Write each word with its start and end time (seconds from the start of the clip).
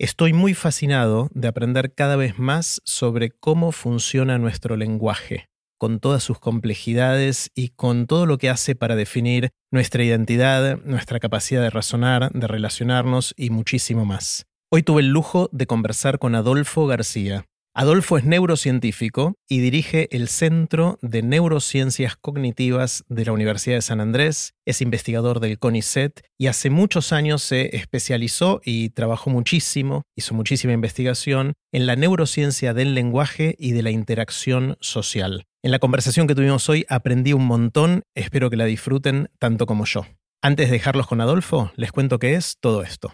Estoy 0.00 0.32
muy 0.32 0.54
fascinado 0.54 1.28
de 1.34 1.48
aprender 1.48 1.92
cada 1.92 2.14
vez 2.14 2.38
más 2.38 2.80
sobre 2.84 3.30
cómo 3.30 3.72
funciona 3.72 4.38
nuestro 4.38 4.76
lenguaje, 4.76 5.48
con 5.76 5.98
todas 5.98 6.22
sus 6.22 6.38
complejidades 6.38 7.50
y 7.56 7.70
con 7.70 8.06
todo 8.06 8.24
lo 8.24 8.38
que 8.38 8.48
hace 8.48 8.76
para 8.76 8.94
definir 8.94 9.50
nuestra 9.72 10.04
identidad, 10.04 10.78
nuestra 10.84 11.18
capacidad 11.18 11.62
de 11.62 11.70
razonar, 11.70 12.30
de 12.30 12.46
relacionarnos 12.46 13.34
y 13.36 13.50
muchísimo 13.50 14.04
más. 14.04 14.46
Hoy 14.70 14.84
tuve 14.84 15.02
el 15.02 15.08
lujo 15.08 15.48
de 15.50 15.66
conversar 15.66 16.20
con 16.20 16.36
Adolfo 16.36 16.86
García, 16.86 17.46
Adolfo 17.80 18.18
es 18.18 18.24
neurocientífico 18.24 19.36
y 19.48 19.60
dirige 19.60 20.08
el 20.10 20.26
Centro 20.26 20.98
de 21.00 21.22
Neurociencias 21.22 22.16
Cognitivas 22.16 23.04
de 23.08 23.24
la 23.24 23.30
Universidad 23.30 23.76
de 23.76 23.82
San 23.82 24.00
Andrés, 24.00 24.54
es 24.66 24.82
investigador 24.82 25.38
del 25.38 25.60
CONICET 25.60 26.22
y 26.36 26.48
hace 26.48 26.70
muchos 26.70 27.12
años 27.12 27.40
se 27.40 27.76
especializó 27.76 28.60
y 28.64 28.90
trabajó 28.90 29.30
muchísimo, 29.30 30.02
hizo 30.16 30.34
muchísima 30.34 30.72
investigación 30.72 31.52
en 31.70 31.86
la 31.86 31.94
neurociencia 31.94 32.74
del 32.74 32.96
lenguaje 32.96 33.54
y 33.60 33.70
de 33.70 33.84
la 33.84 33.92
interacción 33.92 34.76
social. 34.80 35.46
En 35.62 35.70
la 35.70 35.78
conversación 35.78 36.26
que 36.26 36.34
tuvimos 36.34 36.68
hoy 36.68 36.84
aprendí 36.88 37.32
un 37.32 37.46
montón, 37.46 38.02
espero 38.16 38.50
que 38.50 38.56
la 38.56 38.64
disfruten 38.64 39.30
tanto 39.38 39.66
como 39.66 39.84
yo. 39.84 40.04
Antes 40.42 40.66
de 40.66 40.72
dejarlos 40.72 41.06
con 41.06 41.20
Adolfo, 41.20 41.70
les 41.76 41.92
cuento 41.92 42.18
qué 42.18 42.34
es 42.34 42.56
todo 42.58 42.82
esto. 42.82 43.12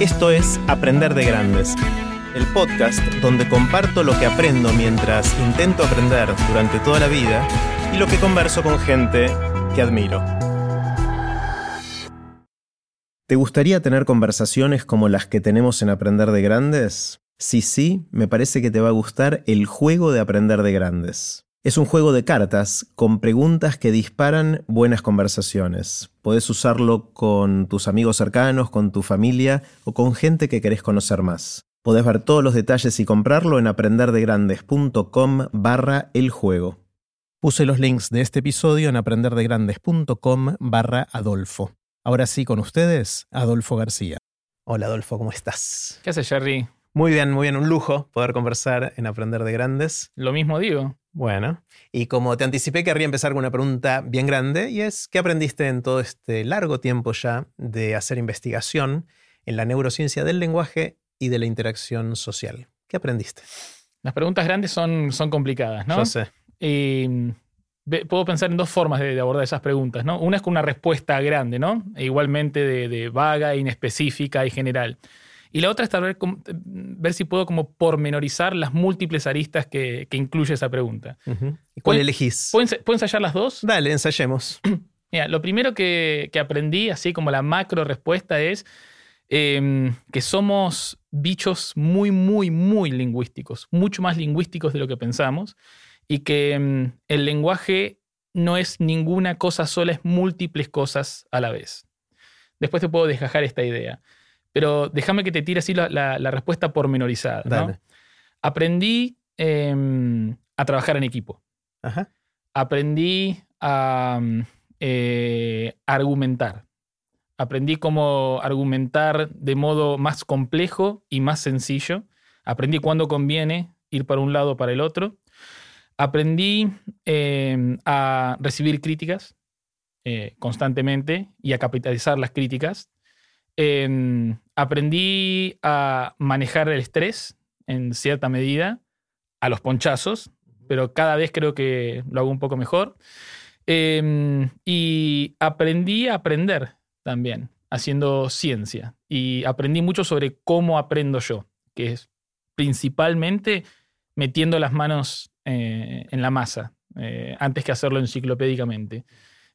Esto 0.00 0.30
es 0.30 0.60
Aprender 0.68 1.12
de 1.12 1.24
Grandes, 1.24 1.74
el 2.36 2.46
podcast 2.54 3.02
donde 3.20 3.48
comparto 3.48 4.04
lo 4.04 4.16
que 4.16 4.26
aprendo 4.26 4.72
mientras 4.72 5.36
intento 5.40 5.82
aprender 5.82 6.28
durante 6.46 6.78
toda 6.78 7.00
la 7.00 7.08
vida 7.08 7.44
y 7.92 7.96
lo 7.96 8.06
que 8.06 8.20
converso 8.20 8.62
con 8.62 8.78
gente 8.78 9.26
que 9.74 9.82
admiro. 9.82 10.22
¿Te 13.26 13.34
gustaría 13.34 13.82
tener 13.82 14.04
conversaciones 14.04 14.84
como 14.84 15.08
las 15.08 15.26
que 15.26 15.40
tenemos 15.40 15.82
en 15.82 15.90
Aprender 15.90 16.30
de 16.30 16.42
Grandes? 16.42 17.20
Si 17.36 17.60
sí, 17.60 18.06
me 18.12 18.28
parece 18.28 18.62
que 18.62 18.70
te 18.70 18.80
va 18.80 18.90
a 18.90 18.92
gustar 18.92 19.42
el 19.48 19.66
juego 19.66 20.12
de 20.12 20.20
Aprender 20.20 20.62
de 20.62 20.70
Grandes. 20.70 21.47
Es 21.64 21.76
un 21.76 21.86
juego 21.86 22.12
de 22.12 22.24
cartas 22.24 22.86
con 22.94 23.18
preguntas 23.18 23.76
que 23.76 23.90
disparan 23.90 24.64
buenas 24.68 25.02
conversaciones. 25.02 26.10
Podés 26.22 26.48
usarlo 26.50 27.12
con 27.12 27.66
tus 27.66 27.88
amigos 27.88 28.16
cercanos, 28.16 28.70
con 28.70 28.92
tu 28.92 29.02
familia 29.02 29.64
o 29.82 29.92
con 29.92 30.14
gente 30.14 30.48
que 30.48 30.60
querés 30.60 30.84
conocer 30.84 31.22
más. 31.22 31.66
Podés 31.82 32.04
ver 32.04 32.20
todos 32.20 32.44
los 32.44 32.54
detalles 32.54 33.00
y 33.00 33.04
comprarlo 33.04 33.58
en 33.58 33.66
aprenderdegrandes.com 33.66 35.48
barra 35.52 36.10
el 36.14 36.30
juego. 36.30 36.78
Puse 37.40 37.66
los 37.66 37.80
links 37.80 38.10
de 38.10 38.20
este 38.20 38.38
episodio 38.38 38.88
en 38.88 38.96
aprenderdegrandes.com 38.96 40.56
barra 40.60 41.08
Adolfo. 41.10 41.72
Ahora 42.04 42.26
sí, 42.26 42.44
con 42.44 42.60
ustedes, 42.60 43.26
Adolfo 43.32 43.74
García. 43.74 44.18
Hola 44.64 44.86
Adolfo, 44.86 45.18
¿cómo 45.18 45.32
estás? 45.32 45.98
¿Qué 46.04 46.10
haces, 46.10 46.28
Jerry? 46.28 46.68
Muy 46.94 47.10
bien, 47.10 47.32
muy 47.32 47.46
bien, 47.46 47.56
un 47.56 47.68
lujo 47.68 48.08
poder 48.12 48.32
conversar 48.32 48.92
en 48.96 49.08
Aprender 49.08 49.42
de 49.42 49.52
Grandes. 49.52 50.12
Lo 50.14 50.32
mismo 50.32 50.60
digo. 50.60 50.97
Bueno, 51.12 51.62
y 51.90 52.06
como 52.06 52.36
te 52.36 52.44
anticipé, 52.44 52.84
querría 52.84 53.06
empezar 53.06 53.32
con 53.32 53.38
una 53.38 53.50
pregunta 53.50 54.02
bien 54.04 54.26
grande, 54.26 54.70
y 54.70 54.82
es, 54.82 55.08
¿qué 55.08 55.18
aprendiste 55.18 55.66
en 55.66 55.82
todo 55.82 56.00
este 56.00 56.44
largo 56.44 56.80
tiempo 56.80 57.12
ya 57.12 57.46
de 57.56 57.94
hacer 57.94 58.18
investigación 58.18 59.06
en 59.46 59.56
la 59.56 59.64
neurociencia 59.64 60.24
del 60.24 60.38
lenguaje 60.38 60.98
y 61.18 61.28
de 61.28 61.38
la 61.38 61.46
interacción 61.46 62.14
social? 62.14 62.68
¿Qué 62.86 62.98
aprendiste? 62.98 63.42
Las 64.02 64.14
preguntas 64.14 64.44
grandes 64.44 64.70
son, 64.70 65.12
son 65.12 65.30
complicadas, 65.30 65.86
¿no? 65.86 65.96
Yo 65.96 66.04
sé. 66.04 66.28
Y 66.60 67.08
puedo 68.08 68.24
pensar 68.24 68.50
en 68.50 68.56
dos 68.56 68.68
formas 68.68 69.00
de, 69.00 69.18
abordar 69.18 69.44
esas 69.44 69.60
preguntas, 69.60 70.04
¿no? 70.04 70.20
Una 70.20 70.36
es 70.36 70.42
con 70.42 70.52
una 70.52 70.62
respuesta 70.62 71.20
grande, 71.20 71.58
¿no? 71.58 71.84
E 71.96 72.04
igualmente 72.04 72.60
de, 72.60 72.88
de 72.88 73.08
vaga, 73.08 73.56
inespecífica 73.56 74.46
y 74.46 74.50
general. 74.50 74.98
Y 75.52 75.60
la 75.60 75.70
otra 75.70 75.84
es 75.84 75.90
ver, 75.90 76.16
ver 76.64 77.14
si 77.14 77.24
puedo 77.24 77.46
como 77.46 77.72
pormenorizar 77.72 78.54
las 78.54 78.74
múltiples 78.74 79.26
aristas 79.26 79.66
que, 79.66 80.06
incluye 80.12 80.54
esa 80.54 80.68
pregunta. 80.68 81.18
¿Cuál 81.82 81.98
elegís? 81.98 82.50
¿puedo, 82.52 82.94
ensayar 82.94 83.22
las 83.22 83.32
dos? 83.32 83.60
Dale, 83.62 83.90
ensayemos. 83.90 84.60
Mira, 85.12 85.26
lo 85.28 85.40
primero 85.40 85.74
que, 85.74 86.30
aprendí, 86.38 86.90
así 86.90 87.12
como 87.12 87.30
la 87.30 87.42
macro 87.42 87.84
respuesta, 87.84 88.40
es 88.40 88.66
em, 89.28 89.94
que 90.12 90.20
somos 90.20 90.98
bichos 91.10 91.72
muy, 91.76 92.10
muy, 92.10 92.50
muy 92.50 92.90
lingüísticos, 92.90 93.68
mucho 93.70 94.02
más 94.02 94.16
lingüísticos 94.16 94.72
de 94.72 94.78
lo 94.78 94.88
que 94.88 94.96
pensamos, 94.96 95.56
y 96.06 96.20
que 96.20 96.52
em, 96.52 96.92
el 97.08 97.24
lenguaje 97.24 97.98
no 98.34 98.56
es 98.56 98.80
ninguna 98.80 99.38
cosa 99.38 99.66
sola, 99.66 99.92
es 99.92 100.00
múltiples 100.02 100.68
cosas 100.68 101.26
a 101.30 101.40
la 101.40 101.50
vez. 101.50 101.86
Después 102.60 102.80
te 102.80 102.88
puedo 102.88 103.06
desgajar 103.06 103.44
esta 103.44 103.62
idea. 103.62 104.00
Pero 104.58 104.88
déjame 104.88 105.22
que 105.22 105.30
te 105.30 105.42
tire 105.42 105.60
así 105.60 105.72
la, 105.72 106.18
respuesta 106.32 106.72
pormenorizada. 106.72 107.78
Aprendí 108.42 109.16
em, 109.36 110.36
a 110.56 110.64
trabajar 110.64 110.96
en 110.96 111.04
equipo. 111.04 111.40
Aprendí 112.54 113.40
a 113.60 114.20
eh, 114.80 115.74
argumentar. 115.86 116.64
Aprendí 117.36 117.76
cómo 117.76 118.40
argumentar 118.42 119.28
de 119.28 119.54
modo 119.54 119.96
más 119.96 120.24
complejo 120.24 121.04
y 121.08 121.20
más 121.20 121.38
sencillo. 121.38 122.02
Aprendí 122.44 122.80
cuándo 122.80 123.06
conviene 123.06 123.72
ir 123.90 124.06
para 124.06 124.20
un 124.20 124.32
lado 124.32 124.50
o 124.50 124.56
para 124.56 124.72
el 124.72 124.80
otro. 124.80 125.18
Aprendí 125.96 126.68
em, 127.04 127.78
a 127.84 128.36
recibir 128.40 128.80
críticas 128.80 129.36
eh, 130.04 130.34
constantemente 130.40 131.28
y 131.40 131.52
a 131.52 131.58
capitalizar 131.58 132.18
las 132.18 132.32
críticas 132.32 132.90
aprendí 134.54 135.58
a 135.62 136.14
manejar 136.18 136.68
el 136.68 136.80
estrés 136.80 137.36
en 137.66 137.94
cierta 137.94 138.28
medida, 138.28 138.80
a 139.40 139.48
los 139.48 139.60
ponchazos, 139.60 140.30
pero 140.68 140.92
cada 140.92 141.16
vez 141.16 141.32
creo 141.32 141.54
que 141.54 142.04
lo 142.10 142.20
hago 142.20 142.30
un 142.30 142.38
poco 142.38 142.56
mejor. 142.56 142.96
Em, 143.66 144.50
y 144.64 145.36
aprendí 145.40 146.08
a 146.08 146.14
aprender 146.14 146.76
también, 147.02 147.50
haciendo 147.70 148.30
ciencia. 148.30 148.94
Y 149.08 149.44
aprendí 149.44 149.82
mucho 149.82 150.04
sobre 150.04 150.38
cómo 150.44 150.78
aprendo 150.78 151.18
yo, 151.18 151.46
que 151.74 151.92
es 151.92 152.10
principalmente 152.54 153.64
metiendo 154.14 154.58
las 154.58 154.72
manos 154.72 155.30
eh, 155.44 156.06
en 156.10 156.22
la 156.22 156.30
masa, 156.30 156.74
eh, 156.96 157.36
antes 157.38 157.64
que 157.64 157.72
hacerlo 157.72 157.98
enciclopédicamente. 157.98 159.04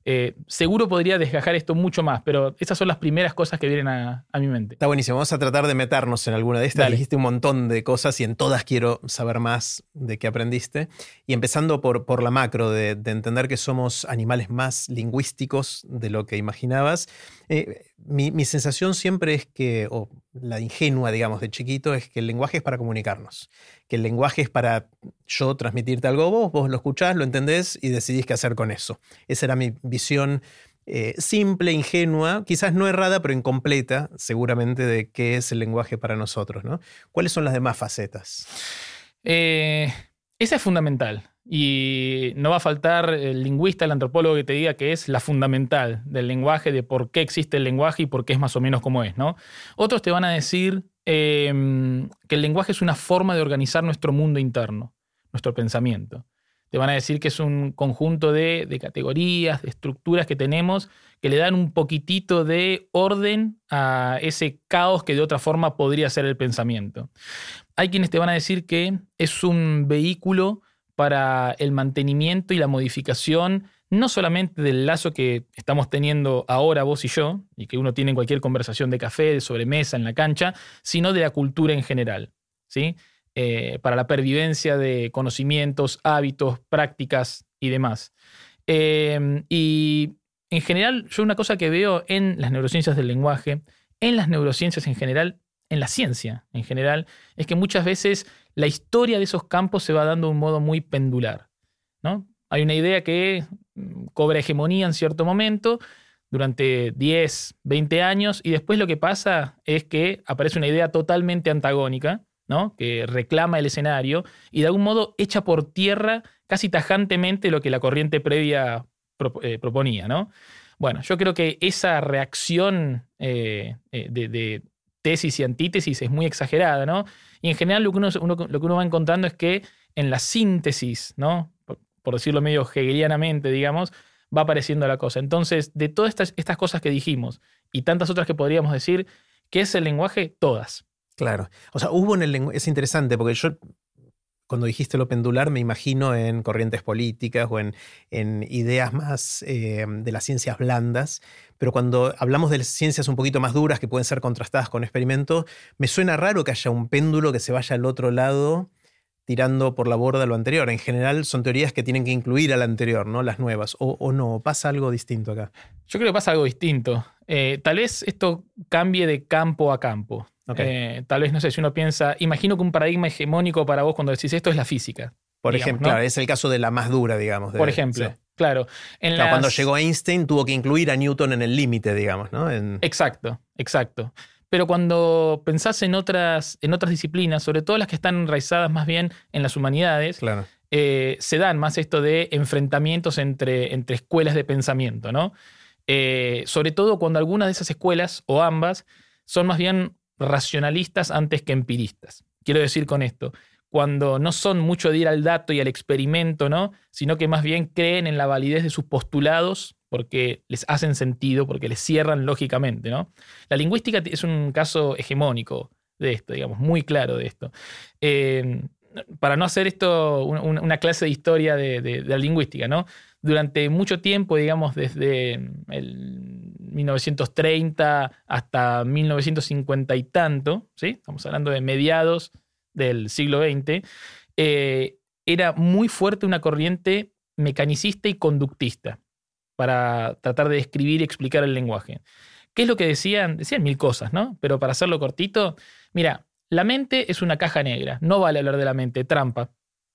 Eh, 0.05 0.35
seguro 0.47 0.87
podría 0.87 1.17
desgajar 1.17 1.55
esto 1.55 1.75
mucho 1.75 2.03
más, 2.03 2.21
pero 2.23 2.55
esas 2.59 2.77
son 2.77 2.87
las 2.87 2.97
primeras 2.97 3.33
cosas 3.33 3.59
que 3.59 3.67
vienen 3.67 3.87
a, 3.87 4.25
mi 4.39 4.47
mente. 4.47 4.75
Está 4.75 4.87
buenísimo. 4.87 5.17
Vamos 5.17 5.31
a 5.31 5.39
tratar 5.39 5.67
de 5.67 5.75
meternos 5.75 6.27
en 6.27 6.33
alguna 6.33 6.59
de 6.59 6.65
estas. 6.65 6.91
Dijiste 6.91 7.15
un 7.15 7.21
montón 7.21 7.69
de 7.69 7.83
cosas 7.83 8.19
y 8.19 8.23
en 8.23 8.35
todas 8.35 8.63
quiero 8.63 8.99
saber 9.05 9.39
más 9.39 9.83
de 9.93 10.17
qué 10.17 10.27
aprendiste. 10.27 10.89
Y 11.25 11.33
empezando 11.33 11.81
por, 11.81 12.05
por 12.05 12.21
la 12.21 12.31
macro, 12.31 12.69
de, 12.69 12.91
entender 12.91 13.47
que 13.47 13.57
somos 13.57 14.05
animales 14.05 14.49
más 14.49 14.89
lingüísticos 14.89 15.85
de 15.87 16.09
lo 16.09 16.25
que 16.25 16.37
imaginabas. 16.37 17.07
Eh, 17.47 17.93
mi, 18.05 18.45
sensación 18.45 18.95
siempre 18.95 19.33
es 19.33 19.45
que, 19.45 19.87
o 19.89 20.09
la 20.33 20.59
ingenua, 20.59 21.11
digamos, 21.11 21.41
de 21.41 21.49
chiquito, 21.49 21.93
es 21.93 22.09
que 22.09 22.19
el 22.19 22.27
lenguaje 22.27 22.57
es 22.57 22.63
para 22.63 22.77
comunicarnos, 22.77 23.49
que 23.93 23.97
el 23.97 24.01
lenguaje 24.01 24.41
es 24.41 24.49
para 24.49 24.89
yo 25.27 25.55
transmitirte 25.55 26.07
algo 26.07 26.31
vos, 26.31 26.51
vos 26.51 26.67
lo 26.67 26.75
escuchás, 26.77 27.15
lo 27.15 27.23
entendés 27.23 27.77
y 27.79 27.89
decidís 27.89 28.25
qué 28.25 28.33
hacer 28.33 28.55
con 28.55 28.71
eso. 28.71 28.99
Esa 29.27 29.45
era 29.45 29.55
mi 29.55 29.75
visión 29.83 30.41
eh, 30.87 31.13
simple, 31.19 31.71
ingenua, 31.73 32.43
quizás 32.43 32.73
no 32.73 32.87
errada, 32.87 33.21
pero 33.21 33.35
incompleta, 33.35 34.09
seguramente, 34.17 34.83
de 34.83 35.11
qué 35.11 35.37
es 35.37 35.51
el 35.51 35.59
lenguaje 35.59 35.99
para 35.99 36.15
nosotros. 36.15 36.63
¿no? 36.63 36.79
¿Cuáles 37.11 37.33
son 37.33 37.45
las 37.45 37.53
demás 37.53 37.77
facetas? 37.77 38.47
Eh, 39.23 39.93
esa 40.39 40.55
es 40.55 40.61
fundamental. 40.61 41.29
Y 41.45 42.33
no 42.37 42.51
va 42.51 42.57
a 42.57 42.61
faltar 42.61 43.13
el 43.13 43.43
lingüista, 43.43 43.83
el 43.85 43.91
antropólogo 43.91 44.35
que 44.35 44.45
te 44.45 44.53
diga 44.53 44.75
que 44.75 44.93
es 44.93 45.09
la 45.09 45.19
fundamental 45.19 46.01
del 46.05 46.27
lenguaje, 46.27 46.71
de 46.71 46.83
por 46.83 47.11
qué 47.11 47.21
existe 47.21 47.57
el 47.57 47.65
lenguaje 47.65 48.03
y 48.03 48.05
por 48.05 48.23
qué 48.23 48.33
es 48.33 48.39
más 48.39 48.55
o 48.55 48.61
menos 48.61 48.81
como 48.81 49.03
es, 49.03 49.17
¿no? 49.17 49.35
Otros 49.75 50.01
te 50.01 50.11
van 50.11 50.23
a 50.23 50.31
decir 50.31 50.85
em, 51.05 52.09
que 52.29 52.35
el 52.35 52.41
lenguaje 52.41 52.71
es 52.71 52.81
una 52.81 52.95
forma 52.95 53.35
de 53.35 53.41
organizar 53.41 53.83
nuestro 53.83 54.13
mundo 54.13 54.39
interno, 54.39 54.93
nuestro 55.33 55.53
pensamiento. 55.53 56.25
Te 56.73 56.79
van 56.79 56.89
a 56.89 56.93
decir 56.93 57.19
que 57.19 57.27
es 57.27 57.39
un 57.39 57.71
conjunto 57.71 58.31
de, 58.31 58.65
de 58.67 58.79
categorías, 58.79 59.61
de 59.61 59.69
estructuras 59.69 60.25
que 60.25 60.35
tenemos 60.35 60.89
que 61.21 61.29
le 61.29 61.37
dan 61.37 61.53
un 61.53 61.71
poquitito 61.71 62.45
de 62.45 62.89
orden 62.93 63.61
a 63.69 64.17
ese 64.23 64.59
caos 64.67 65.03
que 65.03 65.13
de 65.13 65.21
otra 65.21 65.37
forma 65.37 65.77
podría 65.77 66.09
ser 66.09 66.25
el 66.25 66.35
pensamiento. 66.35 67.11
Hay 67.75 67.89
quienes 67.89 68.09
te 68.09 68.17
van 68.17 68.29
a 68.29 68.33
decir 68.33 68.65
que 68.65 68.97
es 69.19 69.43
un 69.43 69.85
vehículo 69.87 70.61
para 70.95 71.55
el 71.59 71.71
mantenimiento 71.71 72.55
y 72.55 72.57
la 72.57 72.65
modificación 72.65 73.65
no 73.91 74.09
solamente 74.09 74.63
del 74.63 74.87
lazo 74.87 75.13
que 75.13 75.45
estamos 75.53 75.91
teniendo 75.91 76.43
ahora 76.47 76.81
vos 76.81 77.05
y 77.05 77.07
yo, 77.07 77.43
y 77.55 77.67
que 77.67 77.77
uno 77.77 77.93
tiene 77.93 78.09
en 78.09 78.15
cualquier 78.15 78.41
conversación 78.41 78.89
de 78.89 78.97
café, 78.97 79.25
de 79.25 79.41
sobremesa, 79.41 79.95
en 79.95 80.05
la 80.05 80.13
cancha, 80.13 80.55
sino 80.81 81.13
de 81.13 81.21
la 81.21 81.29
cultura 81.29 81.75
en 81.75 81.83
general, 81.83 82.33
¿sí? 82.67 82.95
Eh, 83.35 83.79
para 83.81 83.95
la 83.95 84.05
pervivencia 84.05 84.77
de 84.77 85.09
conocimientos, 85.11 85.99
hábitos, 86.03 86.59
prácticas 86.69 87.47
y 87.59 87.69
demás. 87.69 88.13
Em, 88.67 89.45
y 89.49 90.17
en 90.51 90.61
general, 90.61 91.07
yo 91.09 91.23
una 91.23 91.35
cosa 91.35 91.57
que 91.57 91.71
veo 91.71 92.03
en 92.07 92.39
las 92.39 92.51
neurociencias 92.51 92.95
del 92.95 93.07
lenguaje, 93.07 93.63
en 93.99 94.15
las 94.17 94.29
neurociencias 94.29 94.85
en 94.85 94.93
general, 94.93 95.39
en 95.69 95.79
la 95.79 95.87
ciencia 95.87 96.45
en 96.53 96.63
general, 96.63 97.07
es 97.35 97.47
que 97.47 97.55
muchas 97.55 97.85
veces 97.85 98.27
la 98.53 98.67
historia 98.67 99.17
de 99.17 99.23
esos 99.23 99.45
campos 99.47 99.81
se 99.83 99.93
va 99.93 100.05
dando 100.05 100.27
de 100.27 100.33
un 100.33 100.39
modo 100.39 100.59
muy 100.59 100.81
pendular. 100.81 101.49
¿no? 102.03 102.27
Hay 102.49 102.61
una 102.61 102.75
idea 102.75 103.03
que 103.03 103.45
mm, 103.73 104.05
cobra 104.13 104.39
hegemonía 104.39 104.85
en 104.85 104.93
cierto 104.93 105.25
momento 105.25 105.79
durante 106.29 106.91
10, 106.95 107.55
20 107.63 108.01
años 108.03 108.41
y 108.43 108.51
después 108.51 108.77
lo 108.77 108.85
que 108.85 108.97
pasa 108.97 109.59
es 109.65 109.85
que 109.85 110.21
aparece 110.27 110.59
una 110.59 110.67
idea 110.67 110.91
totalmente 110.91 111.49
antagónica, 111.49 112.23
¿no? 112.47 112.75
que 112.75 113.05
reclama 113.07 113.59
el 113.59 113.65
escenario 113.65 114.23
y 114.51 114.61
de 114.61 114.67
algún 114.67 114.83
modo 114.83 115.15
echa 115.17 115.43
por 115.43 115.71
tierra 115.71 116.23
casi 116.47 116.69
tajantemente 116.69 117.51
lo 117.51 117.61
que 117.61 117.69
la 117.69 117.79
corriente 117.79 118.19
previa 118.19 118.85
eh, 119.41 119.59
proponía. 119.59 120.07
¿no? 120.07 120.29
Bueno, 120.77 121.01
yo 121.01 121.17
creo 121.17 121.33
que 121.33 121.57
esa 121.61 122.01
reacción 122.01 123.07
eh, 123.19 123.77
eh, 123.91 124.07
de, 124.09 124.61
tesis 125.01 125.39
y 125.39 125.43
antítesis 125.43 126.01
es 126.01 126.09
muy 126.09 126.25
exagerada, 126.25 126.85
¿no? 126.85 127.05
Y 127.41 127.49
en 127.49 127.55
general 127.55 127.83
lo 127.83 127.91
que 127.91 127.97
uno, 127.97 128.09
lo 128.11 128.35
que 128.37 128.65
uno 128.65 128.75
va 128.75 128.83
encontrando 128.83 129.27
es 129.27 129.33
que 129.33 129.63
en 129.95 130.09
la 130.09 130.19
síntesis, 130.19 131.13
¿no? 131.17 131.51
Por, 131.65 132.13
decirlo 132.13 132.41
medio 132.41 132.61
hegelianamente, 132.61 133.51
digamos, 133.51 133.91
va 134.35 134.41
apareciendo 134.41 134.87
la 134.87 134.97
cosa. 134.97 135.19
Entonces, 135.19 135.71
de 135.73 135.89
todas 135.89 136.09
estas, 136.09 136.33
estas 136.37 136.57
cosas 136.57 136.81
que 136.81 136.89
dijimos 136.89 137.41
y 137.71 137.83
tantas 137.83 138.09
otras 138.09 138.27
que 138.27 138.33
podríamos 138.33 138.71
decir, 138.71 139.07
¿qué 139.49 139.61
es 139.61 139.75
el 139.75 139.83
lenguaje? 139.83 140.35
Todas. 140.39 140.85
Claro. 141.15 141.49
O 141.73 141.79
sea, 141.79 141.91
hubo 141.91 142.15
en 142.15 142.23
el 142.23 142.31
lenguaje, 142.31 142.57
es 142.57 142.67
interesante 142.67 143.17
porque 143.17 143.35
yo 143.35 143.57
cuando 144.47 144.67
dijiste 144.67 144.97
lo 144.97 145.07
pendular 145.07 145.49
me 145.49 145.59
imagino 145.59 146.15
en 146.15 146.43
corrientes 146.43 146.83
políticas 146.83 147.47
o 147.49 147.59
en, 147.59 147.75
en 148.11 148.45
ideas 148.49 148.93
más 148.93 149.43
eh, 149.47 149.85
de 149.87 150.11
las 150.11 150.23
ciencias 150.23 150.57
blandas, 150.57 151.21
pero 151.57 151.71
cuando 151.71 152.13
hablamos 152.19 152.51
de 152.51 152.63
ciencias 152.63 153.07
un 153.07 153.15
poquito 153.15 153.39
más 153.39 153.53
duras 153.53 153.79
que 153.79 153.87
pueden 153.87 154.05
ser 154.05 154.21
contrastadas 154.21 154.69
con 154.69 154.83
experimentos, 154.83 155.45
me 155.77 155.87
suena 155.87 156.17
raro 156.17 156.43
que 156.43 156.51
haya 156.51 156.71
un 156.71 156.89
péndulo 156.89 157.31
que 157.31 157.39
se 157.39 157.51
vaya 157.51 157.75
al 157.75 157.85
otro 157.85 158.11
lado 158.11 158.69
tirando 159.25 159.73
por 159.73 159.87
la 159.87 159.95
borda 159.95 160.25
lo 160.25 160.35
anterior. 160.35 160.69
En 160.69 160.79
general 160.79 161.25
son 161.25 161.43
teorías 161.43 161.73
que 161.73 161.83
tienen 161.83 162.03
que 162.03 162.11
incluir 162.11 162.53
al 162.53 162.61
anterior, 162.61 163.07
¿no? 163.07 163.23
Las 163.23 163.39
nuevas. 163.39 163.75
O, 163.79 163.95
o 163.99 164.11
no, 164.11 164.41
pasa 164.43 164.69
algo 164.69 164.91
distinto 164.91 165.31
acá. 165.31 165.51
Yo 165.87 165.99
creo 165.99 166.09
que 166.09 166.13
pasa 166.13 166.31
algo 166.31 166.43
distinto. 166.43 167.05
Eh, 167.27 167.59
tal 167.63 167.77
vez 167.77 168.03
esto 168.03 168.43
cambie 168.69 169.07
de 169.07 169.25
campo 169.25 169.71
a 169.71 169.79
campo. 169.79 170.27
Eh, 170.57 171.03
tal 171.07 171.21
vez, 171.21 171.31
no 171.31 171.39
sé, 171.39 171.51
si 171.51 171.61
uno 171.61 171.73
piensa, 171.73 172.15
imagino 172.19 172.57
que 172.57 172.63
un 172.63 172.71
paradigma 172.71 173.07
hegemónico 173.07 173.65
para 173.65 173.83
vos 173.83 173.95
cuando 173.95 174.11
decís 174.11 174.33
esto 174.33 174.49
es 174.49 174.55
la 174.55 174.65
física. 174.65 175.13
Por 175.41 175.55
ejemplo, 175.55 175.97
es 175.97 176.17
el 176.17 176.25
caso 176.25 176.49
de 176.49 176.59
la 176.59 176.71
más 176.71 176.89
dura, 176.89 177.17
digamos. 177.17 177.53
Por 177.53 177.69
ejemplo, 177.69 178.13
claro. 178.35 178.67
Cuando 178.99 179.49
llegó 179.49 179.77
Einstein 179.77 180.25
tuvo 180.25 180.45
que 180.45 180.53
incluir 180.53 180.89
a 180.89 180.95
Newton 180.95 181.33
en 181.33 181.41
el 181.41 181.55
límite, 181.55 181.93
digamos, 181.93 182.31
¿no? 182.31 182.49
Exacto, 182.81 183.41
exacto. 183.57 184.13
Pero 184.49 184.67
cuando 184.67 185.41
pensás 185.43 185.81
en 185.81 185.95
otras, 185.95 186.59
en 186.61 186.73
otras 186.73 186.91
disciplinas, 186.91 187.41
sobre 187.41 187.63
todo 187.63 187.77
las 187.79 187.87
que 187.87 187.95
están 187.95 188.15
enraizadas 188.15 188.69
más 188.69 188.85
bien 188.85 189.11
en 189.31 189.41
las 189.41 189.57
humanidades, 189.57 190.19
eh, 190.69 191.17
se 191.19 191.37
dan 191.39 191.57
más 191.57 191.77
esto 191.77 192.01
de 192.01 192.29
enfrentamientos 192.31 193.17
entre, 193.17 193.73
entre 193.73 193.95
escuelas 193.95 194.35
de 194.35 194.43
pensamiento, 194.43 195.11
¿no? 195.11 195.33
Eh, 195.87 196.43
sobre 196.45 196.71
todo 196.71 196.99
cuando 196.99 197.19
algunas 197.19 197.47
de 197.47 197.51
esas 197.51 197.69
escuelas, 197.69 198.23
o 198.27 198.43
ambas, 198.43 198.85
son 199.25 199.47
más 199.47 199.57
bien 199.57 199.97
racionalistas 200.23 201.11
antes 201.11 201.41
que 201.41 201.53
empiristas. 201.53 202.23
Quiero 202.43 202.59
decir 202.59 202.85
con 202.85 203.01
esto, 203.01 203.33
cuando 203.69 204.19
no 204.19 204.31
son 204.31 204.59
mucho 204.59 204.91
de 204.91 204.99
ir 204.99 205.07
al 205.07 205.23
dato 205.23 205.51
y 205.51 205.59
al 205.59 205.67
experimento, 205.67 206.47
¿no? 206.49 206.73
sino 206.91 207.17
que 207.17 207.27
más 207.27 207.41
bien 207.41 207.65
creen 207.65 208.05
en 208.05 208.17
la 208.17 208.27
validez 208.27 208.63
de 208.63 208.69
sus 208.69 208.85
postulados 208.85 209.75
porque 209.89 210.43
les 210.47 210.65
hacen 210.67 210.95
sentido, 210.95 211.47
porque 211.47 211.69
les 211.69 211.79
cierran 211.79 212.25
lógicamente. 212.25 212.89
¿no? 212.89 213.11
La 213.49 213.57
lingüística 213.57 214.01
es 214.05 214.23
un 214.23 214.51
caso 214.51 214.95
hegemónico 214.97 215.71
de 215.97 216.11
esto, 216.11 216.33
digamos, 216.33 216.59
muy 216.59 216.83
claro 216.83 217.17
de 217.17 217.25
esto. 217.25 217.51
Eh, 218.01 218.61
para 219.19 219.37
no 219.37 219.45
hacer 219.45 219.67
esto 219.67 220.25
una 220.25 220.77
clase 220.77 221.05
de 221.05 221.11
historia 221.11 221.55
de, 221.55 222.03
la 222.05 222.17
lingüística, 222.17 222.67
¿no? 222.67 222.85
Durante 223.21 223.69
mucho 223.69 224.01
tiempo, 224.01 224.35
digamos, 224.35 224.75
desde 224.75 225.33
el 225.69 226.42
1930 226.73 228.11
hasta 228.25 228.83
1950 228.83 229.95
y 229.95 230.03
tanto, 230.03 230.67
¿sí? 230.75 230.87
Estamos 230.87 231.25
hablando 231.25 231.51
de 231.51 231.61
mediados 231.61 232.31
del 232.73 233.09
siglo 233.09 233.41
XX, 233.41 233.87
eh, 234.37 234.97
era 235.25 235.53
muy 235.53 235.87
fuerte 235.87 236.25
una 236.25 236.41
corriente 236.41 237.13
mecanicista 237.37 238.09
y 238.09 238.15
conductista 238.15 238.99
para 239.55 240.17
tratar 240.21 240.49
de 240.49 240.55
describir 240.55 241.01
y 241.01 241.03
explicar 241.03 241.43
el 241.43 241.53
lenguaje. 241.53 242.01
¿Qué 242.53 242.63
es 242.63 242.67
lo 242.67 242.75
que 242.75 242.87
decían? 242.87 243.37
Decían 243.37 243.63
mil 243.63 243.77
cosas, 243.77 244.13
¿no? 244.13 244.37
Pero 244.41 244.59
para 244.59 244.71
hacerlo 244.71 244.99
cortito, 244.99 245.55
mira, 245.93 246.25
la 246.49 246.63
mente 246.63 247.11
es 247.11 247.21
una 247.21 247.37
caja 247.37 247.63
negra. 247.63 247.97
No 248.01 248.19
vale 248.19 248.39
hablar 248.39 248.57
de 248.57 248.65
la 248.65 248.73
mente, 248.73 249.03
trampa. 249.03 249.51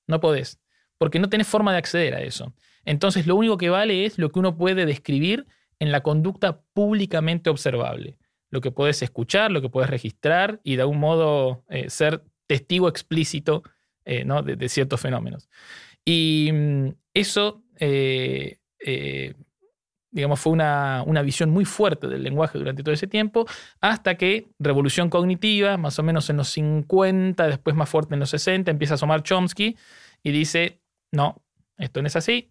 No 0.07 0.21
podés. 0.21 0.61
Porque 0.99 1.21
no 1.21 1.29
tenés 1.29 1.47
forma 1.47 1.73
de 1.73 1.79
acceder 1.79 2.15
a 2.15 2.21
eso. 2.21 2.53
Entonces, 2.85 3.27
lo 3.27 3.37
único 3.37 3.59
que 3.59 3.71
vale 3.71 4.07
es 4.07 4.19
lo 4.19 4.31
que 4.31 4.41
uno 4.41 4.57
puede 4.57 4.87
describir 4.87 5.47
en 5.79 5.93
la 5.93 6.03
conducta 6.03 6.61
públicamente 6.73 7.51
observable. 7.51 8.19
Lo 8.51 8.61
que 8.61 8.71
puedes 8.71 9.03
escuchar, 9.03 9.51
lo 9.51 9.61
que 9.61 9.69
puedes 9.69 9.91
registrar 9.91 10.61
y 10.65 10.77
de 10.77 10.83
algún 10.83 10.99
modo 10.99 11.65
eh, 11.69 11.91
ser 11.91 12.23
testigo 12.47 12.89
explícito 12.89 13.63
eh, 14.05 14.25
de, 14.25 14.69
ciertos 14.69 15.01
fenómenos. 15.01 15.49
Y 16.05 16.51
mm, 16.53 16.89
eso 17.13 17.63
eh, 17.79 18.59
digamos, 20.11 20.41
fue 20.41 20.53
una, 20.53 21.05
visión 21.23 21.51
muy 21.51 21.65
fuerte 21.65 22.09
del 22.09 22.23
lenguaje 22.23 22.59
durante 22.59 22.83
todo 22.83 22.95
ese 22.95 23.07
tiempo, 23.07 23.47
hasta 23.81 24.17
que 24.17 24.49
revolución 24.59 25.11
cognitiva, 25.11 25.77
más 25.77 25.99
o 25.99 26.03
menos 26.03 26.31
en 26.31 26.39
los 26.39 26.49
50, 26.49 27.47
después 27.47 27.77
más 27.77 27.89
fuerte 27.89 28.15
en 28.15 28.21
los 28.21 28.31
60, 28.31 28.71
empieza 28.71 28.95
a 28.95 28.97
asomar 28.97 29.23
Chomsky 29.23 29.77
y 30.23 30.31
dice, 30.33 30.81
no, 31.13 31.43
esto 31.77 32.01
no 32.01 32.09
es 32.09 32.17
así. 32.17 32.51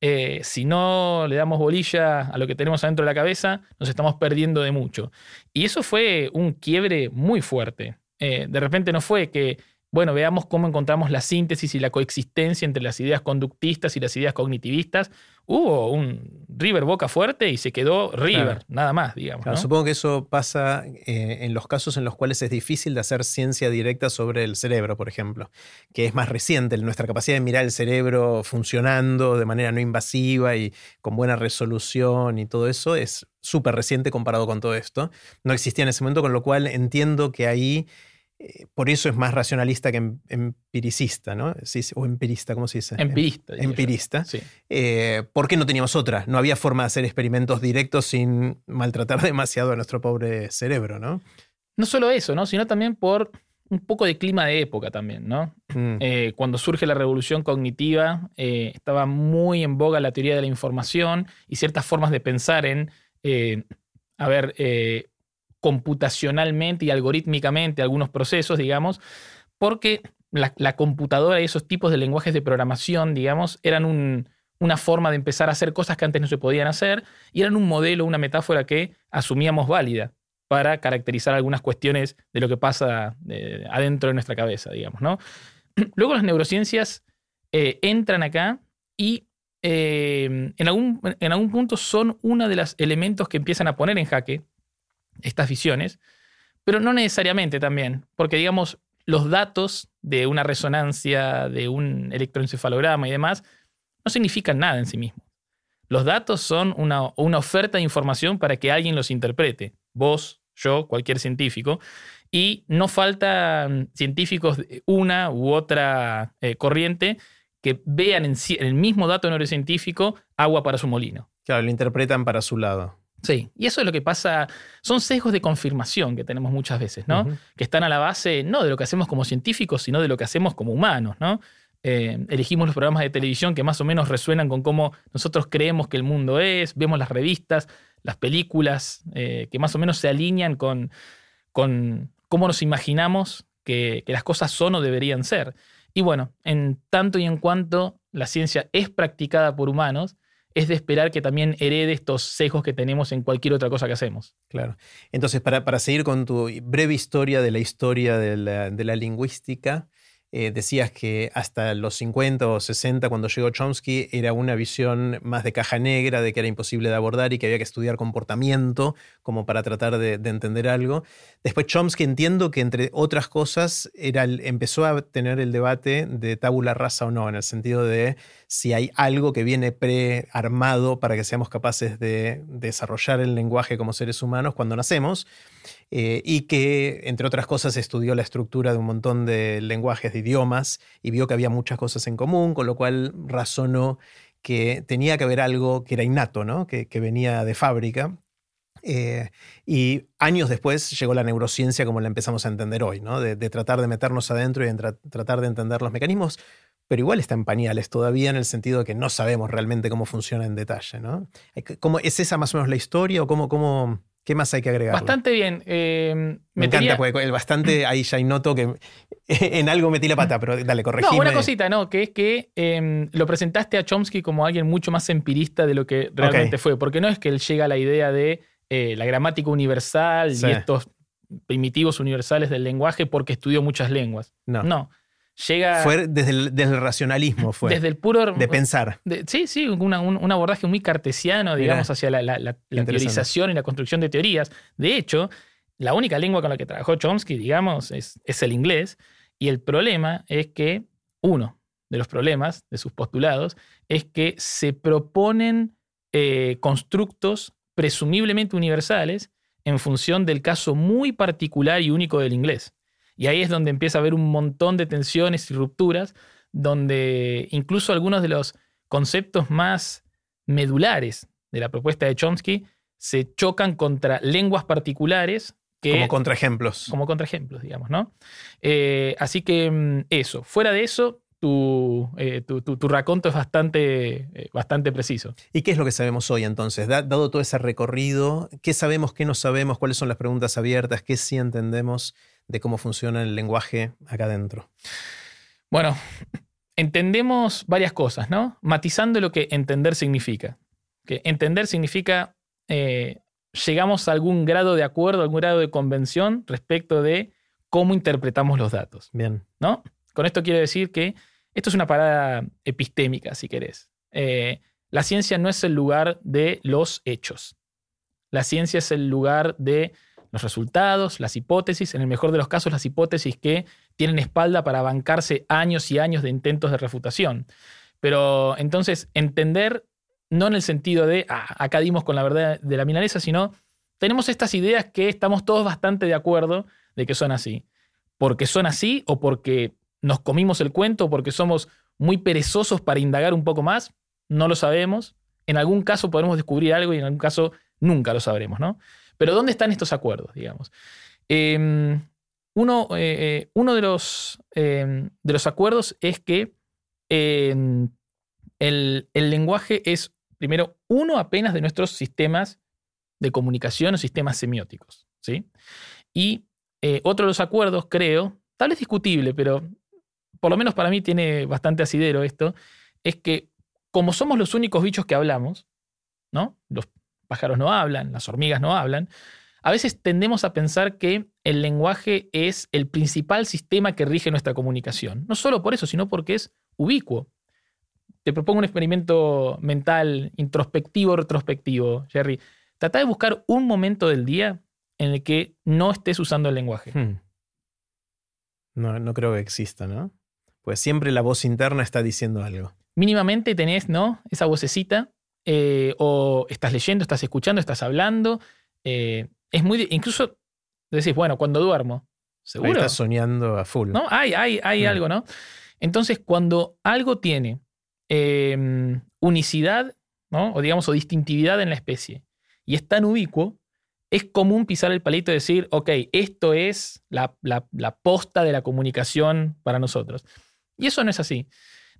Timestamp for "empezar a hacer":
75.16-75.72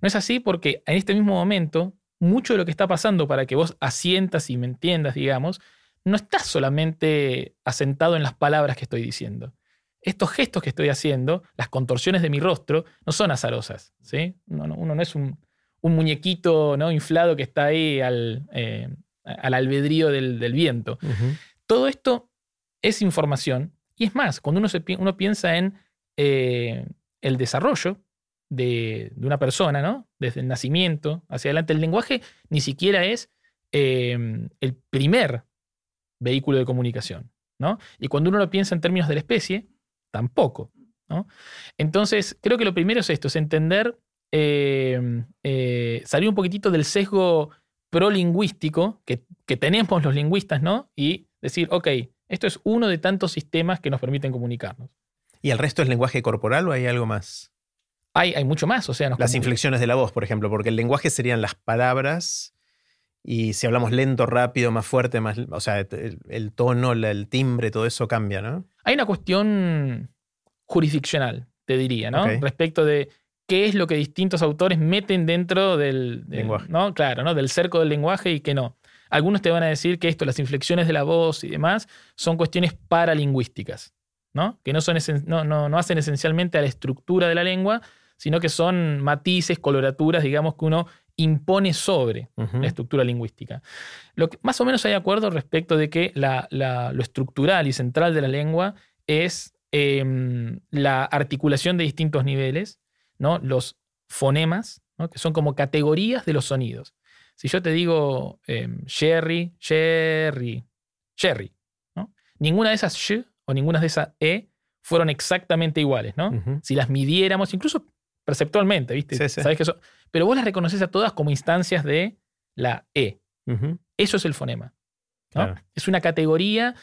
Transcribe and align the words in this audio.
No 0.01 0.07
es 0.07 0.15
así 0.15 0.39
porque 0.39 0.81
en 0.87 0.95
este 0.97 1.13
mismo 1.13 1.33
momento, 1.35 1.93
mucho 2.19 2.53
de 2.53 2.57
lo 2.57 2.65
que 2.65 2.71
está 2.71 2.87
pasando 2.87 3.27
para 3.27 3.45
que 3.45 3.55
vos 3.55 3.77
asientas 3.79 4.49
y 4.49 4.57
me 4.57 4.67
entiendas, 4.67 5.15
digamos, 5.15 5.61
no 6.05 6.15
está 6.15 6.39
solamente 6.39 7.55
asentado 7.65 8.15
en 8.15 8.23
las 8.23 8.33
palabras 8.33 8.77
que 8.77 8.83
estoy 8.85 9.01
diciendo. 9.01 9.53
Estos 10.01 10.29
gestos 10.31 10.63
que 10.63 10.69
estoy 10.69 10.89
haciendo, 10.89 11.43
las 11.57 11.69
contorsiones 11.69 12.21
de 12.21 12.29
mi 12.29 12.39
rostro, 12.39 12.85
no 13.05 13.11
son 13.11 13.31
azarosas. 13.31 13.93
¿sí? 14.01 14.35
No, 14.45 14.65
no, 14.67 14.75
uno 14.75 14.95
no 14.95 15.01
es 15.01 15.13
un, 15.15 15.37
un 15.81 15.95
muñequito 15.95 16.77
¿no? 16.77 16.91
inflado 16.91 17.35
que 17.35 17.43
está 17.43 17.65
ahí 17.65 17.99
al, 17.99 18.47
eh, 18.53 18.87
al 19.23 19.53
albedrío 19.53 20.07
del, 20.09 20.39
del 20.39 20.53
viento. 20.53 20.99
Todo 21.67 21.87
esto 21.87 22.29
es 22.81 23.01
información. 23.01 23.73
Y 23.95 24.05
es 24.05 24.15
más, 24.15 24.39
cuando 24.39 24.59
uno, 24.59 24.69
se, 24.69 24.79
pi- 24.79 24.95
uno 24.97 25.17
piensa 25.17 25.57
en 25.57 25.77
eh, 26.15 26.85
el 27.21 27.35
desarrollo 27.37 27.97
de, 28.49 29.13
una 29.17 29.37
persona, 29.37 29.81
¿no? 29.81 30.07
Desde 30.19 30.41
el 30.41 30.47
nacimiento 30.47 31.23
hacia 31.29 31.49
adelante, 31.49 31.73
el 31.73 31.81
lenguaje 31.81 32.21
ni 32.49 32.61
siquiera 32.61 33.05
es 33.05 33.31
eh, 33.71 34.17
el 34.59 34.75
primer 34.89 35.43
vehículo 36.19 36.57
de 36.57 36.65
comunicación, 36.65 37.31
¿no? 37.59 37.79
Y 37.99 38.07
cuando 38.07 38.29
uno 38.29 38.39
lo 38.39 38.49
piensa 38.49 38.75
en 38.75 38.81
términos 38.81 39.07
de 39.07 39.15
la 39.15 39.19
especie, 39.19 39.67
tampoco, 40.11 40.71
¿no? 41.07 41.27
Entonces, 41.77 42.37
creo 42.41 42.57
que 42.57 42.65
lo 42.65 42.73
primero 42.73 42.99
es 42.99 43.09
esto, 43.09 43.27
es 43.27 43.35
entender, 43.35 43.97
eh, 44.31 45.23
eh, 45.43 46.03
salir 46.05 46.29
un 46.29 46.35
poquitito 46.35 46.71
del 46.71 46.85
sesgo 46.85 47.51
prolingüístico 47.91 49.01
que, 49.05 49.23
que 49.45 49.57
tenemos 49.57 50.03
los 50.03 50.13
lingüistas, 50.13 50.61
¿no? 50.61 50.91
Y 50.95 51.27
decir, 51.41 51.67
ok, 51.71 51.87
esto 52.27 52.47
es 52.47 52.59
uno 52.63 52.87
de 52.87 52.97
tantos 52.97 53.31
sistemas 53.31 53.79
que 53.79 53.89
nos 53.89 54.01
permiten 54.01 54.31
comunicarnos. 54.31 54.89
¿Y 55.41 55.51
el 55.51 55.57
resto 55.57 55.81
es 55.81 55.87
lenguaje 55.87 56.21
corporal 56.21 56.67
o 56.67 56.71
hay 56.71 56.85
algo 56.85 57.05
más? 57.05 57.51
Hay, 58.13 58.33
hay 58.33 58.43
mucho 58.43 58.65
más, 58.67 58.89
o 58.89 58.93
sea, 58.93 59.09
Las 59.17 59.35
inflexiones 59.35 59.79
de 59.79 59.87
la 59.87 59.95
voz, 59.95 60.11
por 60.11 60.23
ejemplo, 60.23 60.49
porque 60.49 60.69
el 60.69 60.75
lenguaje 60.75 61.09
serían 61.09 61.41
las 61.41 61.55
palabras 61.55 62.53
y 63.23 63.53
si 63.53 63.67
hablamos 63.67 63.91
lento, 63.91 64.25
rápido, 64.25 64.71
más 64.71 64.85
fuerte, 64.85 65.19
más, 65.21 65.37
o 65.51 65.59
sea, 65.59 65.79
el, 65.79 66.19
el 66.29 66.51
tono, 66.53 66.95
la- 66.95 67.11
el 67.11 67.27
timbre, 67.27 67.69
todo 67.69 67.85
eso 67.85 68.07
cambia, 68.07 68.41
¿no? 68.41 68.65
Hay 68.83 68.95
una 68.95 69.05
cuestión 69.05 70.09
jurisdiccional, 70.65 71.47
te 71.65 71.77
diría, 71.77 72.11
¿no? 72.11 72.25
Respecto 72.39 72.85
de 72.85 73.09
qué 73.47 73.65
es 73.65 73.75
lo 73.75 73.87
que 73.87 73.95
distintos 73.95 74.41
autores 74.41 74.77
meten 74.79 75.25
dentro 75.25 75.77
del, 75.77 76.23
del- 76.27 76.39
Lenguaje. 76.41 76.67
¿no? 76.69 76.93
Claro, 76.93 77.23
¿no? 77.23 77.33
Del 77.33 77.49
cerco 77.49 77.79
del 77.79 77.89
lenguaje 77.89 78.31
y 78.31 78.39
que 78.41 78.53
no. 78.53 78.77
Algunos 79.09 79.41
te 79.41 79.49
van 79.49 79.63
a 79.63 79.67
decir 79.67 79.97
que 79.97 80.07
esto, 80.07 80.23
las 80.25 80.37
inflexiones 80.39 80.85
de 80.85 80.93
la 80.93 81.01
voz 81.03 81.43
y 81.43 81.49
demás, 81.49 81.87
son 82.15 82.37
cuestiones 82.37 82.73
paralingüísticas, 82.73 83.93
¿no? 84.33 84.59
Que 84.63 84.71
no, 84.71 84.81
son 84.81 84.97
no, 85.25 85.43
no, 85.43 85.67
no 85.67 85.77
hacen 85.79 85.97
esencialmente 85.97 86.59
a 86.59 86.61
la 86.61 86.67
estructura 86.67 87.27
de 87.27 87.33
la 87.35 87.43
lengua, 87.43 87.81
sino 88.19 88.39
que 88.39 88.49
son 88.49 88.99
matices, 89.01 89.57
coloraturas, 89.59 90.21
digamos, 90.23 90.55
que 90.55 90.65
uno 90.65 90.85
impone 91.15 91.73
sobre 91.73 92.29
la 92.61 92.67
estructura 92.67 93.03
lingüística. 93.03 93.61
Lo 94.15 94.29
que, 94.29 94.37
más 94.41 94.59
o 94.61 94.65
menos 94.65 94.85
hay 94.85 94.93
acuerdo 94.93 95.29
respecto 95.29 95.75
de 95.77 95.89
que 95.89 96.11
la- 96.15 96.47
la- 96.51 96.93
lo 96.93 97.01
estructural 97.01 97.67
y 97.67 97.73
central 97.73 98.13
de 98.13 98.21
la 98.21 98.27
lengua 98.27 98.75
es 99.07 99.53
em, 99.71 100.61
la 100.71 101.03
articulación 101.05 101.77
de 101.77 101.83
distintos 101.83 102.23
niveles, 102.25 102.79
¿no? 103.19 103.37
los 103.37 103.77
fonemas, 104.07 104.81
¿no? 104.97 105.09
que 105.09 105.19
son 105.19 105.31
como 105.31 105.53
categorías 105.55 106.25
de 106.25 106.33
los 106.33 106.45
sonidos. 106.45 106.95
Si 107.35 107.47
yo 107.47 107.61
te 107.61 107.71
digo 107.71 108.39
Sherry, 108.87 109.53
Sherry, 109.59 110.65
Sherry, 111.15 111.53
¿no? 111.95 112.11
ninguna 112.39 112.69
de 112.69 112.75
esas 112.75 112.95
sh 112.97 113.23
o 113.45 113.53
ninguna 113.53 113.79
de 113.79 113.87
esas 113.87 114.09
e 114.19 114.49
fueron 114.81 115.09
exactamente 115.09 115.79
iguales. 115.81 116.15
¿no? 116.17 116.31
Si 116.63 116.73
las 116.75 116.89
midiéramos, 116.89 117.53
incluso 117.53 117.85
perceptualmente, 118.29 118.93
¿viste? 118.93 119.15
Sí, 119.15 119.29
sí. 119.29 119.41
Sabés 119.41 119.57
que 119.57 119.63
eso- 119.63 119.79
pero 120.11 120.25
vos 120.25 120.35
las 120.35 120.45
reconoces 120.45 120.81
a 120.81 120.87
todas 120.87 121.13
como 121.13 121.29
instancias 121.29 121.83
de 121.83 122.17
la 122.55 122.85
E. 122.93 123.19
Eso 123.97 124.17
es 124.17 124.25
el 124.25 124.33
fonema. 124.33 124.73
¿no? 125.35 125.41
Claro. 125.45 125.55
Es 125.75 125.87
una 125.87 126.01
categoría 126.01 126.75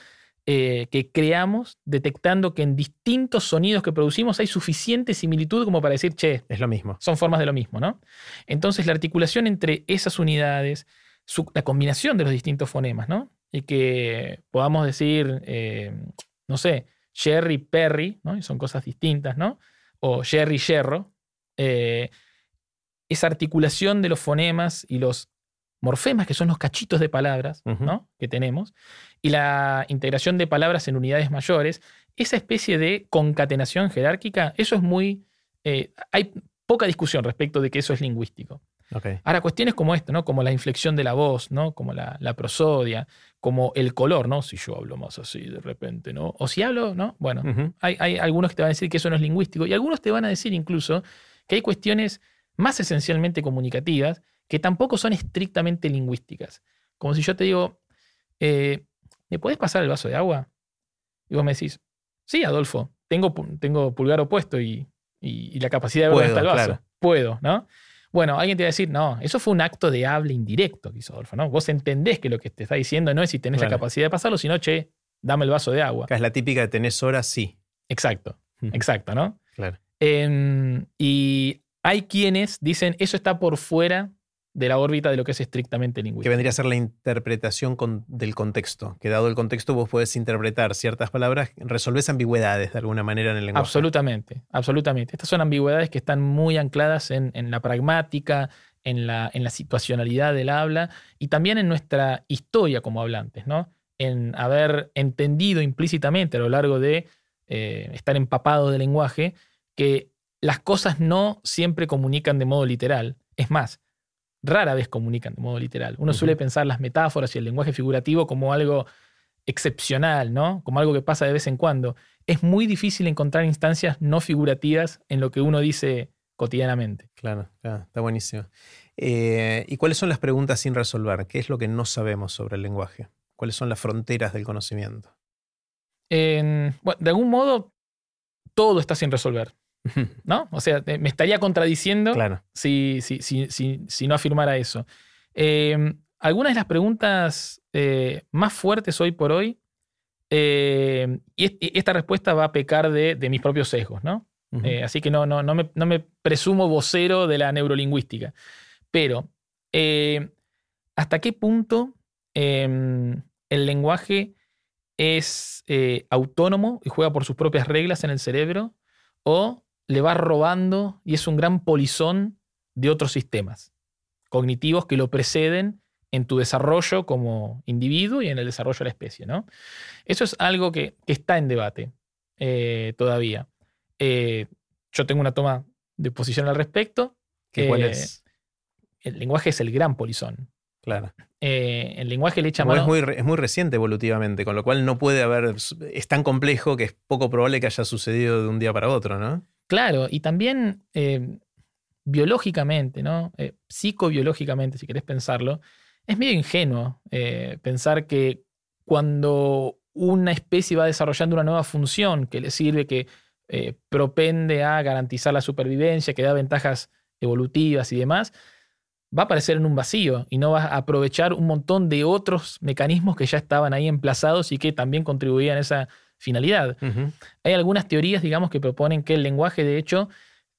eh, 0.49 0.87
que 0.93 1.11
creamos 1.11 1.79
detectando 1.85 2.55
que 2.55 2.63
en 2.63 2.77
distintos 2.77 3.43
sonidos 3.45 3.83
que 3.83 3.93
producimos 3.93 4.39
hay 4.39 4.47
suficiente 4.47 5.13
similitud 5.13 5.65
como 5.65 5.81
para 5.83 5.93
decir, 5.93 6.15
che, 6.15 6.45
Es 6.49 6.61
lo 6.61 6.69
mismo. 6.69 6.97
son 7.01 7.17
formas 7.17 7.41
de 7.41 7.47
lo 7.47 7.53
mismo, 7.53 7.81
¿no? 7.81 8.01
Entonces 8.47 8.87
la 8.87 8.93
articulación 8.93 9.49
entre 9.49 9.83
esas 9.89 10.21
unidades, 10.21 10.87
su- 11.25 11.51
la 11.53 11.63
combinación 11.63 12.17
de 12.17 12.23
los 12.25 12.33
distintos 12.33 12.71
fonemas, 12.71 13.09
¿no? 13.09 13.33
Y 13.51 13.63
que 13.63 14.43
podamos 14.53 14.87
decir, 14.87 15.41
eh, 15.47 15.93
no 16.47 16.57
sé, 16.59 16.87
Sherry, 17.13 17.59
Perry, 17.59 18.21
¿no? 18.23 18.37
Y 18.37 18.43
son 18.43 18.57
cosas 18.59 18.85
distintas, 18.85 19.37
¿no? 19.37 19.59
O 19.99 20.23
Sherry, 20.23 20.59
Yerro. 20.59 21.13
Eh, 21.57 22.11
esa 23.09 23.27
articulación 23.27 24.03
de 24.03 24.09
los 24.09 24.21
fonemas 24.21 24.85
y 24.88 24.99
los 24.99 25.29
morfemas, 25.81 26.27
que 26.27 26.35
son 26.35 26.49
los 26.49 26.59
cachitos 26.59 27.01
de 27.01 27.09
palabras. 27.09 27.62
¿no? 27.64 28.09
Que 28.19 28.29
tenemos, 28.29 28.75
y 29.23 29.31
la 29.31 29.85
integración 29.88 30.38
de 30.38 30.47
palabras 30.47 30.88
en 30.88 30.97
unidades 30.97 31.31
mayores, 31.31 31.81
esa 32.16 32.37
especie 32.37 32.79
de 32.79 33.07
concatenación 33.11 33.90
jerárquica, 33.90 34.55
eso 34.57 34.75
es 34.75 34.83
muy... 34.83 35.25
eh, 35.64 35.92
hay 36.12 36.33
poca 36.66 36.87
discusión 36.87 37.23
respecto 37.23 37.61
de 37.61 37.71
que 37.71 37.79
eso 37.79 37.92
es 37.92 38.01
lingüístico. 38.01 38.61
Ahora, 39.25 39.40
cuestiones 39.40 39.75
como 39.75 39.95
esto, 39.95 40.12
¿no? 40.12 40.25
Como 40.25 40.42
la 40.42 40.51
inflexión 40.53 40.97
de 40.97 41.05
la 41.05 41.12
voz, 41.12 41.51
¿no? 41.51 41.73
Como 41.73 41.92
la, 41.92 42.16
la 42.21 42.35
prosodia, 42.35 43.07
como 43.40 43.73
el 43.75 43.95
color, 43.95 44.29
¿no? 44.29 44.42
Si 44.42 44.57
yo 44.57 44.77
hablo 44.77 44.97
más 44.97 45.19
así 45.19 45.40
de 45.40 45.61
repente, 45.61 46.12
¿no? 46.12 46.35
O 46.38 46.49
si 46.49 46.62
hablo, 46.62 46.95
¿no? 46.95 47.16
Bueno, 47.19 47.42
hay, 47.81 47.97
hay 48.01 48.19
algunos 48.19 48.51
que 48.51 48.57
te 48.57 48.62
van 48.62 48.69
a 48.69 48.71
decir 48.71 48.88
que 48.88 48.97
eso 48.97 49.11
no 49.11 49.16
es 49.16 49.23
lingüístico 49.23 49.66
y 49.66 49.73
algunos 49.73 50.01
te 50.01 50.11
van 50.11 50.25
a 50.25 50.29
decir 50.29 50.53
incluso 50.53 51.03
que 51.47 51.57
hay 51.57 51.61
cuestiones 51.63 52.21
más 52.57 52.81
esencialmente 52.81 53.43
comunicativas 53.43 54.23
que 54.49 54.59
tampoco 54.59 54.97
son 54.97 55.13
estrictamente 55.13 55.89
lingüísticas. 55.89 56.63
Como 56.99 57.15
si 57.15 57.23
yo 57.23 57.37
te 57.37 57.45
digo, 57.45 57.81
eh, 58.41 58.85
¿me 59.29 59.39
puedes 59.39 59.59
pasar 59.59 59.83
el 59.83 59.89
vaso 59.89 60.09
de 60.09 60.15
agua? 60.17 60.49
Y 61.29 61.35
vos 61.35 61.45
me 61.45 61.53
decís, 61.53 61.81
sí, 62.25 62.45
Adolfo, 62.45 62.93
tengo, 63.09 63.35
tengo 63.61 63.95
pulgar 63.95 64.21
opuesto 64.21 64.61
y, 64.61 64.89
y- 65.21 65.57
y 65.57 65.61
la 65.61 65.69
capacidad 65.69 66.09
de 66.11 66.15
ver 66.17 66.27
está 66.29 66.41
el 66.41 66.47
vaso. 66.47 66.65
claro. 66.67 66.83
Puedo, 66.99 67.39
¿no? 67.43 67.67
Bueno, 68.13 68.39
alguien 68.39 68.57
te 68.57 68.63
va 68.65 68.69
a 68.69 68.71
decir, 68.73 68.89
no, 68.89 69.19
eso 69.21 69.39
fue 69.39 69.53
un 69.53 69.61
acto 69.61 69.91
de 69.91 70.07
habla 70.07 70.33
indirecto 70.33 70.91
que 70.93 71.01
hizo 71.01 71.13
Adolfo, 71.13 71.37
¿no? 71.37 71.51
Vos 71.51 71.69
entendés 71.69 72.19
que 72.21 72.31
lo 72.31 72.39
que 72.39 72.49
te 72.49 72.63
está 72.63 72.75
diciendo 72.77 73.13
no 73.13 73.23
es 73.23 73.31
si 73.31 73.39
tenés 73.39 73.61
la 73.61 73.67
capacidad 73.69 74.07
de 74.07 74.11
pasarlo, 74.11 74.39
sino, 74.39 74.57
che, 74.59 74.91
dame 75.21 75.45
el 75.45 75.51
vaso 75.51 75.73
de 75.73 75.83
agua. 75.83 76.07
Es 76.09 76.21
la 76.21 76.31
típica 76.31 76.63
de 76.63 76.69
tenés 76.69 77.03
horas, 77.03 77.27
sí. 77.27 77.59
Exacto, 77.89 78.39
Ujú. 78.63 78.71
exacto, 78.75 79.15
¿no? 79.15 79.39
Claro. 79.55 79.79
Em, 80.01 80.87
y 80.99 81.63
hay 81.83 82.03
quienes 82.03 82.59
dicen 82.61 82.97
eso 82.99 83.17
está 83.17 83.39
por 83.39 83.57
fuera 83.57 84.11
de 84.53 84.69
la 84.71 84.79
órbita 84.79 85.11
de 85.11 85.19
lo 85.19 85.25
que 85.25 85.33
es 85.33 85.41
estrictamente 85.41 86.01
Que 86.01 86.05
lingüístico. 86.05 86.31
vendría 86.31 86.49
a 86.49 86.53
ser 86.53 86.65
la 86.65 86.77
interpretación 86.77 87.77
con- 87.77 88.05
del 88.09 88.35
contexto. 88.35 88.97
Que 89.01 89.11
dado 89.11 89.29
el 89.29 89.35
contexto 89.35 89.75
vos 89.75 89.89
podés 89.89 90.17
interpretar 90.17 90.75
ciertas 90.75 91.11
palabras, 91.11 91.51
resolvés 91.57 92.09
ambigüedades 92.09 92.73
de 92.73 92.79
alguna 92.79 93.03
manera 93.03 93.33
en 93.33 93.37
el 93.37 93.45
lenguaje. 93.47 93.61
Absolutamente, 93.67 94.43
absolutamente. 94.51 95.15
Estas 95.15 95.29
son 95.29 95.43
ambigüedades 95.43 95.91
que 95.91 95.99
están 95.99 96.23
muy 96.23 96.57
ancladas 96.57 97.11
en, 97.11 97.33
en 97.35 97.51
la 97.51 97.61
pragmática, 97.61 98.49
en 98.83 99.07
la, 99.07 99.31
en 99.35 99.45
la 99.45 99.51
situacionalidad 99.51 100.33
del 100.33 100.49
habla 100.49 100.89
y 101.19 101.29
también 101.29 101.59
en 101.59 101.69
nuestra 101.69 102.25
historia 102.29 102.81
como 102.81 103.03
hablantes, 103.03 103.47
¿no? 103.47 103.71
En 103.99 104.35
haber 104.37 104.91
entendido 104.95 105.61
implícitamente 105.61 106.39
a 106.39 106.41
lo 106.41 106.49
largo 106.49 106.81
de 106.81 107.07
eh, 107.49 107.91
estar 107.93 108.17
empapado 108.17 108.71
de 108.71 108.79
lenguaje 108.79 109.35
que 109.77 110.11
las 110.41 110.59
cosas 110.61 110.99
no 111.01 111.41
siempre 111.45 111.87
comunican 111.87 112.39
de 112.39 112.45
modo 112.45 112.67
literal. 112.67 113.17
Es 113.37 113.51
más, 113.51 113.81
rara 114.43 114.75
vez 114.75 114.89
comunican 114.89 115.35
de 115.35 115.43
modo 115.43 115.59
literal. 115.59 115.95
Uno 115.99 116.12
suele 116.12 116.37
pensar 116.37 116.67
las 116.67 116.81
metáforas 116.81 117.35
y 117.35 117.39
el 117.39 117.45
lenguaje 117.45 117.73
figurativo 117.73 118.27
como 118.27 118.53
algo 118.53 118.87
excepcional, 119.47 120.33
¿no? 120.35 120.62
Como 120.65 120.81
algo 120.81 120.93
que 120.93 121.03
pasa 121.03 121.25
de 121.27 121.33
vez 121.33 121.47
en 121.47 121.57
cuando. 121.57 121.95
Es 122.27 122.43
muy 122.43 122.67
difícil 122.67 123.07
encontrar 123.07 123.45
instancias 123.45 123.97
no 124.01 124.21
figurativas 124.21 125.01
en 125.09 125.21
lo 125.21 125.31
que 125.31 125.41
uno 125.41 125.61
dice 125.61 126.11
cotidianamente. 126.37 127.11
Claro, 127.15 127.49
claro, 127.62 127.85
está 127.85 128.01
buenísimo. 128.01 128.47
Eh, 128.97 129.65
¿Y 129.69 129.77
cuáles 129.77 129.99
son 129.99 130.09
las 130.09 130.19
preguntas 130.19 130.61
sin 130.61 130.75
resolver? 130.75 131.27
¿Qué 131.27 131.39
es 131.39 131.49
lo 131.49 131.59
que 131.59 131.69
no 131.69 131.85
sabemos 131.85 132.33
sobre 132.33 132.57
el 132.57 132.62
lenguaje? 132.62 133.09
¿Cuáles 133.37 133.55
son 133.57 133.69
las 133.69 133.79
fronteras 133.81 134.33
del 134.33 134.45
conocimiento? 134.45 135.15
En- 136.11 136.75
bueno, 136.83 136.99
de 137.01 137.11
algún 137.11 137.31
modo, 137.31 137.73
todo 138.55 138.81
está 138.81 138.95
sin 138.95 139.11
resolver, 139.11 139.55
¿no? 140.25 140.49
O 140.51 140.61
sea, 140.61 140.83
eh, 140.87 140.99
me 140.99 141.09
estaría 141.09 141.38
contradiciendo 141.38 142.12
claro. 142.12 142.42
si, 142.55 143.01
si, 143.03 143.20
si, 143.20 143.49
si, 143.87 144.09
no 144.09 144.14
afirmara 144.14 144.57
eso. 144.57 144.87
Eh, 145.35 145.94
algunas 146.18 146.53
de 146.53 146.57
las 146.57 146.64
preguntas 146.64 147.62
eh, 147.72 148.25
más 148.31 148.53
fuertes 148.53 149.01
hoy 149.01 149.12
por 149.12 149.33
hoy, 149.33 149.59
eh, 150.31 151.18
y, 151.37 151.79
esta 151.79 151.92
respuesta 151.92 152.35
va 152.35 152.44
a 152.44 152.53
pecar 152.53 152.90
de, 152.90 153.16
mis 153.29 153.40
propios 153.40 153.68
sesgos, 153.68 154.03
¿no? 154.03 154.27
Eh, 154.64 154.83
así 154.83 155.03
que 155.03 155.11
no, 155.11 155.27
no, 155.27 155.42
no, 155.42 155.55
me, 155.55 155.70
no, 155.75 155.85
me, 155.85 156.01
presumo 156.22 156.66
vocero 156.68 157.27
de 157.27 157.37
la 157.37 157.53
neurolingüística. 157.53 158.33
Pero, 158.90 159.29
¿hasta 160.94 161.18
qué 161.18 161.33
punto 161.35 161.94
em, 162.33 163.22
el 163.51 163.66
lenguaje 163.66 164.35
es 164.96 165.64
autónomo 166.09 166.81
y 166.85 166.88
juega 166.88 167.12
por 167.12 167.27
sus 167.27 167.37
propias 167.37 167.68
reglas 167.68 168.03
en 168.05 168.11
el 168.11 168.18
cerebro? 168.18 168.72
¿O 169.25 169.65
le 169.88 170.01
va 170.01 170.14
robando 170.14 171.01
y 171.05 171.14
es 171.14 171.27
un 171.27 171.37
gran 171.37 171.61
polizón 171.61 172.38
de 172.75 172.90
otros 172.90 173.12
sistemas 173.12 173.72
cognitivos 174.29 174.87
que 174.87 174.96
lo 174.96 175.09
preceden 175.09 175.81
en 176.11 176.27
tu 176.27 176.38
desarrollo 176.38 177.07
como 177.07 177.62
individuo 177.66 178.22
y 178.22 178.29
en 178.29 178.38
el 178.38 178.46
desarrollo 178.46 178.79
de 178.79 178.85
la 178.85 178.90
especie. 178.90 179.27
¿no? 179.27 179.46
Eso 180.05 180.25
es 180.25 180.37
algo 180.38 180.72
que, 180.72 180.96
está 181.07 181.38
en 181.38 181.49
debate 181.49 181.92
eh, 182.38 182.94
todavía. 182.96 183.49
Eh, 183.99 184.46
yo 184.92 185.07
tengo 185.07 185.20
una 185.20 185.33
toma 185.33 185.64
de 185.96 186.11
posición 186.11 186.49
al 186.49 186.55
respecto. 186.55 187.16
¿Cuál 187.55 187.83
eh, 187.83 187.90
es? 187.90 188.25
El 189.01 189.18
lenguaje 189.18 189.51
es 189.51 189.61
el 189.61 189.72
gran 189.72 189.96
polizón. 189.96 190.51
Claro. 190.83 191.12
el 191.40 192.09
lenguaje 192.09 192.42
le 192.42 192.51
echa 192.51 192.64
mano. 192.64 192.83
Es 192.83 192.87
muy, 192.87 193.16
es 193.16 193.25
muy 193.25 193.37
reciente 193.37 193.75
evolutivamente, 193.75 194.44
con 194.44 194.55
lo 194.55 194.62
cual 194.62 194.85
no 194.85 194.99
puede 194.99 195.22
haber. 195.22 195.57
Es 195.92 196.07
tan 196.09 196.22
complejo 196.22 196.77
que 196.77 196.85
es 196.85 196.96
poco 197.09 197.29
probable 197.29 197.59
que 197.59 197.66
haya 197.66 197.85
sucedido 197.85 198.42
de 198.42 198.49
un 198.49 198.61
día 198.61 198.72
para 198.72 198.88
otro, 198.88 199.18
¿no? 199.18 199.42
Claro, 199.66 200.07
y 200.11 200.20
también 200.20 200.85
biológicamente, 202.05 203.02
¿no? 203.02 203.33
psicobiológicamente, 203.68 204.79
si 204.79 204.87
querés 204.87 205.02
pensarlo, 205.02 205.61
es 206.07 206.18
medio 206.18 206.33
ingenuo 206.33 207.00
eh, 207.11 207.59
pensar 207.62 208.07
que 208.07 208.42
cuando 208.85 209.79
una 209.92 210.33
especie 210.33 210.76
va 210.76 210.87
desarrollando 210.87 211.35
una 211.35 211.44
nueva 211.44 211.64
función 211.64 212.26
que 212.26 212.40
le 212.40 212.50
sirve, 212.50 212.87
que 212.87 213.09
eh, 213.48 213.74
propende 213.88 214.62
a 214.62 214.81
garantizar 214.83 215.33
la 215.33 215.40
supervivencia, 215.40 216.14
que 216.14 216.22
da 216.22 216.33
ventajas 216.33 216.90
evolutivas 217.20 217.92
y 217.92 217.98
demás, 217.98 218.33
va 219.16 219.22
a 219.22 219.24
aparecer 219.24 219.57
en 219.57 219.66
un 219.66 219.74
vacío 219.74 220.26
y 220.31 220.38
no 220.38 220.52
va 220.52 220.64
a 220.64 220.76
aprovechar 220.76 221.33
un 221.33 221.46
montón 221.46 221.88
de 221.88 222.05
otros 222.05 222.59
mecanismos 222.61 223.16
que 223.16 223.26
ya 223.26 223.38
estaban 223.38 223.72
ahí 223.72 223.88
emplazados 223.88 224.52
y 224.52 224.59
que 224.59 224.72
también 224.72 225.02
contribuían 225.02 225.57
a 225.57 225.61
esa 225.61 225.88
finalidad. 226.18 226.76
Hay 227.42 227.52
algunas 227.52 227.88
teorías, 227.88 228.22
digamos, 228.22 228.50
que 228.50 228.61
proponen 228.61 229.02
que 229.02 229.14
el 229.14 229.22
lenguaje, 229.22 229.64
de 229.64 229.79
hecho, 229.79 230.09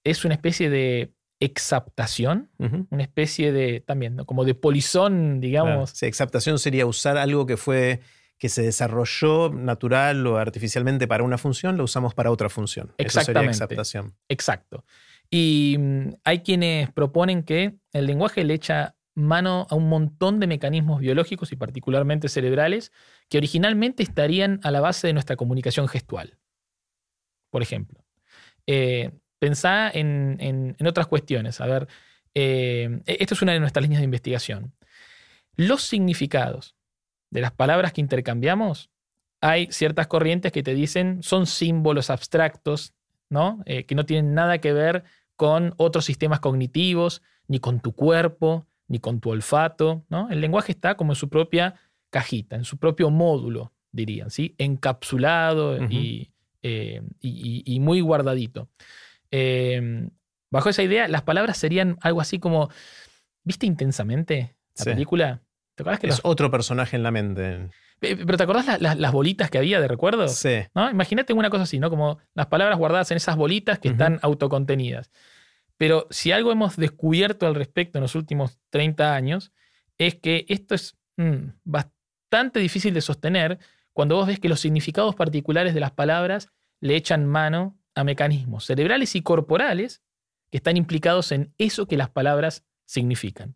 es 0.03 0.25
una 0.25 0.33
especie 0.33 0.69
de 0.69 1.11
exaptación, 1.39 2.49
una 2.57 3.03
especie 3.03 3.51
de 3.51 3.81
también, 3.81 4.17
como 4.25 4.45
de 4.45 4.55
polizón, 4.55 5.39
digamos. 5.39 5.91
Sí, 5.91 6.05
exaptación 6.05 6.59
sería 6.59 6.85
usar 6.85 7.17
algo 7.17 7.45
que 7.45 7.57
fue 7.57 8.01
que 8.39 8.49
se 8.49 8.61
desarrolló 8.61 9.49
natural 9.49 10.25
o 10.27 10.37
artificialmente 10.37 11.07
para 11.07 11.23
una 11.23 11.37
función, 11.37 11.75
lo 11.75 11.83
usamos 11.83 12.13
para 12.13 12.31
otra 12.31 12.49
función. 12.49 12.93
Exactamente. 12.97 13.07
Eso 13.07 13.25
sería 13.25 13.49
exaptación. 13.49 14.15
Exacto. 14.29 14.85
Y 15.29 15.75
mm, 15.79 16.09
hay 16.23 16.39
quienes 16.39 16.91
proponen 16.91 17.43
que 17.43 17.77
el 17.93 18.05
lenguaje 18.05 18.43
le 18.43 18.53
echa 18.53 18.95
mano 19.15 19.65
a 19.69 19.75
un 19.75 19.89
montón 19.89 20.39
de 20.39 20.45
mecanismos 20.45 21.01
biológicos 21.01 21.51
y 21.51 21.55
particularmente 21.55 22.29
cerebrales 22.29 22.91
que 23.29 23.37
originalmente 23.37 24.03
estarían 24.03 24.59
a 24.63 24.71
la 24.71 24.81
base 24.81 25.07
de 25.07 25.13
nuestra 25.13 25.35
comunicación 25.35 25.87
gestual. 25.87 26.37
Por 27.49 27.61
ejemplo, 27.61 28.03
eh, 28.65 29.11
pensá 29.39 29.89
en, 29.93 30.75
otras 30.85 31.07
cuestiones. 31.07 31.61
A 31.61 31.65
ver, 31.65 31.87
eh, 32.33 33.01
e-, 33.05 33.17
esto 33.19 33.33
es 33.33 33.41
una 33.41 33.53
de 33.53 33.59
nuestras 33.59 33.83
líneas 33.83 34.01
de 34.01 34.05
investigación. 34.05 34.73
Los 35.55 35.83
significados 35.83 36.75
de 37.29 37.41
las 37.41 37.51
palabras 37.51 37.93
que 37.93 38.01
intercambiamos, 38.01 38.89
hay 39.41 39.67
ciertas 39.71 40.07
corrientes 40.07 40.51
que 40.51 40.63
te 40.63 40.73
dicen 40.73 41.21
son 41.21 41.45
símbolos 41.45 42.09
abstractos, 42.09 42.93
¿no? 43.29 43.61
Eh, 43.65 43.85
que 43.85 43.95
no 43.95 44.05
tienen 44.05 44.33
nada 44.33 44.59
que 44.59 44.73
ver 44.73 45.03
con 45.35 45.73
otros 45.77 46.05
sistemas 46.05 46.39
cognitivos, 46.39 47.21
ni 47.47 47.59
con 47.59 47.79
tu 47.79 47.93
cuerpo, 47.93 48.67
ni 48.87 48.99
con 48.99 49.19
tu 49.19 49.29
olfato. 49.29 50.05
¿no? 50.09 50.29
El 50.29 50.41
lenguaje 50.41 50.71
está 50.71 50.95
como 50.95 51.13
en 51.13 51.15
su 51.15 51.29
propia 51.29 51.75
cajita, 52.09 52.55
en 52.55 52.63
su 52.63 52.77
propio 52.77 53.09
módulo, 53.09 53.73
dirían, 53.91 54.31
¿sí? 54.31 54.55
encapsulado 54.57 55.77
y, 55.89 56.31
eh, 56.61 57.01
y, 57.21 57.79
muy 57.79 58.01
guardadito. 58.01 58.69
Em, 59.31 60.09
bajo 60.49 60.69
esa 60.69 60.83
idea, 60.83 61.07
las 61.07 61.23
palabras 61.23 61.57
serían 61.57 61.97
algo 62.01 62.21
así 62.21 62.39
como, 62.39 62.69
¿viste 63.43 63.65
intensamente 63.65 64.55
la 64.77 64.85
película? 64.85 65.41
¿Te 65.75 65.83
acuerdas 65.83 65.99
que 65.99 66.07
es 66.07 66.19
otro 66.23 66.49
personaje 66.49 66.95
en 66.95 67.03
la 67.03 67.11
mente? 67.11 67.69
Pero 67.99 68.37
¿te 68.37 68.43
acordás 68.43 68.79
las 68.79 69.11
bolitas 69.11 69.49
que 69.49 69.57
había 69.57 69.79
de 69.81 69.87
recuerdo? 69.87 70.27
Sí. 70.27 70.59
¿No? 70.75 70.89
Imagínate 70.89 71.33
una 71.33 71.49
cosa 71.49 71.63
así, 71.63 71.79
¿no? 71.79 71.89
Como 71.89 72.19
las 72.35 72.47
palabras 72.47 72.77
guardadas 72.77 73.09
en 73.11 73.17
esas 73.17 73.35
bolitas 73.35 73.79
que 73.79 73.89
están 73.89 74.19
autocontenidas. 74.21 75.11
Pero 75.77 76.07
si 76.09 76.31
algo 76.31 76.51
hemos 76.51 76.75
descubierto 76.75 77.47
al 77.47 77.55
respecto 77.55 77.97
en 77.97 78.03
los 78.03 78.15
últimos 78.15 78.59
30 78.69 79.15
años, 79.15 79.51
es 79.97 80.15
que 80.15 80.45
esto 80.49 80.75
es 80.75 80.97
mm, 81.17 81.49
bastante 81.63 81.96
difícil 82.53 82.93
de 82.93 83.01
sostener 83.01 83.59
cuando 83.93 84.15
vos 84.15 84.27
ves 84.27 84.39
que 84.39 84.49
los 84.49 84.59
significados 84.59 85.15
particulares 85.15 85.73
de 85.73 85.79
las 85.79 85.91
palabras 85.91 86.49
le 86.79 86.95
echan 86.95 87.25
mano 87.25 87.79
a 87.95 88.03
mecanismos 88.03 88.65
cerebrales 88.65 89.15
y 89.15 89.21
corporales 89.21 90.03
que 90.51 90.57
están 90.57 90.77
implicados 90.77 91.31
en 91.31 91.53
eso 91.57 91.87
que 91.87 91.97
las 91.97 92.09
palabras 92.09 92.63
significan. 92.85 93.55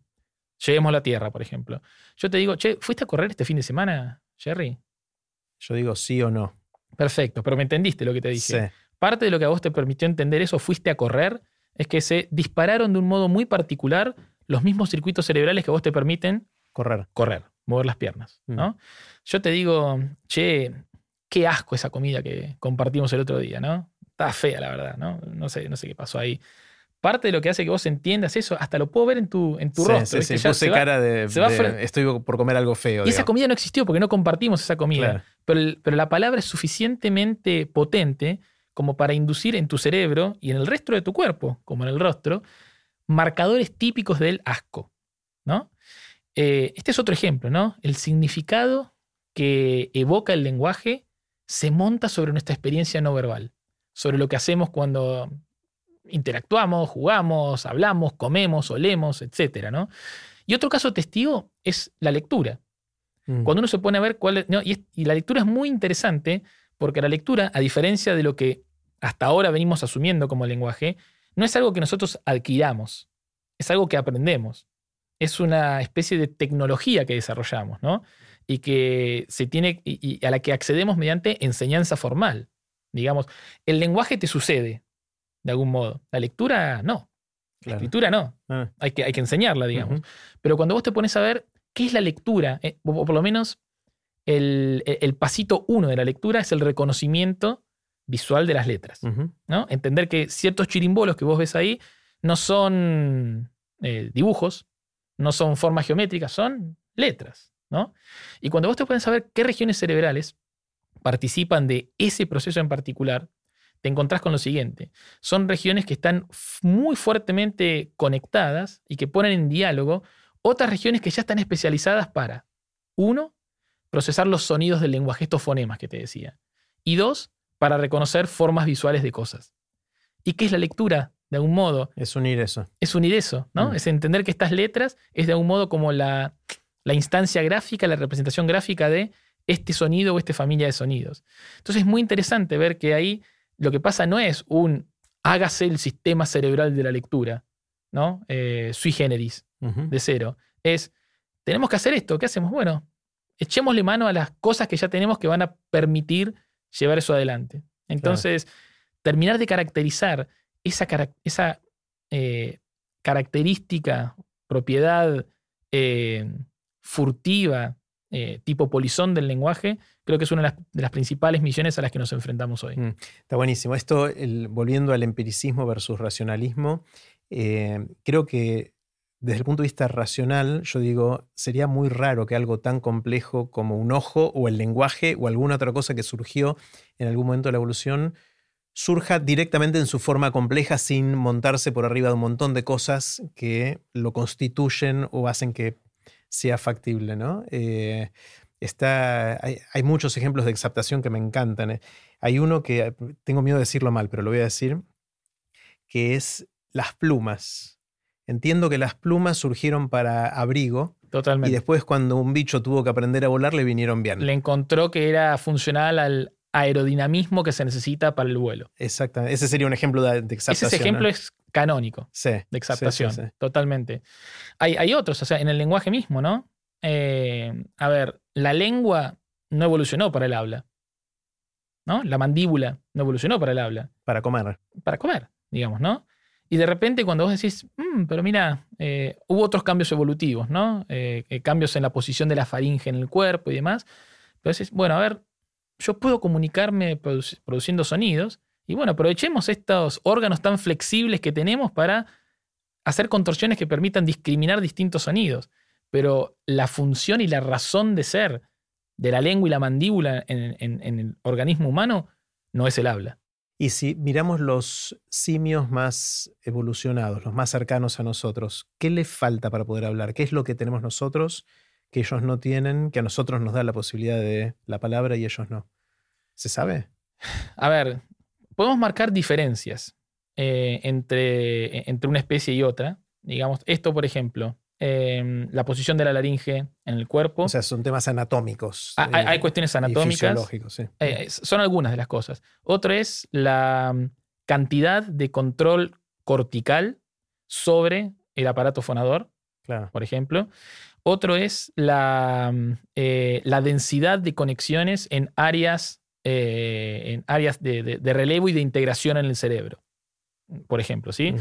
Lleguemos 0.66 0.90
a 0.90 0.92
la 0.92 1.02
Tierra, 1.02 1.30
por 1.30 1.42
ejemplo. 1.42 1.80
Yo 2.16 2.28
te 2.28 2.38
digo, 2.38 2.56
che, 2.56 2.76
¿fuiste 2.80 3.04
a 3.04 3.06
correr 3.06 3.30
este 3.30 3.44
fin 3.44 3.56
de 3.56 3.62
semana, 3.62 4.22
Jerry? 4.36 4.78
Yo 5.58 5.74
digo 5.74 5.94
sí 5.94 6.20
o 6.22 6.30
no. 6.30 6.56
Perfecto, 6.96 7.42
pero 7.42 7.56
me 7.56 7.62
entendiste 7.62 8.04
lo 8.04 8.12
que 8.12 8.20
te 8.20 8.28
dije. 8.28 8.68
Sí. 8.68 8.74
Parte 8.98 9.24
de 9.24 9.30
lo 9.30 9.38
que 9.38 9.44
a 9.44 9.48
vos 9.48 9.60
te 9.60 9.70
permitió 9.70 10.06
entender 10.06 10.42
eso, 10.42 10.58
fuiste 10.58 10.90
a 10.90 10.96
correr, 10.96 11.42
es 11.74 11.86
que 11.86 12.00
se 12.00 12.28
dispararon 12.30 12.92
de 12.92 12.98
un 12.98 13.08
modo 13.08 13.28
muy 13.28 13.46
particular 13.46 14.14
los 14.46 14.62
mismos 14.62 14.90
circuitos 14.90 15.24
cerebrales 15.26 15.64
que 15.64 15.70
a 15.70 15.72
vos 15.72 15.82
te 15.82 15.92
permiten 15.92 16.48
correr, 16.72 17.08
correr 17.12 17.51
mover 17.66 17.86
las 17.86 17.96
piernas. 17.96 18.40
¿no? 18.46 18.70
Mm. 18.70 18.76
Yo 19.24 19.42
te 19.42 19.50
digo, 19.50 20.00
che, 20.26 20.72
qué 21.28 21.46
asco 21.46 21.74
esa 21.74 21.90
comida 21.90 22.22
que 22.22 22.56
compartimos 22.58 23.12
el 23.12 23.20
otro 23.20 23.38
día, 23.38 23.60
¿no? 23.60 23.90
Está 24.06 24.32
fea, 24.32 24.60
la 24.60 24.70
verdad, 24.70 24.96
¿no? 24.96 25.20
No 25.26 25.48
sé, 25.48 25.68
no 25.68 25.76
sé 25.76 25.88
qué 25.88 25.94
pasó 25.94 26.18
ahí. 26.18 26.40
Parte 27.00 27.28
de 27.28 27.32
lo 27.32 27.40
que 27.40 27.48
hace 27.48 27.64
que 27.64 27.70
vos 27.70 27.84
entiendas 27.86 28.36
eso, 28.36 28.56
hasta 28.60 28.78
lo 28.78 28.90
puedo 28.90 29.06
ver 29.06 29.18
en 29.18 29.28
tu, 29.28 29.58
en 29.58 29.72
tu 29.72 29.84
rostro. 29.84 30.22
Sí, 30.22 30.38
sí, 30.38 30.48
puse 30.48 30.70
cara 30.70 31.00
de, 31.00 31.24
estoy 31.80 32.20
por 32.20 32.36
comer 32.36 32.56
algo 32.56 32.74
feo. 32.74 33.04
Y 33.06 33.08
esa 33.08 33.24
comida 33.24 33.48
no 33.48 33.54
existió 33.54 33.84
porque 33.84 33.98
no 33.98 34.08
compartimos 34.08 34.60
esa 34.60 34.76
comida. 34.76 35.24
Pero, 35.44 35.76
pero 35.82 35.96
la 35.96 36.08
palabra 36.08 36.38
es 36.38 36.44
suficientemente 36.44 37.66
potente 37.66 38.40
como 38.72 38.96
para 38.96 39.14
inducir 39.14 39.56
en 39.56 39.66
tu 39.66 39.78
cerebro 39.78 40.36
y 40.40 40.52
en 40.52 40.58
el 40.58 40.66
resto 40.66 40.92
de 40.92 41.02
tu 41.02 41.12
cuerpo, 41.12 41.60
como 41.64 41.82
en 41.82 41.90
el 41.90 41.98
rostro, 41.98 42.42
marcadores 43.08 43.76
típicos 43.76 44.20
del 44.20 44.40
asco. 44.44 44.92
¿no? 45.44 45.70
Eh, 46.34 46.72
este 46.76 46.90
es 46.90 46.98
otro 46.98 47.12
ejemplo, 47.12 47.50
¿no? 47.50 47.76
El 47.82 47.96
significado 47.96 48.94
que 49.34 49.90
evoca 49.94 50.32
el 50.32 50.42
lenguaje 50.42 51.06
se 51.46 51.70
monta 51.70 52.08
sobre 52.08 52.32
nuestra 52.32 52.54
experiencia 52.54 53.00
no 53.00 53.14
verbal 53.14 53.52
sobre 53.92 54.18
lo 54.18 54.28
que 54.28 54.36
hacemos 54.36 54.70
cuando 54.70 55.30
interactuamos, 56.04 56.88
jugamos, 56.88 57.66
hablamos, 57.66 58.14
comemos, 58.14 58.70
olemos, 58.70 59.22
etc. 59.22 59.70
¿no? 59.70 59.88
Y 60.46 60.54
otro 60.54 60.68
caso 60.68 60.92
testigo 60.92 61.50
es 61.64 61.92
la 62.00 62.10
lectura. 62.10 62.60
Mm. 63.26 63.44
Cuando 63.44 63.60
uno 63.60 63.68
se 63.68 63.78
pone 63.78 63.98
a 63.98 64.00
ver 64.00 64.18
cuál 64.18 64.46
y, 64.64 64.84
y, 64.94 65.04
la 65.04 65.14
lectura 65.14 65.40
es 65.40 65.46
muy 65.46 65.68
interesante 65.68 66.42
porque 66.76 67.00
la 67.00 67.08
lectura, 67.08 67.50
a 67.54 67.60
diferencia 67.60 68.14
de 68.16 68.22
lo 68.22 68.34
que 68.34 68.62
hasta 69.00 69.26
ahora 69.26 69.50
venimos 69.50 69.84
asumiendo 69.84 70.26
como 70.28 70.46
lenguaje, 70.46 70.96
no 71.36 71.44
es 71.44 71.54
algo 71.54 71.72
que 71.72 71.80
nosotros 71.80 72.20
adquiramos, 72.24 73.08
es 73.58 73.70
algo 73.70 73.88
que 73.88 73.96
aprendemos. 73.96 74.66
Es 75.20 75.40
una 75.40 75.80
especie 75.80 76.18
de 76.18 76.28
tecnología 76.28 77.04
que 77.04 77.14
desarrollamos, 77.14 77.82
¿no? 77.82 78.02
Y 78.46 78.58
que 78.58 79.24
se 79.28 79.46
tiene, 79.46 79.80
y 79.84 80.24
a 80.24 80.30
la 80.30 80.40
que 80.40 80.52
accedemos 80.52 80.96
mediante 80.96 81.44
enseñanza 81.44 81.96
formal. 81.96 82.48
Digamos, 82.92 83.26
el 83.66 83.78
lenguaje 83.78 84.18
te 84.18 84.26
sucede, 84.26 84.82
de 85.44 85.50
algún 85.50 85.70
modo. 85.70 86.02
La 86.10 86.20
lectura 86.20 86.82
no. 86.82 87.08
La 87.64 87.74
escritura 87.74 88.10
no. 88.10 88.36
Ah. 88.48 88.70
Hay, 88.78 88.90
que, 88.90 89.04
hay 89.04 89.12
que 89.12 89.20
enseñarla, 89.20 89.66
digamos. 89.66 90.00
Pero 90.40 90.56
cuando 90.56 90.74
vos 90.74 90.82
te 90.82 90.92
pones 90.92 91.16
a 91.16 91.20
ver 91.20 91.46
qué 91.72 91.86
es 91.86 91.92
la 91.92 92.00
lectura, 92.00 92.58
eh, 92.62 92.78
o 92.84 93.04
por 93.04 93.14
lo 93.14 93.22
menos 93.22 93.60
el, 94.26 95.16
pasito 95.18 95.64
uno 95.68 95.88
de 95.88 95.96
la 95.96 96.04
lectura 96.04 96.40
es 96.40 96.52
el 96.52 96.60
reconocimiento 96.60 97.64
visual 98.06 98.46
de 98.46 98.54
las 98.54 98.66
letras. 98.66 99.00
¿no? 99.46 99.66
Entender 99.68 100.08
que 100.08 100.28
ciertos 100.28 100.68
chirimbolos 100.68 101.16
que 101.16 101.24
vos 101.24 101.38
ves 101.38 101.54
ahí 101.54 101.80
no 102.20 102.36
son 102.36 103.50
eh, 103.80 104.10
dibujos, 104.12 104.66
no 105.22 105.32
son 105.32 105.56
formas 105.56 105.86
geométricas, 105.86 106.32
son 106.32 106.76
letras. 106.94 107.52
¿no? 107.70 107.94
Y 108.40 108.50
cuando 108.50 108.68
vos 108.68 108.76
te 108.76 108.84
pones 108.84 109.06
a 109.08 109.10
ver 109.10 109.30
qué 109.32 109.42
regiones 109.42 109.78
cerebrales 109.78 110.36
participan 111.02 111.66
de 111.66 111.90
ese 111.96 112.26
proceso 112.26 112.60
en 112.60 112.68
particular, 112.68 113.30
te 113.80 113.88
encontrás 113.88 114.20
con 114.20 114.30
lo 114.30 114.38
siguiente. 114.38 114.92
Son 115.20 115.48
regiones 115.48 115.86
que 115.86 115.94
están 115.94 116.28
muy 116.60 116.94
fuertemente 116.94 117.92
conectadas 117.96 118.82
y 118.86 118.96
que 118.96 119.08
ponen 119.08 119.32
en 119.32 119.48
diálogo 119.48 120.04
otras 120.42 120.70
regiones 120.70 121.00
que 121.00 121.10
ya 121.10 121.22
están 121.22 121.38
especializadas 121.38 122.08
para, 122.08 122.46
uno, 122.94 123.34
procesar 123.90 124.26
los 124.26 124.44
sonidos 124.44 124.80
del 124.80 124.92
lenguaje, 124.92 125.24
estos 125.24 125.42
fonemas 125.42 125.78
que 125.78 125.88
te 125.88 125.98
decía. 125.98 126.38
Y 126.84 126.96
dos, 126.96 127.30
para 127.58 127.78
reconocer 127.78 128.26
formas 128.26 128.66
visuales 128.66 129.02
de 129.02 129.12
cosas. 129.12 129.54
¿Y 130.24 130.34
qué 130.34 130.44
es 130.44 130.52
la 130.52 130.58
lectura? 130.58 131.12
De 131.32 131.38
algún 131.38 131.54
modo. 131.54 131.88
Es 131.96 132.14
unir 132.14 132.38
eso. 132.40 132.68
Es 132.78 132.94
unir 132.94 133.14
eso, 133.14 133.48
¿no? 133.54 133.70
Mm. 133.70 133.74
Es 133.76 133.86
entender 133.86 134.22
que 134.22 134.30
estas 134.30 134.52
letras 134.52 134.98
es 135.14 135.26
de 135.26 135.32
algún 135.32 135.46
modo 135.46 135.70
como 135.70 135.90
la, 135.90 136.34
la 136.84 136.92
instancia 136.92 137.42
gráfica, 137.42 137.86
la 137.86 137.96
representación 137.96 138.46
gráfica 138.46 138.90
de 138.90 139.12
este 139.46 139.72
sonido 139.72 140.14
o 140.14 140.18
esta 140.18 140.34
familia 140.34 140.66
de 140.66 140.72
sonidos. 140.72 141.24
Entonces 141.56 141.84
es 141.84 141.86
muy 141.86 142.02
interesante 142.02 142.58
ver 142.58 142.76
que 142.76 142.92
ahí 142.92 143.22
lo 143.56 143.70
que 143.70 143.80
pasa 143.80 144.06
no 144.06 144.18
es 144.18 144.44
un 144.46 144.90
hágase 145.22 145.64
el 145.64 145.78
sistema 145.78 146.26
cerebral 146.26 146.76
de 146.76 146.82
la 146.82 146.92
lectura, 146.92 147.44
¿no? 147.92 148.20
Eh, 148.28 148.72
sui 148.74 148.92
generis, 148.92 149.46
de 149.58 150.00
cero. 150.00 150.36
Es, 150.62 150.92
tenemos 151.44 151.70
que 151.70 151.76
hacer 151.76 151.94
esto, 151.94 152.18
¿qué 152.18 152.26
hacemos? 152.26 152.50
Bueno, 152.50 152.86
echémosle 153.38 153.82
mano 153.82 154.06
a 154.06 154.12
las 154.12 154.32
cosas 154.32 154.68
que 154.68 154.76
ya 154.76 154.90
tenemos 154.90 155.18
que 155.18 155.28
van 155.28 155.40
a 155.40 155.54
permitir 155.70 156.34
llevar 156.78 156.98
eso 156.98 157.14
adelante. 157.14 157.62
Entonces, 157.88 158.46
terminar 159.00 159.38
de 159.38 159.46
caracterizar 159.46 160.28
esa, 160.64 161.60
eh, 162.10 162.58
característica, 163.02 164.16
propiedad 164.46 165.26
eh, 165.72 166.30
furtiva, 166.82 167.76
eh, 168.10 168.40
tipo 168.44 168.68
polizón 168.68 169.14
del 169.14 169.26
lenguaje, 169.26 169.78
creo 170.04 170.18
que 170.18 170.24
es 170.24 170.32
una 170.32 170.56
de 170.72 170.82
las, 170.82 170.90
principales 170.90 171.40
misiones 171.40 171.78
a 171.78 171.82
las 171.82 171.90
que 171.90 171.98
nos 171.98 172.12
enfrentamos 172.12 172.62
hoy. 172.62 172.76
Mm, 172.76 172.94
Está 173.20 173.36
buenísimo. 173.36 173.74
Esto, 173.74 174.10
volviendo 174.50 174.92
al 174.92 175.02
empiricismo 175.02 175.66
versus 175.66 175.98
racionalismo, 175.98 176.84
creo 177.30 178.26
que 178.26 178.74
desde 179.22 179.38
el 179.38 179.44
punto 179.44 179.62
de 179.62 179.68
vista 179.68 179.86
racional, 179.86 180.62
yo 180.64 180.80
digo, 180.80 181.28
sería 181.34 181.68
muy 181.68 181.88
raro 181.88 182.26
que 182.26 182.34
algo 182.34 182.58
tan 182.58 182.80
complejo 182.80 183.52
como 183.52 183.78
un 183.78 183.92
ojo 183.92 184.32
o 184.34 184.48
el 184.48 184.58
lenguaje 184.58 185.16
o 185.18 185.28
alguna 185.28 185.54
otra 185.54 185.72
cosa 185.72 185.94
que 185.94 186.02
surgió 186.02 186.56
en 186.98 187.06
algún 187.06 187.26
momento 187.26 187.48
de 187.48 187.52
la 187.52 187.58
evolución 187.58 188.14
surja 188.74 189.18
directamente 189.18 189.78
en 189.78 189.86
su 189.86 189.98
forma 189.98 190.30
compleja 190.30 190.78
sin 190.78 191.14
montarse 191.14 191.72
por 191.72 191.84
arriba 191.84 192.08
de 192.08 192.14
un 192.14 192.20
montón 192.20 192.54
de 192.54 192.64
cosas 192.64 193.22
que 193.34 193.80
lo 193.92 194.12
constituyen 194.12 195.08
o 195.10 195.28
hacen 195.28 195.52
que 195.52 195.78
sea 196.28 196.56
factible, 196.56 197.14
¿no? 197.16 197.44
Eh, 197.50 198.10
está, 198.60 199.38
hay, 199.44 199.58
hay 199.74 199.82
muchos 199.82 200.16
ejemplos 200.16 200.46
de 200.46 200.50
exaptación 200.50 201.02
que 201.02 201.10
me 201.10 201.18
encantan. 201.18 201.72
eh. 201.72 201.80
Hay 202.20 202.38
uno 202.38 202.62
que 202.62 202.80
eh, 202.80 202.94
tengo 203.24 203.42
miedo 203.42 203.58
de 203.58 203.62
decirlo 203.62 203.90
mal, 203.90 204.08
pero 204.08 204.22
lo 204.22 204.30
voy 204.30 204.38
a 204.40 204.44
decir, 204.44 204.80
que 205.88 206.14
es 206.14 206.48
las 206.72 206.94
plumas. 206.94 207.78
Entiendo 208.26 208.70
que 208.70 208.78
las 208.78 208.94
plumas 208.94 209.36
surgieron 209.36 209.90
para 209.90 210.26
abrigo 210.28 210.96
y 211.02 211.08
Totalmente. 211.08 211.52
después 211.52 211.84
cuando 211.84 212.16
un 212.16 212.32
bicho 212.32 212.62
tuvo 212.62 212.82
que 212.82 212.88
aprender 212.88 213.24
a 213.24 213.28
volar 213.28 213.52
le 213.52 213.64
vinieron 213.64 214.02
bien. 214.02 214.24
Le 214.24 214.32
encontró 214.32 214.90
que 214.90 215.10
era 215.10 215.36
funcional 215.36 215.98
al 215.98 216.32
aerodinamismo 216.52 217.42
que 217.42 217.52
se 217.52 217.64
necesita 217.64 218.14
para 218.14 218.28
el 218.28 218.38
vuelo. 218.38 218.70
Exactamente. 218.76 219.34
Ese 219.34 219.48
sería 219.48 219.66
un 219.66 219.72
ejemplo 219.72 220.02
de, 220.02 220.22
de 220.22 220.34
exaptación. 220.34 220.68
Ese 220.68 220.76
ejemplo 220.76 221.02
¿no? 221.04 221.08
es 221.08 221.32
canónico 221.50 222.08
Sí, 222.12 222.30
de 222.30 222.46
exaptación, 222.58 223.10
sí, 223.12 223.20
sí, 223.22 223.26
sí. 223.26 223.32
totalmente. 223.38 224.02
Hay, 224.58 224.76
hay 224.76 224.94
otros, 224.94 225.20
o 225.22 225.24
sea, 225.24 225.38
en 225.40 225.48
el 225.48 225.58
lenguaje 225.58 225.90
mismo, 225.90 226.22
¿no? 226.22 226.48
Eh, 226.82 227.52
a 227.76 227.88
ver, 227.88 228.20
la 228.34 228.52
lengua 228.52 229.18
no 229.50 229.64
evolucionó 229.64 230.10
para 230.12 230.26
el 230.26 230.32
habla, 230.32 230.64
¿no? 231.86 232.02
La 232.04 232.18
mandíbula 232.18 232.78
no 232.94 233.02
evolucionó 233.02 233.38
para 233.40 233.52
el 233.52 233.58
habla, 233.58 233.90
Para 234.04 234.22
comer. 234.22 234.58
para 234.84 234.98
comer, 234.98 235.28
digamos, 235.50 235.80
¿no? 235.80 236.06
Y 236.48 236.56
de 236.58 236.66
repente 236.66 237.04
cuando 237.04 237.24
vos 237.24 237.32
decís, 237.32 237.66
"Mm, 237.76 238.04
pero 238.06 238.22
mira, 238.22 238.66
eh, 238.78 239.16
hubo 239.26 239.42
otros 239.42 239.62
cambios 239.62 239.90
evolutivos, 239.90 240.50
¿no? 240.50 240.84
Eh, 240.88 241.40
cambios 241.42 241.74
en 241.76 241.82
la 241.82 241.90
posición 241.90 242.28
de 242.28 242.36
la 242.36 242.44
faringe 242.46 242.90
en 242.90 242.96
el 242.96 243.08
cuerpo 243.08 243.50
y 243.50 243.54
demás. 243.54 243.86
Pero 244.42 244.52
decís, 244.52 244.70
bueno, 244.70 244.96
a 244.96 245.00
ver, 245.00 245.22
yo 245.82 245.98
puedo 245.98 246.20
comunicarme 246.20 247.00
produ- 247.00 247.38
produciendo 247.44 247.84
sonidos 247.84 248.40
y 248.66 248.74
bueno, 248.74 248.92
aprovechemos 248.92 249.48
estos 249.48 250.00
órganos 250.04 250.40
tan 250.40 250.58
flexibles 250.58 251.20
que 251.20 251.32
tenemos 251.32 251.72
para 251.72 252.06
hacer 252.84 253.08
contorsiones 253.08 253.58
que 253.58 253.66
permitan 253.66 254.04
discriminar 254.06 254.60
distintos 254.60 255.02
sonidos. 255.02 255.50
Pero 255.90 256.36
la 256.46 256.66
función 256.68 257.20
y 257.20 257.26
la 257.26 257.40
razón 257.40 257.94
de 257.94 258.02
ser 258.02 258.42
de 258.96 259.10
la 259.10 259.20
lengua 259.20 259.48
y 259.48 259.50
la 259.50 259.58
mandíbula 259.58 260.24
en- 260.26 260.56
en- 260.58 260.82
en 260.82 260.98
el 261.00 261.16
organismo 261.22 261.68
humano 261.68 262.08
no 262.52 262.66
es 262.66 262.78
el 262.78 262.86
habla. 262.86 263.18
Y 263.58 263.70
si 263.70 263.94
miramos 263.94 264.40
los 264.40 264.98
simios 265.08 265.70
más 265.70 266.32
evolucionados, 266.42 267.24
los 267.24 267.34
más 267.34 267.50
cercanos 267.50 268.00
a 268.00 268.02
nosotros, 268.02 268.66
¿qué 268.78 268.90
les 268.90 269.06
falta 269.08 269.50
para 269.50 269.64
poder 269.64 269.84
hablar? 269.84 270.14
¿Qué 270.14 270.22
es 270.22 270.32
lo 270.32 270.42
que 270.44 270.54
tenemos 270.54 270.82
nosotros 270.82 271.44
que 271.92 272.00
ellos 272.00 272.22
no 272.22 272.40
tienen, 272.40 272.90
que 272.90 272.98
a 272.98 273.02
nosotros 273.02 273.40
nos 273.40 273.52
da 273.52 273.62
la 273.62 273.72
posibilidad 273.72 274.18
de 274.18 274.54
la 274.66 274.80
palabra 274.80 275.14
y 275.16 275.24
ellos 275.24 275.48
no? 275.50 275.68
¿Se 276.34 276.48
sabe? 276.48 276.88
A 277.56 277.68
ver, 277.68 278.00
podemos 278.56 278.78
marcar 278.78 279.12
diferencias 279.12 279.94
eh, 280.34 280.80
entre, 280.82 281.88
entre 281.88 282.08
una 282.08 282.18
especie 282.18 282.54
y 282.54 282.62
otra. 282.62 282.98
Digamos, 283.20 283.60
esto, 283.66 283.92
por 283.92 284.04
ejemplo, 284.04 284.58
eh, 284.80 285.46
la 285.52 285.64
posición 285.64 285.96
de 285.98 286.06
la 286.06 286.12
laringe 286.14 286.56
en 286.86 286.94
el 286.94 287.06
cuerpo. 287.06 287.44
O 287.44 287.48
sea, 287.48 287.62
son 287.62 287.82
temas 287.82 288.08
anatómicos. 288.08 288.94
Ah, 288.96 289.08
hay, 289.12 289.24
eh, 289.24 289.28
hay 289.28 289.38
cuestiones 289.38 289.76
anatómicas. 289.76 290.48
sí. 290.68 290.88
Eh, 290.98 291.26
son 291.28 291.60
algunas 291.60 291.92
de 291.92 291.98
las 291.98 292.08
cosas. 292.08 292.42
Otro 292.64 292.92
es 292.94 293.28
la 293.30 293.92
mm, 293.94 294.10
cantidad 294.46 295.02
de 295.04 295.30
control 295.30 296.00
cortical 296.24 296.98
sobre 297.46 298.14
el 298.34 298.46
aparato 298.46 298.80
fonador, 298.80 299.30
Claro. 299.62 299.90
por 299.92 300.02
ejemplo. 300.02 300.48
Otro 301.04 301.36
es 301.36 301.72
la, 301.76 302.50
mm, 302.52 302.72
eh, 302.96 303.40
la 303.44 303.60
densidad 303.60 304.18
de 304.18 304.34
conexiones 304.34 305.08
en 305.10 305.30
áreas, 305.36 306.00
eh, 306.24 307.02
en 307.06 307.24
áreas 307.26 307.60
de, 307.60 307.82
de- 307.82 307.98
de 307.98 308.12
relevo 308.12 308.48
y 308.48 308.52
de 308.52 308.60
integración 308.60 309.16
en 309.16 309.26
el 309.26 309.36
cerebro, 309.36 309.82
por 310.68 310.80
ejemplo, 310.80 311.12
¿sí? 311.12 311.34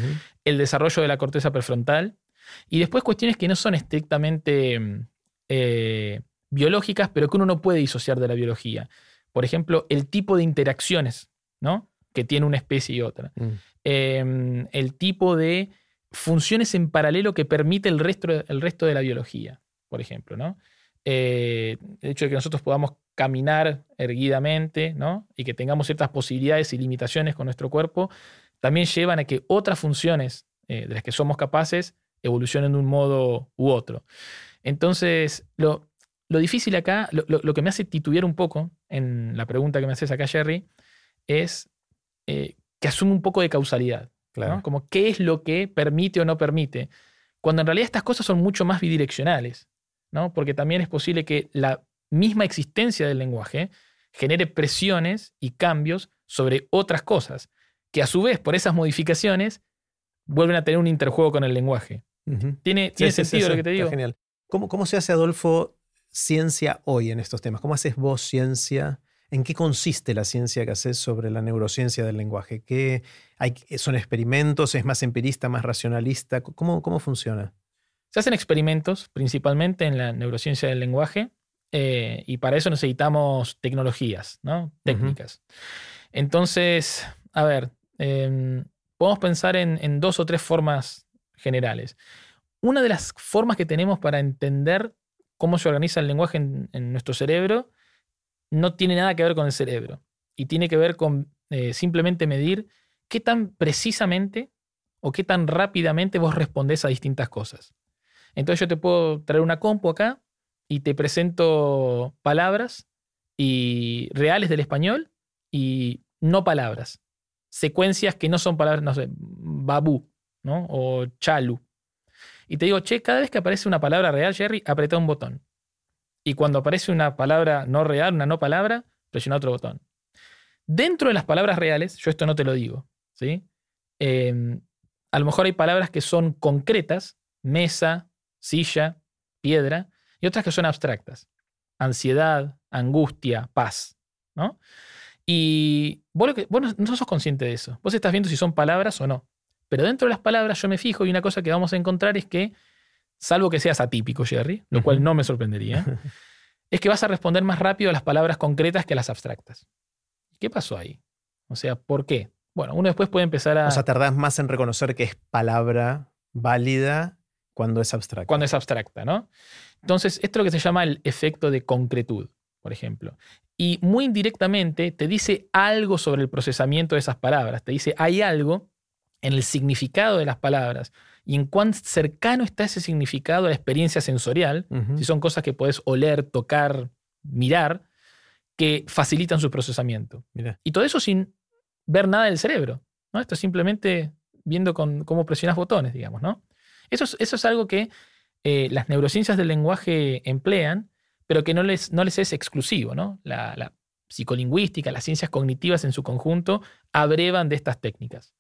El 0.46 0.58
desarrollo 0.58 1.02
de 1.02 1.08
la 1.08 1.18
corteza 1.18 1.52
prefrontal 1.52 2.16
y 2.70 2.80
después 2.80 3.04
cuestiones 3.04 3.38
que 3.38 3.48
no 3.48 3.56
son 3.56 3.76
estrictamente 3.76 4.80
mm, 4.80 5.08
eh, 5.50 6.22
biológicas, 6.50 7.10
pero 7.10 7.28
que 7.30 7.38
uno 7.38 7.46
no 7.46 7.62
puede 7.62 7.80
disociar 7.80 8.20
de 8.20 8.28
la 8.28 8.34
biología. 8.34 8.90
Por 9.32 9.46
ejemplo, 9.46 9.86
el 9.90 10.08
tipo 10.08 10.36
de 10.38 10.44
interacciones 10.44 11.30
¿no? 11.62 11.88
que 12.14 12.24
tiene 12.24 12.46
una 12.46 12.58
especie 12.58 12.96
y 12.96 13.02
otra. 13.02 13.32
Mm. 13.36 13.48
Eh, 13.84 14.68
el 14.72 14.94
tipo 14.96 15.36
de 15.36 15.70
funciones 16.12 16.76
en 16.76 16.90
paralelo 16.90 17.34
que 17.34 17.46
permite 17.46 17.90
el 17.90 18.00
resto, 18.00 18.28
el 18.48 18.62
resto 18.62 18.86
de 18.86 18.94
la 18.94 19.02
biología, 19.02 19.62
por 19.90 20.02
ejemplo. 20.02 20.38
¿no? 20.38 20.58
Eh, 21.06 21.78
el 22.02 22.12
hecho 22.12 22.26
de 22.26 22.30
que 22.30 22.36
nosotros 22.36 22.62
podamos 22.62 22.94
caminar 23.16 23.86
erguidamente 23.98 24.94
¿no? 24.94 25.28
y 25.36 25.44
que 25.44 25.54
tengamos 25.54 25.88
ciertas 25.88 26.10
posibilidades 26.10 26.74
y 26.74 26.78
limitaciones 26.78 27.36
con 27.36 27.46
nuestro 27.46 27.70
cuerpo, 27.70 28.10
también 28.60 28.86
llevan 28.86 29.20
a 29.20 29.24
que 29.26 29.44
otras 29.48 29.80
funciones 29.80 30.46
eh, 30.68 30.88
de 30.88 30.94
las 30.94 31.04
que 31.04 31.12
somos 31.12 31.38
capaces 31.38 31.96
evolucionen 32.24 32.72
de 32.74 32.78
un 32.78 32.86
modo 32.86 33.52
u 33.56 33.70
otro. 33.70 34.06
Entonces, 34.64 35.48
lo, 35.58 35.90
lo 36.30 36.40
difícil 36.40 36.76
acá, 36.76 37.10
lo, 37.12 37.26
lo- 37.28 37.54
que 37.54 37.62
me 37.62 37.70
hace 37.70 37.86
titubear 37.86 38.26
un 38.26 38.36
poco 38.36 38.72
en 38.90 39.36
la 39.36 39.46
pregunta 39.48 39.80
que 39.80 39.88
me 39.88 39.94
haces 39.94 40.12
acá, 40.12 40.28
Jerry, 40.28 40.68
es 41.28 41.70
eh, 42.28 42.56
que 42.80 42.88
asume 42.88 43.12
un 43.12 43.22
poco 43.22 43.42
de 43.42 43.50
causalidad. 43.50 44.12
Como 44.62 44.88
qué 44.90 45.10
es 45.10 45.20
lo 45.20 45.44
que 45.44 45.68
permite 45.68 46.22
o 46.22 46.26
no 46.26 46.38
permite. 46.38 46.90
Cuando 47.42 47.62
en 47.62 47.66
realidad 47.66 47.86
estas 47.86 48.04
cosas 48.04 48.26
son 48.26 48.40
mucho 48.40 48.66
más 48.66 48.82
bidireccionales, 48.82 49.68
¿no? 50.12 50.34
Porque 50.34 50.54
también 50.54 50.82
es 50.82 50.88
posible 50.88 51.26
que 51.26 51.50
la 51.54 51.84
misma 52.10 52.46
existencia 52.46 53.08
del 53.08 53.18
lenguaje 53.18 53.72
genere 54.12 54.48
presiones 54.48 55.34
y 55.40 55.52
cambios 55.52 56.12
sobre 56.26 56.68
otras 56.70 57.02
cosas, 57.02 57.50
que 57.92 58.02
a 58.02 58.08
su 58.08 58.22
vez, 58.22 58.40
por 58.40 58.56
esas 58.56 58.74
modificaciones, 58.74 59.62
vuelven 60.26 60.56
a 60.56 60.64
tener 60.64 60.78
un 60.78 60.88
interjuego 60.88 61.32
con 61.32 61.44
el 61.44 61.54
lenguaje. 61.54 62.04
¿Tiene, 62.62 62.90
Sí, 62.90 62.96
tiene 62.96 63.12
sí, 63.12 63.26
sentido 63.26 63.48
sí, 63.48 63.50
lo 63.50 63.56
que 63.56 63.64
te 63.64 63.72
digo? 63.72 63.90
Genial. 63.90 64.16
¿Cómo, 64.48 64.68
¿Cómo 64.68 64.86
se 64.86 64.98
hace, 64.98 65.12
Adolfo, 65.12 65.78
ciencia 66.10 66.82
hoy 66.86 67.12
en 67.12 67.20
estos 67.20 67.42
temas? 67.42 67.62
¿Cómo 67.62 67.74
haces 67.74 67.96
vos 67.96 68.22
ciencia? 68.22 69.00
¿En 69.32 69.46
qué 69.46 69.54
consiste 69.54 70.14
la 70.14 70.26
ciencia 70.26 70.66
que 70.66 70.72
haces 70.72 70.98
sobre 70.98 71.32
la 71.32 71.42
neurociencia 71.42 72.04
del 72.06 72.18
lenguaje? 72.18 72.62
¿Qué 72.64 73.02
hay, 73.38 73.56
¿Son 73.78 73.96
experimentos? 73.96 74.76
¿Es 74.76 74.84
más 74.84 75.04
empirista, 75.04 75.48
más 75.48 75.64
racionalista? 75.64 76.42
¿Cómo, 76.42 76.82
cómo 76.82 77.00
funciona? 77.00 77.54
Se 78.10 78.20
hacen 78.20 78.34
experimentos 78.34 79.08
principalmente 79.14 79.86
en 79.86 79.98
la 79.98 80.12
neurociencia 80.12 80.68
del 80.68 80.82
lenguaje 80.82 81.32
eh, 81.72 82.26
y 82.28 82.38
para 82.38 82.58
eso 82.58 82.70
necesitamos 82.70 83.58
tecnologías, 83.62 84.40
¿no? 84.44 84.74
técnicas. 84.84 85.42
Entonces, 86.12 87.08
a 87.32 87.46
ver, 87.46 87.72
eh, 88.00 88.66
podemos 88.98 89.20
pensar 89.20 89.56
en, 89.56 89.80
en 89.82 90.02
dos 90.02 90.20
o 90.20 90.26
tres 90.26 90.42
formas 90.42 91.08
generales. 91.38 91.96
Una 92.60 92.82
de 92.82 92.90
las 92.90 93.14
formas 93.16 93.56
que 93.56 93.66
tenemos 93.66 93.98
para 93.98 94.20
entender 94.20 94.94
cómo 95.38 95.58
se 95.58 95.70
organiza 95.70 96.02
el 96.02 96.08
lenguaje 96.08 96.36
en, 96.36 96.70
en 96.74 96.92
nuestro 96.92 97.14
cerebro 97.14 97.72
no 98.52 98.76
tiene 98.76 98.96
nada 98.96 99.16
que 99.16 99.24
ver 99.24 99.34
con 99.34 99.46
el 99.46 99.52
cerebro 99.52 100.04
y 100.36 100.46
tiene 100.46 100.70
que 100.70 100.78
ver 100.78 100.96
con 100.96 101.34
eh, 101.50 101.74
simplemente 101.74 102.28
medir 102.28 102.68
qué 103.08 103.20
tan 103.20 103.56
precisamente 103.56 104.52
o 105.00 105.12
qué 105.12 105.24
tan 105.24 105.48
rápidamente 105.48 106.20
vos 106.20 106.36
respondés 106.36 106.86
a 106.86 106.90
distintas 106.90 107.30
cosas. 107.30 107.74
Entonces 108.36 108.60
yo 108.60 108.68
te 108.68 108.78
puedo 108.78 109.24
traer 109.24 109.42
una 109.42 109.60
compu 109.60 109.90
acá 109.90 110.22
y 110.68 110.82
te 110.82 110.96
presento 110.96 112.16
palabras 112.22 112.88
y 113.36 114.10
reales 114.14 114.50
del 114.50 114.60
español 114.60 115.12
y 115.52 116.04
no 116.20 116.44
palabras. 116.44 117.02
Secuencias 117.50 118.16
que 118.16 118.30
no 118.30 118.38
son 118.38 118.56
palabras, 118.56 118.84
no 118.84 118.94
sé, 118.94 119.10
babu, 119.12 120.10
¿no? 120.44 120.68
O 120.70 121.06
chalu. 121.20 121.60
Y 122.48 122.58
te 122.58 122.66
digo, 122.66 122.80
che, 122.82 123.02
cada 123.02 123.20
vez 123.20 123.30
que 123.30 123.40
aparece 123.40 123.68
una 123.68 123.80
palabra 123.80 124.12
real, 124.12 124.34
Jerry, 124.34 124.64
apreta 124.66 124.98
un 124.98 125.08
botón. 125.08 125.42
Y 126.24 126.34
cuando 126.34 126.60
aparece 126.60 126.92
una 126.92 127.16
palabra 127.16 127.66
no 127.66 127.84
real, 127.84 128.14
una 128.14 128.26
no 128.26 128.40
palabra, 128.40 128.86
presiona 129.10 129.38
otro 129.38 129.52
botón. 129.52 129.82
Dentro 130.68 131.08
de 131.08 131.14
las 131.14 131.26
palabras 131.26 131.58
reales, 131.58 131.98
yo 131.98 132.12
esto 132.12 132.26
no 132.26 132.36
te 132.36 132.44
lo 132.44 132.54
digo, 132.54 132.88
¿sí? 133.14 133.44
Em, 134.00 134.62
a 135.12 135.20
lo 135.20 135.26
mejor 135.26 135.46
hay 135.46 135.52
palabras 135.52 135.90
que 135.90 136.02
son 136.02 136.34
concretas, 136.34 137.18
mesa, 137.42 138.10
silla, 138.40 139.02
piedra, 139.42 139.90
y 140.20 140.28
otras 140.28 140.46
que 140.46 140.52
son 140.52 140.66
abstractas. 140.66 141.28
Ansiedad, 141.80 142.58
angustia, 142.70 143.50
paz, 143.54 143.98
¿no? 144.36 144.60
Y 145.26 146.04
vos, 146.14 146.34
no 146.78 146.96
sos 146.96 147.08
consciente 147.08 147.46
de 147.46 147.54
eso. 147.54 147.80
Vos 147.84 147.94
estás 147.94 148.12
viendo 148.12 148.30
si 148.30 148.38
son 148.38 148.54
palabras 148.54 149.02
o 149.02 149.08
no. 149.08 149.28
Pero 149.70 149.84
dentro 149.84 150.08
de 150.08 150.10
las 150.10 150.20
palabras 150.20 150.62
yo 150.62 150.68
me 150.68 150.78
fijo 150.78 151.06
y 151.06 151.10
una 151.10 151.22
cosa 151.22 151.42
que 151.42 151.52
vamos 151.52 151.74
a 151.74 151.78
encontrar 151.78 152.18
es 152.18 152.26
que, 152.26 152.54
salvo 153.22 153.50
que 153.50 153.60
seas 153.60 153.80
atípico, 153.80 154.26
Jerry, 154.26 154.66
lo 154.70 154.84
cual 154.84 155.02
no 155.02 155.14
me 155.14 155.24
sorprendería, 155.24 155.86
es 156.72 156.80
que 156.80 156.90
vas 156.90 157.04
a 157.04 157.08
responder 157.08 157.44
más 157.44 157.60
rápido 157.60 157.90
a 157.90 157.94
las 157.94 158.02
palabras 158.02 158.38
concretas 158.38 158.86
que 158.86 158.94
a 158.94 158.96
las 158.96 159.10
abstractas. 159.10 159.68
¿Qué 160.40 160.50
pasó 160.50 160.78
ahí? 160.78 161.00
O 161.48 161.56
sea, 161.56 161.76
¿por 161.76 162.06
qué? 162.06 162.32
Bueno, 162.56 162.74
uno 162.74 162.90
después 162.90 163.08
puede 163.08 163.24
empezar 163.24 163.58
a... 163.58 163.68
O 163.68 163.72
sea, 163.72 163.84
tardás 163.84 164.14
más 164.14 164.40
en 164.40 164.48
reconocer 164.48 164.96
que 164.96 165.04
es 165.04 165.16
palabra 165.30 166.12
válida 166.34 167.20
cuando 167.54 167.80
es 167.80 167.94
abstracta. 167.94 168.28
Cuando 168.28 168.46
es 168.46 168.54
abstracta, 168.54 169.06
¿no? 169.06 169.30
Entonces, 169.82 170.20
esto 170.24 170.40
es 170.40 170.42
lo 170.42 170.44
que 170.46 170.52
se 170.52 170.60
llama 170.60 170.84
el 170.84 171.00
efecto 171.04 171.52
de 171.52 171.64
concretud, 171.64 172.30
por 172.62 172.74
ejemplo. 172.74 173.18
Y 173.56 173.78
muy 173.82 174.06
indirectamente 174.06 174.92
te 174.92 175.08
dice 175.08 175.48
algo 175.54 175.98
sobre 175.98 176.24
el 176.24 176.30
procesamiento 176.30 176.96
de 176.96 177.00
esas 177.00 177.18
palabras. 177.18 177.64
Te 177.64 177.72
dice, 177.72 177.94
hay 177.98 178.22
algo 178.22 178.70
en 179.22 179.34
el 179.34 179.44
significado 179.44 180.18
de 180.18 180.26
las 180.26 180.38
palabras 180.38 180.92
y 181.24 181.36
en 181.36 181.46
cuán 181.46 181.74
cercano 181.74 182.44
está 182.44 182.64
ese 182.64 182.82
significado 182.82 183.46
a 183.46 183.50
la 183.50 183.56
experiencia 183.56 184.02
sensorial, 184.02 184.66
si 184.98 185.04
son 185.04 185.20
cosas 185.20 185.44
que 185.44 185.54
puedes 185.54 185.82
oler, 185.86 186.24
tocar, 186.24 186.90
mirar, 187.24 187.84
que 188.56 188.86
facilitan 188.88 189.40
su 189.40 189.52
procesamiento. 189.52 190.24
Y 190.64 190.72
todo 190.72 190.84
eso 190.84 191.00
sin 191.00 191.34
ver 191.86 192.08
nada 192.08 192.26
del 192.26 192.38
cerebro. 192.38 192.84
¿no? 193.14 193.20
Esto 193.20 193.36
es 193.36 193.40
simplemente 193.40 194.12
viendo 194.44 194.74
con, 194.74 195.04
cómo 195.04 195.26
presionas 195.26 195.56
botones, 195.56 195.94
digamos. 195.94 196.22
¿no? 196.22 196.44
Eso, 196.90 197.04
es, 197.04 197.16
eso 197.20 197.36
es 197.36 197.46
algo 197.46 197.68
que 197.68 197.90
eh, 198.44 198.68
las 198.72 198.90
neurociencias 198.90 199.38
del 199.38 199.48
lenguaje 199.48 200.28
emplean, 200.30 200.90
pero 201.28 201.44
que 201.44 201.54
no 201.54 201.64
les, 201.64 201.92
no 201.92 202.04
les 202.04 202.18
es 202.20 202.34
exclusivo. 202.34 202.96
¿no? 202.96 203.20
La, 203.24 203.74
psicolingüística, 204.12 204.92
las 204.92 205.04
ciencias 205.04 205.30
cognitivas 205.30 205.84
en 205.86 205.92
su 205.92 206.04
conjunto 206.04 206.62
abrevan 206.92 207.50
de 207.50 207.56
estas 207.56 207.80
técnicas. 207.80 208.34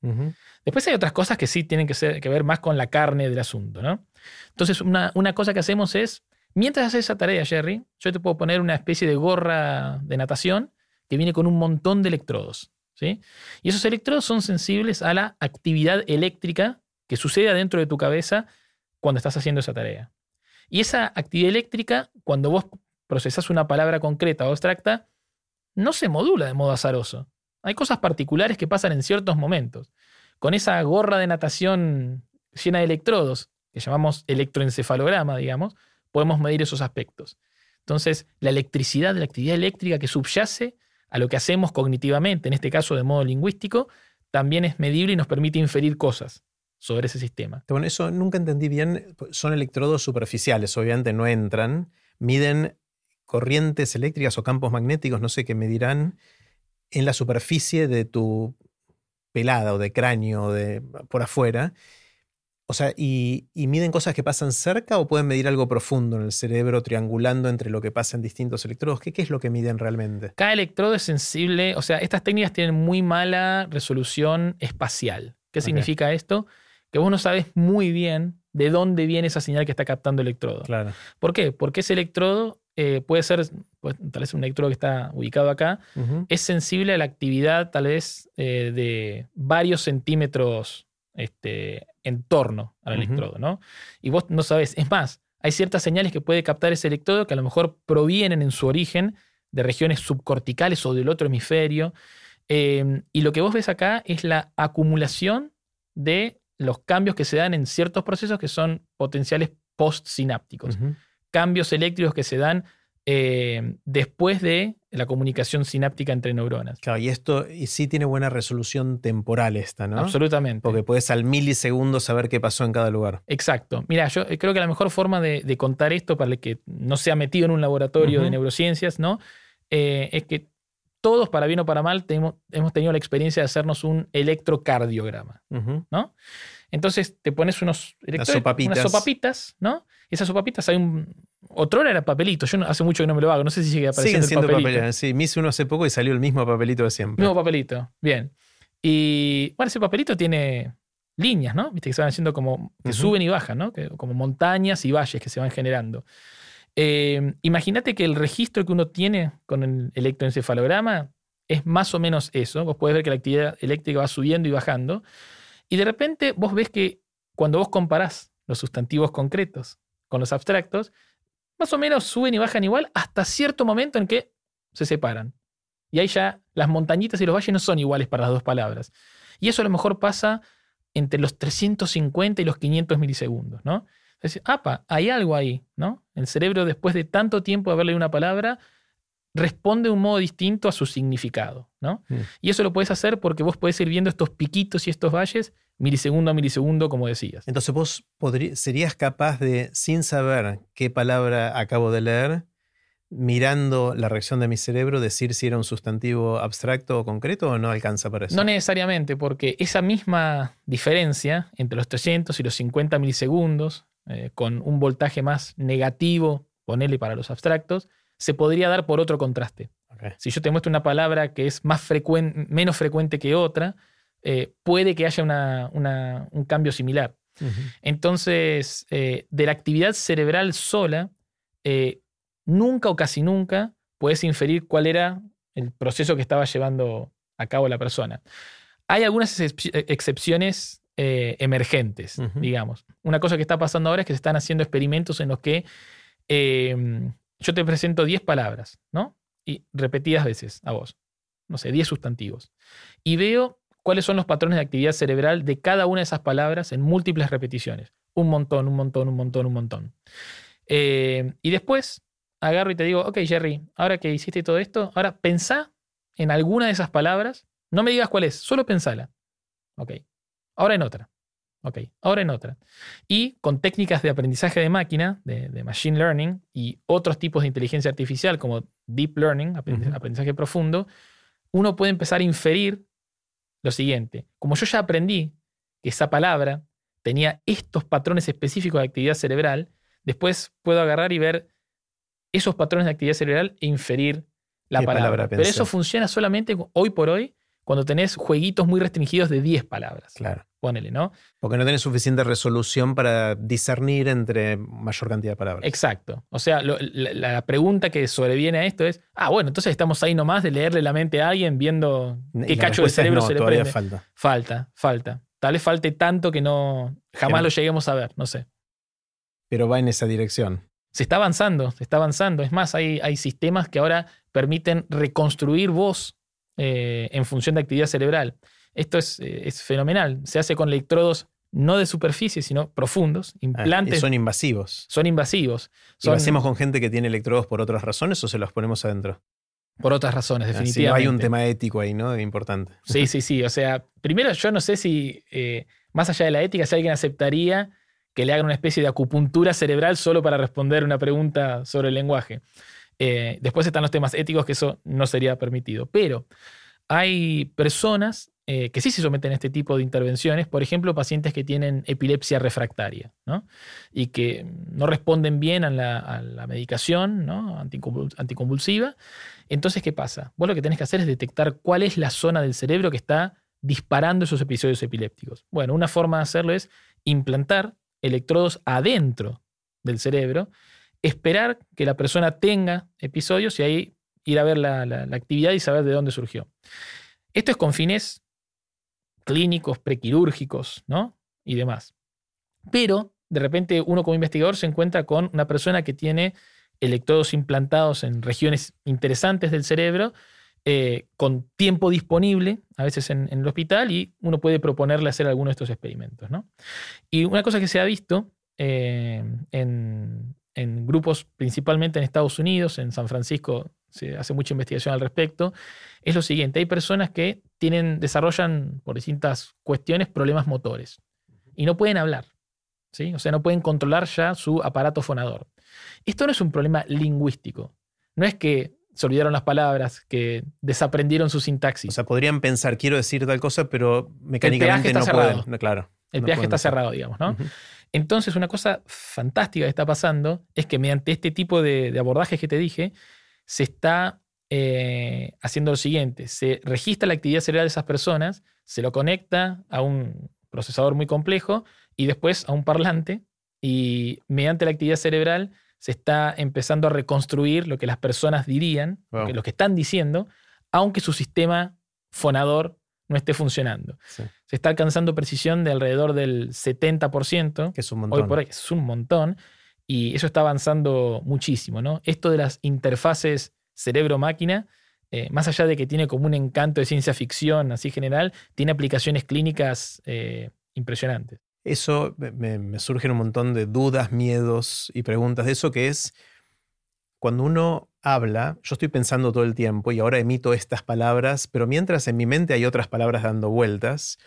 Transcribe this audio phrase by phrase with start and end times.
[0.66, 3.30] Después hay otras cosas que sí tienen que, ser, que, ver más con la carne
[3.30, 3.82] del asunto.
[3.82, 4.06] ¿no?
[4.50, 8.38] Entonces, una, una cosa que hacemos es Mientras haces esa tarea, Jerry, yo te puedo
[8.38, 10.72] poner una especie de gorra de natación
[11.10, 12.72] que viene con un montón de electrodos.
[12.94, 13.22] ¿sí?
[13.62, 18.48] Y esos electrodos son sensibles a la actividad eléctrica que sucede adentro de tu cabeza
[19.00, 20.12] cuando estás haciendo esa tarea.
[20.70, 22.66] Y esa actividad eléctrica, cuando vos
[23.08, 25.08] procesas una palabra concreta o abstracta,
[25.76, 27.28] no se modula de modo azaroso.
[27.64, 29.92] Hay cosas particulares que pasan en ciertos momentos.
[30.40, 32.24] Con esa gorra de natación
[32.64, 35.76] llena de electrodos, que llamamos electroencefalograma, digamos,
[36.12, 37.38] podemos medir esos aspectos.
[37.80, 40.76] Entonces, la electricidad, la actividad eléctrica que subyace
[41.10, 43.88] a lo que hacemos cognitivamente, en este caso de modo lingüístico,
[44.32, 46.44] también es medible y nos permite inferir cosas
[46.78, 47.64] sobre ese sistema.
[47.68, 49.16] Bueno, eso nunca entendí bien.
[49.32, 51.92] Son electrodos superficiales, obviamente no entran.
[52.18, 52.78] Miden
[53.32, 56.20] corrientes eléctricas o campos magnéticos, no sé qué medirán
[56.90, 58.56] en la superficie de tu
[59.32, 61.74] pelada o de cráneo de, por afuera
[62.72, 66.32] o sea, y, miden cosas que pasan cerca o pueden medir algo profundo en el
[66.32, 69.02] cerebro, triangulando entre lo que pasa en distintos electrodos?
[69.02, 70.32] ¿Qué, es lo que miden realmente?
[70.38, 75.36] Cada electrodo es sensible, o sea, estas técnicas tienen muy mala resolución espacial.
[75.52, 76.48] ¿Qué significa esto?
[76.94, 80.30] Que vos no sabes muy bien de dónde viene esa señal que está captando el
[80.30, 80.64] electrodo.
[80.64, 80.94] Claro.
[81.20, 81.52] ¿Por qué?
[81.52, 83.42] Porque ese electrodo eh, puede ser,
[83.80, 85.80] pues, tal vez un electrodo que está ubicado acá,
[86.30, 92.94] es sensible a la actividad tal vez eh, de varios centímetros este, en torno al
[92.94, 93.60] electrodo, ¿no?
[94.02, 94.74] Y vos no sabés.
[94.78, 98.42] Es más, hay ciertas señales que puede captar ese electrodo que a lo mejor provienen
[98.42, 99.16] en su origen
[99.52, 101.94] de regiones subcorticales o del otro hemisferio.
[102.48, 105.52] Em, y lo que vos ves acá es la acumulación
[105.94, 110.78] de los cambios que se dan en ciertos procesos que son potenciales postsinápticos.
[111.32, 112.66] Cambios eléctricos que se dan
[113.06, 116.80] eh, después de la comunicación sináptica entre neuronas.
[116.80, 119.98] Claro, y esto y sí tiene buena resolución temporal esta, ¿no?
[119.98, 120.62] Absolutamente.
[120.62, 123.24] Porque puedes al milisegundo saber qué pasó en cada lugar.
[123.28, 123.86] Exacto.
[123.88, 127.12] Mira, yo creo que la mejor forma de, contar esto para el que no se
[127.12, 129.20] ha metido en un laboratorio de neurociencias, ¿no?
[129.70, 130.50] Eh, es que
[131.00, 132.06] todos, para bien o para mal,
[132.52, 136.14] hemos tenido la experiencia de hacernos un electrocardiograma, ¿no?
[136.72, 138.78] Entonces te pones unos sopapitas.
[138.78, 139.86] unas sopapitas, ¿no?
[140.10, 141.14] Y esas sopapitas hay un,
[141.50, 142.46] otro era papelito.
[142.46, 143.44] Yo hace mucho que no me lo hago.
[143.44, 144.94] No sé si sigue apareciendo Siguen siendo papelito.
[144.94, 147.22] Sí, me hice uno hace poco y salió el mismo papelito de siempre.
[147.22, 147.92] Mismo papelito.
[148.02, 148.32] Bien.
[148.82, 150.74] Y bueno, ese papelito tiene
[151.18, 151.72] líneas, ¿no?
[151.72, 153.74] Viste que se van haciendo como que suben y bajan, ¿no?
[153.98, 156.06] como montañas y valles que se van generando.
[156.76, 161.12] Eh, imagínate que el registro que uno tiene con el electroencefalograma
[161.48, 162.64] es más o menos eso.
[162.64, 165.04] Vos podés ver que la actividad eléctrica va subiendo y bajando.
[165.72, 167.02] Y de repente vos ves que
[167.34, 170.92] cuando vos comparás los sustantivos concretos con los abstractos,
[171.58, 174.34] más o menos suben y bajan igual hasta cierto momento en que
[174.74, 175.34] se separan.
[175.90, 178.92] Y ahí ya las montañitas y los valles no son iguales para las dos palabras.
[179.40, 180.42] Y eso a lo mejor pasa
[180.94, 183.86] entre los 350 y los 500 milisegundos, ¿no?
[184.16, 184.42] Entonces,
[184.90, 186.04] hay algo ahí, ¿no?
[186.16, 188.60] El cerebro, después de tanto tiempo de haber leído una palabra,
[189.34, 192.04] responde de un modo distinto a su significado, ¿no?
[192.10, 192.16] Mm.
[192.42, 195.54] Y eso lo puedes hacer porque vos podés ir viendo estos piquitos y estos valles
[195.78, 197.48] milisegundo a milisegundo, como decías.
[197.48, 198.06] Entonces vos
[198.54, 202.46] serías capaz de, sin saber qué palabra acabo de leer,
[203.10, 207.58] mirando la reacción de mi cerebro, decir si era un sustantivo abstracto o concreto o
[207.58, 208.36] no alcanza para eso?
[208.36, 214.62] No necesariamente, porque esa misma diferencia entre los 300 y los 50 milisegundos, eh, con
[214.64, 217.90] un voltaje más negativo, ponele para los abstractos,
[218.22, 219.72] se podría dar por otro contraste.
[220.18, 221.88] Si yo te muestro una palabra que es más
[222.50, 223.76] menos frecuente que otra,
[224.22, 225.24] eh, puede que haya
[225.74, 227.16] un cambio similar.
[227.82, 231.10] Entonces, eh, de la actividad cerebral sola,
[232.46, 235.22] nunca o casi nunca puedes inferir cuál era
[235.56, 238.22] el proceso que estaba llevando a cabo la persona.
[238.88, 242.86] Hay algunas excepciones eh, emergentes, digamos.
[243.02, 245.66] Una cosa que está pasando ahora es que se están haciendo experimentos en los que
[246.28, 249.18] em, yo te presento 10 palabras, ¿no?
[249.46, 250.96] Y repetidas veces a vos.
[251.48, 252.54] No sé, 10 sustantivos.
[253.04, 256.72] Y veo cuáles son los patrones de actividad cerebral de cada una de esas palabras
[256.72, 257.94] en múltiples repeticiones.
[258.14, 259.94] Un montón, un montón, un montón, un montón.
[260.68, 262.04] Eh, y después
[262.40, 265.74] agarro y te digo, ok, Jerry, ahora que hiciste todo esto, ahora pensá
[266.16, 267.48] en alguna de esas palabras.
[267.72, 269.10] No me digas cuál es, solo pensala.
[269.78, 269.94] Ok.
[270.56, 271.10] Ahora en otra.
[271.64, 271.80] Ok.
[272.02, 272.58] Ahora en otra.
[273.08, 277.90] Y con técnicas de aprendizaje de máquina, de, machine learning y otros tipos de inteligencia
[277.90, 280.88] artificial como deep learning, aprendizaje profundo,
[281.52, 282.86] uno puede empezar a inferir
[283.64, 284.26] lo siguiente.
[284.40, 285.34] Como yo ya aprendí
[285.84, 286.64] que esa palabra
[287.04, 289.70] tenía estos patrones específicos de actividad cerebral,
[290.04, 291.48] después puedo agarrar y ver
[292.32, 294.26] esos patrones de actividad cerebral e inferir
[294.70, 295.28] la palabra.
[295.28, 297.36] Pero eso funciona solamente hoy por hoy
[297.72, 300.14] cuando tenés jueguitos muy restringidos de 10 palabras.
[300.16, 300.46] Claro.
[300.60, 301.14] Ponele, ¿no?
[301.40, 305.66] Porque no tenés suficiente resolución para discernir entre mayor cantidad de palabras.
[305.66, 306.26] Exacto.
[306.32, 310.44] O sea, la, pregunta que sobreviene a esto es, ah, bueno, entonces estamos ahí nomás
[310.44, 313.72] de leerle la mente a alguien viendo qué cacho de cerebro se le prende.
[313.72, 314.04] falta.
[314.16, 315.22] Falta, falta.
[315.40, 318.48] Tal vez falte tanto que no jamás lo lleguemos a ver, no sé.
[319.48, 322.44] Pero va en esa dirección se está avanzando, se está avanzando.
[322.44, 326.18] Es más, hay, hay sistemas que ahora permiten reconstruir voz
[326.58, 328.36] eh, en función de actividad cerebral.
[328.74, 330.22] Esto eh, es, fenomenal.
[330.24, 334.00] Se hace con electrodos no de superficie, sino profundos, ah, implantes.
[334.00, 334.86] son invasivos.
[334.90, 335.70] Son invasivos.
[336.04, 339.22] lo hacemos con gente que tiene electrodos por otras razones o se los ponemos adentro?
[339.82, 341.02] Por otras razones, definitivamente.
[341.02, 342.18] hay un tema ético ahí, ¿no?
[342.20, 342.74] Importante.
[342.84, 343.44] Sí, sí, sí.
[343.44, 346.94] O sea, primero yo no sé si, eh, más allá de la ética, si alguien
[346.94, 347.72] aceptaría
[348.14, 351.96] que le hagan una especie de acupuntura cerebral solo para responder una pregunta sobre el
[351.96, 352.42] lenguaje.
[353.00, 355.88] Eh, después están los temas éticos, que eso no sería permitido.
[355.88, 356.28] Pero
[356.88, 361.32] hay personas eh, que sí se someten a este tipo de intervenciones, por ejemplo, pacientes
[361.32, 363.14] que tienen epilepsia refractaria
[363.94, 367.30] y que no responden bien a la, medicación
[368.18, 368.98] anticonvulsiva.
[369.48, 370.34] Entonces, ¿qué pasa?
[370.36, 372.98] Vos lo que tenés que hacer es detectar cuál es la zona del cerebro que
[372.98, 375.46] está disparando esos episodios epilépticos.
[375.50, 376.70] Bueno, una forma de hacerlo es
[377.06, 379.42] implantar electrodos adentro
[379.84, 380.50] del cerebro,
[381.02, 385.84] esperar que la persona tenga episodios y ahí ir a ver la, actividad y saber
[385.84, 386.48] de dónde surgió.
[387.34, 388.22] Esto es con fines
[389.24, 391.18] clínicos, prequirúrgicos, ¿no?
[391.44, 391.96] Y demás.
[392.72, 396.34] Pero de repente uno como investigador se encuentra con una persona que tiene
[396.80, 400.14] electrodos implantados en regiones interesantes del cerebro,
[400.66, 405.50] eh, con tiempo disponible, a veces en, el hospital, y uno puede proponerle hacer alguno
[405.50, 406.30] de estos experimentos.
[406.30, 406.48] ¿no?
[407.10, 412.92] Y una cosa que se ha visto eh, en, grupos, principalmente en Estados Unidos, en
[412.92, 415.54] San Francisco se hace mucha investigación al respecto,
[416.02, 421.02] es lo siguiente, hay personas que tienen, desarrollan por distintas cuestiones problemas motores
[421.56, 422.26] y no pueden hablar.
[422.92, 423.14] ¿sí?
[423.14, 425.48] O sea, no pueden controlar ya su aparato fonador.
[426.06, 427.74] Esto no es un problema lingüístico.
[428.16, 431.90] No es que se olvidaron las palabras, que desaprendieron su sintaxis.
[431.90, 435.44] O sea, podrían pensar, quiero decir tal cosa, pero mecánicamente no cerrado.
[435.44, 435.58] pueden.
[435.60, 435.90] claro.
[436.12, 437.38] El peaje está cerrado, digamos, ¿no?
[437.94, 442.48] Entonces, una cosa fantástica que está pasando es que mediante este tipo de, abordajes que
[442.48, 442.94] te dije,
[443.46, 448.82] se está eh, haciendo lo siguiente: se registra la actividad cerebral de esas personas, se
[448.82, 451.66] lo conecta a un procesador muy complejo
[451.98, 453.24] y después a un parlante,
[453.62, 459.04] y mediante la actividad cerebral se está empezando a reconstruir lo que las personas dirían,
[459.12, 460.28] lo, que, están diciendo,
[460.72, 461.76] aunque su sistema
[462.12, 462.78] fonador
[463.12, 463.98] no esté funcionando.
[464.08, 467.74] Se está alcanzando precisión de alrededor del 70%.
[467.74, 468.22] Que es un montón.
[468.22, 469.38] Hoy por hoy es un montón.
[469.86, 471.82] Y eso está avanzando muchísimo.
[471.82, 472.02] ¿no?
[472.04, 474.68] Esto de las interfaces cerebro-máquina,
[475.12, 478.72] eh, más allá de que tiene como un encanto de ciencia ficción así general, tiene
[478.72, 485.52] aplicaciones clínicas eh, impresionantes eso me, surgen un montón de dudas, miedos y preguntas de
[485.52, 486.14] eso que es
[487.20, 491.68] cuando uno habla, yo estoy pensando todo el tiempo y ahora emito estas palabras, pero
[491.68, 494.18] mientras en mi mente hay otras palabras dando vueltas,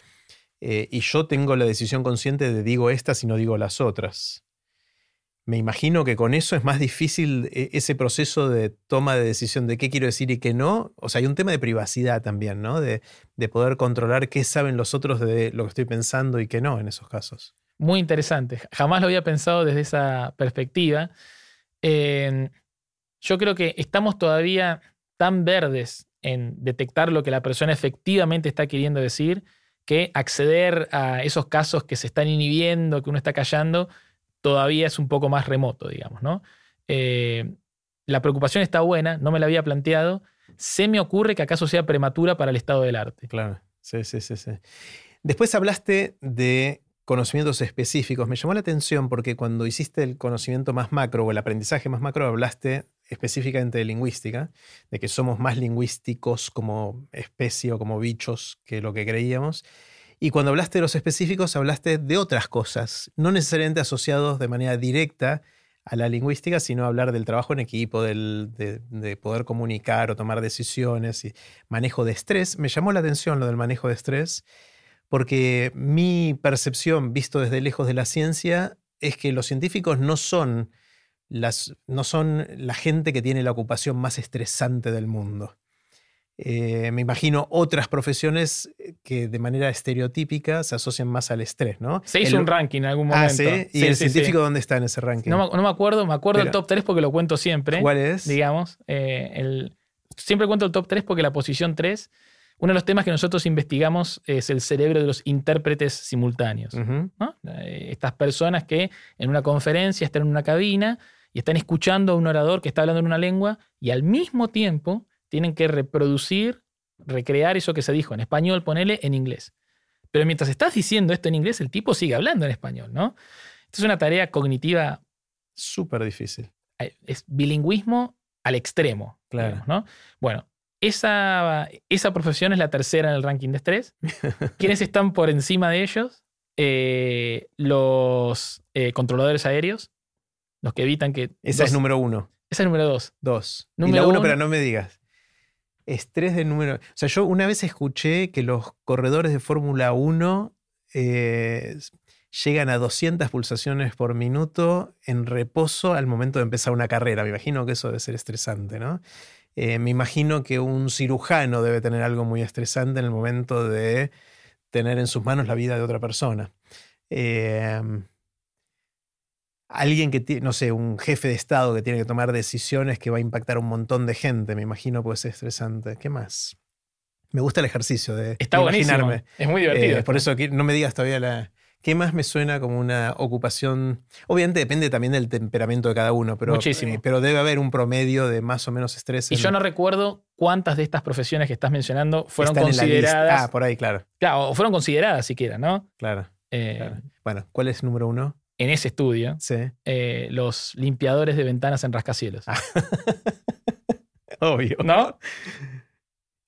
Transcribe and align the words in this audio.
eh, 0.61 0.89
y 0.91 1.01
yo 1.01 1.27
tengo 1.27 1.57
la 1.57 1.65
decisión 1.65 2.03
consciente 2.03 2.53
de 2.53 2.63
digo 2.63 2.91
estas 2.91 3.23
y 3.23 3.27
no 3.27 3.37
digo 3.37 3.59
las 3.59 3.81
otras. 3.81 4.45
Me 5.47 5.59
imagino 5.59 6.05
que 6.05 6.17
con 6.17 6.33
eso 6.33 6.57
es 6.57 6.65
más 6.65 6.79
difícil 6.79 7.51
eh, 7.53 7.69
ese 7.73 7.95
proceso 7.95 8.49
de 8.49 8.71
toma 8.71 9.15
de 9.15 9.25
decisión 9.25 9.67
de 9.67 9.77
qué 9.77 9.91
quiero 9.91 10.07
decir 10.07 10.31
y 10.31 10.39
qué 10.39 10.55
no. 10.55 10.95
O 10.97 11.11
sea, 11.11 11.19
hay 11.19 11.27
un 11.27 11.35
tema 11.35 11.51
de 11.51 11.59
privacidad 11.59 12.23
también, 12.23 12.63
¿no? 12.63 12.81
De, 12.81 13.03
de 13.37 13.49
poder 13.51 13.77
controlar 13.77 14.31
qué 14.31 14.43
saben 14.43 14.79
los 14.79 14.95
otros 14.95 15.21
de 15.21 15.53
lo 15.53 15.65
que 15.65 15.69
estoy 15.69 15.85
pensando 15.85 16.41
y 16.41 16.47
qué 16.47 16.63
no 16.63 16.81
en 16.81 16.89
esos 16.89 17.09
casos. 17.09 17.55
Muy 17.77 18.01
interesante. 18.01 18.63
Jamás 18.73 19.03
lo 19.03 19.09
había 19.09 19.23
pensado 19.23 19.67
desde 19.67 19.81
esa 19.81 20.35
perspectiva. 20.39 21.11
Yo 23.25 23.39
creo 23.39 23.55
que 23.55 23.75
estamos 23.79 24.19
todavía 24.19 24.83
tan 25.17 25.45
verdes 25.45 26.07
en 26.21 26.55
detectar 26.59 27.11
lo 27.11 27.23
que 27.23 27.31
la 27.31 27.43
persona 27.43 27.73
efectivamente 27.73 28.49
está 28.49 28.67
queriendo 28.67 29.01
decir 29.01 29.45
que 29.87 30.11
acceder 30.15 30.89
a 30.93 31.23
esos 31.23 31.47
casos 31.47 31.85
que 31.85 31.97
se 31.97 32.07
están 32.07 32.29
inhibiendo, 32.29 33.03
que 33.03 33.11
uno 33.11 33.17
está 33.17 33.33
callando, 33.33 33.89
todavía 34.41 34.87
es 34.87 34.99
un 34.99 35.09
poco 35.09 35.29
más 35.29 35.49
remoto, 35.49 35.89
digamos, 35.89 36.23
¿no? 36.23 36.43
Eh, 36.87 37.55
la 38.07 38.21
preocupación 38.21 38.63
está 38.63 38.81
buena, 38.81 39.17
no 39.17 39.31
me 39.31 39.39
la 39.39 39.47
había 39.47 39.63
planteado. 39.63 40.23
Se 40.57 40.87
me 40.89 41.01
ocurre 41.01 41.35
que 41.35 41.43
acaso 41.43 41.67
sea 41.67 41.87
prematura 41.87 42.37
para 42.37 42.51
el 42.51 42.57
estado 42.57 42.83
del 42.83 42.97
arte. 42.97 43.27
Claro, 43.29 43.61
sí, 43.81 44.05
sí, 44.05 44.21
sí. 44.21 44.37
sí. 44.37 44.53
Después 45.23 45.55
hablaste 45.55 46.19
de 46.21 46.83
conocimientos 47.05 47.61
específicos. 47.63 48.29
Me 48.29 48.37
llamó 48.37 48.55
la 48.55 48.61
atención 48.61 49.09
porque 49.09 49.37
cuando 49.37 49.67
hiciste 49.67 50.03
el 50.03 50.19
conocimiento 50.19 50.73
más 50.73 50.93
macro 50.93 51.25
o 51.25 51.31
el 51.31 51.39
aprendizaje 51.39 51.89
más 51.89 52.01
macro, 52.01 52.27
hablaste 52.27 52.87
específicamente 53.09 53.79
de 53.79 53.85
lingüística, 53.85 54.51
de 54.91 54.99
que 54.99 55.09
somos 55.09 55.39
más 55.39 55.59
lingüísticos 55.59 56.51
como 56.51 57.07
especie 57.13 57.73
o 57.73 57.79
como 57.79 57.99
bichos 57.99 58.61
que 58.65 58.81
lo 58.81 58.93
que 58.93 59.07
creíamos. 59.07 59.65
Y 60.21 60.31
cuando 60.31 60.51
hablaste 60.51 60.79
de 60.79 60.83
los 60.83 60.95
específicos, 60.95 61.57
hablaste 61.57 61.99
de 61.99 62.17
otras 62.17 62.49
cosas, 62.49 63.11
no 63.17 63.33
necesariamente 63.33 63.81
asociados 63.81 64.39
de 64.39 64.49
manera 64.49 64.77
directa 64.77 65.43
a 65.85 65.97
la 65.97 66.09
lingüística, 66.09 66.61
sino 66.61 66.87
hablar 66.87 67.13
del 67.13 67.25
trabajo 67.25 67.53
en 67.53 67.61
equipo, 67.61 68.03
de, 68.03 69.19
poder 69.21 69.45
comunicar 69.45 70.11
o 70.11 70.17
tomar 70.17 70.41
decisiones 70.41 71.25
y 71.25 71.35
manejo 71.69 72.05
de 72.05 72.13
estrés. 72.13 72.59
Me 72.59 72.69
llamó 72.69 72.93
la 72.93 73.01
atención 73.01 73.39
lo 73.39 73.47
del 73.47 73.57
manejo 73.57 73.89
de 73.89 73.95
estrés, 73.95 74.45
porque 75.09 75.73
mi 75.75 76.39
percepción, 76.43 77.13
visto 77.13 77.41
desde 77.41 77.61
lejos 77.61 77.87
de 77.87 77.95
la 77.95 78.07
ciencia, 78.07 78.79
es 79.01 79.17
que 79.17 79.33
los 79.33 79.47
científicos 79.47 79.99
no 79.99 80.17
son, 80.17 80.71
las, 81.29 81.75
no 81.87 82.05
son 82.05 82.47
la 82.57 82.75
gente 82.75 83.13
que 83.13 83.23
tiene 83.23 83.43
la 83.43 83.51
ocupación 83.51 83.97
más 83.97 84.19
estresante 84.19 84.93
del 84.93 85.07
mundo. 85.07 85.57
Eh, 86.37 86.91
me 86.91 87.01
imagino 87.01 87.47
otras 87.51 87.87
profesiones 87.87 88.69
eh, 88.79 88.95
que 89.05 89.29
de 89.29 89.39
manera 89.39 89.69
estereotípica 89.69 90.65
se 90.65 90.75
asocian 90.75 91.07
más 91.07 91.31
al 91.31 91.41
estrés, 91.41 91.81
¿no? 91.81 92.03
Se 92.05 92.21
hizo 92.21 92.37
un 92.37 92.47
ranking 92.47 92.79
en 92.79 92.87
algún 92.87 93.13
ah, 93.13 93.17
momento. 93.17 93.43
Ah, 93.47 93.69
¿sí? 93.71 93.79
¿Y 93.79 93.85
el 93.85 93.95
científico 93.95 94.41
dónde 94.41 94.59
está 94.59 94.77
en 94.77 94.83
ese 94.83 95.01
ranking? 95.01 95.31
No, 95.31 95.49
me 95.49 95.69
acuerdo, 95.69 96.05
me 96.07 96.15
acuerdo 96.15 96.43
del 96.43 96.51
top 96.51 96.67
3 96.67 96.83
porque 96.83 97.01
lo 97.01 97.13
cuento 97.13 97.37
siempre. 97.37 97.81
¿Cuál 97.81 97.99
es? 97.99 98.27
Digamos. 98.27 98.79
Eh, 98.89 99.31
el, 99.35 99.77
siempre 100.17 100.49
cuento 100.49 100.67
el 100.67 100.73
top 100.73 100.89
3 100.89 101.05
porque 101.05 101.23
la 101.23 101.33
posición 101.33 101.77
3, 101.77 102.11
uno 102.65 102.71
de 102.71 102.75
los 102.75 102.87
temas 102.87 103.05
que 103.05 103.11
nosotros 103.11 103.45
investigamos 103.45 104.23
es 104.25 104.49
el 104.49 104.63
cerebro 104.63 104.99
de 104.99 105.07
los 105.07 105.21
intérpretes 105.27 105.93
simultáneos. 105.93 106.75
Estas 107.67 108.13
personas 108.13 108.65
que 108.65 108.91
en 109.19 109.29
una 109.29 109.43
conferencia 109.43 110.07
están 110.07 110.23
en 110.23 110.29
una 110.29 110.43
cabina 110.43 110.99
y 111.35 111.41
están 111.41 111.59
escuchando 111.59 112.15
a 112.15 112.17
un 112.17 112.27
orador 112.27 112.63
que 112.63 112.69
está 112.69 112.81
hablando 112.81 113.01
en 113.01 113.05
una 113.05 113.19
lengua 113.19 113.59
y 113.81 113.91
al 113.91 114.03
mismo 114.03 114.49
tiempo 114.49 115.07
tienen 115.29 115.55
que 115.55 115.69
reproducir, 115.69 116.63
recrear 116.97 117.59
eso 117.59 117.75
que 117.75 117.83
se 117.83 117.93
dijo 117.93 118.15
en 118.15 118.21
español, 118.21 118.65
ponele 118.65 118.99
en 119.03 119.13
inglés. 119.13 119.53
Pero 120.11 120.25
mientras 120.25 120.49
estás 120.49 120.73
diciendo 120.73 121.13
esto 121.13 121.29
en 121.29 121.35
inglés, 121.35 121.61
el 121.61 121.71
tipo 121.71 121.93
sigue 121.93 122.15
hablando 122.15 122.47
en 122.47 122.51
español, 122.51 122.95
¿no? 122.95 123.15
Esto 123.67 123.83
es 123.83 123.85
una 123.85 123.99
tarea 123.99 124.31
cognitiva 124.31 125.03
súper 125.55 126.03
difícil. 126.03 126.51
Es 126.79 127.25
bilingüismo 127.27 128.17
al 128.43 128.55
extremo. 128.55 129.21
Claro. 129.29 129.63
¿no? 129.67 129.85
Bueno, 130.19 130.47
esa, 130.87 131.69
esa 131.89 132.13
profesión 132.13 132.53
es 132.53 132.59
la 132.59 132.71
tercera 132.71 133.11
en 133.11 133.17
el 133.17 133.23
ranking 133.23 133.51
de 133.51 133.57
estrés. 133.57 133.95
¿Quiénes 134.59 134.81
están 134.81 135.13
por 135.13 135.31
encima 135.31 135.71
de 135.71 135.83
ellos? 135.83 136.25
Eh, 136.57 137.49
los 137.57 138.63
eh, 138.75 138.93
controladores 138.93 139.47
aéreos, 139.47 139.91
los 140.63 140.73
que 140.73 140.83
evitan 140.83 141.13
que... 141.13 141.31
Esa 141.43 141.65
es 141.65 141.73
número 141.73 141.99
uno. 141.99 142.31
Esa 142.51 142.63
es 142.63 142.67
número 142.67 142.87
dos. 142.87 143.15
Dos. 143.21 143.69
Número 143.77 143.97
y 143.97 144.01
la 144.01 144.07
uno, 144.07 144.23
pero 144.23 144.37
no 144.37 144.49
me 144.49 144.59
digas. 144.59 145.01
Estrés 145.87 146.35
de 146.37 146.45
número. 146.45 146.77
O 146.77 146.79
sea, 146.95 147.09
yo 147.09 147.25
una 147.25 147.47
vez 147.47 147.65
escuché 147.65 148.31
que 148.31 148.43
los 148.43 148.73
corredores 148.85 149.33
de 149.33 149.41
Fórmula 149.41 149.93
1 149.93 150.55
eh, 150.95 151.77
llegan 152.45 152.69
a 152.69 152.79
200 152.79 153.31
pulsaciones 153.31 153.95
por 153.95 154.15
minuto 154.15 154.95
en 155.05 155.27
reposo 155.27 155.95
al 155.95 156.07
momento 156.07 156.39
de 156.39 156.45
empezar 156.45 156.73
una 156.73 156.89
carrera. 156.89 157.23
Me 157.23 157.31
imagino 157.31 157.67
que 157.67 157.73
eso 157.73 157.89
debe 157.89 158.01
ser 158.01 158.15
estresante, 158.15 158.79
¿no? 158.79 159.01
Eh, 159.57 159.79
me 159.79 159.91
imagino 159.91 160.43
que 160.43 160.59
un 160.59 160.91
cirujano 160.91 161.63
debe 161.63 161.81
tener 161.81 162.03
algo 162.03 162.25
muy 162.25 162.43
estresante 162.43 163.01
en 163.01 163.07
el 163.07 163.13
momento 163.13 163.69
de 163.69 164.11
tener 164.71 164.99
en 164.99 165.07
sus 165.07 165.25
manos 165.25 165.47
la 165.47 165.55
vida 165.55 165.77
de 165.77 165.83
otra 165.83 166.01
persona. 166.01 166.53
Eh, 167.11 167.81
alguien 169.69 170.11
que 170.11 170.21
tiene, 170.21 170.43
no 170.43 170.53
sé, 170.53 170.73
un 170.73 170.99
jefe 170.99 171.29
de 171.29 171.35
Estado 171.35 171.75
que 171.75 171.83
tiene 171.83 171.99
que 171.99 172.05
tomar 172.05 172.33
decisiones 172.33 172.99
que 172.99 173.11
va 173.11 173.19
a 173.19 173.21
impactar 173.21 173.57
a 173.57 173.61
un 173.61 173.67
montón 173.67 174.07
de 174.07 174.15
gente, 174.15 174.55
me 174.55 174.63
imagino 174.63 175.03
puede 175.03 175.17
ser 175.17 175.33
estresante. 175.33 175.97
¿Qué 175.97 176.09
más? 176.09 176.57
Me 177.31 177.41
gusta 177.41 177.61
el 177.61 177.67
ejercicio 177.67 178.15
de 178.15 178.37
Está 178.39 178.61
imaginarme. 178.61 179.25
Es 179.39 179.49
muy 179.49 179.61
divertido. 179.61 179.99
Eh, 179.99 180.03
por 180.03 180.17
eso 180.17 180.35
no 180.51 180.65
me 180.65 180.73
digas 180.73 180.95
todavía 180.95 181.21
la... 181.21 181.53
¿Qué 181.85 181.95
más 181.95 182.15
me 182.15 182.23
suena 182.23 182.61
como 182.61 182.81
una 182.81 183.15
ocupación? 183.19 184.03
Obviamente 184.27 184.59
depende 184.59 184.89
también 184.89 185.13
del 185.13 185.29
temperamento 185.29 185.91
de 185.91 185.95
cada 185.95 186.13
uno, 186.13 186.39
pero, 186.39 186.55
Muchísimo. 186.55 186.95
Eh, 186.95 187.01
pero 187.03 187.21
debe 187.21 187.39
haber 187.39 187.59
un 187.59 187.71
promedio 187.71 188.27
de 188.27 188.41
más 188.41 188.67
o 188.67 188.73
menos 188.73 188.97
estrés. 188.97 189.31
Y 189.31 189.37
yo 189.37 189.51
no 189.51 189.59
recuerdo 189.59 190.25
cuántas 190.35 190.79
de 190.79 190.83
estas 190.83 191.03
profesiones 191.03 191.47
que 191.47 191.53
estás 191.53 191.71
mencionando 191.71 192.25
fueron 192.27 192.55
consideradas. 192.55 193.43
Ah, 193.43 193.51
por 193.51 193.63
ahí, 193.63 193.77
claro. 193.77 194.07
Claro, 194.19 194.49
o 194.49 194.55
fueron 194.55 194.73
consideradas 194.73 195.27
siquiera, 195.27 195.59
¿no? 195.59 195.87
Claro, 195.99 196.31
eh, 196.51 196.77
claro. 196.79 196.97
Bueno, 197.23 197.49
¿cuál 197.53 197.69
es 197.69 197.83
el 197.83 197.87
número 197.87 198.09
uno? 198.09 198.35
en 198.57 198.71
ese 198.71 198.89
estudio 198.89 199.37
eh, 199.85 200.29
los 200.31 200.75
limpiadores 200.77 201.37
de 201.37 201.45
ventanas 201.45 201.85
en 201.85 201.93
rascacielos. 201.93 202.45
Ah. 202.47 202.59
Obvio. 204.41 204.77
¿No? 204.85 205.19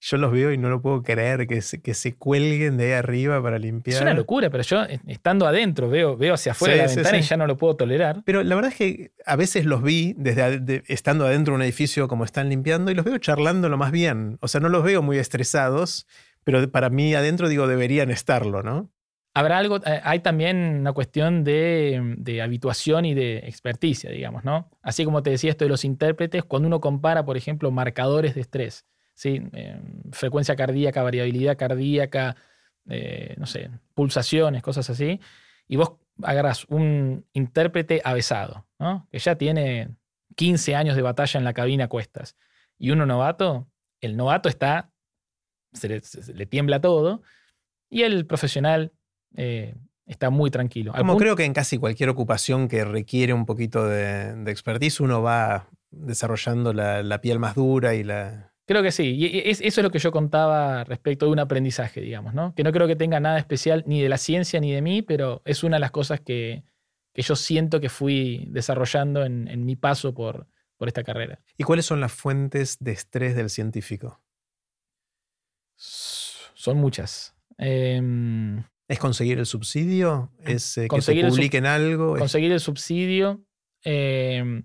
Yo 0.08 0.18
los 0.18 0.30
veo 0.30 0.52
y 0.52 0.58
no 0.58 0.68
lo 0.68 0.80
puedo 0.80 1.02
creer 1.02 1.48
que 1.48 1.60
se, 1.62 1.82
que 1.82 1.92
se 1.92 2.14
cuelguen 2.14 2.76
de 2.76 2.84
ahí 2.84 2.92
arriba 2.92 3.42
para 3.42 3.58
limpiar. 3.58 3.96
Es 3.96 4.00
una 4.00 4.14
locura, 4.14 4.50
pero 4.50 4.62
yo 4.62 4.84
eh, 4.84 5.00
estando 5.08 5.48
adentro 5.48 5.88
veo, 5.90 6.16
veo 6.16 6.34
hacia 6.34 6.52
afuera 6.52 6.74
de 6.74 6.82
la 6.82 6.94
ventana 6.94 7.18
y 7.18 7.22
ya 7.22 7.36
no 7.36 7.48
lo 7.48 7.56
puedo 7.56 7.74
tolerar. 7.74 8.22
Pero 8.24 8.44
la 8.44 8.54
verdad 8.54 8.70
es 8.70 8.78
que 8.78 9.10
a 9.24 9.34
veces 9.34 9.64
los 9.64 9.82
vi 9.82 10.14
desde 10.16 10.84
estando 10.86 11.26
adentro 11.26 11.54
de 11.54 11.56
un 11.56 11.62
edificio 11.62 12.06
como 12.06 12.24
están 12.24 12.48
limpiando 12.50 12.92
y 12.92 12.94
los 12.94 13.04
veo 13.04 13.18
charlando 13.18 13.68
lo 13.68 13.78
más 13.78 13.90
bien. 13.90 14.38
O 14.42 14.46
sea, 14.46 14.60
no 14.60 14.68
los 14.68 14.84
veo 14.84 15.02
muy 15.02 15.18
estresados, 15.18 16.06
pero 16.44 16.70
para 16.70 16.88
mí 16.88 17.12
adentro 17.16 17.48
digo 17.48 17.66
deberían 17.66 18.12
estarlo, 18.12 18.62
¿no? 18.62 18.88
Habrá 19.34 19.58
algo, 19.58 19.78
eh, 19.78 20.00
hay 20.04 20.20
también 20.20 20.78
una 20.82 20.92
cuestión 20.92 21.42
de, 21.42 22.40
habituación 22.40 23.06
y 23.06 23.14
de 23.14 23.38
experticia, 23.38 24.08
digamos, 24.08 24.44
¿no? 24.44 24.70
Así 24.82 25.04
como 25.04 25.24
te 25.24 25.30
decía 25.30 25.50
esto 25.50 25.64
de 25.64 25.68
los 25.68 25.84
intérpretes, 25.84 26.44
cuando 26.44 26.68
uno 26.68 26.80
compara, 26.80 27.24
por 27.24 27.36
ejemplo, 27.36 27.72
marcadores 27.72 28.36
de 28.36 28.42
estrés, 28.42 28.86
¿sí? 29.16 29.42
Eh, 29.52 29.80
frecuencia 30.12 30.54
cardíaca, 30.54 31.02
variabilidad 31.02 31.58
cardíaca, 31.58 32.36
eh, 32.88 33.34
no 33.38 33.46
sé, 33.46 33.70
pulsaciones, 33.94 34.62
cosas 34.62 34.88
así, 34.88 35.20
y 35.66 35.74
vos 35.74 35.94
agarrás 36.22 36.64
un 36.66 37.26
intérprete 37.32 38.00
avesado, 38.04 38.64
¿no? 38.78 39.08
Que 39.10 39.18
ya 39.18 39.34
tiene 39.34 39.88
15 40.36 40.76
años 40.76 40.94
de 40.94 41.02
batalla 41.02 41.38
en 41.38 41.44
la 41.44 41.52
cabina 41.52 41.86
a 41.86 41.88
cuestas, 41.88 42.36
y 42.78 42.90
uno 42.90 43.04
novato, 43.04 43.66
el 44.00 44.16
novato 44.16 44.48
está, 44.48 44.92
se 45.72 45.88
le 46.32 46.46
tiembla 46.46 46.80
todo, 46.80 47.22
y 47.90 48.02
el 48.02 48.26
profesional 48.26 48.92
eh, 49.34 49.74
está 50.06 50.30
muy 50.30 50.50
tranquilo. 50.50 50.92
Como 50.96 51.16
creo 51.16 51.36
que 51.36 51.44
en 51.44 51.52
casi 51.52 51.78
cualquier 51.78 52.08
ocupación 52.08 52.68
que 52.68 52.84
requiere 52.84 53.32
un 53.32 53.46
poquito 53.46 53.86
de, 53.86 54.50
expertise, 54.50 55.00
uno 55.00 55.22
va 55.22 55.68
desarrollando 55.90 56.72
la, 56.72 57.20
piel 57.20 57.38
más 57.38 57.54
dura 57.54 57.94
y 57.94 58.04
la... 58.04 58.52
Creo 58.66 58.82
que 58.82 58.90
sí. 58.90 59.14
Y 59.14 59.42
eso 59.48 59.62
es 59.62 59.78
lo 59.78 59.90
que 59.90 60.00
yo 60.00 60.10
contaba 60.10 60.82
respecto 60.84 61.26
de 61.26 61.32
un 61.32 61.38
aprendizaje, 61.38 62.00
digamos, 62.00 62.34
¿no? 62.34 62.52
Que 62.54 62.64
no 62.64 62.72
creo 62.72 62.88
que 62.88 62.96
tenga 62.96 63.20
nada 63.20 63.38
especial 63.38 63.84
ni 63.86 64.02
de 64.02 64.08
la 64.08 64.18
ciencia 64.18 64.58
ni 64.60 64.72
de 64.72 64.82
mí, 64.82 65.02
pero 65.02 65.40
es 65.44 65.62
una 65.62 65.76
de 65.76 65.80
las 65.80 65.92
cosas 65.92 66.20
que, 66.20 66.64
yo 67.14 67.36
siento 67.36 67.80
que 67.80 67.88
fui 67.88 68.48
desarrollando 68.50 69.24
en, 69.24 69.64
mi 69.64 69.76
paso 69.76 70.12
por, 70.12 70.48
por 70.76 70.88
esta 70.88 71.04
carrera. 71.04 71.40
¿Y 71.56 71.62
cuáles 71.62 71.86
son 71.86 72.00
las 72.00 72.12
fuentes 72.12 72.76
de 72.80 72.92
estrés 72.92 73.36
del 73.36 73.50
científico? 73.50 74.20
Son 75.76 76.78
muchas. 76.78 77.36
Em, 77.58 78.64
¿Es 78.88 78.98
conseguir 78.98 79.38
el 79.38 79.46
subsidio? 79.46 80.32
¿Es 80.44 80.76
eh, 80.76 80.88
que 80.88 81.00
se 81.00 81.14
publiquen 81.14 81.66
algo? 81.66 82.16
Conseguir 82.16 82.50
el 82.50 82.60
subsidio, 82.60 83.44
em, 83.82 84.64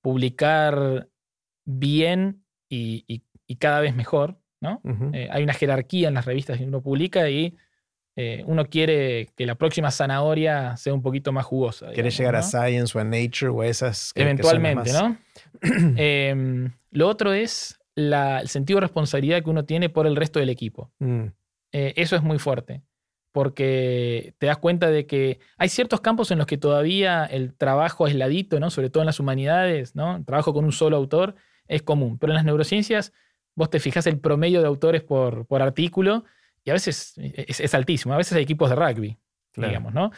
publicar 0.00 1.08
bien 1.64 2.44
y, 2.68 3.24
cada 3.56 3.80
vez 3.80 3.94
mejor. 3.94 4.36
¿no? 4.60 4.80
Eh, 5.12 5.28
hay 5.30 5.42
una 5.42 5.54
jerarquía 5.54 6.08
en 6.08 6.14
las 6.14 6.24
revistas 6.24 6.56
que 6.56 6.64
uno 6.64 6.80
publica 6.80 7.28
y 7.28 7.56
eh, 8.14 8.44
uno 8.46 8.66
quiere 8.66 9.30
que 9.34 9.46
la 9.46 9.54
próxima 9.54 9.90
zanahoria 9.90 10.76
sea 10.76 10.92
un 10.92 11.02
poquito 11.02 11.32
más 11.32 11.46
jugosa. 11.46 11.90
Quiere 11.92 12.10
llegar 12.10 12.36
a 12.36 12.42
Science 12.42 12.96
o 12.96 13.00
a 13.00 13.04
Nature 13.04 13.48
o 13.48 13.62
a 13.62 13.66
esas. 13.66 14.12
Eventualmente, 14.14 14.92
¿no? 14.92 15.16
Em, 15.96 16.72
lo 16.90 17.08
otro 17.08 17.32
es 17.32 17.78
el 17.96 18.48
sentido 18.48 18.78
de 18.78 18.82
responsabilidad 18.82 19.42
que 19.42 19.50
uno 19.50 19.64
tiene 19.64 19.88
por 19.88 20.06
el 20.06 20.16
resto 20.16 20.38
del 20.38 20.50
equipo. 20.50 20.90
Mm. 20.98 21.26
Eh, 21.72 21.94
eso 21.96 22.16
es 22.16 22.22
muy 22.22 22.38
fuerte, 22.38 22.82
porque 23.32 24.34
te 24.38 24.46
das 24.46 24.58
cuenta 24.58 24.90
de 24.90 25.06
que 25.06 25.40
hay 25.56 25.70
ciertos 25.70 26.02
campos 26.02 26.30
en 26.30 26.38
los 26.38 26.46
que 26.46 26.58
todavía 26.58 27.24
el 27.24 27.54
trabajo 27.54 28.04
aisladito, 28.04 28.60
¿no? 28.60 28.70
sobre 28.70 28.90
todo 28.90 29.02
en 29.02 29.06
las 29.06 29.20
humanidades, 29.20 29.96
¿no? 29.96 30.16
el 30.16 30.24
trabajo 30.26 30.52
con 30.52 30.66
un 30.66 30.72
solo 30.72 30.98
autor 30.98 31.34
es 31.66 31.82
común, 31.82 32.18
pero 32.18 32.32
en 32.32 32.36
las 32.36 32.44
neurociencias 32.44 33.14
vos 33.54 33.70
te 33.70 33.80
fijas 33.80 34.06
el 34.06 34.18
promedio 34.18 34.60
de 34.60 34.66
autores 34.66 35.02
por, 35.02 35.46
por 35.46 35.62
artículo 35.62 36.24
y 36.64 36.70
a 36.70 36.74
veces 36.74 37.14
es, 37.16 37.74
altísimo, 37.74 38.14
a 38.14 38.16
veces 38.16 38.34
hay 38.34 38.42
equipos 38.42 38.70
de 38.70 38.76
rugby, 38.76 39.18
digamos, 39.56 39.92
¿no? 39.92 40.10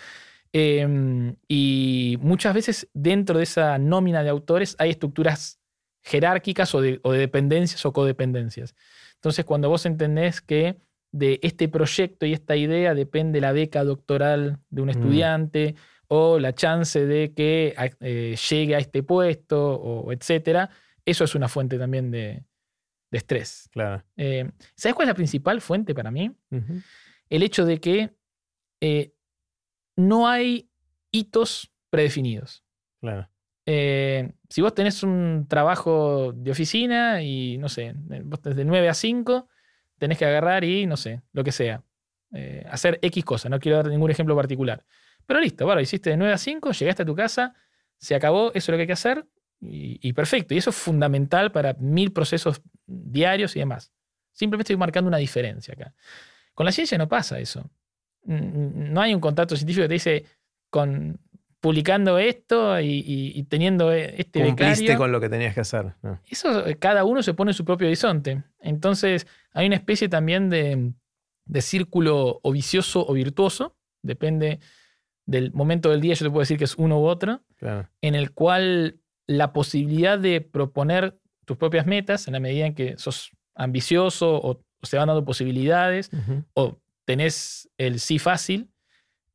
Em, 0.53 1.35
y 1.49 2.17
muchas 2.21 2.55
veces 2.55 2.89
dentro 2.93 3.39
de 3.39 3.45
esa 3.45 3.79
nómina 3.79 4.23
de 4.23 4.29
autores 4.29 4.77
hay 4.79 4.91
estructuras 4.91 5.59
jerárquicas 6.03 6.75
o 6.75 6.81
de, 6.81 7.01
dependencias 7.03 7.85
o 7.87 7.93
codependencias. 7.93 8.75
Entonces, 9.15 9.45
cuando 9.45 9.69
vos 9.69 9.87
entendés 9.87 10.41
que 10.41 10.77
de 11.11 11.41
este 11.43 11.69
proyecto 11.69 12.27
y 12.27 12.35
esta 12.35 12.57
idea 12.57 12.95
depende 12.95 13.41
la 13.41 13.53
beca 13.53 13.83
doctoral 13.85 14.59
de 14.71 14.83
un 14.83 14.89
mm. 14.89 14.91
estudiante 14.91 15.75
o 16.09 16.39
la 16.39 16.55
chance 16.55 17.05
de 17.05 17.33
que 17.33 17.75
eh, 18.01 18.37
llegue 18.51 18.77
a 18.77 18.79
este 18.79 19.03
puesto, 19.03 19.75
o 19.75 20.13
etcétera, 20.13 20.71
eso 21.05 21.25
es 21.25 21.35
una 21.35 21.49
fuente 21.49 21.79
también 21.79 22.11
de, 22.11 22.45
estrés. 23.17 23.69
Claro. 23.73 24.03
Eh, 24.17 24.51
¿Sabes 24.75 24.95
cuál 24.95 25.09
es 25.09 25.11
la 25.11 25.15
principal 25.15 25.61
fuente 25.61 25.95
para 25.95 26.11
mí? 26.11 26.31
El 27.29 27.43
hecho 27.43 27.65
de 27.65 27.81
que 27.81 28.11
eh, 28.81 29.13
no 29.97 30.29
hay 30.29 30.69
hitos 31.11 31.73
predefinidos. 31.91 32.65
Claro. 33.01 33.29
Eh, 33.67 34.33
si 34.49 34.61
vos 34.61 34.75
tenés 34.75 35.03
un 35.03 35.47
trabajo 35.49 36.33
de 36.35 36.51
oficina 36.51 37.23
y, 37.23 37.57
no 37.59 37.69
sé, 37.69 37.95
vos 38.25 38.43
de 38.43 38.65
9 38.65 38.89
a 38.89 38.95
5, 38.95 39.49
tenés 39.99 40.19
que 40.19 40.27
agarrar 40.27 40.65
y, 40.65 40.87
no 40.87 40.97
sé, 40.97 41.23
lo 41.33 41.45
que 41.45 41.53
sea. 41.53 41.83
Eh, 42.33 42.67
hacer 42.69 42.99
X 43.01 43.25
cosa, 43.25 43.49
no 43.49 43.61
quiero 43.61 43.79
dar 43.79 43.87
ningún 43.87 44.11
ejemplo 44.11 44.35
particular. 44.37 44.85
Pero 45.27 45.41
listo, 45.41 45.65
bueno, 45.65 45.81
hiciste 45.81 46.11
de 46.11 46.17
9 46.17 46.35
a 46.35 46.39
5, 46.39 46.73
llegaste 46.73 47.03
a 47.03 47.07
tu 47.07 47.15
casa, 47.15 47.55
se 47.97 48.15
acabó, 48.15 48.49
eso 48.51 48.59
es 48.59 48.69
lo 48.69 48.77
que 48.77 48.83
hay 48.83 48.87
que 48.87 48.93
hacer 48.93 49.27
y, 49.61 50.13
perfecto. 50.13 50.55
Y 50.55 50.59
eso 50.59 50.71
es 50.71 50.77
fundamental 50.77 51.51
para 51.53 51.75
mil 51.75 52.13
procesos 52.13 52.61
diarios 52.87 53.57
y 53.57 53.61
demás. 53.61 53.93
Simplemente 54.33 54.73
estoy 54.73 54.77
marcando 54.77 55.09
una 55.09 55.19
diferencia 55.19 55.75
acá. 55.75 55.95
Con 56.55 56.67
la 56.67 56.73
ciencia 56.73 56.99
no 56.99 57.09
pasa 57.09 57.39
eso. 57.39 57.69
No 58.25 59.01
hay 59.01 59.15
un 59.15 59.21
contacto 59.21 59.57
científico 59.57 59.85
que 59.85 59.89
te 59.89 59.95
dice, 59.95 60.25
con, 60.71 61.19
publicando 61.65 62.19
esto 62.19 62.79
y, 62.79 63.43
teniendo 63.49 63.91
e, 63.91 64.17
este 64.19 64.45
Cumpliste 64.45 64.99
con 64.99 65.11
lo 65.11 65.19
que 65.19 65.31
tenías 65.31 65.55
que 65.55 65.61
hacer. 65.61 65.95
Eso 66.29 66.63
cada 66.79 67.05
uno 67.05 67.23
se 67.23 67.33
pone 67.33 67.55
su 67.55 67.65
propio 67.65 67.87
horizonte. 67.87 68.43
Entonces 68.61 69.27
hay 69.55 69.67
una 69.67 69.77
especie 69.77 70.11
también 70.11 70.51
de, 70.51 70.93
círculo 71.63 72.39
o 72.43 72.53
vicioso 72.53 73.07
o 73.07 73.15
virtuoso, 73.15 73.79
depende 74.03 74.61
del 75.25 75.53
momento 75.53 75.91
del 75.91 76.03
día, 76.03 76.13
yo 76.13 76.27
te 76.27 76.31
puedo 76.31 76.41
decir 76.41 76.59
que 76.59 76.65
es 76.65 76.75
uno 76.77 77.01
u 77.01 77.07
otro, 77.07 77.41
en 78.03 78.15
el 78.15 78.33
cual 78.33 79.01
la 79.27 79.55
posibilidad 79.55 80.19
de 80.19 80.43
proponer 80.43 81.19
tus 81.45 81.57
propias 81.57 81.87
metas 81.87 82.27
en 82.27 82.35
la 82.35 82.41
medida 82.41 82.67
en 82.67 82.75
que 82.75 82.97
sos 82.97 83.33
ambicioso 83.55 84.41
o, 84.43 84.61
se 84.83 84.99
van 84.99 85.09
dando 85.09 85.25
posibilidades 85.25 86.11
o 86.53 86.79
tenés 87.07 87.71
el 87.79 88.01
sí 88.01 88.19
fácil, 88.19 88.69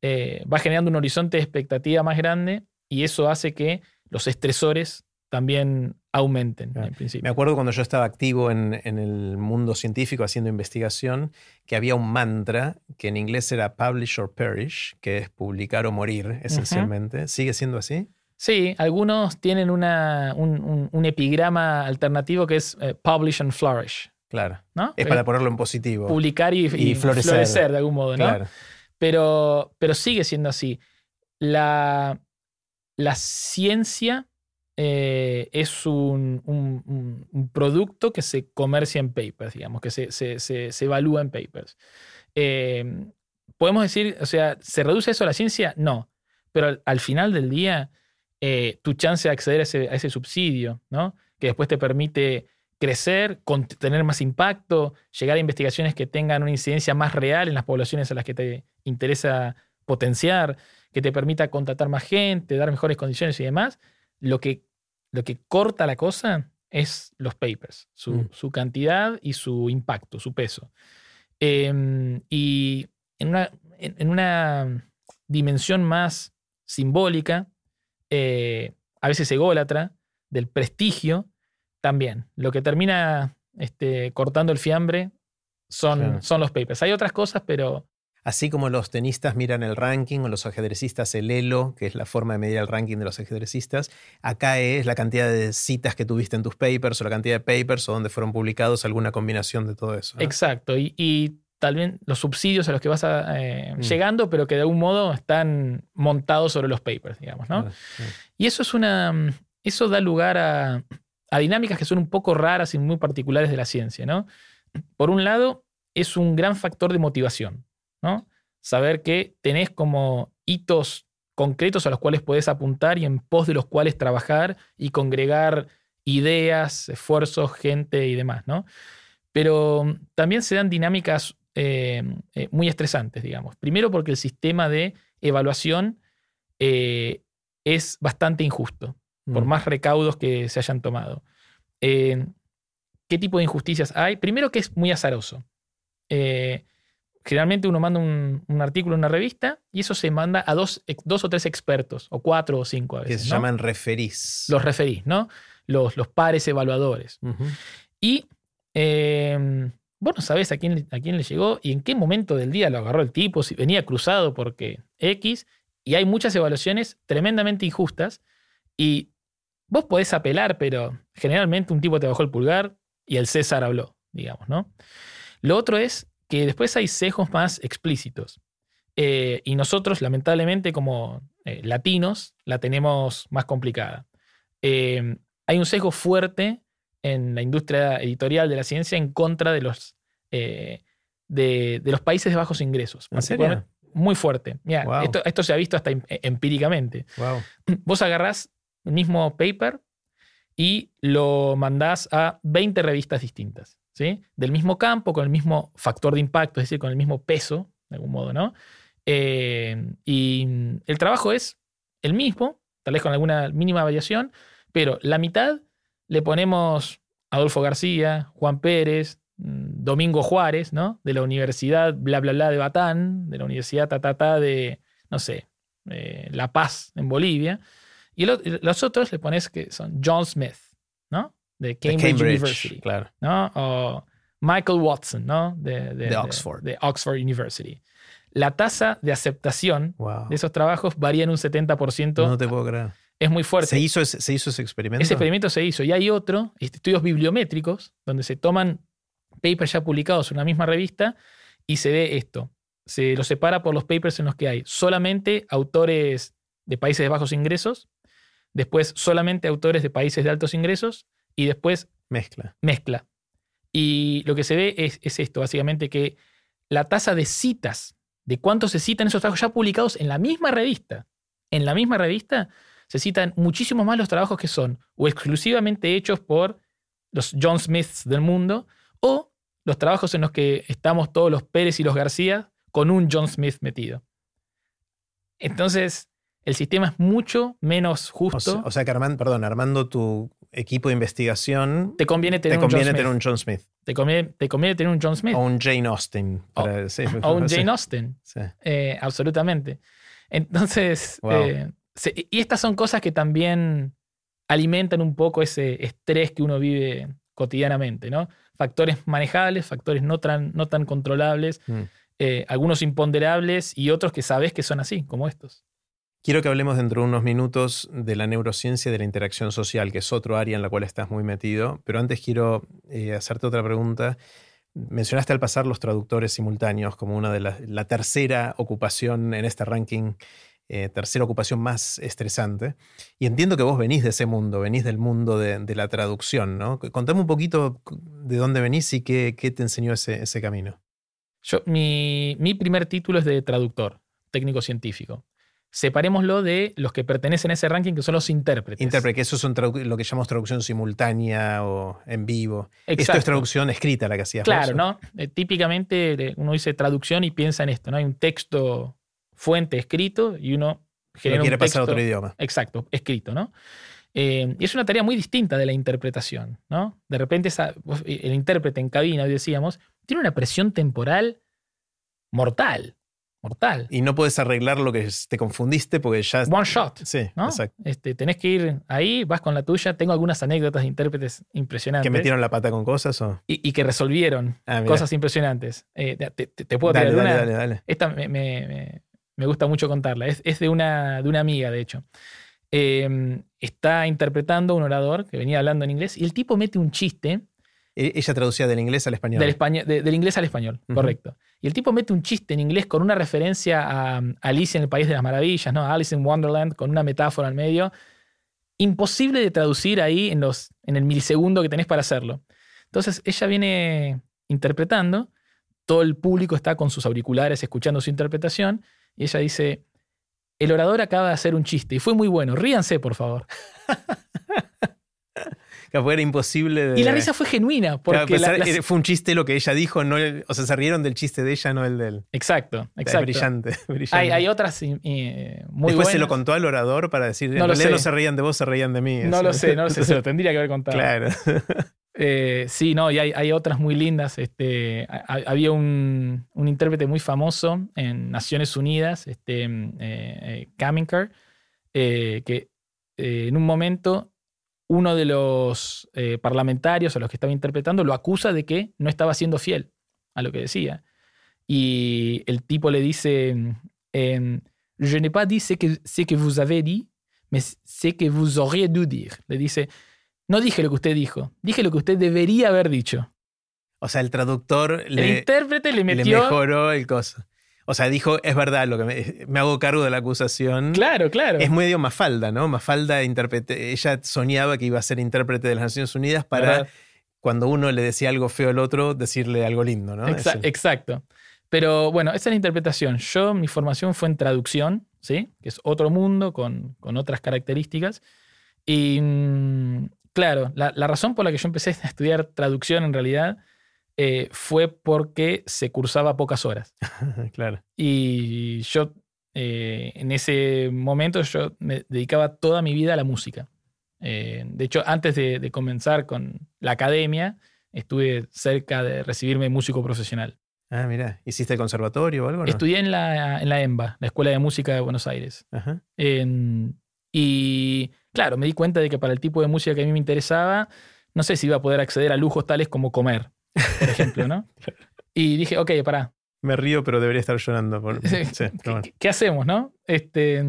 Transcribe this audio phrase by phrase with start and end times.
[0.02, 5.04] eh, va generando un horizonte de expectativa más grande y eso hace que los estresores
[5.28, 7.22] también aumenten en principio.
[7.22, 11.32] Me acuerdo cuando yo estaba activo en, el mundo científico haciendo investigación,
[11.66, 15.92] que había un mantra que en inglés era publish or perish, que es publicar o
[15.92, 17.28] morir esencialmente.
[17.28, 18.08] ¿Sigue siendo así?
[18.40, 24.10] Sí, algunos tienen una, un, epigrama alternativo que es eh, publish and flourish.
[24.28, 24.62] Claro.
[24.74, 24.94] ¿no?
[24.96, 26.06] Es para ponerlo en positivo.
[26.06, 27.70] Publicar y, florecer.
[27.70, 28.24] de algún modo, ¿no?
[28.24, 28.46] Claro.
[28.96, 30.80] Pero, pero sigue siendo así.
[31.38, 32.18] La,
[32.96, 34.26] la ciencia
[34.76, 41.30] eh, es un, producto que se comercia en papers, digamos, que se, se, evalúa en
[41.30, 41.76] papers.
[42.34, 43.04] Eh,
[43.60, 45.74] Podemos decir, o sea, ¿se reduce eso a la ciencia?
[45.76, 46.08] No.
[46.50, 47.90] Pero al, final del día,
[48.40, 51.14] eh, tu chance de acceder a ese, a ese, subsidio, ¿no?
[51.38, 52.46] que después te permite
[52.78, 53.40] crecer,
[53.78, 58.10] tener más impacto, llegar a investigaciones que tengan una incidencia más real en las poblaciones
[58.10, 60.56] a las que te interesa potenciar,
[60.92, 63.78] que te permita contratar más gente, dar mejores condiciones y demás,
[64.18, 64.64] lo que,
[65.12, 68.50] lo que corta la cosa es los papers, su, mm.
[68.50, 70.70] cantidad y su impacto, su peso.
[71.38, 72.88] Em, y
[73.18, 74.86] en una, en, una,
[75.26, 76.34] dimensión más
[76.64, 77.49] simbólica,
[78.10, 79.92] eh, a veces ególatra,
[80.28, 81.28] del prestigio,
[81.80, 82.26] también.
[82.36, 85.10] Lo que termina este, cortando el fiambre
[85.68, 86.82] son, son los papers.
[86.82, 87.86] Hay otras cosas, pero...
[88.22, 92.04] Así como los tenistas miran el ranking o los ajedrecistas el elo, que es la
[92.04, 93.90] forma de medir el ranking de los ajedrecistas,
[94.20, 97.40] acá es la cantidad de citas que tuviste en tus papers o la cantidad de
[97.40, 100.18] papers o donde fueron publicados, alguna combinación de todo eso.
[100.20, 100.76] Exacto.
[100.76, 103.80] Y, y, tal vez los subsidios a los que vas eh, mm.
[103.80, 107.48] llegando, pero que de algún modo están montados sobre los papers, digamos.
[107.48, 107.70] ¿no?
[108.36, 109.32] Y eso es una.
[109.62, 110.82] Eso da lugar a,
[111.30, 114.26] a dinámicas que son un poco raras y muy particulares de la ciencia, ¿no?
[114.96, 117.66] Por un lado, es un gran factor de motivación,
[118.02, 118.26] ¿no?
[118.62, 123.54] Saber que tenés como hitos concretos a los cuales podés apuntar y en pos de
[123.54, 125.68] los cuales trabajar y congregar
[126.04, 128.64] ideas, esfuerzos, gente y demás, ¿no?
[129.32, 132.02] Pero también se dan dinámicas eh,
[132.34, 133.56] eh, muy estresantes, digamos.
[133.56, 135.98] Primero porque el sistema de evaluación
[136.60, 137.22] eh,
[137.64, 139.48] es bastante injusto por mm.
[139.48, 141.22] más recaudos que se hayan tomado.
[141.80, 144.16] ¿Qué tipo de injusticias hay?
[144.16, 145.44] Primero que es muy azaroso.
[147.24, 151.24] Generalmente uno manda un, artículo en una revista y eso se manda a dos, dos
[151.24, 153.16] o tres expertos, o cuatro o cinco a veces.
[153.16, 154.46] Que se llaman referís.
[154.48, 155.28] Los referís, ¿no?
[155.66, 157.18] Los, los pares evaluadores.
[158.00, 158.26] Y
[160.00, 162.70] vos no sabés a quién, a quién le llegó y en qué momento del día
[162.70, 165.46] lo agarró el tipo, si venía cruzado porque X,
[165.84, 168.22] y hay muchas evaluaciones tremendamente injustas
[168.76, 169.10] y
[169.68, 172.76] vos podés apelar, pero generalmente un tipo te bajó el pulgar
[173.06, 174.72] y el César habló, digamos, ¿no?
[175.42, 178.40] Lo otro es que después hay sesgos más explícitos.
[178.96, 184.06] Eh, y nosotros, lamentablemente, como eh, latinos, la tenemos más complicada.
[184.62, 186.62] Eh, hay un sesgo fuerte
[187.02, 189.96] en la industria editorial de la ciencia en contra de los,
[190.30, 190.82] de,
[191.28, 193.08] de, los países de bajos ingresos.
[193.10, 193.64] ¿En serio?
[193.92, 194.58] Muy fuerte.
[194.62, 197.06] Mira, esto, esto, se ha visto hasta em, empíricamente.
[197.16, 197.42] Wow.
[197.84, 198.50] Vos agarrás
[198.84, 199.80] el mismo paper
[200.56, 204.22] y lo mandás a 20 revistas distintas, ¿sí?
[204.36, 207.70] Del mismo campo, con el mismo factor de impacto, es decir, con el mismo peso,
[207.88, 208.54] de algún modo, ¿no?
[209.06, 210.46] Eh, y
[210.86, 211.58] el trabajo es
[212.02, 214.32] el mismo, tal vez con alguna mínima variación,
[214.72, 215.60] pero la mitad
[216.10, 217.00] le ponemos
[217.30, 221.00] Adolfo García, Juan Pérez, mm, Domingo Juárez, ¿no?
[221.04, 225.46] De la Universidad bla bla bla de Batán, de la Universidad ta de, no sé,
[225.88, 227.60] eh, La Paz en Bolivia.
[228.16, 230.56] Y los otros le pones que son John Smith,
[231.10, 231.32] ¿no?
[231.58, 232.80] De Cambridge, University.
[232.80, 233.08] Claro.
[233.20, 233.52] ¿no?
[233.54, 234.04] O
[234.40, 235.54] Michael Watson, ¿no?
[235.56, 236.62] De, Oxford.
[236.64, 237.80] De, Oxford University.
[238.32, 239.94] La tasa de aceptación
[240.28, 242.16] de esos trabajos varía en un 70%.
[242.16, 242.90] No te puedo creer.
[243.20, 243.68] Es muy fuerte.
[243.68, 245.02] ¿Se hizo, ese, ¿Se hizo ese experimento?
[245.02, 245.84] Ese experimento se hizo.
[245.84, 248.80] Y hay otro, este, estudios bibliométricos, donde se toman
[249.42, 251.16] papers ya publicados en una misma revista
[251.66, 252.50] y se ve esto.
[252.86, 256.34] Se los separa por los papers en los que hay solamente autores
[256.66, 257.88] de países de bajos ingresos
[258.52, 261.06] después solamente autores de países de altos ingresos
[261.36, 262.56] y después mezcla.
[262.60, 263.06] Mezcla.
[263.72, 266.16] Y lo que se ve es, esto, básicamente, que
[266.68, 270.50] la tasa de citas, de cuánto se citan esos trabajos ya publicados en la misma
[270.50, 271.06] revista,
[271.50, 272.48] en la misma revista
[272.90, 276.58] se citan muchísimo más los trabajos que son o exclusivamente hechos por
[277.12, 278.66] los John Smiths del mundo
[278.98, 279.30] o
[279.64, 283.28] los trabajos en los que estamos todos los Pérez y los García con un John
[283.28, 284.02] Smith metido.
[285.38, 286.08] Entonces,
[286.44, 288.60] el sistema es mucho menos justo.
[288.64, 291.94] O sea, que Armando, perdón, armando tu equipo de investigación.
[291.96, 293.60] Te conviene tener, un, conviene John tener un John Smith.
[293.84, 295.36] Te conviene, te conviene, tener un John Smith.
[295.36, 296.42] O un Jane Austen.
[296.54, 296.64] o,
[297.34, 298.16] un Jane Austen.
[298.64, 299.78] Eh, absolutamente.
[300.28, 301.70] Entonces, eh,
[302.14, 303.94] y estas son cosas que también
[304.48, 308.28] alimentan un poco ese estrés que uno vive cotidianamente, ¿no?
[308.58, 311.80] Factores manejables, factores no tan, no tan controlables, mm.
[312.18, 315.64] eh, algunos imponderables y otros que sabes que son así, como estos.
[316.22, 319.90] Quiero que hablemos dentro de unos minutos de la neurociencia y de la interacción social,
[319.90, 323.46] que es otro área en la cual estás muy metido, pero antes quiero eh, hacerte
[323.46, 324.18] otra pregunta.
[324.74, 329.64] Mencionaste al pasar los traductores simultáneos como una de las, la tercera ocupación en este
[329.64, 330.12] ranking,
[330.72, 332.76] eh, tercera ocupación más estresante.
[333.18, 336.78] Y entiendo que vos venís de ese mundo, venís del mundo de, la traducción, ¿no?
[336.78, 340.80] Contame un poquito de dónde venís y qué, te enseñó ese, ese camino.
[341.42, 344.00] Yo, mi, mi primer título es de traductor,
[344.30, 345.24] técnico científico
[345.72, 348.82] separémoslo de los que pertenecen a ese ranking, que son los intérpretes.
[348.82, 352.70] Intérprete, que eso son lo que llamamos traducción simultánea o en vivo.
[352.86, 354.44] Esto es traducción escrita la que hacías.
[354.44, 354.98] Claro, ¿no?
[355.16, 357.98] Eh, típicamente uno dice traducción y piensa en esto, ¿no?
[357.98, 358.96] Hay un texto
[359.40, 362.34] fuente escrito y uno genera quiere pasar a otro idioma.
[362.36, 363.52] Exacto, escrito, ¿no?
[364.12, 367.00] Eh, y es una tarea muy distinta de la interpretación, ¿no?
[367.08, 367.48] De repente
[368.04, 371.40] el intérprete en cabina, hoy decíamos, tiene una presión temporal
[372.30, 372.96] mortal
[373.42, 373.86] mortal.
[373.90, 376.42] Y no puedes arreglar lo que te confundiste porque ya...
[376.42, 377.00] One shot.
[377.04, 377.82] Sí, exacto.
[377.84, 379.96] Este, tenés que ir ahí, vas con la tuya.
[379.96, 382.04] Tengo algunas anécdotas de intérpretes impresionantes.
[382.04, 383.40] ¿Que metieron la pata con cosas o...?
[383.46, 385.86] Y, que resolvieron ah, cosas impresionantes.
[385.94, 387.34] Eh, te, puedo dale, una?
[387.34, 389.02] Dale, dale, Esta me,
[389.46, 390.26] gusta mucho contarla.
[390.26, 392.04] Es, de, una, de una amiga, de hecho.
[392.70, 396.92] Em, está interpretando un orador que venía hablando en inglés y el tipo mete un
[396.92, 397.40] chiste
[397.96, 399.40] e, ella traducía del inglés al español.
[399.40, 401.36] Del, del inglés al español, correcto.
[401.60, 404.88] Y el tipo mete un chiste en inglés con una referencia a, Alice en el
[404.88, 405.84] País de las Maravillas, ¿no?
[405.84, 407.92] Alice in Wonderland, con una metáfora al medio.
[408.78, 412.42] Imposible de traducir ahí en, los, en el milisegundo que tenés para hacerlo.
[412.86, 415.30] Entonces ella viene interpretando,
[415.84, 418.82] todo el público está con sus auriculares escuchando su interpretación,
[419.16, 419.84] y ella dice,
[420.58, 423.46] el orador acaba de hacer un chiste y fue muy bueno, ríanse por favor.
[425.90, 427.98] que era imposible Y la risa fue genuina.
[427.98, 431.42] Porque fue un chiste lo que ella dijo, no o sea, se rieron del chiste
[431.42, 432.24] de ella, no el del.
[432.32, 433.24] Exacto, exacto.
[433.24, 433.76] brillante.
[434.12, 438.10] Hay, otras eh, muy Después se lo contó al orador para decir, no, no se
[438.10, 439.20] reían de vos, se reían de mí.
[439.24, 440.90] No lo sé, no lo sé, se lo tendría que haber contado.
[441.00, 441.28] Claro.
[442.22, 444.36] Eh, sí, no, y hay, otras muy lindas.
[444.36, 452.68] Este, había un, intérprete muy famoso en Naciones Unidas, este, eh, eh que
[453.16, 454.30] en un momento
[454.86, 459.08] uno de los eh, parlamentarios a los que estaba interpretando lo acusa de que no
[459.08, 459.90] estaba siendo fiel
[460.34, 461.02] a lo que decía.
[461.66, 463.56] Y el tipo le dice,
[464.12, 464.60] eh,
[464.98, 467.08] je n'ai pas dit ce que, ce que vous avez dit,
[467.50, 469.38] mais ce que vous auriez dû dire.
[469.48, 469.88] Le dice,
[470.50, 473.32] no dije lo que usted dijo, dije lo que usted debería haber dicho.
[474.00, 476.38] O sea, el traductor el intérprete le metió...
[476.38, 477.44] Le mejoró el coso.
[477.86, 480.92] O sea, dijo, es verdad, lo que me, me hago cargo de la acusación.
[480.92, 481.58] Claro, claro.
[481.58, 482.66] Es medio Mafalda, ¿no?
[482.66, 486.88] Mafalda interprete, ella soñaba que iba a ser intérprete de las Naciones Unidas para ¿Verdad?
[487.40, 490.26] cuando uno le decía algo feo al otro, decirle algo lindo, ¿no?
[490.28, 491.22] Exa- Exacto.
[491.68, 493.18] Pero bueno, esa es la interpretación.
[493.18, 495.52] Yo, mi formación fue en traducción, ¿sí?
[495.62, 498.22] Que es otro mundo con, con otras características.
[498.86, 503.12] Y mm, claro, la, la razón por la que yo empecé a estudiar traducción en
[503.12, 503.58] realidad
[504.22, 506.94] eh, fue porque se cursaba pocas horas.
[507.54, 507.82] claro.
[507.96, 509.14] Y yo,
[509.54, 513.68] eh, en ese momento, yo me dedicaba toda mi vida a la música.
[514.20, 517.56] Eh, de hecho, antes de, de comenzar con la academia,
[517.92, 520.58] estuve cerca de recibirme músico profesional.
[520.90, 522.64] Ah, mira, ¿hiciste el conservatorio o algo?
[522.64, 522.68] No?
[522.68, 525.66] Estudié en la, en la EMBA, la Escuela de Música de Buenos Aires.
[525.70, 526.02] Ajá.
[527.32, 530.12] Y claro, me di cuenta de que para el tipo de música que a mí
[530.12, 530.88] me interesaba,
[531.34, 533.50] no sé si iba a poder acceder a lujos tales como comer,
[533.98, 534.68] por ejemplo, ¿no?
[535.34, 538.02] Y dije, ok, pará, Me río, pero debería estar llorando.
[538.02, 539.02] por- Sí, ¿qué, bueno.
[539.18, 539.94] qué- hacemos, no?
[540.06, 540.62] Este,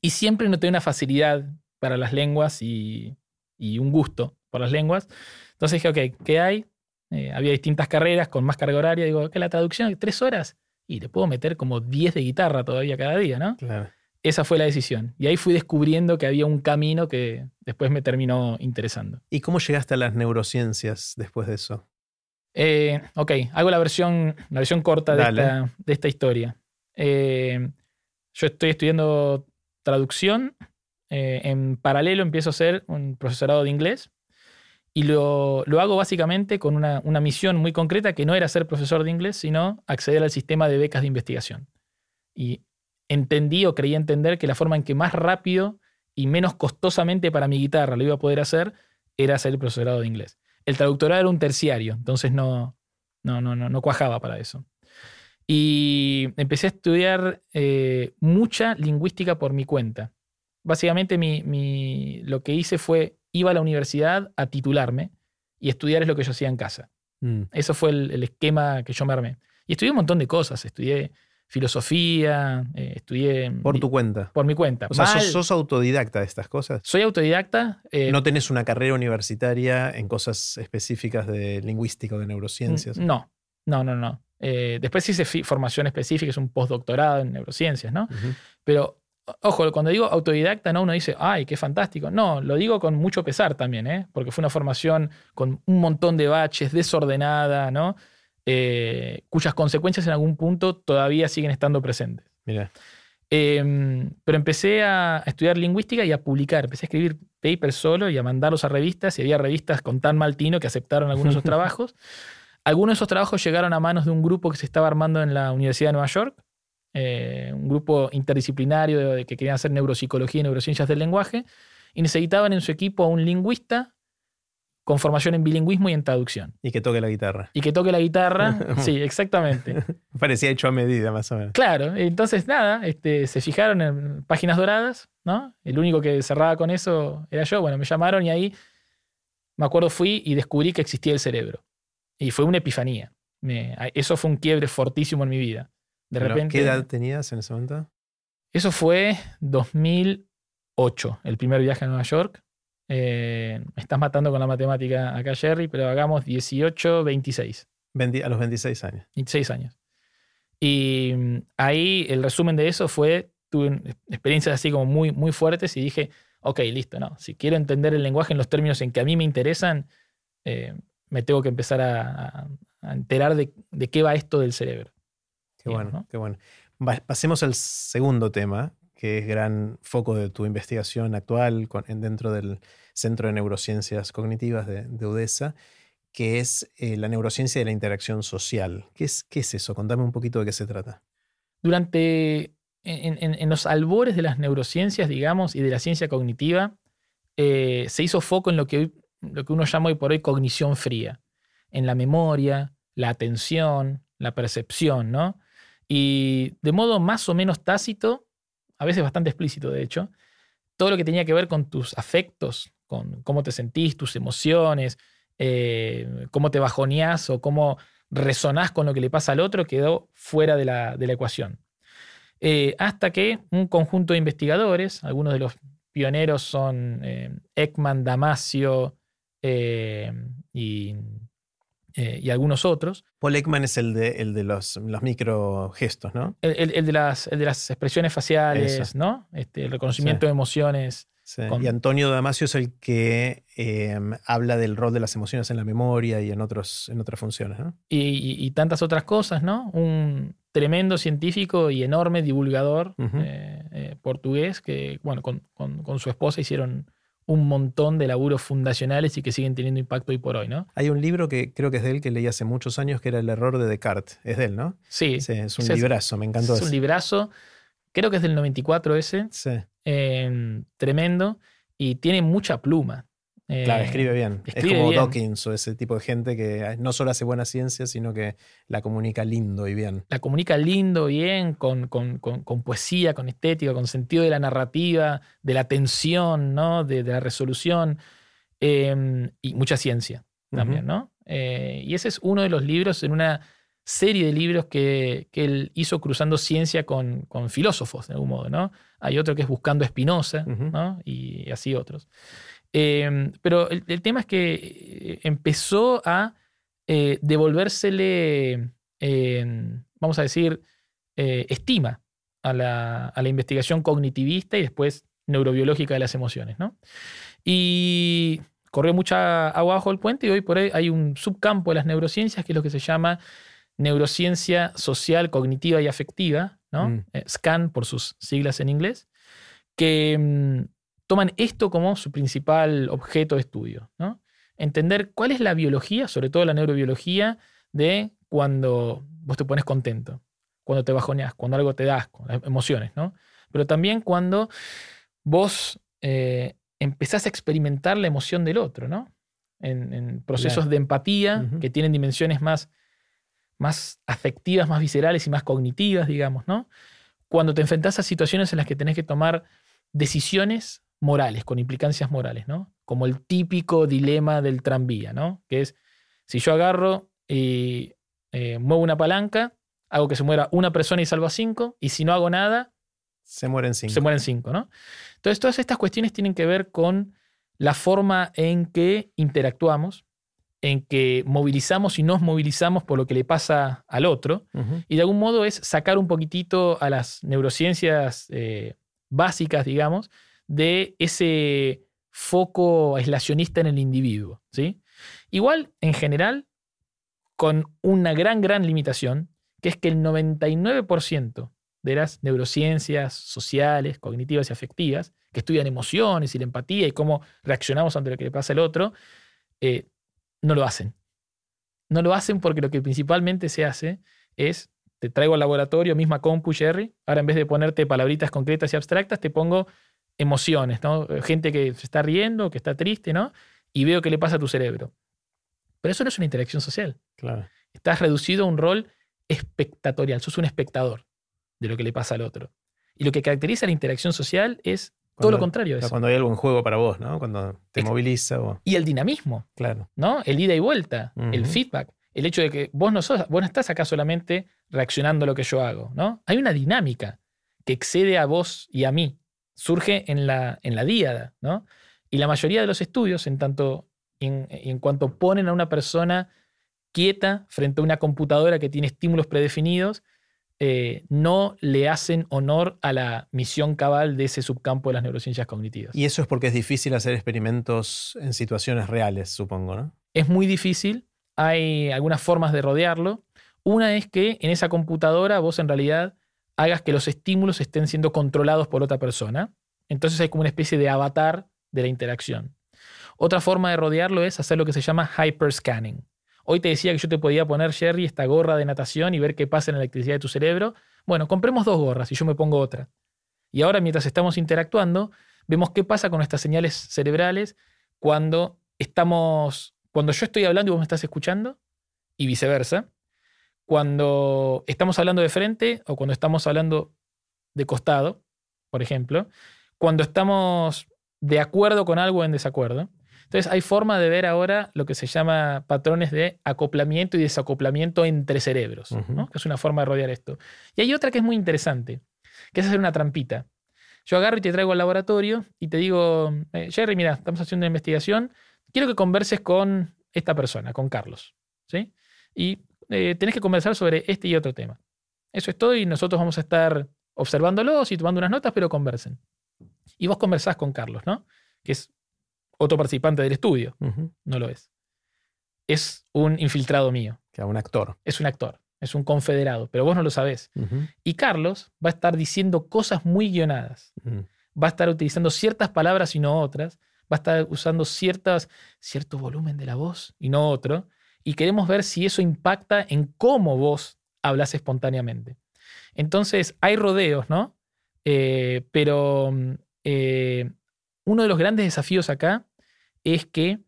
[0.00, 1.44] y siempre noté una facilidad
[1.78, 3.16] para las lenguas y,
[3.58, 5.08] y un gusto por las lenguas.
[5.52, 6.66] Entonces dije, ok, ¿qué hay?
[7.10, 9.04] Eh, había distintas carreras con más carga horaria.
[9.04, 9.94] Digo, ¿qué la traducción?
[9.96, 10.56] ¿Tres horas?
[10.88, 13.56] Y le puedo meter como 10 de guitarra todavía cada día, ¿no?
[13.56, 13.88] Claro.
[14.28, 15.14] Esa fue la decisión.
[15.18, 19.20] Y ahí fui descubriendo que había un camino que después me terminó interesando.
[19.30, 21.86] ¿Y cómo llegaste a las neurociencias después de eso?
[22.54, 25.42] Eh, ok, hago la versión, la versión corta de Dale.
[25.42, 26.56] esta, de esta historia.
[26.96, 27.70] Eh,
[28.34, 29.46] yo estoy estudiando
[29.84, 30.56] traducción.
[31.08, 34.10] eh, en paralelo empiezo a hacer un profesorado de inglés.
[34.92, 38.66] Y lo, lo hago básicamente con una, una misión muy concreta que no era ser
[38.66, 41.68] profesor de inglés, sino acceder al sistema de becas de investigación.
[42.34, 42.62] Y
[43.08, 45.78] entendí o creí entender que la forma en que más rápido
[46.14, 48.74] y menos costosamente para mi guitarra lo iba a poder hacer
[49.16, 50.38] era hacer el profesorado de inglés.
[50.64, 52.76] El traductorado era un terciario, entonces no,
[53.22, 54.64] no, no, no, no cuajaba para eso.
[55.46, 60.12] Y empecé a estudiar eh, mucha lingüística por mi cuenta.
[60.64, 65.12] Básicamente mi, mi- lo que hice fue, iba a la universidad a titularme
[65.60, 66.90] y estudiar es lo que yo hacía en casa.
[67.20, 67.42] Mm.
[67.52, 69.38] Eso fue el, el esquema que yo me armé.
[69.68, 70.64] Y estudié un montón de cosas.
[70.64, 71.12] Estudié
[71.46, 73.50] filosofía, eh, estudié...
[73.62, 74.30] Por tu cuenta.
[74.32, 74.86] por mi cuenta.
[74.90, 76.80] O sea, sos, sos autodidacta de estas cosas.
[76.84, 77.82] Soy autodidacta.
[77.90, 82.98] eh, No tenés una carrera universitaria en cosas específicas de lingüística o de neurociencias.
[82.98, 83.30] No,
[83.66, 84.22] no, no, no.
[84.38, 88.06] Eh, después hice formación específica, es un postdoctorado en neurociencias, ¿no?
[88.64, 89.00] Pero,
[89.40, 92.10] ojo, cuando digo autodidacta, no uno dice, ay, qué fantástico.
[92.10, 94.06] No, lo digo con mucho pesar también, ¿eh?
[94.12, 97.96] Porque fue una formación con un montón de baches, desordenada, ¿no?
[98.48, 102.26] Eh, cuyas consecuencias en algún punto todavía siguen estando presentes.
[102.44, 102.70] Mira,
[103.28, 106.64] Eh, pero empecé a estudiar lingüística y a publicar.
[106.64, 109.18] Empecé a escribir papers solo y a mandarlos a revistas.
[109.18, 111.96] Y había revistas con tan mal tino que aceptaron algunos de esos trabajos.
[112.62, 115.34] Algunos de esos trabajos llegaron a manos de un grupo que se estaba armando en
[115.34, 116.40] la Universidad de Nueva York,
[116.94, 121.44] eh, un grupo interdisciplinario de, de que querían hacer neuropsicología y neurociencias del lenguaje,
[121.94, 123.95] y necesitaban en su equipo a un lingüista
[124.86, 126.54] con formación en bilingüismo y en traducción.
[126.62, 127.50] y que toque la guitarra.
[127.52, 128.56] Y que toque la guitarra.
[128.78, 129.82] sí, exactamente.
[130.16, 131.52] Parecía hecho a medida, más o menos.
[131.54, 135.56] Claro, entonces nada, este, se fijaron en páginas doradas, ¿no?
[135.64, 137.60] El único que cerraba con eso era yo.
[137.60, 138.54] Bueno, me llamaron y ahí,
[139.56, 141.64] me acuerdo, fui y descubrí que existía el cerebro.
[142.16, 143.12] Y fue una epifanía.
[143.42, 145.72] Me- eso fue un quiebre fortísimo en mi vida.
[146.10, 146.56] De Pero, repente.
[146.56, 147.90] ¿Qué edad tenías en ese momento?
[148.52, 152.42] Eso fue 2008, el primer viaje a Nueva York.
[152.88, 157.68] Eh, me estás matando con la matemática acá, Jerry, pero hagamos 18, 26.
[157.94, 159.06] 20 a los 26 años.
[159.16, 159.78] 26 años.
[160.60, 165.76] Y mm, ahí el resumen de eso fue, tuve experiencias así como muy, muy fuertes
[165.76, 166.10] y dije,
[166.40, 169.16] ok, listo, no, si quiero entender el lenguaje en los términos en que a mí
[169.16, 169.86] me interesan,
[170.44, 170.74] eh,
[171.08, 172.48] me tengo que empezar a,
[172.82, 174.92] enterar de, de qué va esto del cerebro.
[175.56, 176.06] Qué bueno, ¿no?
[176.08, 176.38] qué bueno.
[177.06, 182.60] Pasemos al segundo tema, que es gran foco de tu investigación actual dentro del
[182.94, 185.54] Centro de Neurociencias Cognitivas de, de UDESA,
[186.16, 188.86] que es eh, la neurociencia de la interacción social.
[188.94, 189.74] ¿Qué es, ¿Qué es eso?
[189.74, 191.02] Contame un poquito de qué se trata.
[191.62, 196.74] Durante, en, los albores de las neurociencias, digamos, y de la ciencia cognitiva,
[197.36, 200.74] eh, se hizo foco en lo que, lo que uno llama hoy por hoy cognición
[200.76, 201.20] fría,
[201.70, 205.38] en la memoria, la atención, la percepción, ¿no?
[205.86, 208.25] Y de modo más o menos tácito,
[208.78, 210.10] a veces bastante explícito, de hecho,
[210.76, 214.98] todo lo que tenía que ver con tus afectos, con cómo te sentís, tus emociones,
[215.38, 217.78] eh, cómo te bajoneás o cómo
[218.10, 221.58] resonás con lo que le pasa al otro, quedó fuera de la, de la ecuación.
[222.40, 225.54] Eh, hasta que un conjunto de investigadores, algunos de los
[225.92, 228.96] pioneros son eh, Ekman, Damasio
[230.52, 230.94] y
[231.96, 233.04] eh, y algunos otros.
[233.18, 236.36] Paul Ekman es el de, el de los, los microgestos, ¿no?
[236.42, 239.28] El, el, de las, el de las expresiones faciales, ¿no?
[239.32, 241.08] Este, el reconocimiento de emociones.
[241.60, 245.64] Y Antonio Damasio es el que em, habla del rol de las emociones en la
[245.64, 247.58] memoria y en, otros, en otras funciones.
[247.58, 247.74] ¿no?
[247.88, 249.70] Y, y, tantas otras cosas, ¿no?
[249.72, 256.10] Un tremendo científico y enorme divulgador eh, eh, portugués que, bueno, con, con, con, su
[256.10, 256.90] esposa hicieron
[257.26, 260.68] un montón de laburos fundacionales y que siguen teniendo impacto hoy por hoy, ¿no?
[260.76, 263.08] Hay un libro que creo que es de él que leí hace muchos años que
[263.08, 264.20] era El error de Descartes.
[264.22, 264.76] Es de él, ¿no?
[264.88, 265.16] Sí.
[265.16, 266.54] es un librazo, me encantó.
[266.54, 267.30] Es un librazo,
[267.92, 269.26] creo que es del 94 ese.
[269.32, 269.50] Sí.
[269.84, 271.38] Em, tremendo
[271.76, 273.06] y tiene mucha pluma.
[273.46, 274.42] Claro, eh, escribe bien.
[274.46, 278.12] es como Dawkins o ese tipo de gente que no solo hace buena ciencia, sino
[278.12, 278.36] que
[278.68, 280.04] la comunica lindo y bien.
[280.08, 285.20] La comunica lindo, bien, con, con, con, poesía, con estética, con sentido de la narrativa,
[285.42, 286.84] de la tensión, ¿no?
[286.84, 287.98] de, la resolución
[288.60, 290.86] em, y mucha ciencia también.
[290.86, 291.12] ¿no?
[291.26, 293.40] Eh, y ese es uno de los libros en una
[293.86, 298.72] serie de libros que, él hizo cruzando ciencia con, filósofos, de algún modo, ¿no?
[298.98, 300.98] Hay otro que es Buscando Espinosa, ¿no?
[301.04, 302.08] Y así otros.
[302.78, 306.34] Em, pero el, tema es que eh, empezó a
[306.86, 308.70] eh, devolvérsele,
[309.00, 310.60] em, vamos a decir,
[311.16, 312.02] eh, estima
[312.42, 316.76] a la, a la, investigación cognitivista y después neurobiológica de las emociones, ¿no?
[317.42, 321.76] Y corrió mucha agua bajo el puente y hoy por ahí hay un subcampo de
[321.76, 323.20] las neurociencias que es lo que se llama
[323.78, 326.90] neurociencia social, cognitiva y afectiva, ¿no?
[326.90, 327.04] Mm.
[327.14, 329.08] Eh, SCAN por sus siglas en inglés,
[329.76, 330.75] que mm,
[331.06, 333.90] toman esto como su principal objeto de estudio.
[333.98, 334.20] ¿no?
[334.56, 337.38] Entender cuál es la biología, sobre todo la neurobiología,
[337.72, 340.22] de cuando vos te pones contento,
[340.64, 342.08] cuando te bajoneas, cuando algo te das,
[342.44, 343.14] emociones, ¿no?
[343.52, 344.48] Pero también cuando
[345.22, 349.12] vos eh, empezás a experimentar la emoción del otro, ¿no?
[349.60, 352.68] En, procesos de empatía que tienen dimensiones más
[353.58, 356.68] más afectivas, más viscerales y más cognitivas, digamos, ¿no?
[357.28, 359.44] Cuando te enfrentas a situaciones en las que tenés que tomar
[359.92, 362.72] decisiones morales, con implicancias morales, ¿no?
[362.84, 365.42] Como el típico dilema del tranvía, ¿no?
[365.48, 365.74] Que es,
[366.26, 367.94] si yo agarro y
[368.32, 369.54] eh, muevo una palanca,
[369.88, 372.72] hago que se muera una persona y salvo a cinco, y si no hago nada...
[373.22, 373.94] Se mueren cinco.
[373.94, 374.68] Se mueren cinco, ¿no?
[375.16, 377.14] Entonces, todas estas cuestiones tienen que ver con
[377.58, 380.04] la forma en que interactuamos,
[380.60, 384.46] en que movilizamos y nos movilizamos por lo que le pasa al otro.
[384.88, 388.76] Y de algún modo es sacar un poquitito a las neurociencias eh,
[389.08, 390.10] básicas, digamos,
[390.46, 394.42] de ese foco aislacionista en el individuo.
[394.52, 394.80] ¿sí?
[395.30, 396.46] Igual, en general,
[397.36, 399.28] con una gran, gran limitación,
[399.60, 406.34] que es que el 99% de las neurociencias sociales, cognitivas y afectivas, que estudian emociones
[406.34, 408.92] y la empatía y cómo reaccionamos ante lo que le pasa al otro,
[409.60, 409.86] eh,
[410.42, 410.94] no lo hacen.
[411.88, 414.00] No lo hacen porque lo que principalmente se hace
[414.36, 418.72] es, te traigo al laboratorio, misma compu, Jerry, ahora en vez de ponerte palabritas concretas
[418.72, 419.66] y abstractas, te pongo
[420.18, 421.06] emociones, ¿no?
[421.22, 423.32] Gente que se está riendo, que está triste, ¿no?
[423.72, 424.92] Y veo qué le pasa a tu cerebro.
[425.80, 426.98] Pero eso no es una interacción social.
[427.16, 427.46] Claro.
[427.72, 428.90] Estás reducido a un rol
[429.28, 431.06] espectatorial, sos un espectador
[431.58, 432.50] de lo que le pasa al otro.
[432.94, 435.78] Y lo que caracteriza la interacción social es todo lo contrario.
[435.78, 435.88] Eso.
[435.88, 437.18] Cuando hay algo en juego para vos, ¿no?
[437.18, 438.38] Cuando te moviliza.
[438.64, 439.46] Y el dinamismo.
[439.54, 439.90] Claro.
[439.96, 440.22] ¿no?
[440.24, 441.92] El ida y vuelta, el feedback.
[442.12, 445.34] El hecho de que vos no, sos, vos no estás acá solamente reaccionando a lo
[445.34, 446.22] que yo hago, ¿no?
[446.24, 447.20] Hay una dinámica
[447.66, 449.18] que excede a vos y a mí.
[449.56, 451.66] Surge en la, en la díada, ¿no?
[452.10, 453.88] Y la mayoría de los estudios, en tanto
[454.20, 456.30] en, en cuanto ponen a una persona
[456.92, 460.02] quieta frente a una computadora que tiene estímulos predefinidos,
[460.58, 465.46] eh, no le hacen honor a la misión cabal de ese subcampo de las neurociencias
[465.46, 465.94] cognitivas.
[465.94, 469.92] Y eso es porque es difícil hacer experimentos en situaciones reales, supongo, ¿no?
[470.14, 473.22] Es muy difícil, hay algunas formas de rodearlo.
[473.64, 476.14] Una es que en esa computadora vos en realidad
[476.56, 479.54] hagas que los estímulos estén siendo controlados por otra persona.
[479.88, 482.56] Entonces hay como una especie de avatar de la interacción.
[483.16, 486.06] Otra forma de rodearlo es hacer lo que se llama hyperscanning.
[486.44, 489.34] Hoy te decía que yo te podía poner, Jerry, esta gorra de natación y ver
[489.34, 490.74] qué pasa en la electricidad de tu cerebro.
[491.04, 492.88] Bueno, compremos dos gorras y yo me pongo otra.
[493.50, 495.10] Y ahora, mientras estamos interactuando,
[495.46, 497.56] vemos qué pasa con nuestras señales cerebrales
[497.98, 501.58] cuando estamos, cuando yo estoy hablando y vos me estás escuchando,
[502.16, 502.90] y viceversa.
[503.66, 506.92] Cuando estamos hablando de frente o cuando estamos hablando
[507.54, 508.22] de costado,
[508.70, 509.28] por ejemplo.
[509.78, 510.88] Cuando estamos
[511.20, 512.88] de acuerdo con algo o en desacuerdo.
[513.24, 518.04] Entonces hay forma de ver ahora lo que se llama patrones de acoplamiento y desacoplamiento
[518.04, 520.38] entre cerebros, que es una forma de rodear esto.
[520.76, 522.00] Y hay otra que es muy interesante,
[522.52, 523.46] que es hacer una trampita.
[524.04, 527.64] Yo agarro y te traigo al laboratorio y te digo, eh, Jerry, mira, estamos haciendo
[527.64, 528.32] una investigación,
[528.72, 531.34] quiero que converses con esta persona, con Carlos.
[531.66, 531.92] ¿sí?
[532.32, 534.80] Y eh, tenés que conversar sobre este y otro tema.
[535.32, 539.18] Eso es todo y nosotros vamos a estar observándolos y tomando unas notas, pero conversen.
[539.98, 541.26] Y vos conversás con Carlos, ¿no?
[541.62, 541.90] Que es
[542.58, 543.76] otro participante del estudio.
[544.24, 544.70] No lo es.
[545.66, 547.20] Es un infiltrado mío.
[547.32, 547.98] Que un actor.
[548.04, 548.60] Es un actor.
[548.80, 550.50] Es un confederado, pero vos no lo sabés.
[551.02, 553.92] Y Carlos va a estar diciendo cosas muy guionadas.
[554.60, 556.78] Va a estar utilizando ciertas palabras y no otras.
[557.10, 558.48] Va a estar usando ciertas,
[558.80, 560.88] cierto volumen de la voz y no otro.
[561.26, 565.36] Y queremos ver si eso impacta en cómo vos hablas espontáneamente.
[565.96, 567.56] Entonces, hay rodeos, ¿no?
[568.04, 569.34] Eh, pero
[569.82, 570.52] eh,
[571.04, 572.46] uno de los grandes desafíos acá
[573.02, 573.58] es que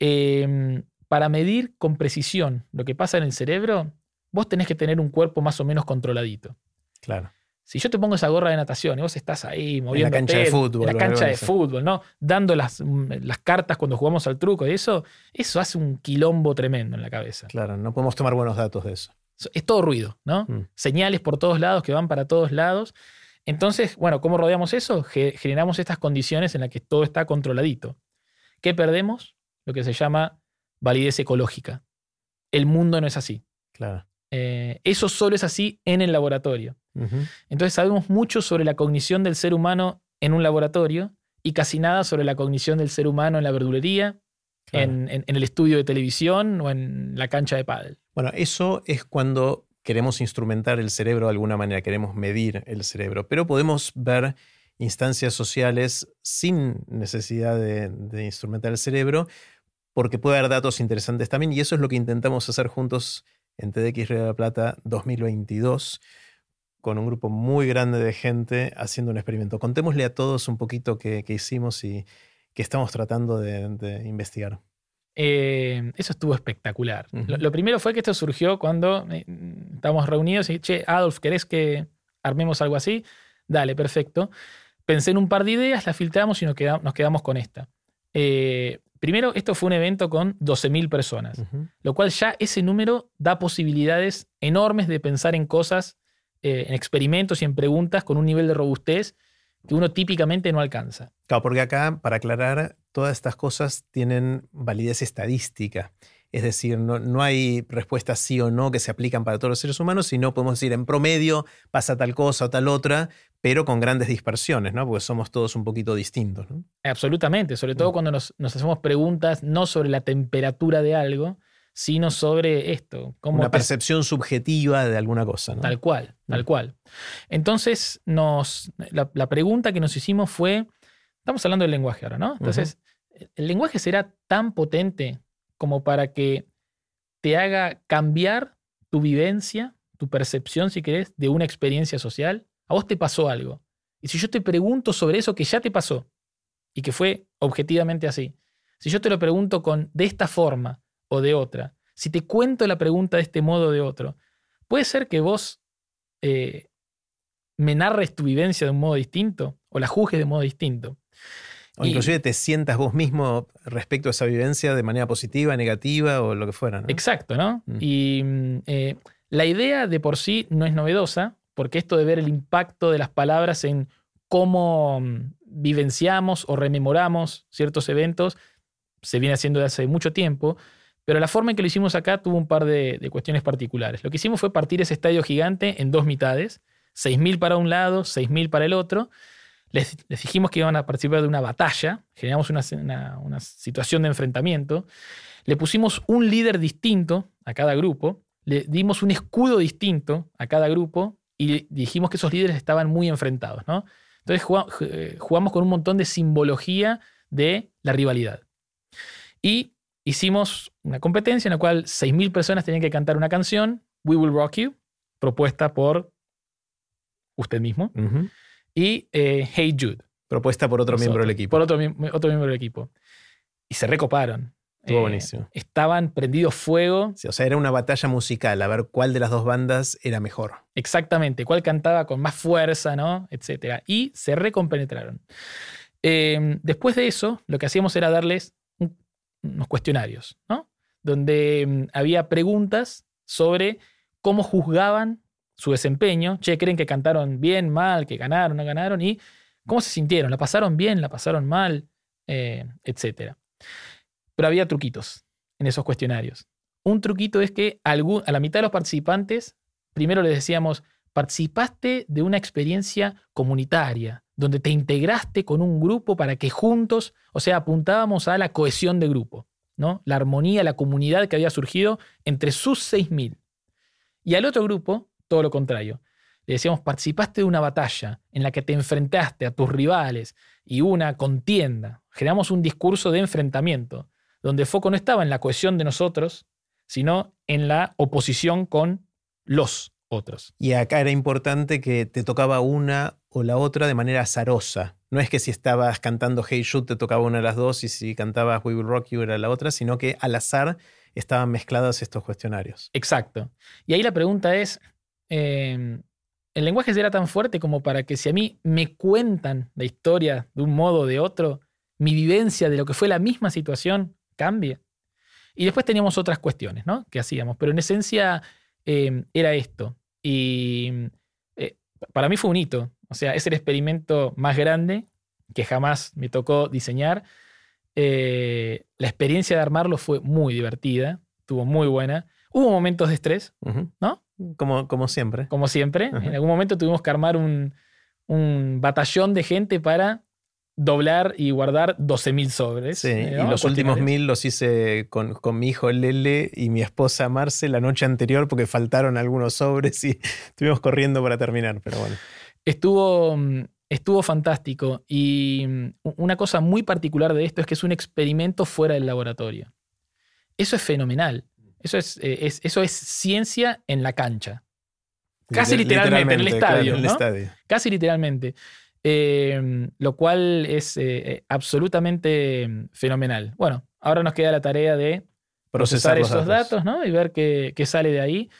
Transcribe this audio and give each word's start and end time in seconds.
em, 0.00 0.82
para 1.06 1.28
medir 1.28 1.76
con 1.78 1.94
precisión 1.94 2.66
lo 2.72 2.84
que 2.84 2.96
pasa 2.96 3.18
en 3.18 3.22
el 3.22 3.32
cerebro, 3.32 3.92
vos 4.32 4.48
tenés 4.48 4.66
que 4.66 4.74
tener 4.74 4.98
un 4.98 5.10
cuerpo 5.10 5.42
más 5.42 5.60
o 5.60 5.64
menos 5.64 5.84
controladito. 5.84 6.56
Claro. 7.00 7.30
Si 7.70 7.78
yo 7.78 7.88
te 7.88 8.00
pongo 8.00 8.16
esa 8.16 8.26
gorra 8.26 8.50
de 8.50 8.56
natación 8.56 8.98
y 8.98 9.02
vos 9.02 9.14
estás 9.14 9.44
ahí 9.44 9.80
moviendo. 9.80 10.08
En 10.08 10.12
la 10.12 10.18
cancha 10.18 10.38
de 10.38 10.46
fútbol. 10.46 10.88
En 10.88 10.96
la 10.96 10.98
cancha 10.98 11.26
de 11.26 11.36
fútbol, 11.36 11.84
¿no? 11.84 12.02
Dando 12.18 12.56
las, 12.56 12.80
mm, 12.80 13.22
las, 13.22 13.38
cartas 13.38 13.76
cuando 13.76 13.96
jugamos 13.96 14.26
al 14.26 14.40
truco 14.40 14.66
y 14.66 14.72
eso, 14.72 15.04
eso 15.32 15.60
hace 15.60 15.78
un 15.78 15.98
quilombo 15.98 16.52
tremendo 16.56 16.96
en 16.96 17.02
la 17.02 17.10
cabeza. 17.10 17.46
Claro, 17.46 17.76
no 17.76 17.94
podemos 17.94 18.16
tomar 18.16 18.34
buenos 18.34 18.56
datos 18.56 18.82
de 18.82 18.94
eso. 18.94 19.12
Es 19.54 19.64
todo 19.64 19.82
ruido, 19.82 20.18
¿no? 20.24 20.46
Mm. 20.48 20.66
Señales 20.74 21.20
por 21.20 21.38
todos 21.38 21.60
lados 21.60 21.84
que 21.84 21.92
van 21.92 22.08
para 22.08 22.26
todos 22.26 22.50
lados. 22.50 22.92
Entonces, 23.46 23.94
bueno, 23.94 24.20
¿cómo 24.20 24.36
rodeamos 24.36 24.74
eso? 24.74 25.04
Generamos 25.04 25.78
estas 25.78 25.98
condiciones 25.98 26.56
en 26.56 26.62
las 26.62 26.70
que 26.70 26.80
todo 26.80 27.04
está 27.04 27.24
controladito. 27.24 27.96
¿Qué 28.60 28.74
perdemos? 28.74 29.36
Lo 29.64 29.74
que 29.74 29.84
se 29.84 29.92
llama 29.92 30.40
validez 30.80 31.20
ecológica. 31.20 31.84
El 32.50 32.66
mundo 32.66 33.00
no 33.00 33.06
es 33.06 33.16
así. 33.16 33.44
Claro. 33.70 34.08
Eh, 34.32 34.80
eso 34.82 35.08
solo 35.08 35.36
es 35.36 35.44
así 35.44 35.80
en 35.84 36.02
el 36.02 36.10
laboratorio. 36.10 36.79
Entonces 36.94 37.74
sabemos 37.74 38.10
mucho 38.10 38.42
sobre 38.42 38.64
la 38.64 38.74
cognición 38.74 39.22
del 39.22 39.36
ser 39.36 39.54
humano 39.54 40.02
en 40.20 40.32
un 40.32 40.42
laboratorio 40.42 41.12
y 41.42 41.52
casi 41.52 41.78
nada 41.78 42.04
sobre 42.04 42.24
la 42.24 42.34
cognición 42.34 42.78
del 42.78 42.90
ser 42.90 43.06
humano 43.06 43.38
en 43.38 43.44
la 43.44 43.50
verdulería, 43.52 44.20
en, 44.72 45.24
el 45.26 45.42
estudio 45.42 45.76
de 45.76 45.84
televisión 45.84 46.60
o 46.60 46.70
en 46.70 47.14
la 47.16 47.28
cancha 47.28 47.56
de 47.56 47.64
pádel. 47.64 47.98
Bueno, 48.14 48.30
eso 48.34 48.82
es 48.86 49.04
cuando 49.04 49.66
queremos 49.82 50.20
instrumentar 50.20 50.78
el 50.78 50.90
cerebro 50.90 51.26
de 51.26 51.32
alguna 51.32 51.56
manera, 51.56 51.80
queremos 51.82 52.14
medir 52.14 52.62
el 52.66 52.84
cerebro, 52.84 53.26
pero 53.28 53.46
podemos 53.46 53.92
ver 53.94 54.36
instancias 54.78 55.34
sociales 55.34 56.08
sin 56.22 56.84
necesidad 56.86 57.58
de, 57.58 58.24
instrumentar 58.24 58.72
el 58.72 58.78
cerebro, 58.78 59.26
porque 59.92 60.18
puede 60.18 60.38
haber 60.38 60.50
datos 60.50 60.80
interesantes 60.80 61.28
también, 61.28 61.52
y 61.52 61.60
eso 61.60 61.74
es 61.74 61.80
lo 61.80 61.88
que 61.88 61.96
intentamos 61.96 62.48
hacer 62.48 62.68
juntos 62.68 63.24
en 63.58 63.72
TDX 63.72 64.08
Río 64.08 64.20
de 64.20 64.26
la 64.26 64.34
Plata 64.34 64.76
2022, 64.84 66.00
con 66.80 66.98
un 66.98 67.06
grupo 67.06 67.28
muy 67.28 67.66
grande 67.66 67.98
de 67.98 68.12
gente 68.12 68.72
haciendo 68.76 69.12
un 69.12 69.18
experimento. 69.18 69.58
Contémosle 69.58 70.04
a 70.04 70.14
todos 70.14 70.48
un 70.48 70.56
poquito 70.56 70.98
qué, 70.98 71.24
hicimos 71.28 71.84
y 71.84 72.04
qué 72.54 72.62
estamos 72.62 72.90
tratando 72.92 73.38
de 73.38 74.02
investigar. 74.06 74.60
Eh, 75.22 75.92
eso 75.96 76.12
estuvo 76.12 76.34
espectacular. 76.34 77.06
lo, 77.12 77.52
primero 77.52 77.78
fue 77.78 77.92
que 77.92 78.00
esto 78.00 78.14
surgió 78.14 78.58
cuando 78.58 79.06
eh, 79.10 79.24
estábamos 79.74 80.08
reunidos 80.08 80.48
y, 80.50 80.60
che, 80.60 80.84
Adolf, 80.86 81.18
¿querés 81.18 81.44
que 81.44 81.86
armemos 82.22 82.62
algo 82.62 82.76
así? 82.76 83.04
Dale, 83.46 83.74
perfecto. 83.74 84.30
Pensé 84.84 85.10
en 85.10 85.18
un 85.18 85.28
par 85.28 85.44
de 85.44 85.52
ideas, 85.52 85.86
las 85.86 85.96
filtramos 85.96 86.40
y 86.42 86.46
nos, 86.46 86.54
quedamos, 86.54 87.22
con 87.22 87.36
esta. 87.36 87.68
Eh, 88.14 88.78
primero, 88.98 89.34
esto 89.34 89.54
fue 89.54 89.68
un 89.68 89.74
evento 89.74 90.08
con 90.08 90.38
12.000 90.38 90.88
personas, 90.88 91.42
lo 91.82 91.94
cual 91.94 92.10
ya 92.10 92.34
ese 92.38 92.62
número 92.62 93.10
da 93.18 93.38
posibilidades 93.38 94.26
enormes 94.40 94.88
de 94.88 95.00
pensar 95.00 95.34
en 95.34 95.46
cosas, 95.46 95.98
en 96.42 96.74
experimentos 96.74 97.42
y 97.42 97.44
en 97.44 97.54
preguntas 97.54 98.04
con 98.04 98.16
un 98.16 98.26
nivel 98.26 98.48
de 98.48 98.54
robustez 98.54 99.14
que 99.66 99.74
uno 99.74 99.90
típicamente 99.90 100.52
no 100.52 100.60
alcanza. 100.60 101.12
Claro, 101.26 101.42
porque 101.42 101.60
acá, 101.60 102.00
para 102.02 102.16
aclarar, 102.16 102.76
todas 102.92 103.12
estas 103.12 103.36
cosas 103.36 103.84
tienen 103.90 104.48
validez 104.52 105.02
estadística. 105.02 105.92
Es 106.32 106.44
decir, 106.44 106.78
no, 106.78 107.22
hay 107.22 107.66
respuestas 107.68 108.20
sí 108.20 108.40
o 108.40 108.52
no 108.52 108.70
que 108.70 108.78
se 108.78 108.92
aplican 108.92 109.24
para 109.24 109.38
todos 109.38 109.50
los 109.50 109.58
seres 109.58 109.80
humanos, 109.80 110.06
sino 110.06 110.32
podemos 110.32 110.60
decir 110.60 110.72
en 110.72 110.86
promedio 110.86 111.44
pasa 111.72 111.96
tal 111.96 112.14
cosa 112.14 112.44
o 112.44 112.50
tal 112.50 112.68
otra, 112.68 113.08
pero 113.40 113.64
con 113.64 113.80
grandes 113.80 114.06
dispersiones, 114.06 114.72
¿no? 114.72 114.86
Porque 114.86 115.00
somos 115.00 115.32
todos 115.32 115.56
un 115.56 115.64
poquito 115.64 115.96
distintos. 115.96 116.46
Absolutamente, 116.84 117.56
sobre 117.56 117.74
todo 117.74 117.90
mm. 117.90 117.92
cuando 117.92 118.12
nos, 118.12 118.32
hacemos 118.44 118.78
preguntas 118.78 119.42
no 119.42 119.66
sobre 119.66 119.88
la 119.88 120.02
temperatura 120.02 120.82
de 120.82 120.94
algo, 120.94 121.38
sino 121.72 122.10
sobre 122.10 122.72
esto. 122.72 123.16
Una 123.22 123.50
percepción 123.50 124.04
subjetiva 124.04 124.84
de 124.84 124.96
alguna 124.96 125.24
cosa. 125.24 125.54
¿no? 125.54 125.60
Tal 125.60 125.80
cual, 125.80 126.16
tal 126.26 126.42
mm. 126.42 126.44
cual. 126.44 126.76
Entonces, 127.28 128.00
nos, 128.04 128.72
la, 128.90 129.10
la 129.14 129.28
pregunta 129.28 129.72
que 129.72 129.80
nos 129.80 129.96
hicimos 129.96 130.30
fue, 130.30 130.66
Estamos 131.20 131.44
hablando 131.44 131.64
del 131.64 131.70
lenguaje 131.70 132.06
ahora, 132.06 132.18
¿no? 132.18 132.32
Entonces, 132.32 132.78
¿el 133.36 133.46
lenguaje 133.46 133.78
será 133.78 134.14
tan 134.26 134.52
potente 134.52 135.20
como 135.58 135.84
para 135.84 136.12
que 136.12 136.48
te 137.20 137.36
haga 137.36 137.82
cambiar 137.86 138.56
tu 138.88 139.00
vivencia, 139.00 139.76
tu 139.98 140.08
percepción, 140.08 140.70
si 140.70 140.80
querés, 140.80 141.14
de 141.16 141.28
una 141.28 141.44
experiencia 141.44 141.98
social? 141.98 142.46
A 142.68 142.74
vos 142.74 142.86
te 142.86 142.96
pasó 142.96 143.28
algo. 143.28 143.62
Y 144.00 144.08
si 144.08 144.18
yo 144.18 144.30
te 144.30 144.40
pregunto 144.40 144.94
sobre 144.94 145.18
eso 145.18 145.34
que 145.34 145.44
ya 145.44 145.60
te 145.60 145.70
pasó 145.70 146.10
y 146.72 146.80
que 146.80 146.90
fue 146.90 147.26
objetivamente 147.38 148.08
así, 148.08 148.34
si 148.78 148.88
yo 148.88 149.02
te 149.02 149.10
lo 149.10 149.18
pregunto 149.18 149.62
con 149.62 149.90
de 149.92 150.06
esta 150.06 150.26
forma 150.26 150.80
o 151.10 151.20
de 151.20 151.34
otra, 151.34 151.74
si 151.94 152.08
te 152.08 152.22
cuento 152.22 152.66
la 152.66 152.78
pregunta 152.78 153.18
de 153.18 153.24
este 153.24 153.42
modo 153.42 153.68
o 153.68 153.70
de 153.72 153.82
otro, 153.82 154.16
puede 154.68 154.84
ser 154.84 155.08
que 155.08 155.20
vos 155.20 155.60
eh, 156.22 156.68
me 157.58 157.74
narres 157.74 158.14
tu 158.14 158.24
vivencia 158.24 158.66
de 158.66 158.70
un 158.70 158.80
modo 158.80 158.94
distinto 158.94 159.58
o 159.68 159.78
la 159.78 159.86
juzgues 159.86 160.18
de 160.18 160.24
modo 160.24 160.40
distinto. 160.40 160.96
O 161.76 161.84
inclusive 161.84 162.18
te 162.20 162.32
sientas 162.32 162.76
vos 162.76 162.94
mismo 162.94 163.48
respecto 163.64 164.08
a 164.08 164.10
esa 164.10 164.24
vivencia 164.26 164.74
de 164.74 164.82
manera 164.82 165.06
positiva, 165.06 165.56
negativa 165.56 166.22
o 166.22 166.34
lo 166.34 166.46
que 166.46 166.52
fuera. 166.52 166.80
¿no? 166.80 166.86
Exacto, 166.88 167.36
¿no? 167.36 167.62
Mm. 167.66 167.76
Y 167.80 168.22
mm, 168.24 168.58
eh, 168.66 168.96
la 169.28 169.44
idea 169.44 169.86
de 169.86 170.00
por 170.00 170.16
sí 170.16 170.46
no 170.50 170.66
es 170.66 170.72
novedosa, 170.72 171.36
porque 171.54 171.78
esto 171.78 171.96
de 171.96 172.04
ver 172.04 172.18
el 172.18 172.28
impacto 172.28 172.90
de 172.90 172.98
las 172.98 173.08
palabras 173.08 173.64
en 173.64 173.88
cómo 174.28 175.00
mm, 175.00 175.34
vivenciamos 175.44 176.44
o 176.48 176.56
rememoramos 176.56 177.46
ciertos 177.50 177.88
eventos 177.88 178.38
se 179.02 179.18
viene 179.18 179.34
haciendo 179.34 179.60
desde 179.60 179.82
hace 179.82 179.86
mucho 179.86 180.12
tiempo, 180.12 180.56
pero 181.04 181.20
la 181.20 181.28
forma 181.28 181.50
en 181.50 181.56
que 181.56 181.62
lo 181.62 181.66
hicimos 181.66 181.94
acá 181.94 182.22
tuvo 182.22 182.36
un 182.36 182.46
par 182.46 182.64
de, 182.64 183.08
cuestiones 183.10 183.42
particulares. 183.42 184.04
Lo 184.04 184.10
que 184.10 184.16
hicimos 184.16 184.40
fue 184.40 184.52
partir 184.52 184.80
ese 184.80 184.94
estadio 184.94 185.22
gigante 185.22 185.80
en 185.82 185.90
dos 185.90 186.06
mitades, 186.06 186.60
6.000 186.96 187.38
para 187.38 187.56
un 187.56 187.70
lado, 187.70 188.02
6.000 188.02 188.50
para 188.50 188.64
el 188.64 188.72
otro, 188.72 189.10
les, 189.72 189.96
dijimos 190.08 190.50
que 190.50 190.60
iban 190.60 190.76
a 190.76 190.86
participar 190.86 191.22
de 191.22 191.28
una 191.28 191.40
batalla, 191.40 192.04
generamos 192.14 192.50
una, 192.50 192.62
situación 193.40 194.02
de 194.02 194.08
enfrentamiento, 194.08 194.86
le 195.44 195.56
pusimos 195.56 196.02
un 196.06 196.28
líder 196.28 196.58
distinto 196.58 197.30
a 197.44 197.54
cada 197.54 197.74
grupo, 197.74 198.22
le 198.44 198.64
dimos 198.68 199.02
un 199.02 199.10
escudo 199.10 199.58
distinto 199.58 200.30
a 200.38 200.46
cada 200.46 200.68
grupo 200.68 201.18
y 201.38 201.66
dijimos 201.70 202.10
que 202.10 202.16
esos 202.16 202.32
líderes 202.32 202.56
estaban 202.56 202.88
muy 202.88 203.08
enfrentados. 203.08 203.66
¿no? 203.66 203.84
Entonces 204.26 204.46
eh, 204.80 205.16
jugamos 205.18 205.52
con 205.52 205.62
un 205.62 205.68
montón 205.68 205.96
de 205.96 206.04
simbología 206.04 207.00
de 207.30 207.70
la 207.82 207.92
rivalidad. 207.92 208.40
Y 209.40 209.74
hicimos 210.04 210.72
una 210.82 211.00
competencia 211.00 211.48
en 211.48 211.52
la 211.52 211.58
cual 211.58 211.84
6.000 211.84 212.32
personas 212.32 212.64
tenían 212.64 212.82
que 212.82 212.90
cantar 212.90 213.16
una 213.16 213.28
canción, 213.28 213.82
We 214.04 214.16
Will 214.16 214.32
Rock 214.32 214.56
You, 214.56 214.74
propuesta 215.18 215.74
por 215.74 216.12
usted 217.36 217.60
mismo 217.60 217.92
y 218.74 219.08
eh, 219.12 219.48
Hey 219.52 219.76
Jude. 219.78 219.98
Propuesta 220.28 220.68
por 220.68 220.80
otro 220.80 220.96
miembro 220.96 221.22
del 221.22 221.30
equipo. 221.30 221.50
Por 221.50 221.62
otro, 221.62 221.76
otro, 222.12 222.28
miembro 222.28 222.46
del 222.46 222.54
equipo. 222.54 222.90
Y 223.68 223.74
se 223.74 223.86
recoparon. 223.86 224.54
Estuvo 224.80 224.98
eh, 224.98 225.00
buenísimo. 225.02 225.48
Estaban 225.52 226.12
prendidos 226.12 226.54
fuego. 226.54 227.12
o 227.28 227.32
sea, 227.32 227.46
era 227.46 227.56
una 227.56 227.70
batalla 227.70 228.08
musical, 228.08 228.62
a 228.62 228.68
ver 228.68 228.88
cuál 228.90 229.12
de 229.12 229.20
las 229.20 229.30
dos 229.30 229.44
bandas 229.44 229.98
era 230.02 230.20
mejor. 230.20 230.52
Exactamente, 230.74 231.44
cuál 231.44 231.62
cantaba 231.62 232.06
con 232.06 232.20
más 232.20 232.34
fuerza, 232.34 232.94
¿no? 232.94 233.26
Etcétera. 233.30 233.82
Y 233.86 234.12
se 234.14 234.36
recompenetraron. 234.36 235.20
Em, 236.02 236.60
después 236.62 236.94
de 236.94 237.08
eso, 237.08 237.42
lo 237.46 237.58
que 237.58 237.66
hacíamos 237.66 237.94
era 237.96 238.08
darles 238.08 238.54
unos 239.42 239.68
cuestionarios, 239.68 240.38
¿no? 240.48 240.68
Donde 241.02 241.62
em, 241.62 241.88
había 241.92 242.28
preguntas 242.28 243.06
sobre 243.24 243.78
cómo 244.20 244.42
juzgaban 244.42 245.22
su 245.56 245.70
desempeño. 245.70 246.38
Che, 246.40 246.58
¿creen 246.58 246.76
que 246.76 246.86
cantaron 246.86 247.40
bien, 247.40 247.70
mal, 247.70 248.06
que 248.06 248.16
ganaron, 248.16 248.56
no 248.56 248.64
ganaron? 248.64 249.00
Y 249.00 249.18
cómo 249.66 249.80
se 249.80 249.90
sintieron. 249.90 250.30
¿La 250.30 250.38
pasaron 250.38 250.76
bien? 250.76 251.00
¿La 251.00 251.08
pasaron 251.08 251.46
mal? 251.46 251.88
Eh, 252.26 252.66
etcétera. 252.84 253.38
Pero 254.34 254.46
había 254.46 254.68
truquitos 254.68 255.24
en 255.58 255.66
esos 255.66 255.84
cuestionarios. 255.84 256.46
un 256.82 257.00
truquito 257.02 257.42
es 257.42 257.50
que 257.50 257.80
a 257.84 257.94
la 257.94 258.40
mitad 258.40 258.60
de 258.60 258.62
los 258.62 258.70
participantes, 258.70 259.56
primero 259.92 260.22
les 260.22 260.32
decíamos, 260.32 260.82
participaste 261.12 262.06
de 262.08 262.22
una 262.22 262.38
experiencia 262.38 263.16
comunitaria, 263.34 264.24
donde 264.40 264.58
te 264.58 264.70
integraste 264.70 265.44
con 265.44 265.60
un 265.60 265.80
grupo 265.80 266.16
para 266.16 266.36
que 266.36 266.48
juntos, 266.48 267.14
o 267.32 267.40
sea, 267.40 267.56
apuntábamos 267.56 268.26
a 268.26 268.38
la 268.38 268.52
cohesión 268.52 268.98
de 268.98 269.06
grupo, 269.06 269.46
¿no? 269.76 270.00
La 270.06 270.16
armonía, 270.16 270.64
la 270.64 270.72
comunidad 270.72 271.28
que 271.28 271.36
había 271.36 271.50
surgido 271.50 271.98
entre 272.24 272.50
sus 272.50 272.80
6.000. 272.92 273.36
Y 274.24 274.34
al 274.34 274.46
otro 274.46 274.64
grupo, 274.64 275.10
todo 275.28 275.42
lo 275.42 275.50
contrario. 275.50 276.00
Le 276.46 276.54
decíamos, 276.54 276.80
participaste 276.80 277.42
de 277.42 277.44
una 277.44 277.60
batalla 277.60 278.22
en 278.32 278.42
la 278.42 278.50
que 278.50 278.62
te 278.62 278.72
enfrentaste 278.72 279.44
a 279.44 279.50
tus 279.50 279.68
rivales 279.68 280.34
y 280.64 280.80
una 280.80 281.18
contienda. 281.18 282.02
Generamos 282.08 282.50
un 282.50 282.62
discurso 282.62 283.10
de 283.10 283.18
enfrentamiento, 283.18 284.08
donde 284.42 284.62
el 284.62 284.66
foco 284.66 284.88
no 284.88 284.96
estaba 284.96 285.22
en 285.22 285.30
la 285.30 285.38
cohesión 285.38 285.76
de 285.76 285.84
nosotros, 285.84 286.46
sino 286.86 287.34
en 287.46 287.68
la 287.68 287.92
oposición 287.98 288.64
con 288.64 289.06
los 289.44 289.92
otros. 290.08 290.54
Y 290.58 290.72
acá 290.72 291.00
era 291.00 291.10
importante 291.10 291.80
que 291.80 292.06
te 292.06 292.24
tocaba 292.24 292.60
una 292.60 293.19
o 293.30 293.42
la 293.42 293.56
otra 293.56 293.86
de 293.86 293.94
manera 293.94 294.22
azarosa. 294.22 294.96
No 295.10 295.20
es 295.20 295.30
que 295.30 295.38
si 295.38 295.50
estabas 295.50 296.00
cantando 296.00 296.44
Hey 296.48 296.62
Shoot 296.62 296.86
te 296.86 296.96
tocaba 296.96 297.22
una 297.22 297.38
de 297.38 297.44
las 297.44 297.56
dos 297.56 297.82
y 297.84 297.88
si 297.88 298.14
cantabas 298.14 298.64
We 298.64 298.74
Will 298.74 298.86
Rock 298.86 299.08
You 299.10 299.22
era 299.22 299.38
la 299.38 299.50
otra, 299.50 299.70
sino 299.70 299.98
que 299.98 300.16
al 300.20 300.34
azar 300.34 300.76
estaban 301.14 301.50
mezclados 301.50 302.02
estos 302.02 302.22
cuestionarios. 302.24 302.90
Exacto. 302.92 303.50
Y 303.86 303.94
ahí 303.94 304.02
la 304.02 304.12
pregunta 304.12 304.54
es, 304.56 304.80
em, 305.28 306.02
¿el 306.54 306.64
lenguaje 306.64 306.92
será 306.92 307.10
tan 307.10 307.28
fuerte 307.28 307.60
como 307.60 307.82
para 307.82 308.02
que 308.02 308.16
si 308.16 308.28
a 308.28 308.32
mí 308.32 308.58
me 308.62 308.94
cuentan 308.96 309.70
la 309.74 309.84
historia 309.84 310.48
de 310.54 310.62
un 310.62 310.74
modo 310.74 311.00
o 311.00 311.06
de 311.06 311.20
otro, 311.20 311.60
mi 311.98 312.14
vivencia 312.14 312.68
de 312.68 312.76
lo 312.76 312.84
que 312.84 312.94
fue 312.94 313.08
la 313.08 313.18
misma 313.18 313.50
situación 313.50 314.16
cambie? 314.36 314.80
Y 315.54 315.64
después 315.64 315.84
teníamos 315.84 316.18
otras 316.18 316.38
cuestiones, 316.38 316.86
¿no? 316.86 317.04
Que 317.10 317.20
hacíamos, 317.20 317.56
pero 317.56 317.72
en 317.72 317.78
esencia 317.78 318.42
em, 318.84 319.24
era 319.32 319.54
esto. 319.54 319.96
Y 320.22 321.10
eh, 321.56 321.76
para 322.12 322.28
mí 322.28 322.36
fue 322.36 322.50
un 322.50 322.56
hito. 322.56 322.90
O 323.10 323.14
sea, 323.14 323.34
es 323.34 323.46
el 323.46 323.52
experimento 323.52 324.32
más 324.36 324.56
grande 324.56 325.06
que 325.54 325.64
jamás 325.64 326.12
me 326.16 326.28
tocó 326.28 326.68
diseñar. 326.68 327.24
Eh, 327.96 328.86
la 328.98 329.08
experiencia 329.08 329.56
de 329.56 329.62
armarlo 329.62 329.98
fue 329.98 330.20
muy 330.20 330.54
divertida, 330.54 331.20
estuvo 331.40 331.64
muy 331.64 331.88
buena. 331.88 332.26
Hubo 332.52 332.70
momentos 332.70 333.08
de 333.08 333.14
estrés, 333.14 333.54
¿no? 334.00 334.22
Como, 334.56 334.88
como 334.88 335.08
siempre. 335.08 335.48
Como 335.48 335.68
siempre. 335.68 336.06
En 336.06 336.34
algún 336.34 336.48
momento 336.48 336.78
tuvimos 336.78 337.02
que 337.02 337.10
armar 337.10 337.36
un, 337.36 337.74
un 338.26 338.78
batallón 338.80 339.34
de 339.34 339.42
gente 339.42 339.80
para 339.80 340.22
doblar 340.76 341.34
y 341.36 341.50
guardar 341.50 341.96
12.000 341.98 342.48
sobres. 342.48 342.98
Sí, 343.00 343.10
y 343.10 343.34
los 343.34 343.64
últimos 343.64 344.00
mil 344.00 344.26
los 344.26 344.44
hice 344.44 345.06
con, 345.10 345.34
con, 345.34 345.58
mi 345.58 345.68
hijo 345.68 345.90
Lele 345.90 346.50
y 346.54 346.70
mi 346.70 346.80
esposa 346.80 347.28
Marce 347.28 347.68
la 347.68 347.80
noche 347.80 348.06
anterior 348.06 348.48
porque 348.48 348.66
faltaron 348.66 349.18
algunos 349.18 349.54
sobres 349.54 350.02
y 350.04 350.18
estuvimos 350.48 350.80
corriendo 350.80 351.22
para 351.22 351.36
terminar, 351.36 351.80
pero 351.82 351.98
bueno. 351.98 352.16
Estuvo, 352.64 353.36
mm, 353.36 353.64
estuvo 353.88 354.22
fantástico 354.22 355.04
y 355.08 355.64
mm, 355.66 355.88
una 356.16 356.36
cosa 356.36 356.60
muy 356.60 356.82
particular 356.82 357.34
de 357.34 357.44
esto 357.44 357.60
es 357.60 357.66
que 357.66 357.74
es 357.74 357.84
un 357.84 357.92
experimento 357.92 358.64
fuera 358.64 358.94
del 358.94 359.06
laboratorio. 359.06 359.72
Eso 360.56 360.76
es 360.76 360.82
fenomenal. 360.82 361.44
Eso 361.82 361.98
es, 361.98 362.18
eh, 362.18 362.38
es 362.42 362.60
eso 362.62 362.82
es 362.82 362.92
ciencia 362.92 363.82
en 363.86 364.02
la 364.02 364.12
cancha. 364.12 364.62
Casi 365.48 365.76
literalmente, 365.76 366.34
en 366.34 366.40
el 366.40 366.48
estadio. 366.48 366.94
en 366.94 366.98
el 367.00 367.06
estadio. 367.06 367.50
Casi 367.66 367.90
literalmente. 367.90 368.54
Em, 369.02 369.90
lo 369.98 370.14
cual 370.14 370.66
es 370.66 370.98
eh, 370.98 371.02
eh, 371.02 371.44
absolutamente 371.48 372.62
em, 372.62 372.88
fenomenal. 372.92 373.54
Bueno, 373.56 373.86
ahora 373.98 374.22
nos 374.22 374.34
queda 374.34 374.52
la 374.52 374.60
tarea 374.60 374.96
de 374.96 375.24
procesar, 375.70 376.18
esos 376.18 376.46
datos. 376.46 376.84
¿no? 376.84 377.04
y 377.04 377.10
ver 377.10 377.32
qué, 377.32 377.72
qué, 377.74 377.86
sale 377.86 378.12
de 378.12 378.20
ahí. 378.20 378.50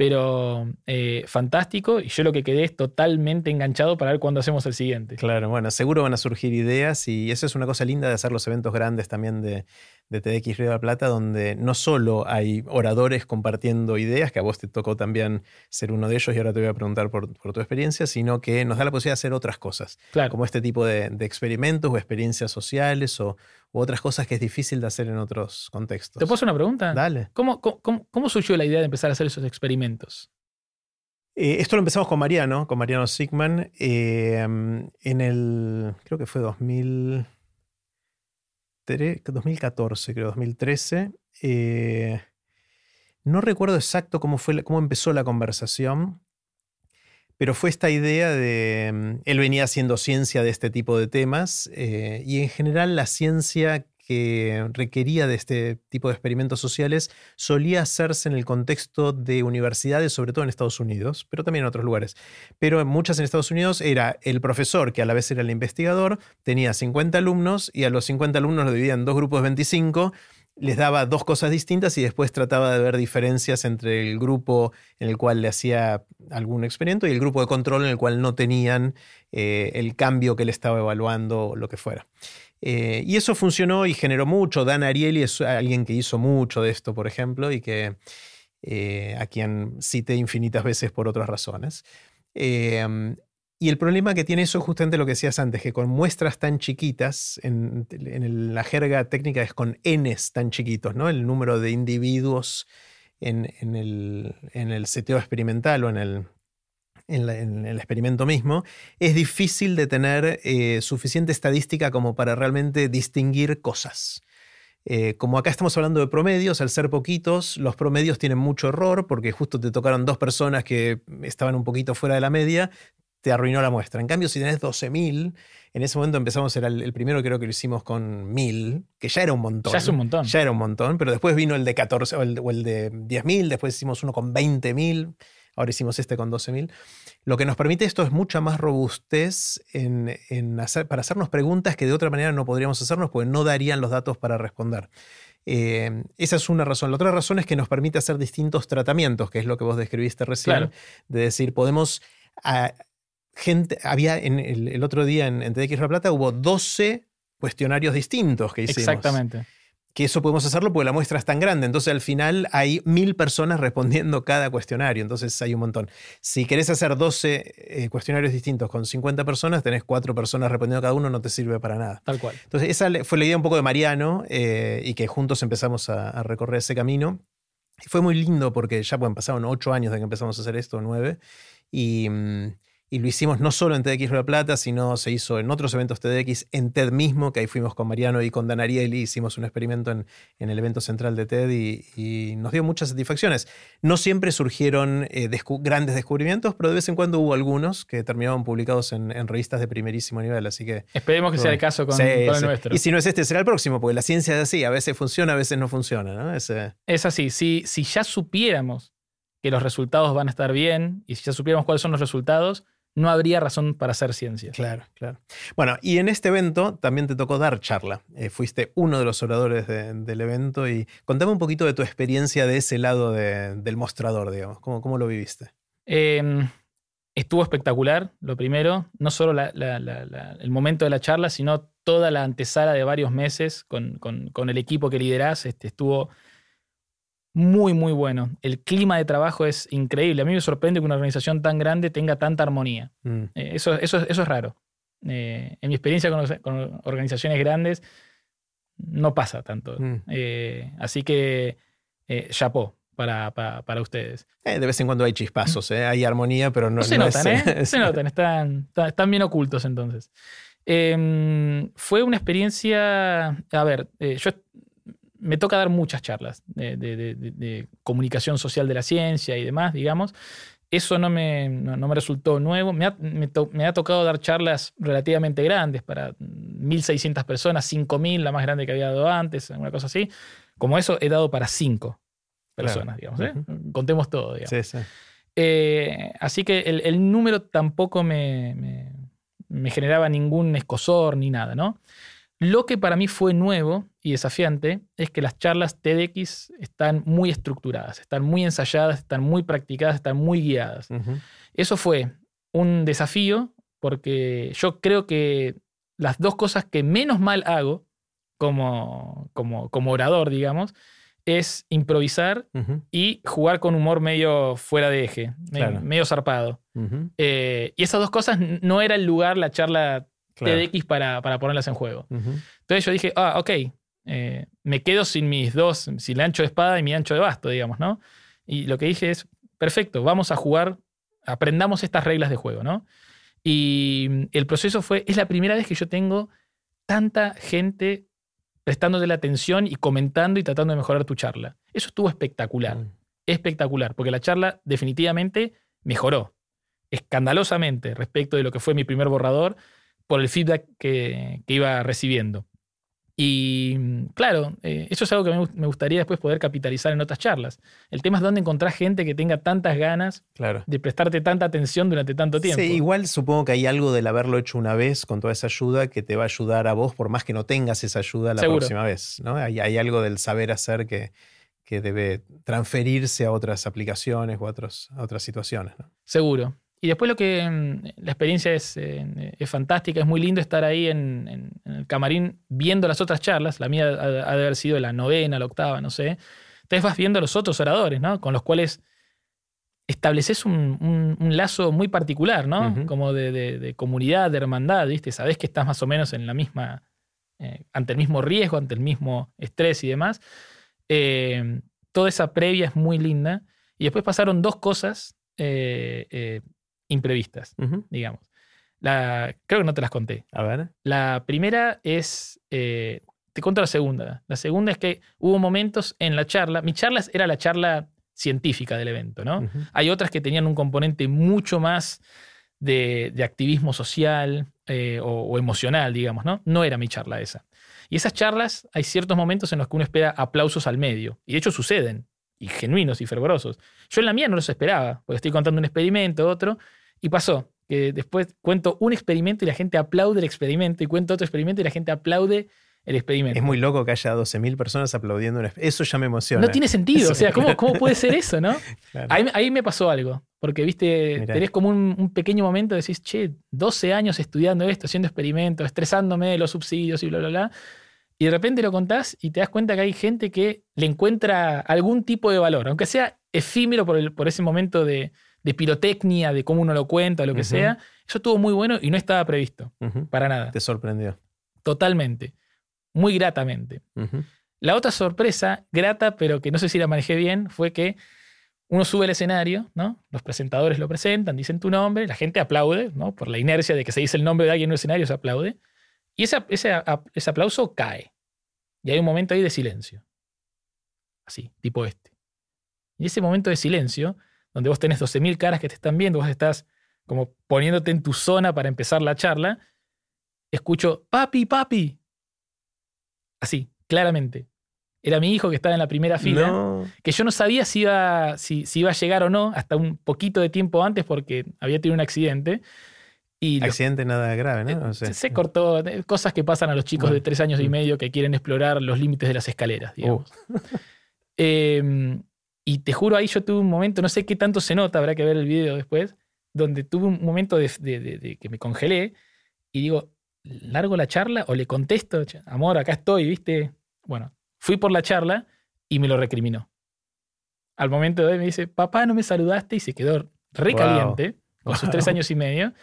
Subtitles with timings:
[0.00, 4.64] Pero eh, fantástico, y yo lo que quedé es totalmente enganchado para ver cuándo hacemos
[4.64, 5.16] el siguiente.
[5.16, 8.32] Claro, bueno, seguro van a surgir ideas, y eso es una cosa linda de hacer
[8.32, 9.66] los eventos grandes también de,
[10.10, 14.42] de TDX Río de la Plata, donde no solo hay oradores compartiendo ideas, que a
[14.42, 17.32] vos te tocó también ser uno de ellos y ahora te voy a preguntar por,
[17.32, 19.98] tu experiencia, sino que nos da la posibilidad de hacer otras cosas,
[20.30, 23.36] como este tipo de, experimentos o experiencias sociales o
[23.72, 26.18] u otras cosas que es difícil de hacer en otros contextos.
[26.18, 26.92] ¿Te puedo hacer una pregunta?
[26.92, 27.30] Dale.
[27.32, 30.32] ¿Cómo, cómo, surgió la idea de empezar a hacer esos experimentos?
[31.36, 36.40] Eh, esto lo empezamos con Mariano, con Mariano Sigman, eh, en el, creo que fue
[36.40, 37.26] 2000...
[38.96, 41.12] 2014, creo, 2013.
[41.42, 42.20] Eh,
[43.24, 46.20] no recuerdo exacto cómo, fue, cómo empezó la conversación,
[47.36, 51.70] pero fue esta idea de, mm, él venía haciendo ciencia de este tipo de temas
[51.74, 57.82] eh, y en general la ciencia que requería de este tipo de experimentos sociales solía
[57.82, 61.84] hacerse en el contexto de universidades, sobre todo en Estados Unidos, pero también en otros
[61.84, 62.16] lugares.
[62.58, 65.50] Pero en muchas en Estados Unidos era el profesor, que a la vez era el
[65.50, 69.42] investigador, tenía 50 alumnos y a los 50 alumnos lo dividía en dos grupos de
[69.44, 70.12] 25
[70.56, 75.08] les daba dos cosas distintas y después trataba de ver diferencias entre el grupo en
[75.08, 78.34] el cual le hacía algún experimento y el grupo de control en el cual no
[78.34, 78.94] tenían
[79.32, 82.06] eh, el cambio que le estaba evaluando o lo que fuera.
[82.62, 84.64] Eh, y eso funcionó y generó mucho.
[84.64, 87.96] Dan Ariely es alguien que hizo mucho de esto, por ejemplo, y que
[88.62, 91.84] eh, a quien cité infinitas veces por otras razones.
[92.34, 93.16] Em,
[93.58, 96.38] y el problema que tiene eso es justamente lo que decías antes, que con muestras
[96.38, 97.86] tan chiquitas, en,
[98.54, 101.08] la jerga técnica es con n's tan chiquitos, ¿no?
[101.08, 102.66] El número de individuos
[103.20, 106.26] en, el, en el seteo experimental o en el,
[107.10, 108.64] en, el experimento mismo,
[108.98, 114.22] es difícil de tener eh, suficiente estadística como para realmente distinguir cosas.
[114.86, 119.06] Eh, como acá estamos hablando de promedios, al ser poquitos, los promedios tienen mucho error
[119.06, 122.70] porque justo te tocaron dos personas que estaban un poquito fuera de la media,
[123.20, 124.00] te arruinó la muestra.
[124.00, 125.34] En cambio, si tenés 12.000,
[125.74, 129.22] en ese momento empezamos, era el, primero creo que lo hicimos con 1.000, que ya
[129.22, 129.72] era un montón.
[129.72, 130.24] Ya es un montón.
[130.24, 132.90] Ya era un montón, pero después vino el de 14 o el, o el de
[132.90, 135.14] 10.000, después hicimos uno con 20.000.
[135.56, 136.70] Ahora hicimos este con 12.000.
[137.24, 141.86] Lo que nos permite esto es mucha más robustez en, hacer, para hacernos preguntas que
[141.86, 144.88] de otra manera no podríamos hacernos porque no darían los datos para responder.
[145.46, 146.90] Eh, esa es una razón.
[146.90, 149.76] La otra razón es que nos permite hacer distintos tratamientos, que es lo que vos
[149.76, 150.70] describiste recién.
[151.08, 152.02] De decir, podemos.
[152.42, 152.72] Ah,
[153.34, 157.04] gente, había en el, otro día en, en TDX La Plata hubo 12
[157.38, 158.78] cuestionarios distintos que hicimos.
[158.78, 159.46] Exactamente
[159.92, 161.66] que eso podemos hacerlo porque la muestra es tan grande.
[161.66, 165.02] Entonces al final hay mil personas respondiendo cada cuestionario.
[165.02, 165.90] Entonces hay un montón.
[166.20, 170.94] Si querés hacer 12 eh, cuestionarios distintos con 50 personas, tenés cuatro personas respondiendo cada
[170.94, 172.02] uno, no te sirve para nada.
[172.04, 172.36] Tal cual.
[172.44, 176.22] Entonces esa fue la idea un poco de Mariano eh, y que juntos empezamos a,
[176.22, 177.20] recorrer ese camino.
[177.84, 180.54] Y fue muy lindo porque ya bueno, pasaron ocho años de que empezamos a hacer
[180.56, 181.18] esto, nueve,
[181.70, 182.54] y, mm,
[182.92, 186.00] y lo hicimos no solo en TEDx La Plata, sino se hizo en otros eventos
[186.00, 189.44] TEDx, en TED mismo, que ahí fuimos con Mariano y con Dan Ariely, hicimos un
[189.44, 190.06] experimento en,
[190.40, 193.46] en el evento central de TED y, nos dio muchas satisfacciones.
[193.80, 195.28] No siempre surgieron eh,
[195.60, 199.68] grandes descubrimientos, pero de vez en cuando hubo algunos que terminaban publicados en, revistas de
[199.68, 200.84] primerísimo nivel, así que...
[200.92, 202.74] Esperemos que sea el caso con, el nuestro.
[202.74, 204.96] Y si no es este, será el próximo, porque la ciencia es así, a veces
[204.96, 206.14] funciona, a veces no funciona.
[206.14, 206.34] ¿no?
[206.34, 206.52] Es,
[206.86, 208.92] es así, si, si ya supiéramos
[209.42, 212.64] que los resultados van a estar bien y si ya supiéramos cuáles son los resultados,
[213.00, 214.52] no habría razón para hacer ciencia.
[214.52, 215.18] Claro, claro.
[215.56, 218.02] Bueno, y en este evento también te tocó dar charla.
[218.14, 222.46] Eh, fuiste uno de los oradores del evento y contame un poquito de tu experiencia
[222.46, 224.60] de ese lado del mostrador, digamos.
[224.60, 225.50] ¿Cómo, cómo lo viviste?
[225.86, 226.48] Em,
[227.14, 228.86] estuvo espectacular, lo primero.
[228.98, 233.98] No solo el momento de la charla, sino toda la antesala de varios meses con,
[234.48, 235.46] el equipo que liderás.
[235.46, 236.10] Este, estuvo
[237.32, 238.30] muy, muy bueno.
[238.42, 240.22] El clima de trabajo es increíble.
[240.22, 242.90] A mí me sorprende que una organización tan grande tenga tanta armonía.
[243.02, 243.24] Mm.
[243.34, 244.56] Eh, eso, eso, eso, es raro.
[245.06, 246.10] Eh, en mi experiencia
[246.42, 247.82] con, organizaciones grandes,
[248.76, 249.76] no pasa tanto.
[249.78, 250.02] Mm.
[250.08, 251.58] Eh, así que,
[252.30, 252.76] chapó.
[252.96, 254.26] Para, para, ustedes.
[254.44, 257.64] de vez en cuando hay chispazos, hay armonía, pero no, se notan, ¿eh?
[257.64, 260.10] se notan, están, están bien ocultos entonces.
[260.66, 264.30] Em, fue una experiencia, a ver, yo
[265.20, 270.14] me toca dar muchas charlas de, comunicación social de la ciencia y demás, digamos.
[270.70, 272.72] Eso no me, no, me resultó nuevo.
[272.72, 278.42] Me ha, me, ha, tocado dar charlas relativamente grandes para 1.600 personas, 5.000, la más
[278.42, 280.08] grande que había dado antes, una cosa así.
[280.58, 281.98] Como eso, he dado para 5
[282.54, 283.20] personas, digamos.
[283.20, 283.34] ¿eh?
[283.72, 284.50] Contemos todo, digamos.
[284.50, 284.78] Sí, sí.
[285.36, 288.92] Eh, así que el, el número tampoco me,
[289.48, 291.78] me, generaba ningún escosor ni nada, ¿no?
[292.40, 297.28] Lo que para mí fue nuevo y desafiante es que las charlas TEDx están muy
[297.28, 300.88] estructuradas, están muy ensayadas, están muy practicadas, están muy guiadas.
[301.52, 302.12] Eso fue
[302.52, 305.56] un desafío porque yo creo que
[305.98, 307.84] las dos cosas que menos mal hago
[308.38, 310.74] como, como, como orador, digamos,
[311.26, 312.48] es improvisar
[312.90, 315.34] y jugar con humor medio fuera de eje,
[315.82, 316.62] medio, zarpado.
[317.18, 321.68] Eh, y esas dos cosas no era el lugar, la charla TDX para, para ponerlas
[321.68, 322.06] en juego.
[322.10, 323.50] Entonces yo dije, ah, ok,
[324.06, 327.20] eh, me quedo sin mis dos, sin el ancho de espada y mi ancho de
[327.20, 328.00] basto, digamos, ¿no?
[328.46, 329.28] Y lo que dije es,
[329.58, 330.78] perfecto, vamos a jugar,
[331.24, 332.86] aprendamos estas reglas de juego, ¿no?
[333.42, 336.28] Y el proceso fue, es la primera vez que yo tengo
[336.86, 338.06] tanta gente
[338.64, 341.56] prestándote la atención y comentando y tratando de mejorar tu charla.
[341.72, 342.92] Eso estuvo espectacular, mm.
[343.26, 346.34] espectacular, porque la charla definitivamente mejoró,
[346.90, 349.56] escandalosamente respecto de lo que fue mi primer borrador
[350.10, 352.44] por el feedback que, iba recibiendo.
[353.16, 353.78] Y
[354.14, 357.60] claro, eh, eso es algo que me gustaría después poder capitalizar en otras charlas.
[357.92, 360.24] El tema es dónde encontrar gente que tenga tantas ganas
[360.66, 362.60] de prestarte tanta atención durante tanto tiempo.
[362.60, 365.86] Sí, igual supongo que hay algo del haberlo hecho una vez con toda esa ayuda
[365.86, 368.42] que te va a ayudar a vos, por más que no tengas esa ayuda la
[368.42, 369.20] próxima vez.
[369.22, 369.36] ¿no?
[369.36, 371.12] Hay, algo del saber hacer que,
[371.62, 375.74] que debe transferirse a otras aplicaciones o a, a otras situaciones.
[376.04, 376.56] Seguro.
[376.82, 380.64] Y después lo que mm, la experiencia es, eh, es fantástica, es muy lindo estar
[380.64, 384.92] ahí en, el camarín viendo las otras charlas, la mía ha, de haber sido la
[384.92, 386.18] novena, la octava, no sé.
[386.62, 388.20] Entonces vas viendo a los otros oradores, ¿no?
[388.20, 388.80] Con los cuales
[389.86, 392.86] estableces un, lazo muy particular, ¿no?
[392.86, 395.10] Como de, comunidad, de hermandad, ¿viste?
[395.10, 396.84] Sabés que estás más o menos en la misma,
[397.40, 400.20] eh, ante el mismo riesgo, ante el mismo estrés y demás.
[400.88, 401.60] Eh,
[401.92, 403.42] toda esa previa es muy linda.
[403.78, 405.16] Y después pasaron dos cosas
[406.90, 407.54] imprevistas,
[407.88, 408.20] digamos.
[408.80, 410.24] La, creo que no te las conté.
[410.32, 410.70] A ver.
[410.82, 413.02] La primera es, eh,
[413.32, 414.22] te cuento la segunda.
[414.26, 418.76] La segunda es que hubo momentos en la charla, mi charla era la charla científica
[418.76, 419.48] del evento, ¿no?
[419.72, 422.02] Hay otras que tenían un componente mucho más
[422.58, 426.42] de, activismo social eh, o, emocional, digamos, ¿no?
[426.44, 427.46] No era mi charla esa.
[427.88, 431.18] Y esas charlas, hay ciertos momentos en los que uno espera aplausos al medio.
[431.26, 432.06] Y de hecho suceden,
[432.38, 433.58] y genuinos y fervorosos.
[433.90, 436.58] Yo en la mía no los esperaba, porque estoy contando un experimento, otro,
[437.00, 441.14] y pasó que después cuento un experimento y la gente aplaude el experimento y cuento
[441.14, 442.48] otro experimento y la gente aplaude
[442.84, 443.38] el experimento.
[443.38, 445.38] Es muy loco que haya 12.000 personas aplaudiendo.
[445.38, 446.44] Un eso ya me emociona.
[446.44, 447.12] No tiene sentido.
[447.12, 448.56] o sea, ¿cómo, ¿cómo, puede ser eso, no?
[449.08, 450.24] Ahí, me pasó algo.
[450.40, 455.06] Porque, viste, tenés como un, pequeño momento de decís, che, 12 años estudiando esto, haciendo
[455.06, 457.50] experimentos, estresándome de los subsidios y bla, bla, bla.
[458.18, 461.60] Y de repente lo contás y te das cuenta que hay gente que le encuentra
[461.60, 465.12] algún tipo de valor, aunque sea efímero por, el, por ese momento de,
[465.42, 467.78] de pirotecnia, de cómo uno lo cuenta, lo que sea.
[468.06, 469.72] Eso estuvo muy bueno y no estaba previsto.
[470.10, 470.50] Para nada.
[470.50, 471.18] Te sorprendió.
[471.62, 472.34] Totalmente.
[472.92, 473.82] Muy gratamente.
[474.60, 477.96] La otra sorpresa, grata, pero que no sé si la manejé bien, fue que
[478.68, 480.04] uno sube al escenario, ¿no?
[480.10, 483.14] Los presentadores lo presentan, dicen tu nombre, la gente aplaude, ¿no?
[483.14, 485.12] Por la inercia de que se dice el nombre de alguien en un escenario, se
[485.12, 485.58] aplaude.
[486.14, 488.12] Y ese, ese aplauso cae.
[488.82, 490.04] Y hay un momento ahí de silencio.
[491.26, 492.12] Así, tipo este.
[492.98, 494.16] Y ese momento de silencio,
[494.54, 496.66] donde vos tenés 12.000 caras que te están viendo, vos estás
[497.06, 499.58] como poniéndote en tu zona para empezar la charla,
[500.50, 501.98] escucho, papi, papi.
[503.40, 504.46] Así, claramente.
[505.02, 508.36] Era mi hijo que estaba en la primera fila, que yo no sabía si iba,
[508.36, 511.94] si, iba a llegar o no hasta un poquito de tiempo antes porque había tenido
[511.94, 512.60] un accidente.
[513.40, 514.92] Y accidente nada grave, ¿no?
[514.92, 517.72] se cortó, eh, cosas que pasan a los chicos de tres años y mm.
[517.72, 520.30] medio que quieren explorar los límites de las escaleras, digamos.
[520.48, 520.58] Uh.
[521.42, 522.22] Em,
[522.72, 525.14] y te juro, ahí yo tuve un momento, no sé qué tanto se nota, habrá
[525.14, 526.14] que ver el video después,
[526.52, 529.14] donde tuve un momento de que me congelé
[529.72, 530.12] y digo,
[530.44, 532.22] ¿largo la charla o le contesto?
[532.46, 533.72] Amor, acá estoy, ¿viste?
[534.04, 535.46] Bueno, Fui por la charla
[535.88, 536.68] y me lo recriminó.
[537.76, 541.76] Al momento de hoy me dice, papá, no me saludaste y se quedó recaliente con
[541.76, 542.74] sus tres años y medio.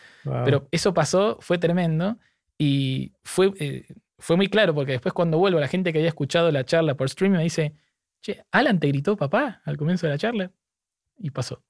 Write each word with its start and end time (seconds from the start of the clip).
Pero 0.43 0.67
eso 0.71 0.93
pasó, 0.93 1.37
fue 1.39 1.59
tremendo 1.59 2.17
y 2.57 3.13
fue, 3.23 3.53
eh, 3.59 3.85
fue 4.17 4.35
muy 4.35 4.47
claro 4.47 4.73
porque 4.73 4.93
después 4.93 5.13
cuando 5.13 5.37
vuelvo, 5.37 5.59
la 5.59 5.67
gente 5.67 5.93
que 5.93 5.99
había 5.99 6.09
escuchado 6.09 6.51
la 6.51 6.65
charla 6.65 6.95
por 6.95 7.05
streaming 7.05 7.37
me 7.37 7.43
dice, 7.43 7.75
che, 8.21 8.43
Alan 8.51 8.79
te 8.79 8.87
gritó 8.87 9.15
papá 9.17 9.61
al 9.65 9.77
comienzo 9.77 10.07
de 10.07 10.13
la 10.13 10.17
charla 10.17 10.51
y 11.17 11.31
pasó 11.31 11.63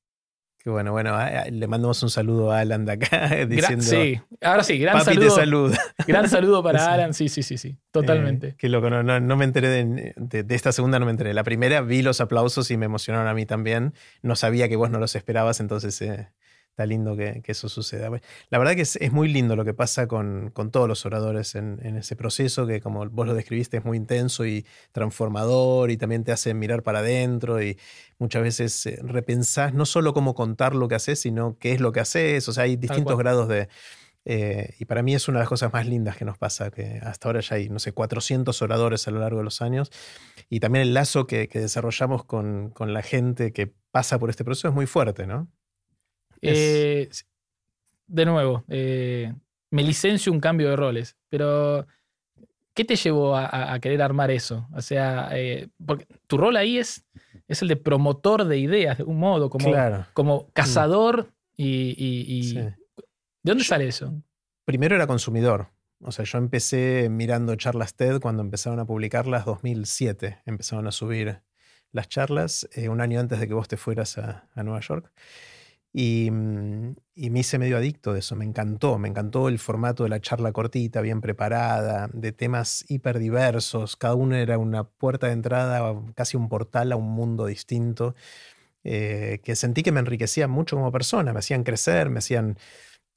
bueno, 0.72 0.91
bueno, 0.91 1.18
le 1.49 1.68
mandamos 1.68 2.02
un 2.03 2.10
saludo 2.10 2.52
a 2.52 2.60
Alan 2.60 2.86
de 2.86 2.94
acá 2.94 3.30
diciendo. 3.48 3.84
sí, 3.84 4.19
ahora 4.41 4.64
sí, 4.64 4.78
gran 4.78 5.03
saludo. 5.03 5.72
Gran 6.07 6.30
saludo 6.30 6.64
para 6.64 6.86
Alan, 6.94 7.14
sí, 7.14 7.30
sí, 7.30 7.44
sí, 7.44 7.57
sí, 7.57 7.78
totalmente. 7.91 8.49
Eh, 8.49 8.56
qué 8.57 8.69
loco, 8.69 8.90
no, 8.90 9.03
no, 9.03 9.38
me 9.38 9.45
enteré 9.45 9.69
de, 9.69 10.45
esta 10.49 10.72
segunda, 10.72 10.99
no 10.99 11.06
me 11.06 11.11
enteré. 11.11 11.34
La 11.34 11.44
primera 11.44 11.82
vi 11.82 12.02
los 12.02 12.22
aplausos 12.22 12.72
y 12.72 12.78
me 12.78 12.86
emocionaron 12.86 13.28
a 13.28 13.34
mí 13.34 13.45
también. 13.45 13.94
No 14.22 14.36
sabía 14.36 14.69
que 14.69 14.76
vos 14.76 14.90
no 14.90 14.99
los 14.99 15.15
esperabas, 15.15 15.60
entonces 15.60 16.02
eh, 16.02 16.30
está 16.78 16.86
lindo 16.86 17.18
que, 17.18 17.41
eso 17.48 17.70
suceda. 17.70 18.12
La 18.52 18.60
verdad 18.60 18.76
que 18.76 18.84
es, 18.84 19.12
muy 19.12 19.28
lindo 19.30 19.56
lo 19.56 19.66
que 19.66 19.74
pasa 19.74 20.08
con, 20.08 20.54
todos 20.72 20.88
los 20.88 21.08
oradores 21.08 21.56
en, 21.56 21.80
ese 21.98 22.16
proceso, 22.16 22.68
que 22.68 22.82
como 22.82 23.10
vos 23.10 23.26
lo 23.26 23.34
describiste 23.34 23.78
es 23.78 23.86
muy 23.86 23.98
intenso 23.98 24.45
y 24.45 24.64
transformador 24.91 25.90
y 25.90 25.98
también 25.98 26.24
te 26.24 26.32
hace 26.32 26.54
mirar 26.54 26.84
para 26.84 26.99
adentro 26.99 27.64
y 27.64 27.80
muchas 28.20 28.44
veces 28.44 28.86
eh, 28.86 28.99
repensás 29.02 29.74
no 29.74 29.88
solo 29.88 30.14
cómo 30.14 30.36
contar 30.36 30.76
lo 30.76 30.88
que 30.88 30.94
haces, 30.94 31.20
sino 31.20 31.58
qué 31.58 31.72
es 31.72 31.82
lo 31.82 31.91
que 31.91 31.99
haces. 31.99 32.48
O 32.48 32.54
sea, 32.54 32.66
hay 32.66 32.76
distintos 32.76 33.18
grados 33.18 33.48
de... 33.48 33.70
Eh, 34.30 34.76
y 34.78 34.86
para 34.86 35.02
mí 35.02 35.16
es 35.16 35.28
una 35.30 35.40
de 35.40 35.44
las 35.44 35.49
cosas 35.49 35.74
más 35.74 35.88
lindas 35.88 36.18
que 36.18 36.26
nos 36.26 36.38
pasa, 36.38 36.70
que 36.70 36.99
hasta 37.02 37.30
ahora 37.30 37.40
ya 37.40 37.56
hay, 37.56 37.70
no 37.70 37.80
sé, 37.80 37.94
400 37.94 38.62
oradores 38.62 39.08
a 39.08 39.12
lo 39.12 39.20
largo 39.20 39.40
de 39.40 39.45
los 39.45 39.64
años. 39.64 39.90
Y 40.49 40.60
también 40.60 40.84
el 40.84 40.94
lazo 40.94 41.26
que, 41.26 41.48
desarrollamos 41.52 42.26
con, 42.26 42.70
con 42.70 42.94
la 42.94 43.02
gente 43.02 43.52
que 43.52 43.74
pasa 43.90 44.20
por 44.20 44.30
este 44.30 44.44
proceso 44.44 44.68
es 44.68 44.74
muy 44.76 44.86
fuerte, 44.86 45.26
¿no? 45.26 45.48
Eh, 46.42 47.10
de 48.08 48.26
nuevo, 48.26 48.64
eh, 48.70 49.34
me 49.72 49.84
licencio 49.84 50.32
un 50.32 50.40
cambio 50.40 50.70
de 50.70 50.76
roles, 50.76 51.16
pero 51.30 51.86
¿qué 52.74 52.86
te 52.86 52.96
llevó 52.96 53.36
a, 53.36 53.78
querer 53.80 54.02
armar 54.02 54.32
eso? 54.32 54.68
O 54.74 54.82
sea, 54.82 55.30
eh, 55.34 55.68
porque 55.86 56.08
tu 56.28 56.38
rol 56.38 56.56
ahí 56.56 56.78
es, 56.78 57.06
es 57.48 57.62
el 57.62 57.68
de 57.68 57.76
promotor 57.76 58.46
de 58.46 58.58
ideas, 58.58 59.00
de 59.00 59.04
un 59.04 59.20
modo, 59.20 59.50
como, 59.50 59.72
como 60.14 60.42
mm. 60.42 60.52
cazador 60.54 61.32
y... 61.56 62.54
¿De 62.54 63.52
dónde 63.52 63.64
sale 63.64 63.88
eso? 63.88 64.14
Primero 64.66 64.96
era 64.96 65.08
consumidor. 65.08 65.70
O 66.02 66.12
sea, 66.12 66.26
yo 66.26 66.38
empecé 66.38 67.08
mirando 67.10 67.56
charlas 67.56 67.96
TED 67.96 68.20
cuando 68.20 68.44
empezaron 68.44 68.80
a 68.80 68.86
publicarlas 68.86 69.46
2007. 69.46 70.40
Empezaron 70.46 70.86
a 70.88 70.92
subir 70.92 71.42
las 71.94 72.10
charlas 72.10 72.68
un 72.90 73.00
año 73.00 73.22
antes 73.22 73.40
de 73.40 73.48
que 73.48 73.54
vos 73.54 73.70
te 73.70 73.78
fueras 73.78 74.18
a, 74.18 74.50
a 74.54 74.64
Nueva 74.64 74.82
York. 74.82 75.14
Mm, 75.99 76.91
y, 77.15 77.30
me 77.32 77.40
hice 77.40 77.57
medio 77.57 77.78
adicto 77.78 78.14
de 78.14 78.19
eso, 78.19 78.36
me 78.36 78.45
encantó, 78.45 78.99
me 78.99 79.07
encantó 79.07 79.48
el 79.48 79.57
formato 79.57 80.03
de 80.03 80.10
la 80.10 80.22
charla 80.22 80.52
cortita, 80.52 81.02
bien 81.02 81.22
preparada, 81.22 82.07
de 82.14 82.32
temas 82.32 82.86
hiperdiversos, 82.88 83.95
cada 83.95 84.14
uno 84.14 84.36
era 84.36 84.60
una 84.60 84.84
puerta 84.84 85.28
de 85.28 85.34
entrada, 85.34 85.95
casi 86.15 86.38
un 86.38 86.49
portal 86.49 86.91
a 86.91 86.95
un 86.98 87.10
mundo 87.10 87.48
distinto, 87.48 88.14
eh, 88.84 89.41
que 89.44 89.56
sentí 89.56 89.82
que 89.84 89.91
me 89.91 89.99
enriquecían 89.99 90.52
mucho 90.52 90.76
como 90.76 90.91
persona, 90.91 91.34
me 91.34 91.40
hacían 91.40 91.64
crecer, 91.64 92.10
me 92.11 92.19
hacían 92.19 92.60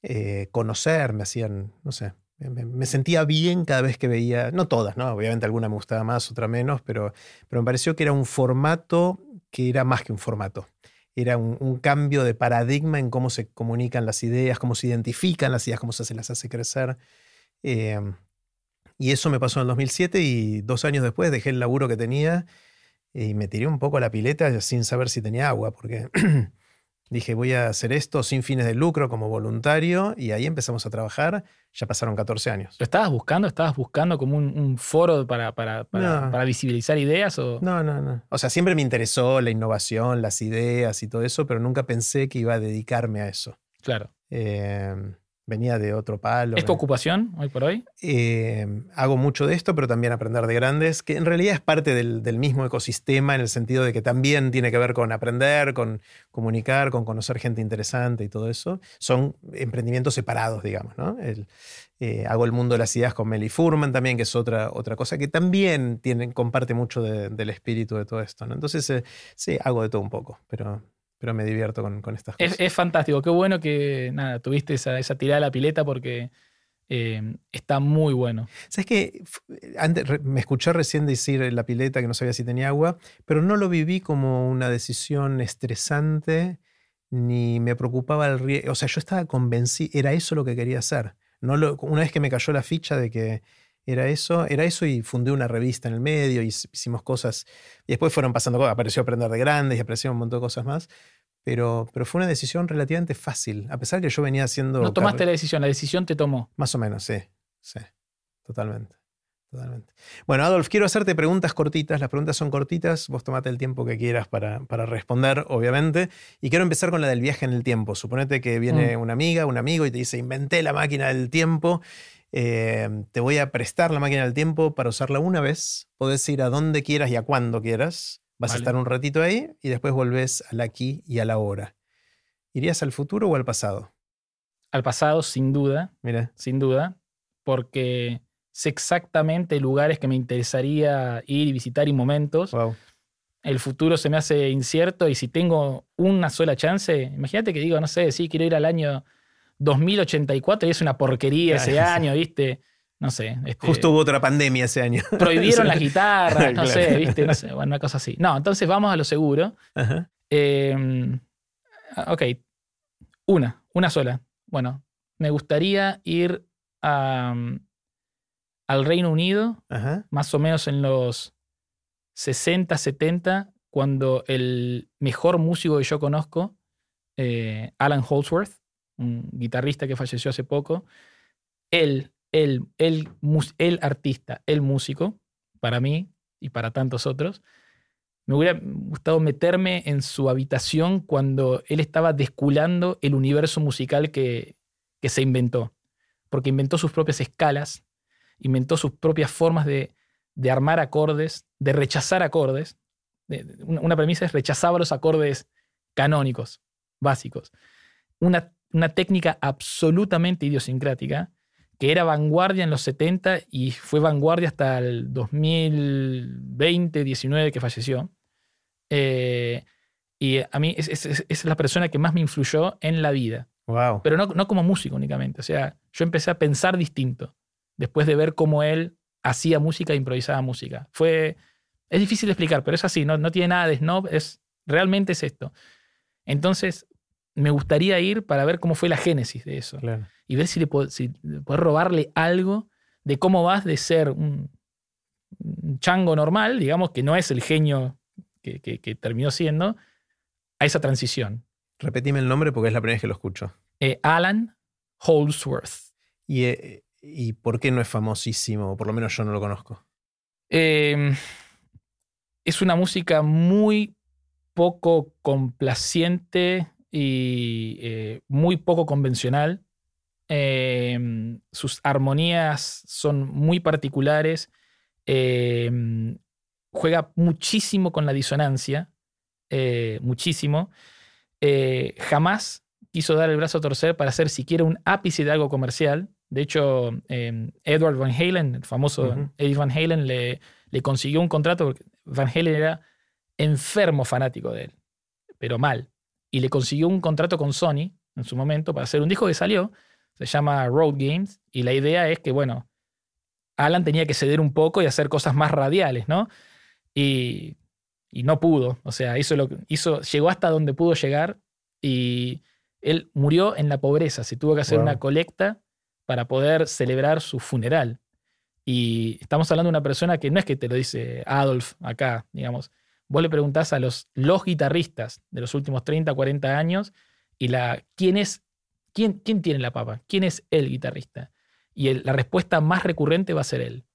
eh, 0.03 0.49
conocer, 0.51 1.13
me 1.13 1.23
hacían, 1.23 1.73
no 1.83 1.91
sé, 1.91 2.13
me, 2.39 2.85
sentía 2.87 3.25
bien 3.25 3.65
cada 3.65 3.83
vez 3.83 3.97
que 3.99 4.07
veía, 4.07 4.51
no 4.51 4.67
todas, 4.67 4.97
¿no? 4.97 5.11
Obviamente 5.13 5.45
alguna 5.45 5.69
me 5.69 5.75
gustaba 5.75 6.03
más, 6.03 6.31
otra 6.31 6.47
menos, 6.47 6.81
pero, 6.81 7.13
pero 7.49 7.61
me 7.61 7.65
pareció 7.65 7.95
que 7.95 8.03
era 8.03 8.13
un 8.13 8.25
formato 8.25 9.19
que 9.51 9.69
era 9.69 9.83
más 9.83 10.03
que 10.03 10.13
un 10.13 10.17
formato 10.17 10.67
era 11.15 11.37
un, 11.37 11.77
cambio 11.79 12.23
de 12.23 12.33
paradigma 12.33 12.99
en 12.99 13.09
cómo 13.09 13.29
se 13.29 13.49
comunican 13.49 14.05
las 14.05 14.23
ideas, 14.23 14.59
cómo 14.59 14.75
se 14.75 14.87
identifican 14.87 15.51
las 15.51 15.67
ideas, 15.67 15.79
cómo 15.79 15.91
se 15.91 16.13
las 16.15 16.29
hace 16.29 16.49
crecer. 16.49 16.97
Em, 17.63 18.15
y 18.97 19.11
eso 19.11 19.29
me 19.29 19.39
pasó 19.39 19.59
en 19.59 19.63
el 19.63 19.67
2007 19.69 20.21
y 20.21 20.61
dos 20.61 20.85
años 20.85 21.03
después 21.03 21.31
dejé 21.31 21.49
el 21.51 21.59
laburo 21.59 21.87
que 21.87 21.97
tenía 21.97 22.45
y 23.13 23.33
me 23.33 23.47
tiré 23.47 23.67
un 23.67 23.79
poco 23.79 23.97
a 23.97 23.99
la 24.01 24.11
pileta 24.11 24.61
sin 24.61 24.85
saber 24.85 25.09
si 25.09 25.21
tenía 25.21 25.49
agua, 25.49 25.71
porque 25.71 26.09
dije 27.11 27.35
voy 27.35 27.53
a 27.53 27.67
hacer 27.67 27.91
esto 27.91 28.23
sin 28.23 28.41
fines 28.41 28.65
de 28.65 28.73
lucro 28.73 29.09
como 29.09 29.27
voluntario 29.29 30.15
y 30.17 30.31
ahí 30.31 30.47
empezamos 30.47 30.85
a 30.85 30.89
trabajar. 30.89 31.43
Ya 31.73 31.85
pasaron 31.85 32.15
14 32.15 32.49
años. 32.49 32.75
¿Lo 32.79 32.83
estabas 32.85 33.11
buscando? 33.11 33.47
¿Estabas 33.47 33.75
buscando 33.75 34.17
como 34.17 34.37
un, 34.37 34.77
foro 34.77 35.27
para, 35.27 35.51
para, 35.53 35.83
para, 35.83 36.43
visibilizar 36.43 36.97
ideas? 36.97 37.37
O? 37.37 37.59
No, 37.61 37.83
no, 37.83 38.01
no. 38.01 38.23
O 38.29 38.37
sea, 38.37 38.49
siempre 38.49 38.75
me 38.75 38.81
interesó 38.81 39.39
la 39.41 39.51
innovación, 39.51 40.21
las 40.21 40.41
ideas 40.41 41.03
y 41.03 41.07
todo 41.07 41.23
eso, 41.23 41.45
pero 41.45 41.59
nunca 41.59 41.83
pensé 41.83 42.27
que 42.27 42.39
iba 42.39 42.55
a 42.55 42.59
dedicarme 42.59 43.21
a 43.21 43.27
eso. 43.27 43.57
Claro. 43.81 44.09
Eh, 44.29 44.95
venía 45.45 45.79
de 45.79 45.93
otro 45.93 46.19
palo. 46.19 46.57
¿Es 46.57 46.65
tu 46.65 46.71
ocupación 46.71 47.33
hoy 47.37 47.49
por 47.49 47.63
hoy? 47.63 47.85
Eh, 48.01 48.65
hago 48.95 49.17
mucho 49.17 49.47
de 49.47 49.55
esto, 49.55 49.75
pero 49.75 49.87
también 49.87 50.13
aprender 50.13 50.47
de 50.47 50.53
grandes, 50.53 51.03
que 51.03 51.17
en 51.17 51.25
realidad 51.25 51.53
es 51.53 51.61
parte 51.61 51.93
del, 51.93 52.39
mismo 52.39 52.65
ecosistema 52.65 53.35
en 53.35 53.41
el 53.41 53.49
sentido 53.49 53.83
de 53.83 53.93
que 53.93 54.01
también 54.01 54.51
tiene 54.51 54.71
que 54.71 54.77
ver 54.77 54.93
con 54.93 55.11
aprender, 55.11 55.73
con 55.73 56.01
comunicar, 56.31 56.89
con 56.89 57.05
conocer 57.05 57.39
gente 57.39 57.61
interesante 57.61 58.23
y 58.23 58.29
todo 58.29 58.49
eso. 58.49 58.79
Son 58.99 59.35
emprendimientos 59.53 60.13
separados, 60.13 60.63
digamos. 60.63 60.97
¿no? 60.97 61.17
Eh, 61.99 62.25
hago 62.27 62.45
el 62.45 62.51
mundo 62.51 62.73
de 62.73 62.79
las 62.79 62.95
ideas 62.95 63.13
con 63.13 63.27
Meli 63.29 63.47
Furman 63.49 63.91
también, 63.91 64.17
que 64.17 64.23
es 64.23 64.35
otra, 64.35 64.71
otra 64.73 64.95
cosa 64.95 65.19
que 65.19 65.27
también 65.27 65.99
tiene, 65.99 66.33
comparte 66.33 66.73
mucho 66.73 67.03
del 67.03 67.49
espíritu 67.51 67.95
de 67.95 68.05
todo 68.05 68.21
esto. 68.21 68.47
¿no? 68.47 68.55
Entonces, 68.55 68.89
eh, 68.89 69.03
sí, 69.35 69.59
hago 69.63 69.83
de 69.83 69.89
todo 69.89 70.01
un 70.01 70.09
poco, 70.09 70.39
pero 70.47 70.81
pero 71.21 71.35
me 71.35 71.45
divierto 71.45 71.83
con, 71.83 72.15
estas 72.15 72.35
cosas. 72.35 72.59
Es, 72.59 72.73
fantástico, 72.73 73.21
qué 73.21 73.29
bueno 73.29 73.59
que 73.59 74.09
nada, 74.11 74.39
tuviste 74.39 74.73
esa, 74.73 74.97
esa 74.97 75.15
tirada 75.15 75.35
de 75.35 75.41
la 75.41 75.51
pileta 75.51 75.85
porque 75.85 76.31
eh, 76.89 77.35
está 77.51 77.79
muy 77.79 78.15
bueno. 78.15 78.47
¿Sabes 78.69 78.87
que 78.87 79.23
Antes, 79.77 80.23
me 80.23 80.39
escuché 80.39 80.73
recién 80.73 81.05
decir 81.05 81.53
la 81.53 81.63
pileta 81.63 82.01
que 82.01 82.07
no 82.07 82.15
sabía 82.15 82.33
si 82.33 82.43
tenía 82.43 82.69
agua, 82.69 82.97
pero 83.25 83.43
no 83.43 83.55
lo 83.55 83.69
viví 83.69 84.01
como 84.01 84.49
una 84.49 84.67
decisión 84.69 85.41
estresante 85.41 86.57
ni 87.11 87.59
me 87.59 87.75
preocupaba 87.75 88.25
el 88.27 88.39
riesgo. 88.39 88.71
O 88.71 88.75
sea, 88.75 88.87
yo 88.87 88.97
estaba 88.97 89.25
convencido, 89.25 89.91
era 89.93 90.13
eso 90.13 90.33
lo 90.33 90.43
que 90.43 90.55
quería 90.55 90.79
hacer. 90.79 91.13
No 91.39 91.53
una 91.81 92.01
vez 92.01 92.11
que 92.11 92.19
me 92.19 92.31
cayó 92.31 92.51
la 92.51 92.63
ficha 92.63 92.97
de 92.97 93.11
que 93.11 93.43
era 93.85 94.07
eso, 94.07 94.45
era 94.47 94.63
eso 94.63 94.85
y 94.85 95.01
fundé 95.01 95.31
una 95.31 95.47
revista 95.47 95.87
en 95.87 95.95
el 95.95 95.99
medio 95.99 96.41
y 96.41 96.47
hicimos 96.47 97.01
cosas. 97.03 97.45
Y 97.87 97.93
después 97.93 98.13
fueron 98.13 98.33
pasando 98.33 98.59
cosas, 98.59 98.73
apareció 98.73 99.01
Aprender 99.01 99.29
de 99.29 99.39
Grandes 99.39 99.77
y 99.77 99.81
apareció 99.81 100.11
un 100.11 100.17
montón 100.17 100.39
de 100.39 100.45
cosas 100.45 100.65
más. 100.65 100.89
Pero, 101.43 101.89
pero 101.91 102.05
fue 102.05 102.19
una 102.19 102.27
decisión 102.27 102.67
relativamente 102.67 103.15
fácil, 103.15 103.67
a 103.71 103.77
pesar 103.77 103.99
que 103.99 104.09
yo 104.09 104.21
venía 104.21 104.43
haciendo... 104.43 104.81
No 104.81 104.93
tomaste 104.93 105.25
la 105.25 105.31
decisión, 105.31 105.61
la 105.61 105.67
decisión 105.67 106.05
te 106.05 106.15
tomó. 106.15 106.51
Más 106.55 106.75
o 106.75 106.77
menos, 106.77 107.03
sí, 107.03 107.15
sí, 107.61 107.79
totalmente. 108.43 109.01
Totalmente. 109.51 109.93
Bueno, 110.27 110.45
Adolf, 110.45 110.69
quiero 110.69 110.85
hacerte 110.85 111.13
preguntas 111.13 111.53
cortitas. 111.53 111.99
Las 111.99 112.09
preguntas 112.09 112.37
son 112.37 112.49
cortitas. 112.49 113.09
Vos 113.09 113.25
tomate 113.25 113.49
el 113.49 113.57
tiempo 113.57 113.83
que 113.83 113.97
quieras 113.97 114.29
para, 114.29 114.61
para 114.61 114.85
responder, 114.85 115.43
obviamente. 115.49 116.09
Y 116.39 116.49
quiero 116.49 116.63
empezar 116.63 116.89
con 116.89 117.01
la 117.01 117.09
del 117.09 117.19
viaje 117.19 117.43
en 117.43 117.51
el 117.51 117.61
tiempo. 117.61 117.93
Suponete 117.95 118.39
que 118.39 118.59
viene 118.59 118.95
mm. 118.95 119.01
una 119.01 119.11
amiga, 119.11 119.45
un 119.45 119.57
amigo 119.57 119.85
y 119.85 119.91
te 119.91 119.97
dice, 119.97 120.17
inventé 120.17 120.63
la 120.63 120.71
máquina 120.71 121.09
del 121.09 121.29
tiempo 121.29 121.81
Eh, 122.31 122.89
te 123.11 123.19
voy 123.19 123.37
a 123.37 123.51
prestar 123.51 123.91
la 123.91 123.99
máquina 123.99 124.23
del 124.23 124.33
tiempo 124.33 124.73
para 124.73 124.89
usarla 124.89 125.19
una 125.19 125.41
vez. 125.41 125.89
Podés 125.97 126.27
ir 126.29 126.41
a 126.41 126.49
donde 126.49 126.83
quieras 126.83 127.09
y 127.09 127.15
a 127.15 127.23
cuando 127.23 127.61
quieras. 127.61 128.21
Vas 128.37 128.53
a 128.53 128.57
estar 128.57 128.75
un 128.75 128.85
ratito 128.85 129.21
ahí 129.21 129.51
y 129.61 129.69
después 129.69 129.93
volvés 129.93 130.43
al 130.49 130.61
aquí 130.61 131.03
y 131.05 131.19
a 131.19 131.25
la 131.25 131.37
hora. 131.37 131.75
¿Irías 132.53 132.81
al 132.81 132.91
futuro 132.91 133.29
o 133.29 133.35
al 133.35 133.45
pasado? 133.45 133.93
Al 134.71 134.81
pasado, 134.83 135.21
sin 135.21 135.53
duda, 135.53 135.93
Mira, 136.01 136.31
sin 136.35 136.57
duda, 136.57 136.97
porque 137.43 138.21
sé 138.51 138.69
exactamente 138.69 139.59
lugares 139.59 139.99
que 139.99 140.07
me 140.07 140.15
interesaría 140.15 141.23
ir 141.27 141.49
y 141.49 141.51
visitar 141.51 141.87
y 141.87 141.93
momentos. 141.93 142.51
wow. 142.51 142.75
El 143.43 143.59
futuro 143.59 143.97
se 143.97 144.09
me 144.09 144.17
hace 144.17 144.49
incierto 144.49 145.07
y 145.07 145.15
si 145.15 145.27
tengo 145.27 145.87
una 145.95 146.29
sola 146.29 146.55
chance, 146.55 147.01
imagínate 147.03 147.53
que 147.53 147.59
digo, 147.59 147.79
no 147.79 147.87
sé, 147.87 148.11
sí, 148.11 148.29
quiero 148.29 148.45
ir 148.45 148.55
al 148.55 148.65
año 148.65 149.03
2084 149.63 150.67
y 150.67 150.71
es 150.71 150.81
una 150.81 150.97
porquería 150.97 151.55
ese 151.57 151.79
año, 151.79 152.13
¿viste? 152.13 152.61
No 152.99 153.09
sé. 153.11 153.37
este, 153.45 153.65
Justo 153.67 153.89
hubo 153.91 153.99
otra 153.99 154.19
pandemia 154.19 154.65
ese 154.65 154.81
año. 154.81 155.01
prohibieron 155.19 155.67
las 155.67 155.79
guitarras, 155.79 156.53
no 156.53 156.63
Claro. 156.63 156.67
sé, 156.67 156.97
¿viste? 156.97 157.25
No 157.25 157.33
sé, 157.33 157.47
bueno, 157.47 157.69
una 157.71 157.79
cosa 157.79 157.97
así. 157.97 158.15
No, 158.19 158.37
entonces 158.37 158.67
vamos 158.67 158.91
a 158.91 158.97
lo 158.97 159.03
seguro. 159.03 159.55
Ajá. 159.75 160.09
Eh, 160.29 161.19
ok, 162.07 162.21
una, 163.27 163.63
una 163.73 163.89
sola. 163.89 164.21
Bueno, 164.47 164.83
me 165.19 165.29
gustaría 165.29 166.01
ir 166.03 166.45
a, 166.81 167.35
al 168.67 168.85
Reino 168.85 169.09
Unido, 169.11 169.63
Ajá. 169.69 170.05
más 170.09 170.33
o 170.33 170.39
menos 170.39 170.67
en 170.67 170.81
los 170.81 171.33
60, 172.15 172.77
70, 172.77 173.51
cuando 173.69 174.23
el 174.27 174.89
mejor 174.99 175.37
músico 175.37 175.77
que 175.77 175.83
yo 175.83 175.99
conozco, 175.99 176.55
eh, 177.17 177.71
Alan 177.77 178.03
Holdsworth, 178.07 178.51
un 179.01 179.29
guitarrista 179.31 179.87
que 179.87 179.95
falleció 179.95 180.29
hace 180.29 180.43
poco, 180.43 180.85
él, 181.71 182.11
él, 182.31 182.65
él, 182.77 183.09
el 183.57 183.79
artista, 183.81 184.41
el 184.45 184.61
músico, 184.61 185.19
para 185.59 185.79
mí 185.79 186.09
y 186.39 186.49
para 186.49 186.71
tantos 186.71 187.05
otros, 187.05 187.41
me 188.25 188.35
hubiera 188.35 188.59
gustado 188.61 189.19
meterme 189.19 189.83
en 189.85 190.01
su 190.01 190.29
habitación 190.29 190.99
cuando 190.99 191.63
él 191.67 191.79
estaba 191.79 192.13
desculando 192.13 192.97
el 193.01 193.15
universo 193.15 193.59
musical 193.59 194.11
que, 194.11 194.55
que 195.01 195.09
se 195.09 195.21
inventó. 195.21 195.73
Porque 196.29 196.49
inventó 196.49 196.77
sus 196.77 196.91
propias 196.91 197.19
escalas, 197.19 197.83
inventó 198.39 198.77
sus 198.77 198.91
propias 198.91 199.31
formas 199.31 199.65
de, 199.65 199.93
de 200.35 200.51
armar 200.51 200.79
acordes, 200.79 201.45
de 201.59 201.73
rechazar 201.73 202.23
acordes. 202.23 202.77
De- 203.27 203.43
de- 203.43 203.63
Una 203.63 203.81
una 203.81 203.95
premisa 203.97 204.25
es 204.25 204.31
rechazaba 204.31 204.79
los 204.79 204.91
acordes 204.91 205.47
canónicos, 205.93 206.61
básicos. 207.01 207.51
Una, 208.19 208.53
una 208.73 208.89
técnica 208.89 209.37
absolutamente 209.41 210.45
idiosincrática 210.45 211.31
que 211.79 211.91
era 211.91 212.03
vanguardia 212.03 212.63
en 212.63 212.69
los 212.69 212.81
70 212.81 213.39
y 213.49 213.71
fue 213.71 213.99
vanguardia 213.99 214.49
hasta 214.49 214.77
el 214.77 215.11
2020, 215.13 217.03
19 217.03 217.51
que 217.51 217.59
falleció. 217.59 218.11
Eh, 218.89 219.63
y 220.19 220.39
a 220.51 220.59
mí 220.59 220.75
es, 220.77 220.87
es- 220.89 221.25
es- 221.27 221.45
la 221.45 221.55
persona 221.55 221.89
que 221.89 221.97
más 221.97 222.13
me 222.13 222.19
influyó 222.21 222.77
en 222.81 223.01
la 223.01 223.11
vida 223.11 223.47
Wow. 223.67 224.01
pero 224.03 224.17
no, 224.17 224.27
no 224.27 224.47
como 224.47 224.63
músico 224.63 224.95
únicamente. 224.95 225.39
O 225.41 225.43
sea, 225.43 225.77
yo 225.93 226.03
empecé 226.03 226.29
a 226.29 226.37
pensar 226.39 226.77
distinto 226.77 227.35
después 227.77 228.05
de 228.05 228.15
ver 228.15 228.35
cómo 228.35 228.63
él 228.63 228.97
hacía 229.23 229.59
música 229.59 229.93
e 229.93 229.95
improvisaba 229.95 230.41
música. 230.41 230.89
Fue, 230.91 231.37
es 231.89 231.99
difícil 231.99 232.27
de 232.27 232.33
explicar, 232.33 232.63
pero 232.63 232.75
es 232.75 232.83
así, 232.85 233.05
no, 233.05 233.17
no 233.17 233.31
tiene 233.31 233.47
nada 233.49 233.67
de 233.67 233.77
snob, 233.77 234.07
es, 234.11 234.41
realmente 234.65 235.13
es 235.13 235.23
esto. 235.23 235.53
Entonces, 236.25 236.85
me 237.35 237.49
gustaría 237.49 237.99
ir 237.99 238.25
para 238.25 238.45
ver 238.45 238.59
cómo 238.59 238.75
fue 238.75 238.89
la 238.89 238.97
génesis 238.97 239.45
de 239.45 239.57
eso 239.57 239.77
Claro. 239.79 240.07
y 240.27 240.35
ver 240.35 240.47
si 240.47 240.59
le 240.59 240.67
puedo, 240.67 240.89
si 240.89 241.09
puedo 241.09 241.57
robarle 241.59 242.11
algo 242.15 242.67
de 243.03 243.17
cómo 243.17 243.43
vas 243.43 243.63
de 243.65 243.77
ser 243.77 244.09
un, 244.09 244.49
un 245.39 245.79
chango 245.79 246.15
normal, 246.15 246.59
digamos, 246.59 246.91
que 246.91 247.03
no 247.03 247.15
es 247.15 247.31
el 247.31 247.41
genio 247.41 247.97
que, 248.41 248.59
que- 248.59 248.79
que 248.79 248.95
terminó 248.95 249.31
siendo, 249.31 249.75
a 250.59 250.65
esa 250.65 250.79
transición. 250.81 251.45
Repetime 251.79 252.19
el 252.19 252.27
nombre 252.27 252.51
porque 252.51 252.67
es 252.67 252.73
la 252.73 252.81
primera 252.81 252.95
vez 252.95 253.01
que 253.01 253.07
lo 253.07 253.13
escucho. 253.13 253.53
Eh, 253.79 253.99
Alan 254.03 254.55
Holdsworth. 254.99 255.93
¿Y, 256.27 256.43
eh, 256.43 256.83
¿Y 257.01 257.33
por 257.33 257.59
qué 257.59 257.71
no 257.71 257.81
es 257.81 257.87
famosísimo? 257.87 258.77
Por 258.77 258.85
lo 258.87 258.93
menos 258.93 259.15
yo 259.17 259.23
no 259.23 259.31
lo 259.31 259.39
conozco. 259.39 259.83
Eh, 260.49 261.13
es 262.45 262.61
una 262.61 262.75
música 262.75 263.21
muy 263.23 263.95
poco 264.53 265.13
complaciente 265.23 266.67
y 266.91 267.77
eh, 267.81 268.21
muy 268.27 268.57
poco 268.57 268.85
convencional. 268.85 269.63
Eh, 270.29 270.97
sus 271.51 271.79
armonías 271.83 272.83
son 272.87 273.27
muy 273.27 273.59
particulares. 273.59 274.51
Eh, 275.05 275.71
juega 276.71 277.11
muchísimo 277.15 277.91
con 277.91 278.05
la 278.05 278.13
disonancia. 278.13 278.89
eh, 279.49 279.99
muchísimo. 280.01 280.71
Eh, 281.41 281.95
jamás 281.99 282.63
quiso 282.91 283.15
dar 283.15 283.29
el 283.29 283.37
brazo 283.37 283.57
a 283.57 283.61
torcer 283.61 283.97
para 283.97 284.09
hacer 284.09 284.29
siquiera 284.29 284.63
un 284.63 284.79
ápice 284.85 285.25
de 285.25 285.31
algo 285.31 285.49
comercial. 285.49 286.09
De 286.29 286.41
hecho, 286.41 286.91
eh, 287.09 287.51
Edward 287.65 287.97
Van 287.97 288.11
Halen, 288.11 288.55
el 288.55 288.63
famoso. 288.65 289.31
Eddie 289.37 289.55
Van 289.55 289.71
Halen, 289.71 290.07
le, 290.07 290.39
le 290.69 290.81
consiguió 290.81 291.19
un 291.19 291.27
contrato 291.27 291.65
porque 291.65 291.83
Van 292.05 292.29
Halen 292.33 292.55
era 292.55 292.81
enfermo 293.37 294.05
fanático 294.05 294.51
de 294.53 294.63
él, 294.65 294.73
pero 295.37 295.59
mal. 295.59 295.89
Y 296.31 296.39
le 296.39 296.49
consiguió 296.49 296.87
un 296.87 297.01
contrato 297.01 297.37
con 297.37 297.53
Sony 297.53 297.91
en 298.15 298.23
su 298.23 298.35
momento 298.35 298.73
para 298.73 298.85
hacer 298.85 299.01
un 299.01 299.09
disco 299.09 299.27
que 299.27 299.33
salió, 299.33 299.71
se 300.15 300.25
llama 300.25 300.65
Road 300.67 300.95
Games, 300.97 301.41
y 301.51 301.63
la 301.63 301.73
idea 301.73 302.09
es 302.09 302.19
que, 302.19 302.31
bueno, 302.31 302.67
Alan 303.57 303.83
tenía 303.83 304.05
que 304.05 304.13
ceder 304.13 304.39
un 304.39 304.53
poco 304.53 304.81
y 304.81 304.85
hacer 304.85 305.09
cosas 305.09 305.35
más 305.35 305.51
radiales, 305.51 306.07
¿no? 306.07 306.27
Y, 306.93 307.57
y 308.11 308.23
no 308.23 308.39
pudo, 308.39 308.79
o 308.83 308.91
sea, 308.91 309.17
hizo 309.17 309.35
lo 309.35 309.47
hizo, 309.67 310.01
llegó 310.01 310.29
hasta 310.29 310.49
donde 310.49 310.73
pudo 310.73 310.93
llegar 310.93 311.39
y 311.81 312.41
él 312.81 313.11
murió 313.13 313.55
en 313.55 313.69
la 313.69 313.79
pobreza, 313.79 314.23
se 314.23 314.35
tuvo 314.37 314.55
que 314.55 314.61
hacer 314.61 314.77
Wow. 314.77 314.83
una 314.83 314.99
colecta 314.99 315.61
para 316.05 316.27
poder 316.27 316.67
celebrar 316.67 317.21
su 317.21 317.39
funeral. 317.39 317.99
Y 318.65 319.17
estamos 319.21 319.49
hablando 319.51 319.67
de 319.67 319.77
una 319.77 319.83
persona 319.83 320.17
que 320.17 320.29
no 320.31 320.39
es 320.39 320.45
que 320.45 320.55
te 320.55 320.67
lo 320.67 320.75
dice 320.75 321.23
Adolf 321.25 321.73
acá, 321.81 322.25
digamos. 322.31 322.71
Vos 323.11 323.21
le 323.21 323.29
preguntás 323.29 323.73
a 323.73 323.79
los, 323.79 324.07
los 324.13 324.43
guitarristas 324.45 325.21
de 325.31 325.41
los 325.41 325.53
últimos 325.53 325.83
30, 325.83 326.13
40 326.13 326.57
años 326.57 326.93
y 327.37 327.49
la, 327.49 327.83
¿quién 327.95 328.15
es, 328.17 328.43
quién, 328.93 329.19
quién 329.19 329.41
tiene 329.41 329.59
la 329.59 329.71
papa? 329.71 330.01
¿Quién 330.07 330.23
es 330.23 330.45
el 330.49 330.69
guitarrista? 330.69 331.31
Y 331.73 331.89
el- 331.89 332.03
la 332.05 332.13
respuesta 332.13 332.61
más 332.61 332.83
recurrente 332.83 333.33
va 333.33 333.41
a 333.41 333.45
ser 333.45 333.61
él. 333.61 333.85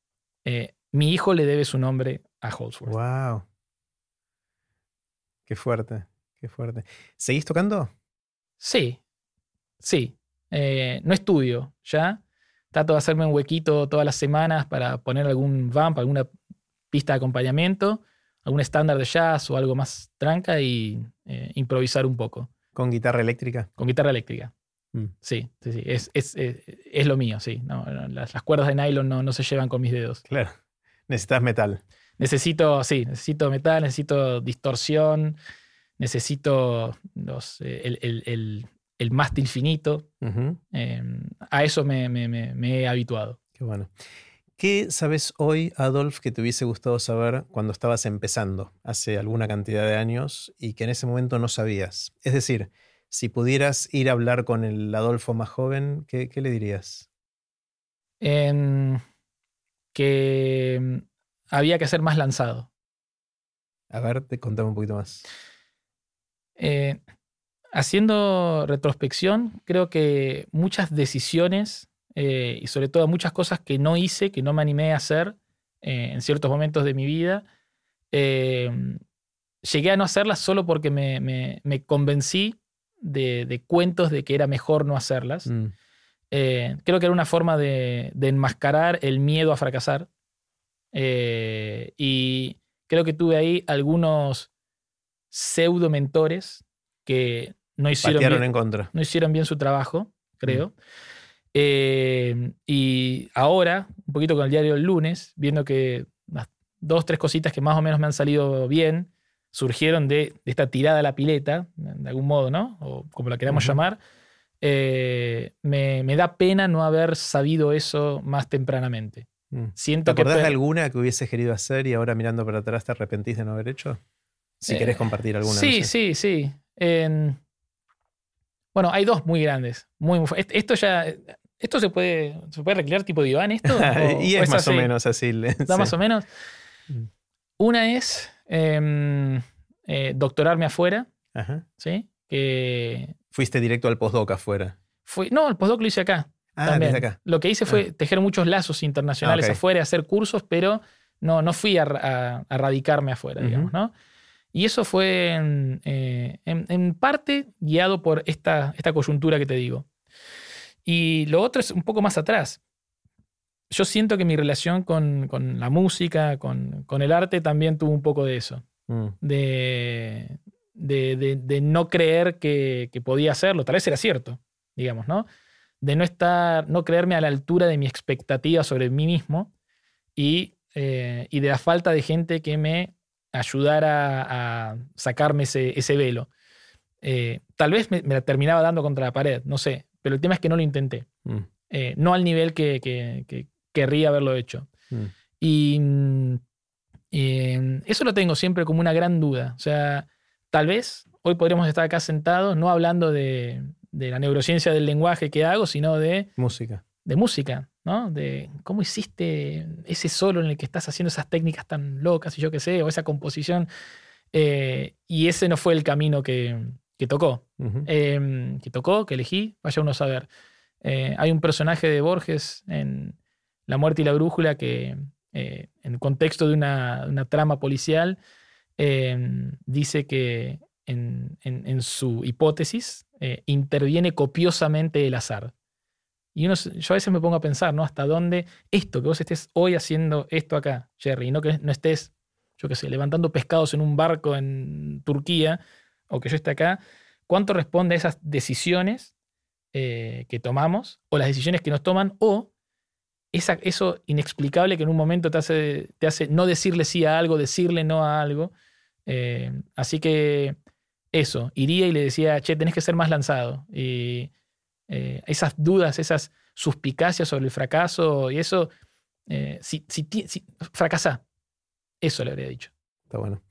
Eh, 0.44 0.74
mi 0.92 1.12
hijo 1.12 1.32
le 1.34 1.46
debe 1.46 1.64
su 1.64 1.78
nombre 1.78 2.22
a 2.40 2.54
Holdsworth. 2.54 2.92
Wow. 2.94 3.42
Qué 5.44 5.56
fuerte, 5.56 6.04
qué 6.40 6.48
fuerte. 6.48 6.84
¿Seguís 7.16 7.44
tocando? 7.44 7.88
Sí, 8.56 9.00
sí. 9.78 10.18
Eh, 10.50 11.00
no 11.04 11.14
estudio 11.14 11.74
ya. 11.84 12.22
Trato 12.70 12.92
de 12.92 12.98
hacerme 12.98 13.24
un 13.26 13.32
huequito 13.32 13.88
todas 13.88 14.04
las 14.04 14.16
semanas 14.16 14.66
para 14.66 14.98
poner 14.98 15.26
algún 15.26 15.70
vamp, 15.70 15.98
alguna 15.98 16.28
pista 16.90 17.12
de 17.12 17.18
acompañamiento, 17.18 18.02
algún 18.46 18.60
estándar 18.60 18.96
de 18.96 19.04
jazz 19.04 19.50
o 19.50 19.56
algo 19.58 19.74
más 19.74 20.10
tranca 20.16 20.60
y 20.60 21.04
eh, 21.26 21.50
improvisar 21.56 22.06
un 22.06 22.16
poco 22.16 22.48
¿Con 22.72 22.90
guitarra 22.90 23.20
eléctrica? 23.20 23.68
con 23.74 23.86
guitarra 23.88 24.10
eléctrica. 24.10 24.54
Mm. 24.92 25.06
Sí, 25.20 25.50
sí, 25.60 25.72
sí. 25.72 25.82
Es, 25.84 26.10
es, 26.14 26.34
es- 26.36 26.64
es 26.90 27.06
lo 27.06 27.16
mío, 27.18 27.38
sí. 27.40 27.60
No, 27.64 27.84
no, 27.84 28.08
las, 28.08 28.32
las 28.32 28.42
cuerdas 28.42 28.68
de 28.68 28.74
nylon 28.76 29.08
no, 29.08 29.22
no 29.22 29.32
se 29.32 29.42
llevan 29.42 29.68
con 29.68 29.80
mis 29.82 29.92
dedos. 29.92 30.22
Claro. 30.22 30.50
Necesitas 31.08 31.42
metal. 31.42 31.82
Necesito, 32.18 32.82
sí, 32.84 33.04
necesito 33.04 33.50
metal, 33.50 33.82
necesito 33.82 34.40
distorsión, 34.40 35.36
necesito 35.98 36.96
los, 37.14 37.60
eh, 37.60 37.82
el, 37.84 37.98
el- 38.02 38.22
el- 38.26 38.66
el 38.98 39.10
mástil 39.10 39.46
finito. 39.48 40.08
Eh, 40.72 41.02
a 41.50 41.64
eso 41.64 41.84
me, 41.84 42.08
me- 42.08 42.28
me- 42.28 42.54
me 42.54 42.80
he 42.80 42.88
habituado. 42.88 43.40
Qué 43.52 43.64
bueno. 43.64 43.90
¿Qué 44.58 44.90
sabes 44.90 45.34
hoy, 45.36 45.74
Adolf, 45.76 46.20
que 46.20 46.32
te 46.32 46.40
hubiese 46.40 46.64
gustado 46.64 46.98
saber 46.98 47.44
cuando 47.50 47.72
estabas 47.72 48.06
empezando, 48.06 48.72
hace 48.82 49.18
alguna 49.18 49.46
cantidad 49.46 49.86
de 49.86 49.96
años, 49.96 50.54
y 50.58 50.72
que 50.72 50.84
en 50.84 50.90
ese 50.90 51.06
momento 51.06 51.38
no 51.38 51.48
sabías? 51.48 52.14
Es 52.22 52.32
decir, 52.32 52.70
si 53.10 53.28
pudieras 53.28 53.92
ir 53.92 54.08
a 54.08 54.12
hablar 54.12 54.46
con 54.46 54.64
el 54.64 54.94
Adolfo 54.94 55.34
más 55.34 55.50
joven, 55.50 56.06
¿qué, 56.08 56.30
qué 56.30 56.40
le 56.40 56.50
dirías? 56.50 57.10
En 58.18 59.02
que 59.92 60.78
mm, 60.80 60.96
había 61.50 61.78
que 61.78 61.86
ser 61.86 62.00
más 62.00 62.16
lanzado. 62.16 62.72
A 63.90 64.00
ver, 64.00 64.22
te 64.22 64.40
contame 64.40 64.70
un 64.70 64.74
poquito 64.74 64.94
más. 64.94 65.22
Eh, 66.54 67.02
haciendo 67.72 68.64
retrospección, 68.66 69.60
creo 69.66 69.90
que 69.90 70.48
muchas 70.50 70.94
decisiones 70.94 71.90
eh, 72.16 72.58
y 72.60 72.66
sobre 72.66 72.88
todo 72.88 73.06
muchas 73.06 73.30
cosas 73.30 73.60
que 73.60 73.78
no 73.78 73.96
hice, 73.96 74.32
que 74.32 74.42
no 74.42 74.52
me 74.52 74.62
animé 74.62 74.92
a 74.92 74.96
hacer 74.96 75.36
eh, 75.82 76.10
en 76.12 76.20
ciertos 76.22 76.50
momentos 76.50 76.82
de 76.84 76.94
mi 76.94 77.06
vida, 77.06 77.44
eh, 78.10 78.70
llegué 79.72 79.90
a 79.92 79.96
no 79.96 80.02
hacerlas 80.04 80.38
solo 80.40 80.64
porque 80.66 80.90
me, 80.90 81.20
me- 81.20 81.60
me 81.62 81.84
convencí 81.84 82.56
de, 82.98 83.46
de 83.46 83.62
cuentos 83.62 84.10
de 84.10 84.24
que 84.24 84.34
era 84.34 84.46
mejor 84.48 84.84
no 84.84 84.96
hacerlas. 84.96 85.46
Mm, 85.46 85.66
Eh, 86.32 86.76
creo 86.84 86.98
que 86.98 87.06
era 87.06 87.12
una 87.12 87.24
forma 87.24 87.56
de, 87.56 88.10
enmascarar 88.20 88.98
el 89.02 89.20
miedo 89.20 89.52
a 89.52 89.56
fracasar. 89.56 90.08
Eh, 90.92 91.92
y 91.96 92.58
creo 92.88 93.04
que 93.04 93.12
tuve 93.12 93.36
ahí 93.36 93.62
algunos 93.66 94.50
pseudo 95.28 95.90
mentores 95.90 96.64
que 97.04 97.54
no 97.76 97.90
hicieron, 97.90 98.18
bien, 98.20 98.42
en 98.42 98.52
contra. 98.52 98.90
no 98.92 99.00
hicieron 99.02 99.32
bien 99.32 99.44
su 99.44 99.56
trabajo, 99.56 100.10
creo. 100.38 100.74
Eh, 101.58 102.52
y 102.66 103.30
ahora, 103.34 103.88
un 104.06 104.12
poquito 104.12 104.34
con 104.34 104.44
el 104.44 104.50
diario 104.50 104.74
del 104.74 104.82
lunes, 104.82 105.32
viendo 105.36 105.64
que 105.64 106.04
las 106.30 106.50
dos, 106.80 107.06
tres 107.06 107.18
cositas 107.18 107.50
que 107.50 107.62
más 107.62 107.78
o 107.78 107.80
menos 107.80 107.98
me 107.98 108.04
han 108.04 108.12
salido 108.12 108.68
bien, 108.68 109.10
surgieron 109.52 110.06
de, 110.06 110.34
esta 110.44 110.66
tirada 110.66 110.98
a 110.98 111.02
la 111.02 111.14
pileta, 111.14 111.66
de 111.76 112.10
algún 112.10 112.26
modo, 112.26 112.50
¿no? 112.50 112.76
O 112.82 113.08
como 113.10 113.30
la 113.30 113.38
queramos 113.38 113.66
llamar. 113.66 113.98
Eh, 114.60 115.54
me, 115.62 116.16
da 116.16 116.36
pena 116.36 116.68
no 116.68 116.84
haber 116.84 117.16
sabido 117.16 117.72
eso 117.72 118.20
más 118.22 118.50
tempranamente. 118.50 119.26
Mm. 119.48 119.68
Siento 119.72 120.14
¿Te 120.14 120.20
acordás 120.20 120.42
de 120.42 120.48
alguna 120.48 120.90
que 120.90 120.98
hubiese 120.98 121.26
querido 121.26 121.54
hacer 121.54 121.86
y 121.86 121.94
ahora 121.94 122.14
mirando 122.14 122.44
para 122.44 122.58
atrás 122.58 122.84
te 122.84 122.92
arrepentís 122.92 123.38
de 123.38 123.46
no 123.46 123.52
haber 123.52 123.68
hecho? 123.68 123.98
Si 124.60 124.74
eh, 124.74 124.78
querés 124.78 124.98
compartir 124.98 125.36
alguna. 125.36 125.58
Sí, 125.58 125.84
sí, 125.84 126.14
sí. 126.14 126.52
bueno, 128.74 128.90
hay 128.92 129.06
dos 129.06 129.24
muy 129.24 129.42
grandes. 129.42 129.88
Muy, 129.98 130.20
esto 130.50 130.74
ya. 130.74 131.06
¿Esto 131.58 131.80
se 131.80 131.90
puede, 131.90 132.40
se 132.50 132.62
puede 132.62 132.76
recrear 132.76 133.04
tipo 133.04 133.22
diván 133.22 133.52
esto? 133.52 133.74
y 134.20 134.36
es, 134.36 134.48
más 134.48 134.68
o 134.68 134.72
menos 134.72 135.06
así. 135.06 135.32
¿Da 135.32 135.76
más 135.76 135.92
o 135.92 135.98
menos? 135.98 136.24
Mm. 136.88 137.04
Una 137.58 137.96
es 137.96 138.30
em, 138.46 139.40
eh, 139.86 140.12
doctorarme 140.14 140.66
afuera. 140.66 141.06
¿Sí? 141.76 142.08
Que 142.28 143.14
Fuiste 143.30 143.60
directo 143.60 143.88
al 143.88 143.98
postdoc 143.98 144.30
afuera. 144.30 144.78
Fui, 145.04 145.28
no, 145.30 145.48
el 145.48 145.56
postdoc 145.56 145.80
lo 145.80 145.86
hice 145.86 146.00
acá. 146.00 146.30
Ah, 146.54 146.68
también. 146.68 146.96
acá. 146.96 147.20
Lo 147.24 147.38
que 147.40 147.50
hice 147.50 147.66
fue 147.66 147.88
ah. 147.90 147.94
tejer 147.96 148.20
muchos 148.20 148.46
lazos 148.46 148.82
internacionales 148.82 149.48
ah, 149.48 149.52
afuera, 149.52 149.82
hacer 149.82 150.06
cursos, 150.06 150.42
pero 150.42 150.80
no, 151.20 151.42
no 151.42 151.52
fui 151.52 151.76
a, 151.78 151.84
radicarme 152.48 153.12
afuera, 153.12 153.42
digamos, 153.42 153.72
¿no? 153.72 153.92
Y 154.52 154.64
eso 154.64 154.84
fue 154.84 155.78
eh, 155.84 156.38
en, 156.46 156.94
parte 156.94 157.50
guiado 157.60 158.00
por 158.00 158.22
esta, 158.24 158.72
esta 158.78 158.94
coyuntura 158.94 159.38
que 159.38 159.44
te 159.44 159.54
digo. 159.54 159.86
Y 160.88 161.26
lo 161.26 161.42
otro 161.42 161.60
es 161.60 161.72
un 161.72 161.82
poco 161.82 162.00
más 162.00 162.16
atrás. 162.16 162.62
Yo 163.68 163.84
siento 163.84 164.16
que 164.16 164.24
mi 164.24 164.36
relación 164.36 164.84
con, 164.84 165.28
la 165.58 165.68
música, 165.68 166.38
con, 166.38 166.86
el 166.88 167.12
arte, 167.12 167.40
también 167.40 167.76
tuvo 167.76 167.90
un 167.90 168.02
poco 168.02 168.24
de 168.24 168.36
eso. 168.36 168.62
Mm. 168.86 169.08
De, 169.20 170.38
de, 170.76 171.60
no 171.60 171.88
creer 171.88 172.38
que, 172.38 173.02
podía 173.04 173.32
hacerlo. 173.32 173.64
Tal 173.64 173.74
vez 173.74 173.86
era 173.86 173.96
cierto, 173.96 174.38
digamos, 174.76 175.08
¿no? 175.08 175.26
De 175.80 175.96
no 175.96 176.04
estar, 176.04 176.68
no 176.68 176.84
creerme 176.84 177.16
a 177.16 177.20
la 177.20 177.28
altura 177.28 177.66
de 177.66 177.78
mi 177.78 177.86
expectativa 177.86 178.62
sobre 178.62 178.88
mí 178.88 179.06
mismo 179.06 179.52
y, 180.14 180.54
eh, 180.76 181.26
de 181.30 181.48
la 181.48 181.58
falta 181.58 181.90
de 181.90 182.02
gente 182.02 182.42
que 182.42 182.56
me 182.56 182.94
ayudara 183.32 184.22
a 184.70 184.76
sacarme 184.94 185.42
ese, 185.42 185.96
velo. 185.96 186.28
Eh, 187.00 187.40
tal 187.56 187.72
vez 187.72 187.90
me, 187.90 188.02
la 188.02 188.20
terminaba 188.20 188.62
dando 188.62 188.82
contra 188.82 189.06
la 189.06 189.12
pared, 189.12 189.42
no 189.44 189.58
sé, 189.58 189.85
pero 190.06 190.14
el 190.14 190.20
tema 190.20 190.34
es 190.34 190.40
que 190.40 190.48
no 190.48 190.56
lo 190.56 190.62
intenté. 190.62 191.04
Mm. 191.24 191.38
Eh, 191.70 191.94
no 191.96 192.14
al 192.14 192.22
nivel 192.22 192.54
que, 192.54 193.48
querría 193.72 194.08
haberlo 194.08 194.34
hecho. 194.36 194.68
Mm. 194.90 195.04
Y 195.40 195.78
mm, 195.80 196.36
eso 197.86 198.04
lo 198.04 198.14
tengo 198.14 198.36
siempre 198.36 198.64
como 198.64 198.80
una 198.80 198.92
gran 198.92 199.18
duda. 199.18 199.54
O 199.56 199.58
sea, 199.58 200.06
Tal 200.56 200.66
vez 200.66 201.06
hoy 201.20 201.34
podríamos 201.34 201.68
estar 201.68 201.84
acá 201.84 202.00
sentados 202.00 202.56
no 202.56 202.70
hablando 202.70 203.12
de, 203.12 203.62
la 203.92 204.18
neurociencia 204.18 204.72
del 204.72 204.86
lenguaje 204.86 205.30
que 205.30 205.44
hago, 205.44 205.66
sino 205.66 205.98
de 205.98 206.30
música. 206.36 206.84
De 207.04 207.14
música, 207.14 207.68
¿no? 207.84 208.10
De 208.10 208.48
cómo 208.62 208.80
hiciste 208.80 209.66
ese 209.84 210.08
solo 210.08 210.40
en 210.40 210.46
el 210.46 210.56
que 210.56 210.64
estás 210.64 210.88
haciendo 210.88 211.08
esas 211.08 211.28
técnicas 211.28 211.66
tan 211.66 212.02
locas 212.02 212.38
y 212.38 212.40
yo 212.40 212.50
qué 212.50 212.58
sé, 212.58 212.82
o 212.82 212.88
esa 212.88 213.02
composición. 213.02 213.68
Eh, 214.32 214.94
y 215.06 215.28
ese 215.28 215.46
no 215.48 215.58
fue 215.58 215.74
el 215.74 215.82
camino 215.84 216.22
que, 216.22 216.58
tocó. 217.06 217.44
Em, 217.86 218.58
que 218.60 218.70
tocó, 218.70 219.04
que 219.04 219.14
elegí, 219.14 219.56
vaya 219.62 219.82
uno 219.82 219.90
a 219.90 219.94
saber. 219.94 220.28
Eh, 220.80 221.14
hay 221.18 221.30
un 221.30 221.40
personaje 221.40 221.88
de 221.88 222.00
Borges 222.00 222.64
en 222.68 223.18
La 223.66 223.76
muerte 223.76 224.02
y 224.02 224.04
la 224.04 224.12
brújula 224.12 224.56
que, 224.56 224.96
eh, 225.32 225.68
en 225.82 225.92
el 225.94 225.98
contexto 225.98 226.48
de 226.48 226.54
una, 226.54 227.04
una 227.08 227.24
trama 227.24 227.58
policial, 227.58 228.18
Em, 228.78 229.52
dice 229.64 230.06
que 230.06 230.60
en, 230.84 231.38
su 231.80 232.24
hipótesis 232.24 233.06
eh, 233.20 233.42
interviene 233.46 234.12
copiosamente 234.12 235.06
el 235.06 235.14
azar. 235.14 235.54
Y 236.34 236.46
yo 236.46 236.52
a 236.52 236.94
veces 236.94 237.10
me 237.10 237.20
pongo 237.20 237.36
a 237.36 237.40
pensar, 237.40 237.72
¿no? 237.72 237.82
Hasta 237.82 238.06
dónde 238.06 238.44
esto, 238.70 239.00
que 239.00 239.08
vos 239.08 239.20
estés 239.20 239.48
hoy 239.54 239.74
haciendo 239.74 240.26
esto 240.30 240.56
acá, 240.56 240.90
Jerry, 240.98 241.28
y 241.28 241.30
no 241.30 241.40
que 241.40 241.58
no 241.58 241.72
estés, 241.72 242.12
yo 242.58 242.68
qué 242.68 242.74
sé, 242.74 242.90
levantando 242.90 243.32
pescados 243.32 243.72
en 243.72 243.80
un 243.80 243.96
barco 243.96 244.36
en 244.36 245.02
Turquía, 245.04 245.60
o 246.08 246.20
que 246.20 246.28
yo 246.28 246.36
esté 246.36 246.52
acá, 246.52 246.80
¿cuánto 247.26 247.52
responde 247.52 247.94
a 247.94 247.98
esas 247.98 248.18
decisiones 248.22 249.14
eh, 249.72 250.26
que 250.28 250.38
tomamos, 250.38 251.00
o 251.08 251.18
las 251.18 251.28
decisiones 251.28 251.60
que 251.60 251.70
nos 251.70 251.82
toman, 251.82 252.16
o 252.18 252.52
esa, 253.32 253.54
eso 253.62 254.02
inexplicable 254.06 254.76
que 254.76 254.84
en 254.84 254.88
un 254.88 254.96
momento 254.96 255.30
te 255.30 255.38
hace, 255.38 255.88
te 255.98 256.06
hace 256.06 256.28
no 256.28 256.46
decirle 256.46 256.84
sí 256.84 257.04
a 257.04 257.18
algo, 257.18 257.36
decirle 257.36 257.84
no 257.84 258.04
a 258.04 258.20
algo, 258.20 258.52
eh, 259.06 259.52
así 259.74 260.00
que 260.00 260.56
eso, 261.12 261.50
iría 261.54 261.86
y 261.86 261.92
le 261.92 262.00
decía, 262.00 262.40
che, 262.40 262.56
tenés 262.56 262.74
que 262.74 262.80
ser 262.80 262.94
más 262.94 263.08
lanzado. 263.08 263.66
Y 263.72 264.30
eh, 264.88 265.22
esas 265.26 265.54
dudas, 265.56 265.98
esas 265.98 266.32
suspicacias 266.54 267.28
sobre 267.28 267.46
el 267.46 267.50
fracaso 267.50 268.30
y 268.30 268.38
eso, 268.38 268.70
eh, 269.28 269.58
si, 269.62 269.84
si, 269.88 270.06
fracasá, 270.72 271.24
eso 272.00 272.24
le 272.24 272.32
habría 272.32 272.48
dicho. 272.48 272.70
Está 273.04 273.18
bueno. 273.18 273.42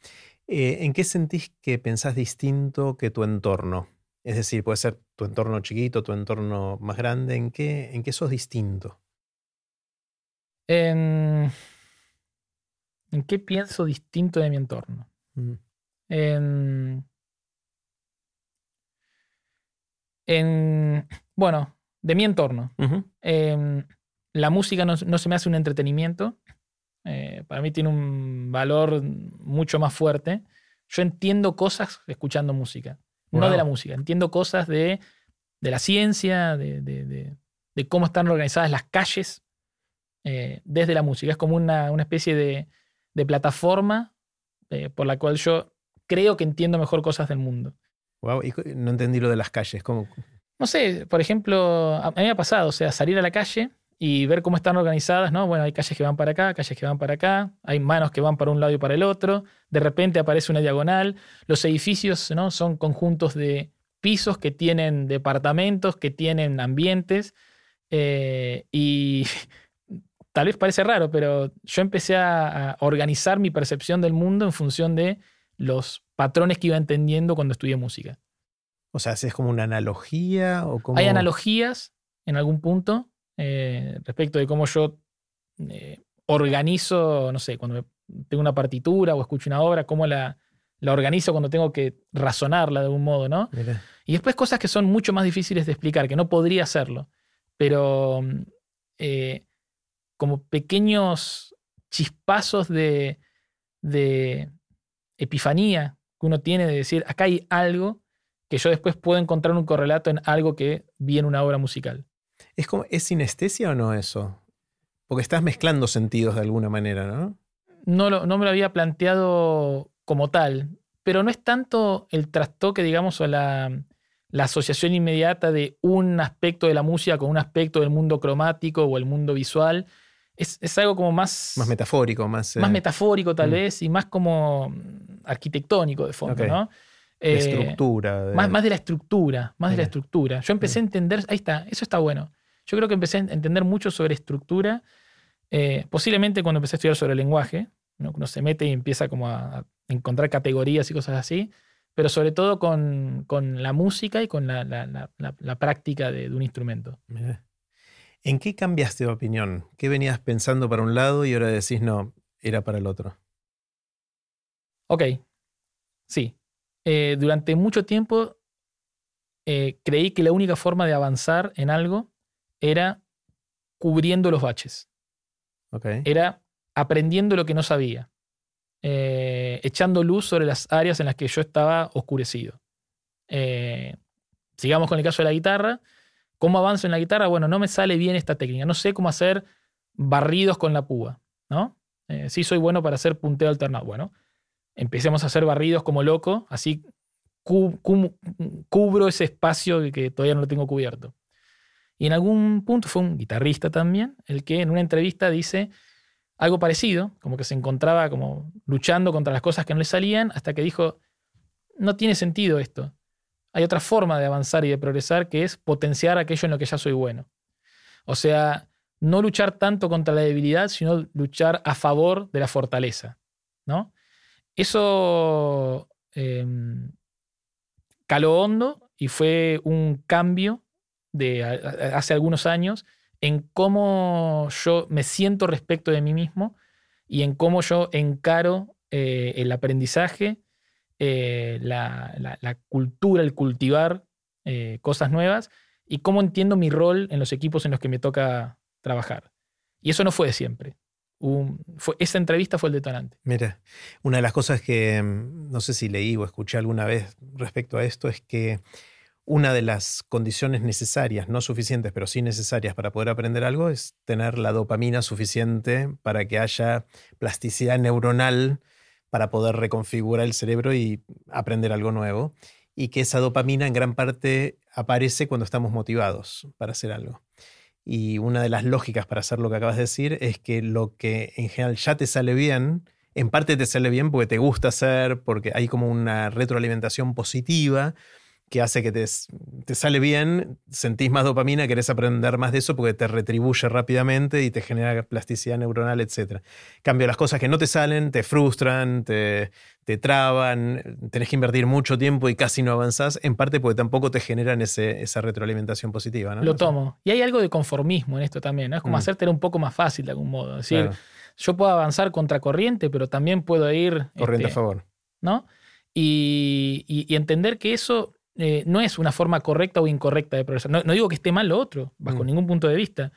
¿En 0.48 0.94
qué 0.94 1.04
sentís 1.04 1.52
que 1.62 1.80
pensás 1.80 2.16
distinto 2.16 2.98
que 2.98 3.10
tu 3.10 3.24
entorno? 3.24 3.90
Es 4.24 4.36
decir, 4.36 4.64
puede 4.64 4.78
ser 4.78 5.00
tu 5.16 5.26
entorno 5.26 5.60
chiquito, 5.60 6.04
tu 6.04 6.14
entorno 6.14 6.78
más 6.82 6.98
grande. 6.98 7.36
¿En 7.36 7.52
qué, 7.52 7.94
en 7.94 8.04
qué 8.04 8.12
sos 8.12 8.30
distinto? 8.30 9.00
¿En 10.68 11.52
qué 13.28 13.40
pienso 13.40 13.86
distinto 13.86 14.40
de 14.40 14.50
mi 14.50 14.58
entorno? 14.58 15.08
En, 20.28 21.08
bueno, 21.36 21.78
de 22.02 22.16
mi 22.16 22.24
entorno. 22.24 22.74
Em, 23.22 23.86
la 24.34 24.50
música 24.50 24.86
no, 24.86 24.98
se 24.98 25.30
me 25.30 25.36
hace 25.36 25.50
un 25.50 25.56
entretenimiento. 25.56 26.38
Eh, 27.06 27.44
para 27.48 27.62
mí 27.62 27.72
tiene 27.72 27.90
un 27.90 28.52
valor 28.52 29.02
mucho 29.04 29.80
más 29.80 29.94
fuerte. 29.94 30.42
Yo 30.90 31.02
entiendo 31.04 31.56
cosas 31.56 32.02
escuchando 32.08 32.54
música, 32.54 33.00
no 33.32 33.50
de 33.50 33.58
la 33.58 33.64
música. 33.64 33.94
Entiendo 33.94 34.32
cosas 34.32 34.68
de, 34.68 35.00
la 35.62 35.80
ciencia, 35.80 36.58
de, 36.58 37.38
cómo 37.88 38.08
están 38.08 38.28
organizadas 38.28 38.72
las 38.72 38.84
calles 38.84 39.44
eh, 40.24 40.62
desde 40.66 40.94
la 40.94 41.04
música. 41.04 41.32
Es 41.32 41.38
como 41.38 41.56
una, 41.56 41.92
una 41.92 42.04
especie 42.04 42.36
de, 42.36 42.68
plataforma 43.26 44.14
eh, 44.70 44.90
por 44.90 45.08
la 45.08 45.18
cual 45.18 45.38
yo 45.38 45.74
creo 46.06 46.36
que 46.36 46.44
entiendo 46.44 46.78
mejor 46.78 47.02
cosas 47.02 47.30
del 47.30 47.38
mundo. 47.38 47.74
Wow, 48.22 48.42
y 48.44 48.54
no 48.76 48.92
entendí 48.92 49.20
lo 49.20 49.30
de 49.30 49.36
las 49.36 49.52
calles. 49.52 49.84
¿Cómo? 49.84 50.08
No 50.58 50.68
sé, 50.68 51.06
por 51.06 51.22
ejemplo, 51.22 51.96
a 51.96 52.12
mí 52.12 52.24
me 52.24 52.32
ha 52.32 52.36
pasado, 52.36 52.70
o 52.70 52.72
sea, 52.72 52.92
salir 52.92 53.18
a 53.20 53.22
la 53.22 53.32
calle 53.32 53.72
y 53.98 54.26
ver 54.26 54.42
cómo 54.42 54.58
están 54.58 54.76
organizadas, 54.78 55.32
¿no? 55.32 55.48
Bueno, 55.48 55.64
hay 55.64 55.72
calles 55.72 55.98
que 55.98 56.04
van 56.04 56.18
para 56.18 56.32
acá, 56.32 56.54
calles 56.54 56.78
que 56.78 56.86
van 56.86 56.98
para 56.98 57.14
acá, 57.14 57.54
hay 57.64 57.80
manos 57.80 58.12
que 58.12 58.22
van 58.22 58.38
para 58.38 58.52
un 58.52 58.60
lado 58.60 58.74
y 58.74 58.78
para 58.78 58.94
el 58.94 59.04
otro, 59.04 59.46
de 59.70 59.80
repente 59.80 60.20
aparece 60.20 60.52
una 60.52 60.62
diagonal, 60.62 61.16
los 61.48 61.64
edificios, 61.66 62.32
¿no? 62.32 62.52
Son 62.52 62.78
conjuntos 62.78 63.34
de 63.34 63.72
pisos 64.02 64.38
que 64.38 64.52
tienen 64.52 65.08
departamentos, 65.08 65.96
que 65.96 66.12
tienen 66.12 66.60
ambientes, 66.60 67.34
eh, 67.90 68.68
y 68.72 69.26
tal 70.34 70.48
vez 70.48 70.58
parece 70.58 70.84
raro, 70.84 71.10
pero 71.10 71.54
yo 71.64 71.82
empecé 71.82 72.18
a, 72.18 72.76
organizar 72.82 73.40
mi 73.40 73.50
percepción 73.50 74.02
del 74.02 74.14
mundo 74.14 74.46
en 74.46 74.52
función 74.52 74.96
de 74.96 75.20
los 75.58 76.04
patrones 76.18 76.58
que 76.58 76.68
iba 76.68 76.78
entendiendo 76.78 77.36
cuando 77.36 77.54
estudié 77.54 77.78
música. 77.78 78.20
O 78.92 79.00
sea, 79.00 79.14
¿es 79.14 79.34
como 79.34 79.50
una 79.50 79.64
analogía? 79.64 80.66
O 80.66 80.82
Hay 80.96 81.08
analogías 81.08 81.94
en 82.26 82.38
algún 82.38 82.62
punto 82.62 83.10
eh, 83.38 84.00
respecto 84.04 84.40
de 84.40 84.48
cómo 84.48 84.66
yo 84.66 84.98
eh, 85.70 86.04
organizo, 86.28 87.32
no 87.32 87.40
sé, 87.40 87.58
cuando 87.58 87.86
tengo 88.28 88.42
una 88.42 88.54
partitura 88.54 89.16
o 89.16 89.22
escucho 89.22 89.50
una 89.50 89.62
obra, 89.62 89.86
cómo 89.86 90.06
la, 90.08 90.38
la 90.80 90.94
organizo 90.94 91.32
cuando 91.32 91.50
tengo 91.50 91.72
que 91.72 91.98
razonarla 92.12 92.82
de 92.82 92.86
algún 92.88 93.04
modo, 93.04 93.30
¿no? 93.30 93.50
Y 94.06 94.14
después 94.14 94.36
cosas 94.36 94.60
que 94.60 94.68
son 94.68 94.86
mucho 94.86 95.14
más 95.14 95.24
difíciles 95.24 95.66
de 95.66 95.72
explicar, 95.72 96.08
que 96.08 96.16
no 96.16 96.30
podría 96.30 96.64
hacerlo, 96.64 97.10
pero 97.58 98.22
eh, 98.98 99.46
como 100.18 100.44
pequeños 100.44 101.56
chispazos 101.90 102.68
de, 102.68 103.20
epifanía 105.18 105.98
que 106.20 106.26
uno 106.26 106.42
tiene 106.42 106.68
de 106.68 106.76
decir, 106.76 107.04
acá 107.08 107.26
hay 107.26 107.48
algo 107.50 108.02
que 108.50 108.58
yo 108.58 108.70
después 108.70 108.96
puedo 108.98 109.20
encontrar 109.20 109.56
un 109.56 109.66
correlato 109.66 110.10
en 110.10 110.20
algo 110.26 110.56
que 110.56 110.86
vi 110.98 111.20
en 111.20 111.26
una 111.26 111.44
obra 111.44 111.58
musical. 111.58 112.06
¿Es, 112.56 112.68
como, 112.68 112.86
¿Es 112.90 113.04
sinestesia 113.04 113.72
o 113.72 113.76
no 113.76 113.94
eso? 113.94 114.42
Porque 115.08 115.22
estás 115.22 115.44
mezclando 115.44 115.88
sentidos 115.88 116.36
de 116.36 116.42
alguna 116.42 116.70
manera, 116.70 117.08
¿no? 117.08 117.38
No, 117.86 118.26
no 118.26 118.38
me 118.38 118.46
lo 118.46 118.50
había 118.50 118.74
planteado 118.74 119.92
como 120.06 120.30
tal, 120.30 120.70
pero 121.04 121.22
no 121.22 121.30
es 121.30 121.44
tanto 121.44 122.08
el 122.10 122.30
trastoque, 122.30 122.82
digamos, 122.82 123.22
o 123.22 123.28
la, 123.28 123.72
asociación 124.40 124.94
inmediata 124.94 125.52
de 125.52 125.78
un 125.82 126.20
aspecto 126.20 126.68
de 126.68 126.74
la 126.74 126.82
música 126.82 127.18
con 127.18 127.30
un 127.30 127.38
aspecto 127.38 127.80
del 127.80 127.92
mundo 127.92 128.20
cromático 128.20 128.84
o 128.84 128.98
el 128.98 129.06
mundo 129.06 129.34
visual. 129.34 129.86
Es, 130.36 130.78
algo 130.78 130.96
como 130.96 131.12
más... 131.12 131.54
Más 131.58 131.68
metafórico, 131.68 132.28
más... 132.28 132.56
Más 132.58 132.70
eh, 132.70 132.74
metafórico 132.74 133.36
tal 133.36 133.50
mm. 133.50 133.54
vez 133.54 133.82
y 133.82 133.90
más 133.90 134.08
como 134.08 134.74
arquitectónico 135.24 136.08
de 136.08 136.14
fondo, 136.14 136.46
¿no? 136.46 136.70
Eh, 137.20 137.38
estructura. 137.38 138.32
Más, 138.34 138.50
más, 138.50 138.64
de 138.64 138.70
la 138.70 138.76
estructura, 138.76 139.54
más 139.58 139.72
de 139.72 139.78
la 139.78 139.84
estructura. 139.84 140.42
Yo 140.42 140.52
empecé 140.54 140.80
a 140.80 140.82
entender, 140.82 141.24
ahí 141.28 141.36
está, 141.36 141.66
eso 141.70 141.86
está 141.86 142.00
bueno. 142.00 142.34
Yo 142.66 142.78
creo 142.78 142.88
que 142.88 142.94
empecé 142.96 143.18
a 143.18 143.22
entender 143.22 143.64
mucho 143.64 143.92
sobre 143.92 144.14
estructura, 144.14 144.84
eh, 145.52 145.86
posiblemente 145.90 146.44
cuando 146.44 146.58
empecé 146.58 146.76
a 146.76 146.78
estudiar 146.78 146.96
sobre 146.96 147.14
el 147.14 147.18
lenguaje, 147.18 147.68
uno, 147.98 148.28
se 148.28 148.42
mete 148.42 148.66
y 148.66 148.72
empieza 148.72 149.08
como 149.08 149.30
a, 149.30 149.66
encontrar 149.88 150.30
categorías 150.30 150.90
y 150.90 150.94
cosas 150.94 151.18
así, 151.18 151.52
pero 151.94 152.10
sobre 152.10 152.32
todo 152.32 152.60
con, 152.60 153.26
la 153.62 153.74
música 153.74 154.24
y 154.24 154.28
con 154.28 154.48
la, 154.48 155.58
práctica 155.60 156.12
de, 156.12 156.30
un 156.30 156.42
instrumento. 156.42 157.00
¿En 158.24 158.40
qué 158.40 158.56
cambiaste 158.56 159.06
de 159.06 159.12
opinión? 159.12 159.66
¿Qué 159.78 159.88
venías 159.88 160.20
pensando 160.20 160.68
para 160.68 160.82
un 160.82 160.96
lado 160.96 161.26
y 161.26 161.34
ahora 161.34 161.48
decís 161.48 161.82
no, 161.82 162.14
era 162.40 162.64
para 162.64 162.80
el 162.80 162.88
otro? 162.88 163.18
Ok, 164.88 165.04
sí. 166.08 166.36
Eh, 166.84 167.16
durante 167.20 167.56
mucho 167.56 167.86
tiempo 167.86 168.38
eh, 169.46 169.80
creí 169.84 170.12
que 170.12 170.24
la 170.24 170.32
única 170.32 170.56
forma 170.56 170.88
de 170.88 170.94
avanzar 170.94 171.54
en 171.56 171.70
algo 171.70 172.12
era 172.62 173.02
cubriendo 173.78 174.32
los 174.32 174.42
baches. 174.42 174.90
Okay. 175.72 176.02
Era 176.06 176.42
aprendiendo 176.74 177.36
lo 177.36 177.46
que 177.46 177.54
no 177.54 177.64
sabía, 177.64 178.10
eh, 178.82 179.60
echando 179.64 180.04
luz 180.04 180.26
sobre 180.26 180.46
las 180.46 180.68
áreas 180.72 181.00
en 181.00 181.08
las 181.08 181.16
que 181.16 181.28
yo 181.28 181.42
estaba 181.42 181.90
oscurecido. 181.94 182.62
Eh, 183.28 183.96
sigamos 184.58 184.88
con 184.88 184.98
el 184.98 185.04
caso 185.04 185.22
de 185.22 185.26
la 185.26 185.34
guitarra. 185.34 185.82
¿Cómo 186.38 186.60
avanzo 186.60 186.88
en 186.88 186.92
la 186.92 187.00
guitarra? 187.00 187.28
Bueno, 187.28 187.48
no 187.48 187.60
me 187.60 187.68
sale 187.68 187.98
bien 187.98 188.16
esta 188.16 188.36
técnica. 188.36 188.66
No 188.66 188.74
sé 188.74 188.94
cómo 188.94 189.10
hacer 189.10 189.46
barridos 189.94 190.58
con 190.58 190.74
la 190.74 190.86
púa, 190.86 191.22
¿no? 191.50 191.78
Eh, 192.08 192.30
sí 192.30 192.44
soy 192.44 192.58
bueno 192.58 192.84
para 192.84 192.96
hacer 192.96 193.18
punteo 193.18 193.50
alternado. 193.50 193.86
Bueno, 193.86 194.12
empecemos 194.76 195.24
a 195.24 195.28
hacer 195.28 195.46
barridos 195.46 195.84
como 195.84 196.04
loco, 196.04 196.46
así 196.50 196.84
cubro 197.44 199.08
ese 199.08 199.24
espacio 199.24 199.92
que 199.92 200.12
todavía 200.12 200.36
no 200.36 200.42
lo 200.42 200.48
tengo 200.48 200.68
cubierto. 200.68 201.14
Y 201.98 202.08
en 202.08 202.14
algún 202.14 202.66
punto 202.66 202.88
fue 202.90 203.02
un 203.02 203.18
guitarrista 203.18 203.70
también, 203.70 204.18
el 204.26 204.44
que 204.44 204.62
en 204.62 204.70
una 204.70 204.82
entrevista 204.82 205.30
dice, 205.30 205.70
algo 206.38 206.60
parecido, 206.60 207.12
como 207.22 207.38
que 207.38 207.44
se 207.44 207.54
encontraba 207.54 208.10
como 208.10 208.52
luchando 208.66 209.14
contra 209.14 209.32
las 209.32 209.42
cosas 209.42 209.66
que 209.66 209.74
no 209.74 209.80
le 209.80 209.86
salían, 209.86 210.32
hasta 210.36 210.54
que 210.54 210.62
dijo, 210.62 211.00
no 211.78 211.96
tiene 211.96 212.16
sentido 212.16 212.60
esto. 212.60 212.94
Hay 213.54 213.64
otra 213.64 213.80
forma 213.80 214.20
de 214.20 214.26
avanzar 214.26 214.66
y 214.66 214.70
de 214.70 214.78
progresar 214.78 215.30
que 215.30 215.44
es 215.44 215.56
potenciar 215.56 216.18
aquello 216.18 216.46
en 216.46 216.52
lo 216.52 216.58
que 216.58 216.66
ya 216.66 216.78
soy 216.78 216.92
bueno. 216.92 217.30
O 218.06 218.16
sea, 218.16 218.68
no 219.00 219.22
luchar 219.22 219.54
tanto 219.54 219.88
contra 219.88 220.14
la 220.14 220.22
debilidad, 220.22 220.68
sino 220.68 221.08
luchar 221.14 221.62
a 221.64 221.74
favor 221.74 222.30
de 222.32 222.40
la 222.42 222.48
fortaleza. 222.48 223.18
¿no? 223.66 223.94
Eso 224.56 225.90
em, 226.12 226.92
caló 228.08 228.42
hondo 228.42 228.92
y 228.98 229.08
fue 229.08 229.62
un 229.64 230.04
cambio 230.06 230.65
de 231.16 231.44
hace 231.44 232.14
algunos 232.14 232.46
años 232.46 232.86
en 233.22 233.50
cómo 233.54 234.50
yo 234.64 234.88
me 234.90 235.04
siento 235.04 235.48
respecto 235.48 235.92
de 235.92 236.02
mí 236.02 236.14
mismo 236.14 236.56
y 237.08 237.24
en 237.24 237.36
cómo 237.36 237.62
yo 237.62 237.90
encaro 237.92 238.76
eh, 238.92 239.34
el 239.38 239.52
aprendizaje, 239.52 240.42
eh, 241.00 241.60
la, 241.62 242.58
cultura, 242.70 243.24
el 243.24 243.34
cultivar 243.34 244.06
eh, 244.44 244.80
cosas 244.82 245.12
nuevas 245.12 245.50
y 245.86 246.00
cómo 246.00 246.22
entiendo 246.22 246.56
mi 246.56 246.70
rol 246.70 247.08
en 247.12 247.20
los 247.20 247.32
equipos 247.32 247.66
en 247.66 247.72
los 247.72 247.80
que 247.80 247.90
me 247.90 248.00
toca 248.00 248.60
trabajar. 248.82 249.32
Y 249.82 249.92
eso 249.92 250.04
no 250.04 250.12
fue 250.12 250.28
de 250.28 250.34
siempre. 250.34 250.76
fue, 251.78 251.96
esa 252.00 252.18
entrevista 252.18 252.58
fue 252.58 252.70
el 252.70 252.74
detonante. 252.74 253.18
Mira, 253.24 253.60
una 254.04 254.18
de 254.18 254.24
las 254.24 254.34
cosas 254.34 254.62
que 254.62 255.02
mm, 255.02 255.52
no 255.52 255.62
sé 255.62 255.74
si 255.74 255.90
leí 255.90 256.16
o 256.18 256.26
escuché 256.26 256.58
alguna 256.58 256.86
vez 256.86 257.16
respecto 257.36 257.78
a 257.78 257.86
esto 257.86 258.10
es 258.10 258.22
que 258.22 258.60
una 259.26 259.54
de 259.54 259.64
las 259.64 260.04
condiciones 260.04 260.62
necesarias, 260.62 261.28
no 261.28 261.42
suficientes, 261.42 261.92
pero 261.92 262.06
sí 262.06 262.22
necesarias 262.22 262.76
para 262.76 262.92
poder 262.92 263.10
aprender 263.10 263.44
algo, 263.44 263.70
es 263.70 263.96
tener 264.06 264.38
la 264.38 264.52
dopamina 264.52 265.02
suficiente 265.02 265.90
para 266.04 266.28
que 266.28 266.38
haya 266.38 266.86
plasticidad 267.18 267.80
neuronal 267.80 268.62
para 269.10 269.32
poder 269.32 269.56
reconfigurar 269.56 270.26
el 270.26 270.34
cerebro 270.34 270.74
y 270.74 271.04
aprender 271.32 271.74
algo 271.74 271.92
nuevo. 271.92 272.34
Y 272.76 272.90
que 272.90 273.02
esa 273.02 273.20
dopamina 273.20 273.66
en 273.66 273.74
gran 273.74 273.96
parte 273.96 274.60
aparece 274.74 275.28
cuando 275.28 275.46
estamos 275.46 275.72
motivados 275.72 276.48
para 276.58 276.74
hacer 276.74 276.92
algo. 276.92 277.22
Y 277.84 278.18
una 278.18 278.44
de 278.44 278.50
las 278.50 278.64
lógicas 278.64 279.06
para 279.06 279.22
hacer 279.22 279.40
lo 279.40 279.50
que 279.50 279.56
acabas 279.56 279.78
de 279.78 279.84
decir 279.84 280.18
es 280.22 280.38
que 280.40 280.62
lo 280.62 280.96
que 280.98 281.34
en 281.38 281.50
general 281.50 281.78
ya 281.78 281.96
te 281.96 282.08
sale 282.08 282.34
bien, 282.34 282.90
en 283.14 283.30
parte 283.30 283.56
te 283.56 283.66
sale 283.66 283.90
bien 283.90 284.12
porque 284.12 284.28
te 284.28 284.38
gusta 284.38 284.68
hacer, 284.68 285.22
porque 285.22 285.52
hay 285.56 285.68
como 285.68 285.90
una 285.90 286.30
retroalimentación 286.30 287.16
positiva 287.16 287.96
que 288.50 288.62
hace 288.62 288.84
que 288.84 288.92
te, 288.92 289.06
te, 289.66 289.76
sale 289.76 290.00
bien, 290.00 290.60
sentís 290.70 291.10
más 291.10 291.24
dopamina, 291.24 291.68
querés 291.68 291.90
aprender 291.90 292.38
más 292.38 292.52
de 292.52 292.60
eso 292.60 292.76
porque 292.76 292.94
te 292.94 293.08
retribuye 293.08 293.68
rápidamente 293.70 294.44
y 294.44 294.52
te 294.52 294.62
genera 294.62 295.02
plasticidad 295.04 295.58
neuronal, 295.58 296.00
etc. 296.00 296.42
Cambio, 296.84 297.08
las 297.08 297.18
cosas 297.18 297.40
que 297.40 297.48
no 297.48 297.58
te 297.58 297.66
salen 297.66 298.12
te 298.12 298.22
frustran, 298.22 299.04
te, 299.04 299.52
te 299.84 299.98
traban, 299.98 300.98
tenés 301.10 301.30
que 301.30 301.36
invertir 301.36 301.66
mucho 301.66 301.98
tiempo 301.98 302.30
y 302.30 302.36
casi 302.36 302.62
no 302.62 302.72
avanzás, 302.72 303.20
en 303.24 303.36
parte 303.36 303.60
porque 303.60 303.76
tampoco 303.76 304.12
te 304.12 304.20
generan 304.20 304.62
ese, 304.62 305.02
esa 305.02 305.22
retroalimentación 305.22 305.92
positiva. 305.92 306.36
¿no? 306.36 306.44
Lo 306.44 306.56
tomo. 306.56 307.00
Y 307.04 307.12
hay 307.12 307.24
algo 307.24 307.42
de 307.42 307.50
conformismo 307.50 308.18
en 308.20 308.24
esto 308.24 308.42
también, 308.42 308.72
¿no? 308.72 308.78
Es 308.78 308.84
como 308.84 308.96
mm. 308.96 309.00
hacerte 309.00 309.28
un 309.28 309.40
poco 309.40 309.58
más 309.58 309.74
fácil 309.74 310.06
de 310.06 310.12
algún 310.12 310.30
modo. 310.30 310.60
Es 310.60 310.70
decir, 310.70 310.92
yo 311.36 311.58
puedo 311.58 311.72
avanzar 311.72 312.12
contra 312.12 312.40
corriente, 312.40 312.92
pero 312.92 313.10
también 313.10 313.42
puedo 313.42 313.72
ir... 313.74 314.08
Corriente 314.18 314.46
a 314.46 314.50
este, 314.50 314.56
favor. 314.56 314.86
¿No? 315.22 315.48
y, 315.98 316.84
y 316.88 317.16
entender 317.16 317.58
que 317.58 317.74
eso 317.74 318.15
eh, 318.38 318.64
no 318.68 318.82
es 318.82 319.00
una 319.00 319.12
forma 319.12 319.40
correcta 319.40 319.82
o 319.82 319.88
incorrecta 319.88 320.36
de 320.36 320.44
progresar. 320.44 320.72
No, 320.72 320.94
digo 320.94 321.08
que 321.08 321.16
esté 321.16 321.32
mal 321.32 321.48
lo 321.48 321.58
otro, 321.58 321.94
bajo 321.98 322.24
mm. 322.24 322.28
ningún 322.28 322.48
punto 322.48 322.68
de 322.68 322.76
vista. 322.76 323.12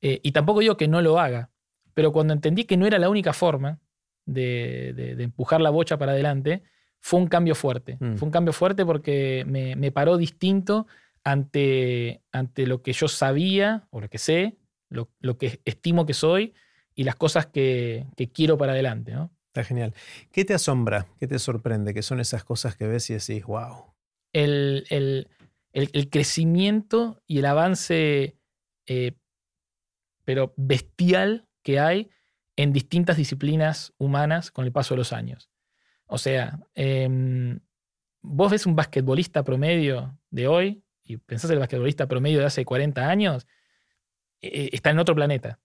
Eh, 0.00 0.20
y 0.22 0.32
tampoco 0.32 0.60
digo 0.60 0.76
que 0.76 0.88
no 0.88 1.02
lo 1.02 1.18
haga. 1.18 1.50
Pero 1.94 2.12
cuando 2.12 2.32
entendí 2.32 2.64
que 2.64 2.76
no 2.76 2.86
era 2.86 2.98
la 2.98 3.10
única 3.10 3.34
forma 3.34 3.80
de, 4.24 5.14
empujar 5.18 5.60
la 5.60 5.70
bocha 5.70 5.98
para 5.98 6.12
adelante, 6.12 6.62
fue 7.00 7.20
un 7.20 7.26
cambio 7.26 7.54
fuerte. 7.54 7.98
Mm. 8.00 8.14
Fue 8.14 8.26
un 8.26 8.32
cambio 8.32 8.52
fuerte 8.54 8.86
porque 8.86 9.44
me, 9.46 9.92
paró 9.92 10.16
distinto 10.16 10.86
ante, 11.22 12.22
ante, 12.32 12.66
lo 12.66 12.82
que 12.82 12.94
yo 12.94 13.08
sabía 13.08 13.86
o 13.90 14.00
lo 14.00 14.08
que 14.08 14.18
sé, 14.18 14.56
lo, 14.88 15.08
que 15.36 15.60
estimo 15.66 16.06
que 16.06 16.14
soy 16.14 16.54
y 16.94 17.04
las 17.04 17.16
cosas 17.16 17.46
que, 17.46 18.06
quiero 18.32 18.56
para 18.56 18.72
adelante. 18.72 19.14
Está 19.48 19.64
genial. 19.64 19.92
¿Qué 20.30 20.46
te 20.46 20.54
asombra? 20.54 21.08
¿Qué 21.18 21.26
te 21.26 21.38
sorprende? 21.38 21.92
¿Qué 21.92 22.00
son 22.00 22.20
esas 22.20 22.42
cosas 22.42 22.74
que 22.74 22.86
ves 22.86 23.10
y 23.10 23.14
decís, 23.14 23.44
wow? 23.44 23.91
El, 24.32 25.28
crecimiento 26.10 27.22
y 27.26 27.38
el 27.38 27.46
avance, 27.46 28.36
eh, 28.86 29.12
pero 30.24 30.54
bestial 30.56 31.48
que 31.62 31.80
hay 31.80 32.10
en 32.56 32.72
distintas 32.72 33.16
disciplinas 33.16 33.92
humanas 33.98 34.50
con 34.50 34.64
el 34.64 34.72
paso 34.72 34.94
de 34.94 34.98
los 34.98 35.12
años. 35.12 35.50
O 36.06 36.18
sea, 36.18 36.58
em, 36.74 37.60
vos 38.20 38.50
ves 38.50 38.66
un 38.66 38.76
basquetbolista 38.76 39.42
promedio 39.42 40.18
de 40.30 40.46
hoy 40.46 40.84
y 41.04 41.16
pensás 41.16 41.50
el 41.50 41.58
basquetbolista 41.58 42.06
promedio 42.06 42.40
de 42.40 42.46
hace 42.46 42.64
40 42.64 43.08
años, 43.08 43.46
eh, 44.40 44.70
está 44.72 44.90
en 44.90 44.98
otro 44.98 45.14
planeta. 45.14 45.58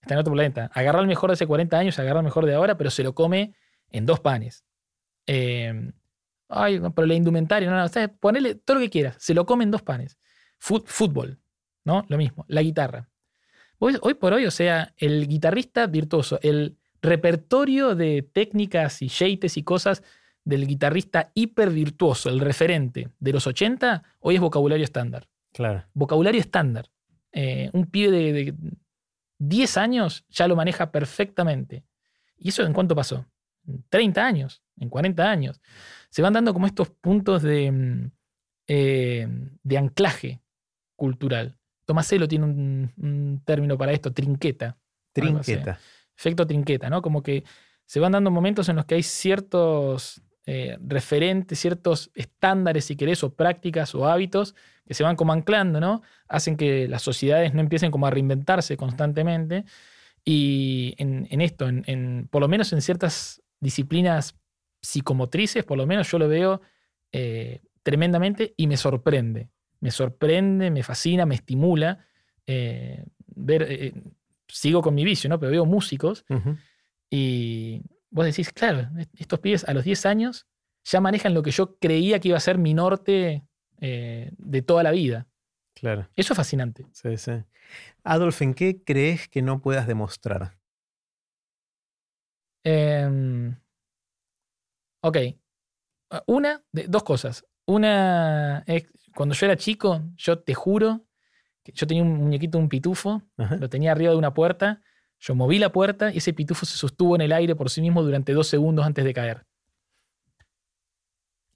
Está 0.00 0.14
en 0.14 0.20
otro 0.20 0.32
planeta. 0.32 0.70
Agarra 0.72 1.00
el 1.00 1.06
mejor 1.06 1.30
de 1.30 1.34
hace 1.34 1.46
40 1.46 1.78
años, 1.78 1.98
agarra 1.98 2.20
el 2.20 2.24
mejor 2.24 2.46
de 2.46 2.54
ahora, 2.54 2.76
pero 2.78 2.90
se 2.90 3.02
lo 3.02 3.14
come 3.14 3.54
en 3.90 4.06
dos 4.06 4.20
panes. 4.20 4.64
Em, 5.26 5.92
Ay, 6.50 6.80
pero 6.94 7.06
la 7.06 7.14
indumentaria, 7.14 7.70
no, 7.70 7.76
no, 7.76 7.84
o 7.84 8.08
ponele 8.18 8.56
todo 8.56 8.76
lo 8.76 8.80
que 8.80 8.90
quieras, 8.90 9.16
se 9.18 9.34
lo 9.34 9.46
comen 9.46 9.70
dos 9.70 9.82
panes. 9.82 10.18
fútbol, 10.58 11.38
¿no? 11.84 12.04
Lo 12.08 12.18
mismo, 12.18 12.44
la 12.48 12.62
guitarra. 12.62 13.08
Hoy, 13.78 13.96
hoy 14.02 14.14
por 14.14 14.32
hoy, 14.32 14.44
o 14.44 14.50
sea, 14.50 14.92
el 14.98 15.26
guitarrista 15.28 15.86
virtuoso, 15.86 16.38
el 16.42 16.76
repertorio 17.00 17.94
de 17.94 18.22
técnicas 18.22 19.00
y 19.00 19.08
jeites 19.08 19.56
y 19.56 19.62
cosas 19.62 20.02
del 20.44 20.66
guitarrista 20.66 21.30
hiper 21.34 21.70
virtuoso, 21.70 22.28
el 22.28 22.40
referente 22.40 23.10
de 23.18 23.32
los 23.32 23.46
80, 23.46 24.02
hoy 24.18 24.34
es 24.34 24.40
vocabulario 24.40 24.84
estándar. 24.84 25.28
Claro. 25.52 25.86
Vocabulario 25.94 26.40
estándar. 26.40 26.90
Eh, 27.32 27.70
un 27.72 27.86
pibe 27.86 28.10
de, 28.10 28.32
de 28.32 28.54
10 29.38 29.76
años 29.76 30.26
ya 30.28 30.48
lo 30.48 30.56
maneja 30.56 30.90
perfectamente. 30.90 31.84
¿Y 32.36 32.48
eso 32.48 32.64
en 32.64 32.72
cuánto 32.72 32.94
pasó? 32.96 33.24
En 33.66 33.84
30 33.88 34.26
años, 34.26 34.62
en 34.78 34.90
40 34.90 35.30
años 35.30 35.60
se 36.10 36.22
van 36.22 36.32
dando 36.32 36.52
como 36.52 36.66
estos 36.66 36.90
puntos 36.90 37.42
de, 37.42 37.70
mm, 37.72 38.10
eh, 38.68 39.28
de 39.62 39.78
anclaje 39.78 40.42
cultural. 40.96 41.56
Tomaselo 41.86 42.28
tiene 42.28 42.44
un, 42.44 42.92
un 42.96 43.42
término 43.44 43.76
para 43.78 43.92
esto, 43.92 44.12
trinqueta. 44.12 44.76
Trinqueta. 45.12 45.78
Efecto 46.16 46.46
trinqueta, 46.46 46.90
¿no? 46.90 47.00
Como 47.02 47.22
que 47.22 47.44
se 47.86 47.98
van 47.98 48.12
dando 48.12 48.30
momentos 48.30 48.68
en 48.68 48.76
los 48.76 48.84
que 48.84 48.96
hay 48.96 49.02
ciertos 49.02 50.22
eh, 50.46 50.76
referentes, 50.86 51.58
ciertos 51.58 52.10
estándares, 52.14 52.84
si 52.84 52.96
querés, 52.96 53.24
o 53.24 53.34
prácticas 53.34 53.94
o 53.94 54.06
hábitos 54.06 54.54
que 54.86 54.94
se 54.94 55.02
van 55.02 55.16
como 55.16 55.32
anclando, 55.32 55.80
¿no? 55.80 56.02
Hacen 56.28 56.56
que 56.56 56.86
las 56.88 57.02
sociedades 57.02 57.54
no 57.54 57.60
empiecen 57.60 57.90
como 57.90 58.06
a 58.06 58.10
reinventarse 58.10 58.76
constantemente. 58.76 59.64
Y 60.24 60.94
en, 60.98 61.26
en 61.30 61.40
esto, 61.40 61.68
en, 61.68 61.82
en- 61.86 62.28
por 62.30 62.40
lo 62.42 62.48
menos 62.48 62.72
en 62.72 62.82
ciertas 62.82 63.42
disciplinas 63.60 64.38
psicomotrices, 64.82 65.64
por 65.64 65.78
lo 65.78 65.86
menos 65.86 66.10
yo 66.10 66.18
lo 66.18 66.28
veo 66.28 66.60
eh, 67.12 67.60
tremendamente 67.82 68.54
y 68.56 68.66
me 68.66 68.76
sorprende. 68.76 69.50
Me 69.80 69.90
sorprende, 69.90 70.70
me 70.70 70.82
fascina, 70.82 71.24
me 71.26 71.34
estimula 71.34 72.04
eh, 72.46 73.04
ver. 73.26 73.66
eh, 73.68 73.94
sigo 74.48 74.82
con 74.82 74.94
mi 74.94 75.04
vicio, 75.04 75.30
¿no? 75.30 75.38
Pero 75.38 75.52
veo 75.52 75.64
músicos 75.64 76.24
y 77.08 77.82
vos 78.10 78.26
decís, 78.26 78.52
claro, 78.52 78.88
estos 79.16 79.38
pibes 79.40 79.64
a 79.64 79.72
los 79.72 79.84
10 79.84 80.06
años 80.06 80.46
ya 80.84 81.00
manejan 81.00 81.34
lo 81.34 81.42
que 81.42 81.50
yo 81.50 81.76
creía 81.78 82.20
que 82.20 82.28
iba 82.28 82.36
a 82.36 82.40
ser 82.40 82.58
mi 82.58 82.74
norte 82.74 83.44
eh, 83.80 84.32
de 84.36 84.62
toda 84.62 84.82
la 84.82 84.90
vida. 84.90 85.28
Claro. 85.74 86.08
Eso 86.16 86.32
es 86.32 86.36
fascinante. 86.36 86.86
Sí, 86.92 87.16
sí. 87.16 87.32
Adolf, 88.02 88.42
¿en 88.42 88.54
qué 88.54 88.82
crees 88.82 89.28
que 89.28 89.40
no 89.40 89.60
puedas 89.60 89.86
demostrar? 89.86 90.58
Em, 92.64 93.56
ok. 95.00 95.16
Una, 96.26 96.62
de- 96.72 96.86
dos 96.88 97.02
cosas. 97.04 97.44
Una 97.66 98.64
es, 98.66 98.84
cuando 99.14 99.34
yo 99.34 99.46
era 99.46 99.56
chico, 99.56 100.02
yo 100.16 100.40
te 100.40 100.54
juro 100.54 101.06
que 101.62 101.72
yo 101.72 101.86
tenía 101.86 102.02
un 102.02 102.14
muñequito, 102.16 102.58
un 102.58 102.68
pitufo, 102.68 103.22
Ajá. 103.36 103.56
lo 103.56 103.68
tenía 103.68 103.92
arriba 103.92 104.12
de 104.12 104.18
una 104.18 104.34
puerta, 104.34 104.82
yo 105.18 105.34
moví 105.34 105.58
la 105.58 105.70
puerta 105.70 106.12
y 106.12 106.18
ese 106.18 106.32
pitufo 106.32 106.64
se 106.66 106.76
sostuvo 106.76 107.14
en 107.14 107.20
el 107.20 107.32
aire 107.32 107.54
por 107.54 107.68
sí 107.70 107.80
mismo 107.82 108.02
durante 108.02 108.32
dos 108.32 108.46
segundos 108.48 108.86
antes 108.86 109.04
de 109.04 109.12
caer. 109.14 109.46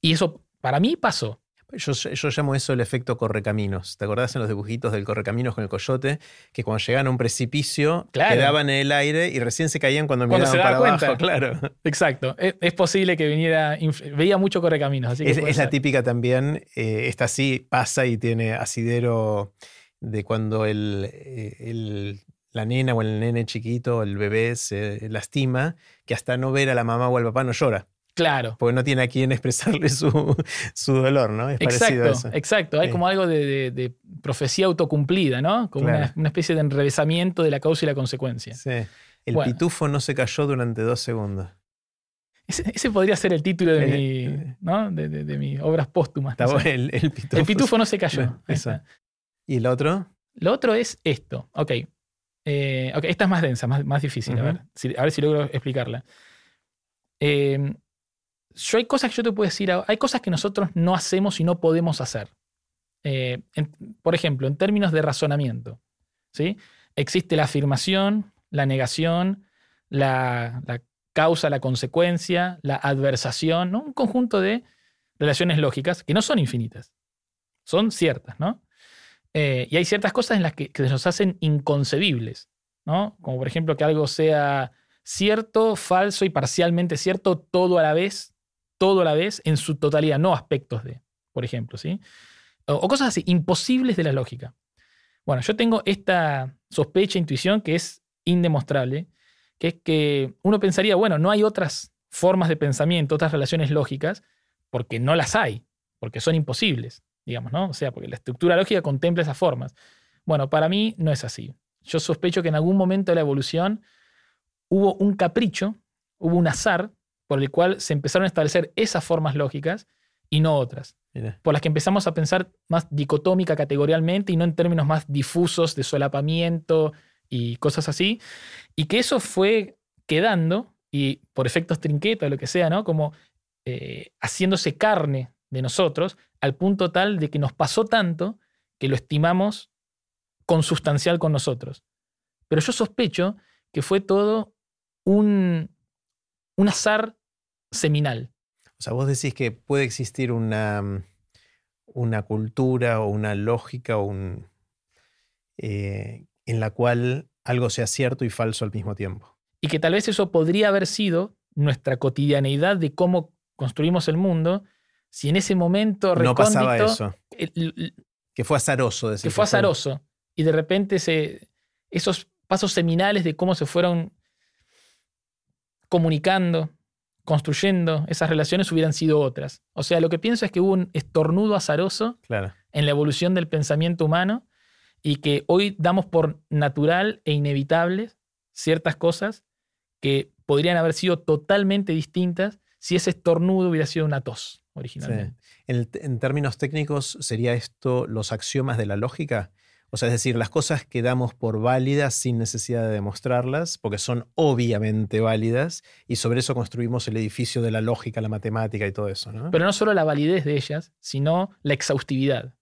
Y 0.00 0.12
eso 0.12 0.44
para 0.60 0.80
mí 0.80 0.96
pasó. 0.96 1.40
Yo, 1.76 1.92
yo 1.92 2.28
llamo 2.30 2.54
eso 2.54 2.72
el 2.72 2.80
efecto 2.80 3.16
correcaminos. 3.16 3.96
¿Te 3.96 4.04
acordás 4.04 4.34
en 4.36 4.40
los 4.40 4.48
dibujitos 4.48 4.92
del 4.92 5.04
correcaminos 5.04 5.54
con 5.54 5.62
el 5.64 5.68
coyote? 5.70 6.18
Que 6.52 6.64
cuando 6.64 6.78
llegaban 6.84 7.06
a 7.06 7.10
un 7.10 7.18
precipicio 7.18 8.08
Claro. 8.12 8.34
quedaban 8.34 8.70
en 8.70 8.76
el 8.80 8.92
aire 8.92 9.28
y 9.28 9.38
recién 9.40 9.68
se 9.68 9.78
caían 9.80 10.06
cuando, 10.06 10.28
Cuando 10.28 10.46
miraban 10.50 10.98
se 10.98 10.98
para 10.98 11.06
abajo. 11.06 11.16
Claro. 11.18 11.60
Exacto. 11.84 12.36
Es, 12.38 12.54
es 12.60 12.72
posible 12.74 13.16
que 13.16 13.26
viniera. 13.26 13.76
Veía 14.16 14.36
mucho 14.38 14.60
correcaminos. 14.60 15.12
Así 15.12 15.24
que 15.24 15.30
Es, 15.30 15.56
la 15.56 15.70
típica 15.70 16.02
también, 16.02 16.64
eh, 16.76 17.06
esta 17.08 17.28
sí 17.28 17.66
pasa 17.68 18.06
y 18.06 18.16
tiene 18.18 18.52
asidero 18.54 19.52
de 20.00 20.24
cuando 20.24 20.66
el, 20.66 21.08
eh, 21.12 21.56
el- 21.60 22.20
la 22.52 22.64
nena 22.66 22.94
o 22.94 23.02
el 23.02 23.18
nene 23.18 23.44
chiquito, 23.46 24.02
el 24.04 24.16
bebé 24.16 24.54
se 24.54 25.08
lastima, 25.08 25.74
que 26.06 26.14
hasta 26.14 26.36
no 26.36 26.52
ver 26.52 26.70
a 26.70 26.74
la 26.74 26.84
mamá 26.84 27.08
o 27.08 27.18
al 27.18 27.24
papá 27.24 27.42
no 27.42 27.50
llora, 27.50 27.88
Claro. 28.14 28.56
porque 28.58 28.72
no 28.74 28.84
tiene 28.84 29.02
a 29.02 29.08
quien 29.08 29.32
expresarle 29.32 29.88
su, 29.88 30.08
su 30.74 30.92
dolor, 30.94 31.30
¿no? 31.30 31.50
Es 31.50 31.58
parecido 31.58 32.04
a 32.04 32.06
Exacto, 32.08 32.28
eso. 32.28 32.36
exacto. 32.36 32.80
Hay 32.80 32.86
Sí. 32.88 32.92
como 32.92 33.08
algo 33.08 33.26
de, 33.26 33.44
de- 33.44 33.70
de 33.72 33.94
profecía 34.22 34.66
autocumplida, 34.66 35.42
¿no? 35.42 35.68
Como 35.70 35.86
Claro. 35.86 35.98
una, 36.04 36.12
una 36.16 36.28
especie 36.28 36.54
de 36.54 36.60
enrevesamiento 36.60 37.42
de 37.42 37.50
la 37.50 37.58
causa 37.60 37.84
y 37.84 37.88
la 37.88 37.94
consecuencia. 37.94 38.54
Sí. 38.54 38.70
El 39.26 39.34
Bueno. 39.34 39.52
pitufo 39.52 39.88
no 39.88 40.00
se 40.00 40.14
cayó 40.14 40.46
durante 40.46 40.82
dos 40.82 41.00
segundos. 41.00 41.48
Ese, 42.46 42.62
ese 42.74 42.90
podría 42.90 43.16
ser 43.16 43.32
el 43.32 43.42
título 43.42 43.72
de, 43.72 43.84
Eh, 43.86 44.28
mi, 44.28 44.54
¿no? 44.60 44.90
de, 44.90 45.38
mis 45.38 45.58
obras 45.60 45.86
póstumas. 45.88 46.38
No 46.38 46.60
el, 46.60 46.90
el 46.92 47.10
pitufo. 47.10 47.36
El 47.38 47.44
pitufo 47.46 47.78
no 47.78 47.86
se 47.86 47.96
cayó. 47.98 48.38
Eso. 48.46 48.78
¿Y 49.46 49.56
el 49.56 49.66
otro? 49.66 50.06
Lo 50.34 50.52
otro 50.52 50.74
es 50.74 51.00
esto. 51.04 51.48
Ok. 51.52 51.72
Eh, 52.44 52.92
ok, 52.94 53.04
esta 53.04 53.24
es 53.24 53.30
más 53.30 53.40
densa, 53.40 53.66
más, 53.66 53.82
más 53.86 54.02
difícil. 54.02 54.38
A, 54.38 54.42
ver, 54.42 54.60
si, 54.74 54.94
a 54.94 55.02
ver 55.02 55.10
si 55.10 55.22
logro 55.22 55.44
explicarla. 55.44 56.04
Eh, 57.20 57.74
yo 58.54 58.78
hay 58.78 58.86
cosas 58.86 59.10
que 59.10 59.16
yo 59.16 59.22
te 59.22 59.32
puedo 59.32 59.48
decir, 59.48 59.70
hay 59.86 59.96
cosas 59.96 60.20
que 60.20 60.30
nosotros 60.30 60.70
no 60.74 60.94
hacemos 60.94 61.40
y 61.40 61.44
no 61.44 61.60
podemos 61.60 62.00
hacer. 62.00 62.30
Eh, 63.02 63.42
por 64.02 64.14
ejemplo, 64.14 64.46
en 64.46 64.56
términos 64.56 64.92
de 64.92 65.02
razonamiento. 65.02 65.80
¿sí? 66.32 66.56
Existe 66.96 67.36
la 67.36 67.44
afirmación, 67.44 68.32
la 68.50 68.66
negación, 68.66 69.44
la, 69.88 70.62
la 70.66 70.80
causa, 71.12 71.50
la 71.50 71.60
consecuencia, 71.60 72.58
la 72.62 72.76
adversación, 72.76 73.72
¿no? 73.72 73.82
un 73.82 73.92
conjunto 73.92 74.40
de 74.40 74.64
relaciones 75.18 75.58
lógicas 75.58 76.02
que 76.02 76.14
no 76.14 76.22
son 76.22 76.38
infinitas, 76.38 76.92
son 77.64 77.90
ciertas, 77.90 78.38
¿no? 78.40 78.62
Eh, 79.32 79.66
y 79.70 79.76
hay 79.76 79.84
ciertas 79.84 80.12
cosas 80.12 80.36
en 80.36 80.42
las 80.42 80.54
que, 80.54 80.70
que 80.70 80.82
nos 80.84 81.06
hacen 81.06 81.38
inconcebibles, 81.40 82.50
¿no? 82.84 83.16
Como 83.20 83.38
por 83.38 83.46
ejemplo 83.46 83.76
que 83.76 83.84
algo 83.84 84.06
sea 84.06 84.72
cierto, 85.02 85.76
falso 85.76 86.24
y 86.24 86.30
parcialmente 86.30 86.96
cierto, 86.96 87.38
todo 87.38 87.78
a 87.78 87.82
la 87.82 87.94
vez, 87.94 88.33
todo 88.78 89.02
a 89.02 89.04
la 89.04 89.14
vez, 89.14 89.40
en 89.44 89.56
su 89.56 89.76
totalidad, 89.76 90.18
no 90.18 90.34
aspectos 90.34 90.84
de, 90.84 91.00
por 91.32 91.44
ejemplo, 91.44 91.78
¿sí? 91.78 92.00
O, 92.66 92.74
o 92.74 92.88
cosas 92.88 93.08
así, 93.08 93.22
imposibles 93.26 93.96
de 93.96 94.04
la 94.04 94.12
lógica. 94.12 94.54
Bueno, 95.26 95.42
yo 95.42 95.56
tengo 95.56 95.82
esta 95.86 96.56
sospecha, 96.70 97.18
intuición 97.18 97.60
que 97.60 97.74
es 97.74 98.02
indemostrable, 98.24 99.08
que 99.58 99.68
es 99.68 99.74
que 99.82 100.34
uno 100.42 100.60
pensaría, 100.60 100.96
bueno, 100.96 101.18
no 101.18 101.30
hay 101.30 101.42
otras 101.42 101.92
formas 102.10 102.48
de 102.48 102.56
pensamiento, 102.56 103.14
otras 103.14 103.32
relaciones 103.32 103.70
lógicas, 103.70 104.22
porque 104.70 105.00
no 105.00 105.14
las 105.14 105.34
hay, 105.34 105.64
porque 105.98 106.20
son 106.20 106.34
imposibles, 106.34 107.02
digamos, 107.24 107.52
¿no? 107.52 107.68
O 107.70 107.74
sea, 107.74 107.92
porque 107.92 108.08
la 108.08 108.16
estructura 108.16 108.56
lógica 108.56 108.82
contempla 108.82 109.22
esas 109.22 109.38
formas. 109.38 109.74
Bueno, 110.24 110.50
para 110.50 110.68
mí 110.68 110.94
no 110.98 111.12
es 111.12 111.24
así. 111.24 111.54
Yo 111.82 112.00
sospecho 112.00 112.42
que 112.42 112.48
en 112.48 112.54
algún 112.54 112.76
momento 112.76 113.12
de 113.12 113.16
la 113.16 113.20
evolución 113.20 113.82
hubo 114.68 114.94
un 114.94 115.14
capricho, 115.14 115.76
hubo 116.18 116.36
un 116.36 116.46
azar 116.46 116.90
por 117.34 117.42
el 117.42 117.50
cual 117.50 117.80
se 117.80 117.94
empezaron 117.94 118.22
a 118.22 118.26
establecer 118.28 118.72
esas 118.76 119.02
formas 119.02 119.34
lógicas 119.34 119.88
y 120.30 120.38
no 120.38 120.56
otras, 120.56 120.96
Mira. 121.12 121.40
por 121.42 121.52
las 121.52 121.60
que 121.60 121.66
empezamos 121.66 122.06
a 122.06 122.14
pensar 122.14 122.52
más 122.68 122.86
dicotómica 122.90 123.56
categorialmente 123.56 124.32
y 124.32 124.36
no 124.36 124.44
en 124.44 124.54
términos 124.54 124.86
más 124.86 125.04
difusos 125.08 125.74
de 125.74 125.82
solapamiento 125.82 126.92
y 127.28 127.56
cosas 127.56 127.88
así, 127.88 128.20
y 128.76 128.84
que 128.84 129.00
eso 129.00 129.18
fue 129.18 129.76
quedando, 130.06 130.76
y 130.92 131.22
por 131.32 131.48
efectos 131.48 131.80
trinqueta 131.80 132.26
o 132.26 132.28
lo 132.28 132.38
que 132.38 132.46
sea, 132.46 132.70
¿no? 132.70 132.84
Como 132.84 133.12
eh, 133.64 134.12
haciéndose 134.20 134.76
carne 134.76 135.32
de 135.50 135.60
nosotros 135.60 136.16
al 136.40 136.54
punto 136.54 136.92
tal 136.92 137.18
de 137.18 137.30
que 137.30 137.40
nos 137.40 137.52
pasó 137.52 137.84
tanto 137.84 138.38
que 138.78 138.86
lo 138.86 138.94
estimamos 138.94 139.72
consustancial 140.46 141.18
con 141.18 141.32
nosotros. 141.32 141.82
Pero 142.46 142.62
yo 142.62 142.70
sospecho 142.70 143.34
que 143.72 143.82
fue 143.82 144.00
todo 144.00 144.54
un, 145.04 145.74
un 146.56 146.68
azar 146.68 147.16
seminal. 147.74 148.30
O 148.78 148.82
sea, 148.82 148.92
vos 148.92 149.06
decís 149.06 149.34
que 149.34 149.50
puede 149.52 149.84
existir 149.84 150.32
una, 150.32 151.04
una 151.86 152.22
cultura 152.22 153.00
o 153.00 153.08
una 153.08 153.34
lógica 153.34 153.96
o 153.98 154.04
un, 154.04 154.48
eh, 155.58 156.26
en 156.46 156.60
la 156.60 156.70
cual 156.70 157.28
algo 157.44 157.70
sea 157.70 157.86
cierto 157.86 158.24
y 158.24 158.30
falso 158.30 158.64
al 158.64 158.72
mismo 158.72 158.94
tiempo. 158.94 159.36
Y 159.60 159.68
que 159.68 159.78
tal 159.78 159.92
vez 159.92 160.08
eso 160.08 160.30
podría 160.30 160.68
haber 160.68 160.86
sido 160.86 161.36
nuestra 161.54 161.96
cotidianeidad 161.98 162.76
de 162.76 162.94
cómo 162.94 163.32
construimos 163.56 164.08
el 164.08 164.16
mundo 164.16 164.64
si 165.10 165.28
en 165.28 165.36
ese 165.36 165.54
momento 165.54 166.16
No 166.16 166.34
pasaba 166.34 166.76
eso. 166.76 167.14
el- 167.30 167.94
Que 168.34 168.42
fue 168.44 168.56
azaroso. 168.56 169.10
que 169.12 169.16
fue 169.18 169.22
que 169.22 169.30
fue- 169.30 169.44
azaroso. 169.44 170.02
Y 170.34 170.42
de 170.42 170.50
repente 170.52 170.98
se, 170.98 171.48
esos 171.90 172.26
pasos 172.48 172.72
seminales 172.72 173.22
de 173.22 173.36
cómo 173.36 173.54
se 173.54 173.64
fueron 173.66 174.12
comunicando, 175.88 176.70
construyendo 177.24 178.04
esas 178.08 178.28
relaciones 178.28 178.70
hubieran 178.72 178.92
sido 178.92 179.20
otras. 179.20 179.62
O 179.72 179.82
sea, 179.82 180.00
lo 180.00 180.08
que 180.08 180.18
pienso 180.18 180.44
es 180.44 180.52
que 180.52 180.60
hubo 180.60 180.72
un 180.72 180.90
estornudo 180.92 181.54
azaroso 181.56 182.18
Claro. 182.26 182.52
en 182.72 182.84
la 182.84 182.90
evolución 182.90 183.34
del 183.34 183.48
pensamiento 183.48 184.04
humano 184.04 184.46
y 185.02 185.16
que 185.16 185.44
hoy 185.46 185.76
damos 185.78 186.06
por 186.06 186.40
natural 186.50 187.20
e 187.24 187.32
inevitables 187.32 188.18
ciertas 188.52 188.96
cosas 188.96 189.44
que 190.00 190.32
podrían 190.46 190.76
haber 190.76 190.92
sido 190.92 191.18
totalmente 191.18 191.92
distintas 191.92 192.60
si 192.78 192.96
ese 192.96 193.10
estornudo 193.10 193.70
hubiera 193.70 193.86
sido 193.86 194.04
una 194.04 194.20
tos 194.20 194.60
Sí. 194.74 194.78
originalmente. 194.80 195.40
En, 195.66 195.88
en 195.94 196.18
términos 196.18 196.58
técnicos, 196.58 197.16
¿sería 197.20 197.54
esto 197.54 198.06
los 198.08 198.32
axiomas 198.32 198.76
de 198.76 198.86
la 198.86 198.96
lógica? 198.96 199.52
O 199.94 199.96
sea, 199.96 200.08
es 200.08 200.12
decir, 200.14 200.34
las 200.34 200.50
cosas 200.50 200.84
que 200.84 201.02
damos 201.02 201.34
por 201.34 201.60
válidas 201.60 202.14
sin 202.14 202.36
necesidad 202.36 202.82
de 202.82 202.88
demostrarlas, 202.92 203.78
porque 203.78 203.98
son 203.98 204.26
obviamente 204.34 205.20
válidas, 205.20 205.84
y 206.08 206.16
sobre 206.16 206.40
eso 206.40 206.52
construimos 206.54 207.06
el 207.06 207.16
edificio 207.16 207.62
de 207.62 207.70
la 207.70 207.80
lógica, 207.80 208.20
la 208.20 208.28
matemática 208.28 208.86
y 208.86 208.92
todo 208.92 209.08
eso, 209.08 209.30
¿no? 209.32 209.50
Pero 209.52 209.64
no 209.64 209.72
solo 209.72 209.94
la 209.94 210.02
validez 210.02 210.44
de 210.44 210.56
ellas, 210.56 210.92
sino 210.98 211.50
la 211.62 211.74
exhaustividad 211.74 212.54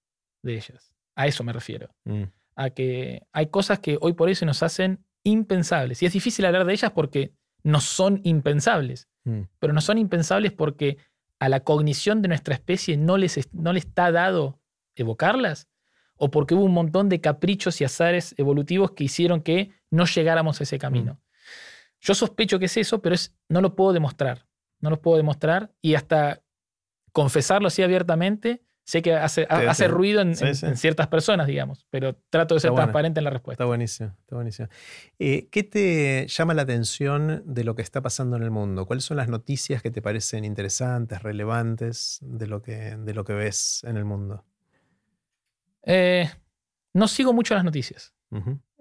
de 0.42 0.54
ellas. 0.56 0.94
A 1.16 1.26
eso 1.26 1.42
me 1.42 1.52
refiero. 1.54 1.88
Mm, 2.04 2.24
A 2.54 2.68
que 2.70 3.22
hay 3.32 3.46
cosas 3.46 3.78
que 3.78 3.96
hoy 4.02 4.12
por 4.12 4.28
hoy 4.28 4.34
se 4.34 4.44
nos 4.44 4.62
hacen 4.62 5.02
impensables. 5.24 6.02
Y 6.02 6.06
es 6.06 6.12
difícil 6.12 6.44
hablar 6.44 6.66
de 6.66 6.72
ellas 6.74 6.92
porque 6.92 7.32
no 7.64 7.80
son 7.80 8.20
impensables. 8.24 9.08
mm. 9.24 9.42
Pero 9.58 9.72
no 9.72 9.80
son 9.80 9.96
impensables 9.96 10.52
porque 10.52 10.98
a 11.40 11.48
la 11.48 11.60
cognición 11.60 12.20
de 12.20 12.28
nuestra 12.28 12.54
especie 12.54 12.96
no 12.98 13.16
les, 13.16 13.38
es- 13.38 13.52
no 13.54 13.72
le 13.72 13.78
está 13.78 14.12
dado 14.12 14.60
evocarlas 14.96 15.68
o 16.24 16.30
porque 16.30 16.54
hubo 16.54 16.62
un 16.62 16.72
montón 16.72 17.08
de 17.08 17.20
caprichos 17.20 17.80
y 17.80 17.84
azares 17.84 18.32
evolutivos 18.38 18.92
que 18.92 19.02
hicieron 19.02 19.40
que 19.40 19.72
no 19.90 20.06
llegáramos 20.06 20.60
a 20.60 20.62
ese 20.62 20.78
camino. 20.78 21.20
Yo 22.00 22.14
sospecho 22.14 22.60
que 22.60 22.66
es 22.66 22.76
eso, 22.76 23.02
pero 23.02 23.16
es, 23.16 23.34
no 23.48 23.60
lo 23.60 23.74
puedo 23.74 23.92
demostrar. 23.92 24.46
No 24.78 24.88
lo 24.88 25.02
puedo 25.02 25.16
demostrar 25.16 25.72
y 25.80 25.96
hasta 25.96 26.40
confesarlo 27.10 27.66
así 27.66 27.82
abiertamente, 27.82 28.62
sé 28.84 29.02
que 29.02 29.14
hace, 29.14 29.48
hace 29.50 29.88
ruido 29.88 30.20
en, 30.20 30.36
ciertas 30.36 31.08
personas, 31.08 31.48
digamos, 31.48 31.86
pero 31.90 32.14
trato 32.30 32.54
de 32.54 32.60
ser 32.60 32.72
transparente 32.72 33.18
en 33.18 33.24
la 33.24 33.30
respuesta. 33.30 33.64
Está 33.64 33.66
buenísimo, 33.66 34.14
está 34.20 34.36
buenísimo. 34.36 34.68
Eh, 35.18 35.48
¿Qué 35.50 35.64
te 35.64 36.28
llama 36.28 36.54
la 36.54 36.62
atención 36.62 37.42
de 37.44 37.64
lo 37.64 37.74
que 37.74 37.82
está 37.82 38.00
pasando 38.00 38.36
en 38.36 38.44
el 38.44 38.52
mundo? 38.52 38.86
¿Cuáles 38.86 39.04
son 39.04 39.16
las 39.16 39.26
noticias 39.26 39.82
que 39.82 39.90
te 39.90 40.00
parecen 40.00 40.44
interesantes, 40.44 41.20
relevantes 41.20 42.20
de 42.22 42.46
lo 42.46 42.62
que, 42.62 42.96
de 42.96 43.12
lo 43.12 43.24
que 43.24 43.32
ves 43.32 43.82
en 43.82 43.96
el 43.96 44.04
mundo? 44.04 44.44
Eh, 45.84 46.28
no 46.94 47.08
sigo 47.08 47.32
mucho 47.32 47.54
las 47.54 47.64
noticias. 47.64 48.14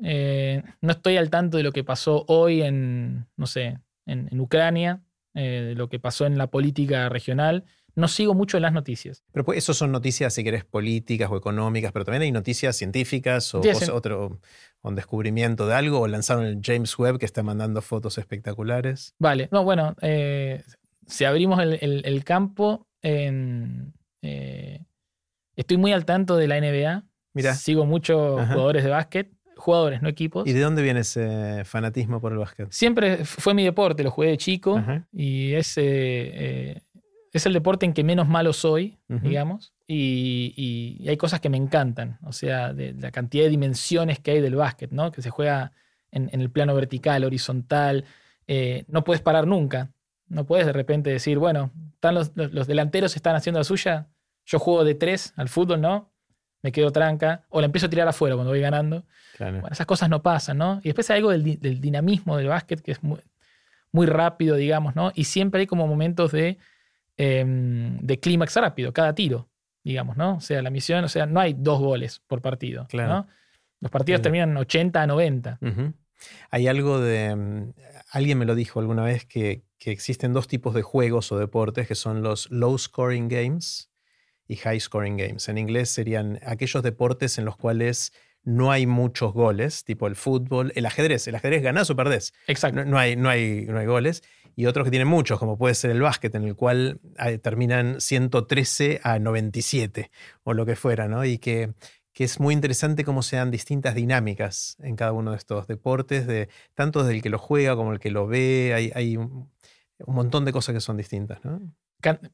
Eh, 0.01 0.63
no 0.79 0.91
estoy 0.93 1.17
al 1.17 1.29
tanto 1.29 1.57
de 1.57 1.63
lo 1.63 1.71
que 1.71 1.83
pasó 1.83 2.23
hoy 2.27 2.61
en, 2.61 3.27
no 3.35 3.47
sé, 3.47 3.79
en, 4.05 4.39
Ucrania, 4.39 5.01
eh, 5.33 5.65
de 5.69 5.75
lo 5.75 5.89
que 5.89 5.99
pasó 5.99 6.25
en 6.25 6.37
la 6.37 6.47
política 6.47 7.09
regional. 7.09 7.65
No 7.93 8.07
sigo 8.07 8.33
mucho 8.33 8.57
las 8.59 8.71
noticias. 8.71 9.25
Pero 9.33 9.43
pues, 9.43 9.57
eso 9.57 9.73
son 9.73 9.91
noticias, 9.91 10.33
si 10.33 10.45
querés, 10.45 10.63
políticas 10.63 11.29
o 11.29 11.35
económicas, 11.35 11.91
pero 11.91 12.05
también 12.05 12.21
hay 12.21 12.31
noticias 12.31 12.77
científicas 12.77 13.53
o 13.53 13.61
otro 13.91 14.39
un 14.83 14.95
descubrimiento 14.95 15.67
de 15.67 15.75
algo, 15.75 15.99
o 15.99 16.07
lanzaron 16.07 16.45
el 16.45 16.59
James 16.63 16.97
Webb 16.97 17.19
que 17.19 17.25
está 17.25 17.43
mandando 17.43 17.81
fotos 17.81 18.17
espectaculares. 18.17 19.13
Vale, 19.19 19.49
no, 19.51 19.63
bueno, 19.63 19.95
si 21.05 21.25
abrimos 21.25 21.61
el, 21.61 22.23
campo, 22.23 22.87
en, 23.01 23.93
Estoy 25.55 25.77
muy 25.77 25.91
al 25.93 26.05
tanto 26.05 26.37
de 26.37 26.47
la 26.47 26.59
NBA. 26.59 27.03
Mira. 27.33 27.53
Sigo 27.53 27.85
muchos 27.85 28.47
jugadores 28.47 28.83
de 28.83 28.89
básquet, 28.89 29.31
jugadores, 29.55 30.01
no 30.01 30.09
equipos. 30.09 30.47
¿Y 30.47 30.53
de 30.53 30.59
dónde 30.59 30.81
viene 30.81 31.01
ese 31.01 31.63
fanatismo 31.65 32.19
por 32.19 32.33
el 32.33 32.39
básquet? 32.39 32.71
Siempre 32.71 33.23
fue 33.25 33.53
mi 33.53 33.63
deporte, 33.63 34.03
lo 34.03 34.11
jugué 34.11 34.29
de 34.29 34.37
chico 34.37 34.83
y 35.13 35.53
es, 35.53 35.77
eh, 35.77 36.81
es 37.31 37.45
el 37.45 37.53
deporte 37.53 37.85
en 37.85 37.93
que 37.93 38.03
menos 38.03 38.27
malo 38.27 38.53
soy, 38.53 38.97
digamos. 39.07 39.73
Y, 39.87 41.05
hay 41.07 41.17
cosas 41.17 41.39
que 41.39 41.49
me 41.49 41.57
encantan, 41.57 42.17
o 42.23 42.31
sea, 42.31 42.73
de, 42.73 42.93
la 42.93 43.11
cantidad 43.11 43.43
de 43.43 43.49
dimensiones 43.49 44.19
que 44.19 44.31
hay 44.31 44.41
del 44.41 44.55
básquet, 44.55 44.91
¿no? 44.91 45.11
Que 45.11 45.21
se 45.21 45.29
juega 45.29 45.71
en, 46.11 46.29
el 46.31 46.49
plano 46.49 46.75
vertical, 46.75 47.23
horizontal. 47.23 48.05
Eh, 48.47 48.85
no 48.87 49.03
puedes 49.03 49.21
parar 49.21 49.47
nunca. 49.47 49.91
No 50.27 50.45
puedes 50.45 50.65
de 50.65 50.73
repente 50.73 51.09
decir, 51.09 51.37
bueno, 51.37 51.71
están 51.93 52.15
los, 52.15 52.31
los 52.35 52.67
delanteros 52.67 53.15
están 53.17 53.35
haciendo 53.35 53.59
la 53.59 53.65
suya, 53.65 54.07
yo 54.45 54.59
juego 54.59 54.83
de 54.83 54.95
tres 54.95 55.33
al 55.35 55.49
fútbol, 55.49 55.81
¿no? 55.81 56.11
Me 56.61 56.71
quedo 56.71 56.91
tranca. 56.91 57.45
O 57.49 57.59
la 57.59 57.65
empiezo 57.65 57.87
a 57.87 57.89
tirar 57.89 58.07
afuera 58.07 58.35
cuando 58.35 58.51
voy 58.51 58.61
ganando. 58.61 59.05
Bueno, 59.39 59.67
esas 59.71 59.85
cosas 59.85 60.09
no 60.09 60.21
pasan, 60.21 60.57
¿no? 60.57 60.79
Y 60.83 60.89
después 60.89 61.09
hay 61.09 61.17
algo 61.17 61.31
del, 61.31 61.81
dinamismo 61.81 62.37
del 62.37 62.47
básquet 62.47 62.81
que 62.81 62.91
es 62.91 63.01
muy, 63.01 63.19
muy, 63.91 64.05
rápido, 64.05 64.55
digamos, 64.55 64.95
¿no? 64.95 65.11
Y 65.15 65.23
siempre 65.23 65.61
hay 65.61 65.67
como 65.67 65.87
momentos 65.87 66.31
de, 66.31 66.57
em, 67.17 67.97
de 67.99 68.19
clímax 68.19 68.55
rápido, 68.55 68.93
cada 68.93 69.15
tiro, 69.15 69.49
digamos, 69.83 70.17
¿no? 70.17 70.35
O 70.35 70.41
sea, 70.41 70.61
la 70.61 70.69
misión, 70.69 71.03
o 71.03 71.09
sea, 71.09 71.25
no 71.25 71.39
hay 71.39 71.55
dos 71.57 71.79
goles 71.79 72.21
por 72.27 72.41
partido, 72.41 72.87
¿no? 72.93 73.27
Los 73.79 73.89
partidos 73.89 74.21
terminan 74.21 74.55
80 74.55 75.01
a 75.01 75.07
90. 75.07 75.59
Hay 76.51 76.67
algo 76.67 76.99
de. 76.99 77.25
Em, 77.25 77.73
alguien 78.11 78.37
me 78.37 78.45
lo 78.45 78.53
dijo 78.53 78.79
alguna 78.79 79.03
vez 79.03 79.25
que, 79.25 79.63
que, 79.79 79.91
existen 79.91 80.33
dos 80.33 80.47
tipos 80.47 80.75
de 80.75 80.83
juegos 80.83 81.31
o 81.31 81.39
deportes 81.39 81.87
que 81.87 81.95
son 81.95 82.21
los 82.21 82.51
low 82.51 82.77
scoring 82.77 83.27
games 83.27 83.90
y 84.51 84.57
high 84.57 84.81
scoring 84.81 85.15
games. 85.15 85.47
En 85.47 85.57
inglés 85.57 85.89
serían 85.89 86.37
aquellos 86.45 86.83
deportes 86.83 87.37
en 87.37 87.45
los 87.45 87.55
cuales 87.55 88.11
no 88.43 88.69
hay 88.69 88.85
muchos 88.85 89.31
goles, 89.31 89.85
tipo 89.85 90.07
el 90.07 90.17
fútbol, 90.17 90.73
el 90.75 90.85
ajedrez. 90.85 91.25
El 91.29 91.35
ajedrez 91.35 91.63
ganás 91.63 91.89
o 91.89 91.95
perdés. 91.95 92.33
Exacto. 92.47 92.83
No, 92.83 92.97
hay, 92.97 93.15
no, 93.15 93.29
hay, 93.29 93.65
no 93.65 93.79
hay 93.79 93.85
goles. 93.85 94.23
Y 94.57 94.65
otros 94.65 94.83
que 94.83 94.91
tienen 94.91 95.07
muchos, 95.07 95.39
como 95.39 95.57
puede 95.57 95.73
ser 95.73 95.91
el 95.91 96.01
básquet, 96.01 96.35
en 96.35 96.43
el 96.43 96.57
cual 96.57 96.99
terminan 97.41 98.01
113 98.01 98.99
a 99.03 99.19
97 99.19 100.11
o 100.43 100.53
lo 100.53 100.65
que 100.65 100.75
fuera, 100.75 101.07
¿no? 101.07 101.23
Y 101.23 101.37
que, 101.37 101.71
que 102.11 102.25
es 102.25 102.41
muy 102.41 102.53
interesante 102.53 103.05
cómo 103.05 103.23
se 103.23 103.37
dan 103.37 103.51
distintas 103.51 103.95
dinámicas 103.95 104.75
en 104.81 104.97
cada 104.97 105.13
uno 105.13 105.31
de 105.31 105.37
estos 105.37 105.65
deportes, 105.67 106.27
de, 106.27 106.49
tanto 106.73 107.03
desde 107.03 107.15
el 107.15 107.21
que 107.21 107.29
lo 107.29 107.39
juega 107.39 107.77
como 107.77 107.93
el 107.93 108.01
que 108.01 108.11
lo 108.11 108.27
ve. 108.27 108.73
Hay, 108.75 108.91
hay 108.93 109.15
un, 109.15 109.49
montón 110.05 110.43
de 110.43 110.51
cosas 110.51 110.75
que 110.75 110.81
son 110.81 110.97
distintas, 110.97 111.39
¿no? 111.45 111.61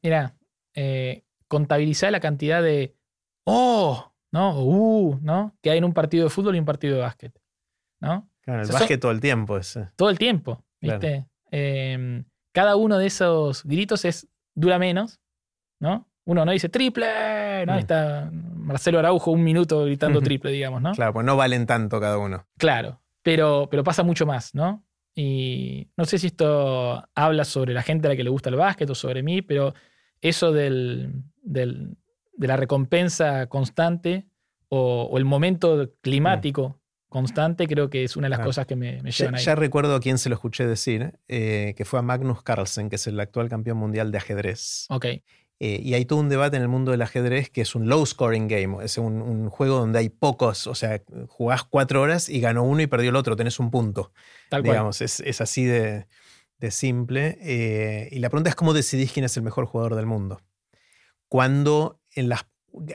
Mira, 0.02 0.34
eh, 0.74 1.22
contabilizar 1.48 2.12
la 2.12 2.20
cantidad 2.20 2.62
de 2.62 2.94
oh, 3.44 4.12
¿no? 4.32 4.60
Uh, 4.60 5.18
¿no? 5.22 5.56
Que 5.62 5.70
hay 5.70 5.78
en 5.78 5.84
un 5.84 5.94
partido 5.94 6.24
de 6.24 6.30
fútbol 6.30 6.56
y 6.56 6.58
un 6.58 6.64
partido 6.64 6.96
de 6.96 7.02
básquet. 7.02 7.38
¿no? 8.00 8.28
Claro, 8.42 8.62
el 8.62 8.68
básquet 8.68 9.00
todo 9.00 9.12
el 9.12 9.20
tiempo. 9.20 9.56
Es... 9.56 9.78
Todo 9.96 10.10
el 10.10 10.18
tiempo, 10.18 10.64
¿viste? 10.80 11.26
Em, 11.50 12.24
cada 12.52 12.76
uno 12.76 12.98
de 12.98 13.06
esos 13.06 13.64
gritos 13.64 14.04
es, 14.04 14.28
dura 14.54 14.78
menos, 14.78 15.20
¿no? 15.80 16.08
Uno 16.24 16.44
no 16.44 16.52
dice 16.52 16.68
triple, 16.68 17.64
¿no? 17.66 17.74
Mm. 17.74 17.78
Está 17.78 18.30
Marcelo 18.32 18.98
Araujo 18.98 19.30
un 19.30 19.42
minuto 19.42 19.84
gritando 19.84 20.20
triple, 20.22 20.50
digamos, 20.50 20.82
¿no? 20.82 20.92
Claro, 20.92 21.12
pues 21.12 21.26
no 21.26 21.36
valen 21.36 21.66
tanto 21.66 22.00
cada 22.00 22.18
uno. 22.18 22.46
Claro, 22.58 23.00
pero, 23.22 23.68
pero 23.70 23.84
pasa 23.84 24.02
mucho 24.02 24.26
más, 24.26 24.54
¿no? 24.54 24.84
Y 25.14 25.88
no 25.96 26.04
sé 26.04 26.18
si 26.18 26.28
esto 26.28 27.08
habla 27.14 27.44
sobre 27.44 27.74
la 27.74 27.82
gente 27.82 28.06
a 28.06 28.10
la 28.10 28.16
que 28.16 28.22
le 28.22 28.30
gusta 28.30 28.50
el 28.50 28.56
básquet 28.56 28.88
o 28.88 28.94
sobre 28.94 29.22
mí, 29.22 29.42
pero 29.42 29.74
eso 30.20 30.52
del, 30.52 31.24
de 31.42 32.46
la 32.46 32.56
recompensa 32.56 33.46
constante 33.46 34.26
o, 34.68 35.16
el 35.16 35.24
momento 35.24 35.92
climático 36.00 36.80
constante, 37.08 37.66
creo 37.66 37.88
que 37.88 38.04
es 38.04 38.16
una 38.16 38.26
de 38.26 38.36
las 38.36 38.40
cosas 38.40 38.66
que 38.66 38.76
me, 38.76 39.00
me 39.02 39.10
llevan 39.10 39.34
ya, 39.34 39.38
ahí. 39.38 39.44
Ya 39.44 39.54
recuerdo 39.54 39.94
a 39.94 40.00
quién 40.00 40.18
se 40.18 40.28
lo 40.28 40.34
escuché 40.34 40.66
decir, 40.66 41.18
eh, 41.26 41.74
que 41.76 41.84
fue 41.86 41.98
a 41.98 42.02
Magnus 42.02 42.42
Carlsen, 42.42 42.90
que 42.90 42.96
es 42.96 43.06
el 43.06 43.18
actual 43.18 43.48
campeón 43.48 43.78
mundial 43.78 44.12
de 44.12 44.18
ajedrez. 44.18 44.86
Ok. 44.90 45.06
Eh, 45.60 45.80
y 45.82 45.94
hay 45.94 46.04
todo 46.04 46.20
un 46.20 46.28
debate 46.28 46.56
en 46.56 46.62
el 46.62 46.68
mundo 46.68 46.92
del 46.92 47.02
ajedrez 47.02 47.50
que 47.50 47.62
es 47.62 47.74
un 47.74 47.88
low 47.88 48.06
scoring 48.06 48.46
game, 48.46 48.84
es 48.84 48.96
un, 48.96 49.48
juego 49.48 49.78
donde 49.78 49.98
hay 49.98 50.08
pocos, 50.08 50.68
o 50.68 50.74
sea, 50.76 51.02
jugás 51.26 51.64
cuatro 51.64 52.00
horas 52.00 52.28
y 52.28 52.38
ganó 52.40 52.62
uno 52.62 52.80
y 52.80 52.86
perdió 52.86 53.10
el 53.10 53.16
otro, 53.16 53.34
tenés 53.34 53.58
un 53.58 53.72
punto. 53.72 54.12
Tal 54.50 54.62
digamos, 54.62 55.00
Es, 55.00 55.18
es, 55.18 55.40
así 55.40 55.64
de, 55.64 56.06
de 56.58 56.70
simple. 56.70 57.38
Eh, 57.40 58.08
y 58.12 58.18
la 58.18 58.30
pregunta 58.30 58.50
es 58.50 58.56
cómo 58.56 58.72
decidís 58.72 59.12
quién 59.12 59.24
es 59.24 59.36
el 59.36 59.42
mejor 59.42 59.66
jugador 59.66 59.94
del 59.94 60.06
mundo 60.06 60.40
cuando 61.28 62.00
en 62.14 62.28
las, 62.28 62.46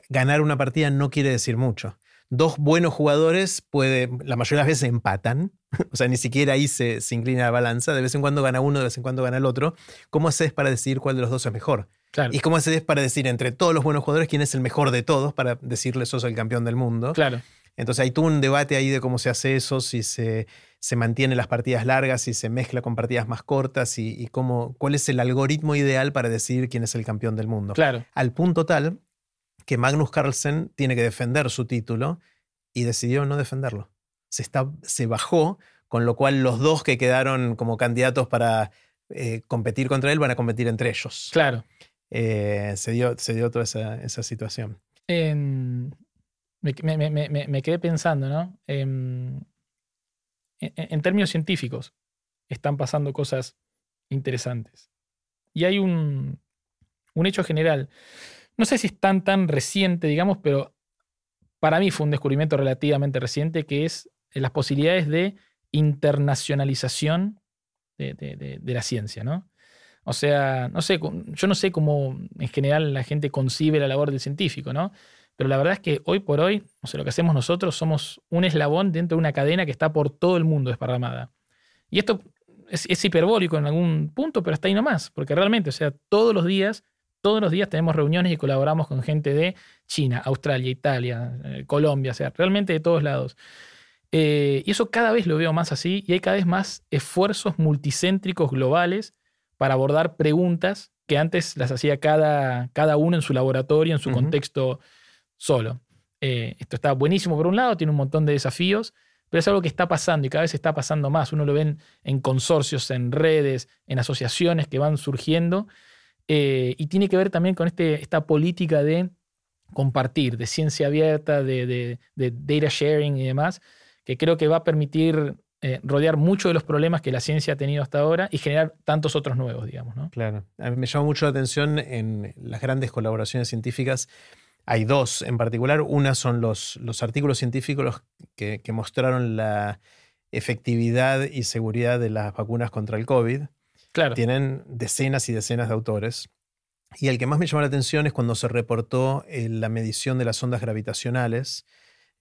ganar 0.10 0.42
una 0.42 0.58
partida 0.58 0.90
no 0.90 1.10
quiere 1.10 1.30
decir 1.30 1.58
mucho. 1.58 1.98
Dos 2.30 2.58
buenos 2.58 2.94
jugadores 2.94 3.62
puede, 3.62 4.10
la 4.24 4.36
mayoría 4.36 4.64
de 4.64 4.70
las 4.70 4.80
veces 4.80 4.90
empatan, 4.90 5.52
o 5.92 5.96
sea, 5.96 6.08
ni 6.08 6.18
siquiera 6.18 6.54
ahí 6.54 6.68
se, 6.68 7.00
inclina 7.12 7.44
la 7.44 7.52
balanza, 7.52 7.94
de 7.94 8.02
vez 8.02 8.16
en 8.16 8.22
cuando 8.22 8.42
gana 8.42 8.60
uno, 8.60 8.80
de 8.80 8.86
vez 8.86 8.98
en 8.98 9.04
cuando 9.04 9.24
gana 9.24 9.38
el 9.38 9.46
otro. 9.46 9.76
¿Cómo 10.10 10.28
haces 10.28 10.52
para 10.52 10.70
decidir 10.70 11.00
cuál 11.00 11.16
de 11.16 11.22
los 11.22 11.30
dos 11.30 11.46
es 11.46 11.54
mejor? 11.54 11.88
¿Y 12.32 12.40
cómo 12.42 12.58
haces 12.58 12.82
para 12.82 13.02
decir 13.02 13.26
entre 13.26 13.52
todos 13.52 13.74
los 13.74 13.84
buenos 13.84 14.04
jugadores 14.04 14.30
quién 14.30 14.44
es 14.44 14.54
el 14.54 14.62
mejor 14.62 14.92
de 14.92 15.02
todos 15.02 15.34
para 15.34 15.56
decirle 15.62 16.06
sos 16.06 16.24
el 16.24 16.36
campeón 16.36 16.64
del 16.64 16.76
mundo? 16.76 17.14
Claro. 17.14 17.42
Entonces 17.76 18.04
hay 18.04 18.12
todo 18.12 18.26
un 18.26 18.40
debate 18.40 18.76
ahí 18.76 18.90
de 18.90 19.02
cómo 19.02 19.18
se 19.18 19.32
hace 19.32 19.56
eso, 19.56 19.82
si 19.82 20.04
se, 20.04 20.46
se 20.84 20.98
mantienen 20.98 21.38
las 21.38 21.48
partidas 21.48 21.86
largas, 21.86 22.24
si 22.24 22.34
se 22.34 22.50
mezcla 22.50 22.82
con 22.82 22.98
partidas 22.98 23.26
más 23.26 23.42
cortas 23.42 23.98
y, 23.98 24.28
cómo, 24.32 24.76
cuál 24.78 24.96
es 24.96 25.08
el 25.08 25.22
algoritmo 25.22 25.78
ideal 25.78 26.12
para 26.12 26.28
decidir 26.28 26.68
quién 26.68 26.84
es 26.84 26.94
el 26.94 27.06
campeón 27.06 27.38
del 27.38 27.48
mundo. 27.48 27.74
Claro. 27.74 28.04
Al 28.14 28.34
punto 28.34 28.66
tal 28.66 29.00
que 29.66 29.78
Magnus 29.78 30.12
Carlsen 30.12 30.74
tiene 30.76 30.98
que 30.98 31.02
defender 31.02 31.50
su 31.50 31.68
título 31.68 32.20
y 32.74 32.84
decidió 32.84 33.26
no 33.26 33.38
defenderlo. 33.38 33.92
Se, 34.28 34.42
está, 34.42 34.70
se 34.82 35.06
bajó, 35.06 35.58
con 35.88 36.06
lo 36.06 36.18
cual 36.18 36.44
los 36.44 36.60
dos 36.60 36.84
que 36.84 36.98
quedaron 36.98 37.56
como 37.56 37.78
candidatos 37.78 38.28
para 38.28 38.72
eh, 39.08 39.42
competir 39.48 39.88
contra 39.88 40.12
él 40.12 40.20
van 40.20 40.32
a 40.32 40.36
competir 40.36 40.68
entre 40.68 40.90
ellos. 40.90 41.30
Claro. 41.32 41.64
Eh, 42.10 42.74
se, 42.76 42.92
dio, 42.92 43.18
se 43.18 43.34
dio 43.34 43.50
toda 43.52 43.64
esa, 43.64 44.04
esa 44.04 44.22
situación. 44.22 44.82
Me, 45.08 46.74
quedé 47.62 47.80
pensando, 47.80 48.28
¿no? 48.28 48.60
En, 50.76 51.02
términos 51.02 51.30
científicos, 51.30 51.94
están 52.50 52.78
pasando 52.78 53.12
cosas 53.14 53.58
interesantes. 54.10 54.92
Y 55.54 55.66
hay 55.66 55.80
un, 55.80 56.40
hecho 57.26 57.44
general. 57.44 57.90
No 58.58 58.66
sé 58.66 58.78
si 58.78 58.88
es 58.88 59.00
tan, 59.00 59.24
tan 59.24 59.48
reciente, 59.48 60.08
digamos, 60.08 60.38
pero 60.38 60.76
para 61.60 61.80
mí 61.80 61.92
fue 61.92 62.06
un 62.06 62.12
descubrimiento 62.12 62.58
relativamente 62.58 63.20
reciente, 63.20 63.66
que 63.66 63.86
es 63.86 64.10
las 64.32 64.52
posibilidades 64.52 65.08
de 65.08 65.36
internacionalización 65.72 67.40
de, 67.98 68.60
la 68.64 68.82
ciencia, 68.82 69.24
¿no? 69.24 69.50
O 70.04 70.14
sea, 70.14 70.68
no 70.68 70.82
sé, 70.82 71.00
yo 71.00 71.48
no 71.48 71.56
sé 71.56 71.72
cómo 71.72 72.20
en 72.38 72.48
general 72.50 72.94
la 72.94 73.04
gente 73.04 73.30
concibe 73.30 73.80
la 73.80 73.88
labor 73.88 74.12
del 74.12 74.20
científico, 74.20 74.74
¿no? 74.74 74.92
Pero 75.36 75.50
la 75.50 75.58
verdad 75.58 75.74
es 75.74 75.80
que 75.80 76.02
hoy 76.06 76.20
por 76.20 76.40
hoy, 76.40 76.64
o 76.82 76.88
sea, 76.88 76.98
lo 76.98 77.04
que 77.04 77.10
hacemos 77.10 77.34
nosotros 77.34 77.76
somos 77.76 78.22
un 78.30 78.44
eslabón 78.44 78.92
dentro 78.92 79.16
de 79.18 79.20
una 79.20 79.34
cadena 79.34 79.66
que 79.66 79.72
está 79.72 79.92
por 79.92 80.10
todo 80.10 80.38
el 80.38 80.44
mundo 80.44 80.70
desparramada. 80.70 81.32
Y 81.90 82.00
esto 82.00 82.22
es, 82.70 83.04
hiperbólico 83.06 83.58
en 83.58 83.66
algún 83.68 84.12
punto, 84.14 84.44
pero 84.44 84.54
está 84.54 84.68
ahí 84.68 84.74
nomás, 84.74 85.10
porque 85.12 85.36
realmente, 85.36 85.70
o 85.70 85.74
sea, 85.74 85.94
todos 86.10 86.34
los 86.34 86.46
días 86.46 86.84
Todos 87.22 87.40
los 87.40 87.52
días 87.52 87.70
tenemos 87.70 87.96
reuniones 87.96 88.34
y 88.34 88.38
colaboramos 88.38 88.88
con 88.88 89.02
gente 89.02 89.34
de 89.34 89.56
China, 89.88 90.22
Australia, 90.26 90.70
Italia, 90.70 91.40
eh, 91.46 91.64
Colombia, 91.66 92.12
o 92.12 92.14
sea, 92.14 92.34
realmente 92.36 92.74
de 92.74 92.82
todos 92.82 93.02
lados. 93.02 93.38
Eh, 94.12 94.62
y 94.66 94.72
eso 94.72 94.92
cada 94.92 95.12
vez 95.14 95.26
lo 95.26 95.38
veo 95.38 95.54
más 95.54 95.72
así 95.72 96.04
y 96.06 96.14
hay 96.14 96.20
cada 96.20 96.36
vez 96.36 96.46
más 96.46 96.86
esfuerzos 96.92 97.58
multicéntricos 97.58 98.52
globales 98.52 99.14
para 99.58 99.74
abordar 99.74 100.18
preguntas 100.18 100.92
que 101.08 101.18
antes 101.18 101.56
las 101.58 101.72
hacía 101.72 102.00
cada, 102.00 102.70
cada 102.74 102.98
uno 102.98 103.16
en 103.16 103.22
su 103.22 103.34
laboratorio, 103.34 103.94
en 103.94 104.00
su 104.00 104.12
contexto 104.12 104.80
solo. 105.44 105.82
Eh, 106.22 106.56
esto 106.60 106.78
está 106.78 106.94
buenísimo 106.94 107.36
por 107.36 107.48
un 107.48 107.56
lado, 107.56 107.76
tiene 107.76 107.92
un 107.92 107.98
montón 107.98 108.26
de 108.26 108.34
desafíos, 108.34 108.94
pero 109.30 109.40
es 109.40 109.48
algo 109.48 109.62
que 109.62 109.68
está 109.68 109.88
pasando 109.88 110.26
y 110.26 110.30
cada 110.30 110.44
vez 110.44 110.54
está 110.54 110.74
pasando 110.74 111.10
más. 111.10 111.34
Uno 111.34 111.44
lo 111.44 111.54
ve 111.54 111.76
en, 112.04 112.20
consorcios, 112.22 112.90
en 112.92 113.12
redes, 113.12 113.68
en 113.88 114.00
asociaciones 114.00 114.68
que 114.68 114.80
van 114.80 114.98
surgiendo 114.98 115.68
eh, 116.28 116.76
y 116.78 116.88
tiene 116.88 117.10
que 117.10 117.18
ver 117.18 117.30
también 117.30 117.56
con 117.56 117.68
este, 117.68 117.96
esta 117.96 118.26
política 118.26 118.84
de 118.84 119.10
compartir, 119.74 120.38
de 120.38 120.48
ciencia 120.48 120.88
abierta, 120.88 121.44
de 121.44 122.00
data 122.16 122.68
sharing 122.70 123.18
y 123.18 123.26
demás 123.26 123.62
que 124.04 124.18
creo 124.18 124.38
que 124.38 124.48
va 124.48 124.58
a 124.58 124.64
permitir 124.64 125.36
eh, 125.62 125.80
rodear 125.84 126.18
mucho 126.18 126.50
de 126.50 126.54
los 126.54 126.64
problemas 126.64 127.02
que 127.02 127.12
la 127.12 127.22
ciencia 127.22 127.54
ha 127.54 127.58
tenido 127.58 127.82
hasta 127.82 128.00
ahora 128.00 128.28
y 128.32 128.38
generar 128.38 128.74
tantos 128.84 129.16
otros 129.16 129.38
nuevos, 129.38 129.66
digamos. 129.66 129.96
¿no? 129.96 130.10
Claro. 130.10 130.44
A 130.58 130.70
mí 130.70 130.76
me 130.76 130.88
llama 130.88 131.06
mucho 131.06 131.26
la 131.26 131.30
atención 131.30 131.80
en 131.80 132.34
las 132.42 132.62
grandes 132.62 132.92
colaboraciones 132.92 133.48
científicas. 133.48 134.10
Hay 134.66 134.86
dos 134.86 135.22
en 135.22 135.38
particular. 135.38 135.82
Una 135.82 136.16
son 136.16 136.42
los, 136.42 136.78
los 136.78 137.04
artículos 137.04 137.38
científicos 137.38 138.04
que, 138.36 138.62
mostraron 138.72 139.36
la 139.36 139.80
efectividad 140.32 141.24
y 141.24 141.44
seguridad 141.44 142.00
de 142.00 142.10
las 142.10 142.34
vacunas 142.34 142.72
contra 142.72 142.98
el 142.98 143.06
COVID. 143.06 143.42
Claro. 143.92 144.16
Tienen 144.16 144.64
decenas 144.66 145.30
y 145.30 145.34
decenas 145.34 145.68
de 145.68 145.74
autores. 145.74 146.30
Y 147.00 147.08
el 147.08 147.18
que 147.18 147.26
más 147.26 147.40
me 147.40 147.48
llamó 147.48 147.62
la 147.62 147.68
atención 147.68 148.08
es 148.08 148.14
cuando 148.14 148.36
se 148.36 148.48
reportó 148.48 149.26
eh, 149.28 149.50
la 149.50 149.70
medición 149.70 150.18
de 150.18 150.26
las 150.26 150.42
ondas 150.44 150.62
gravitacionales 150.62 151.66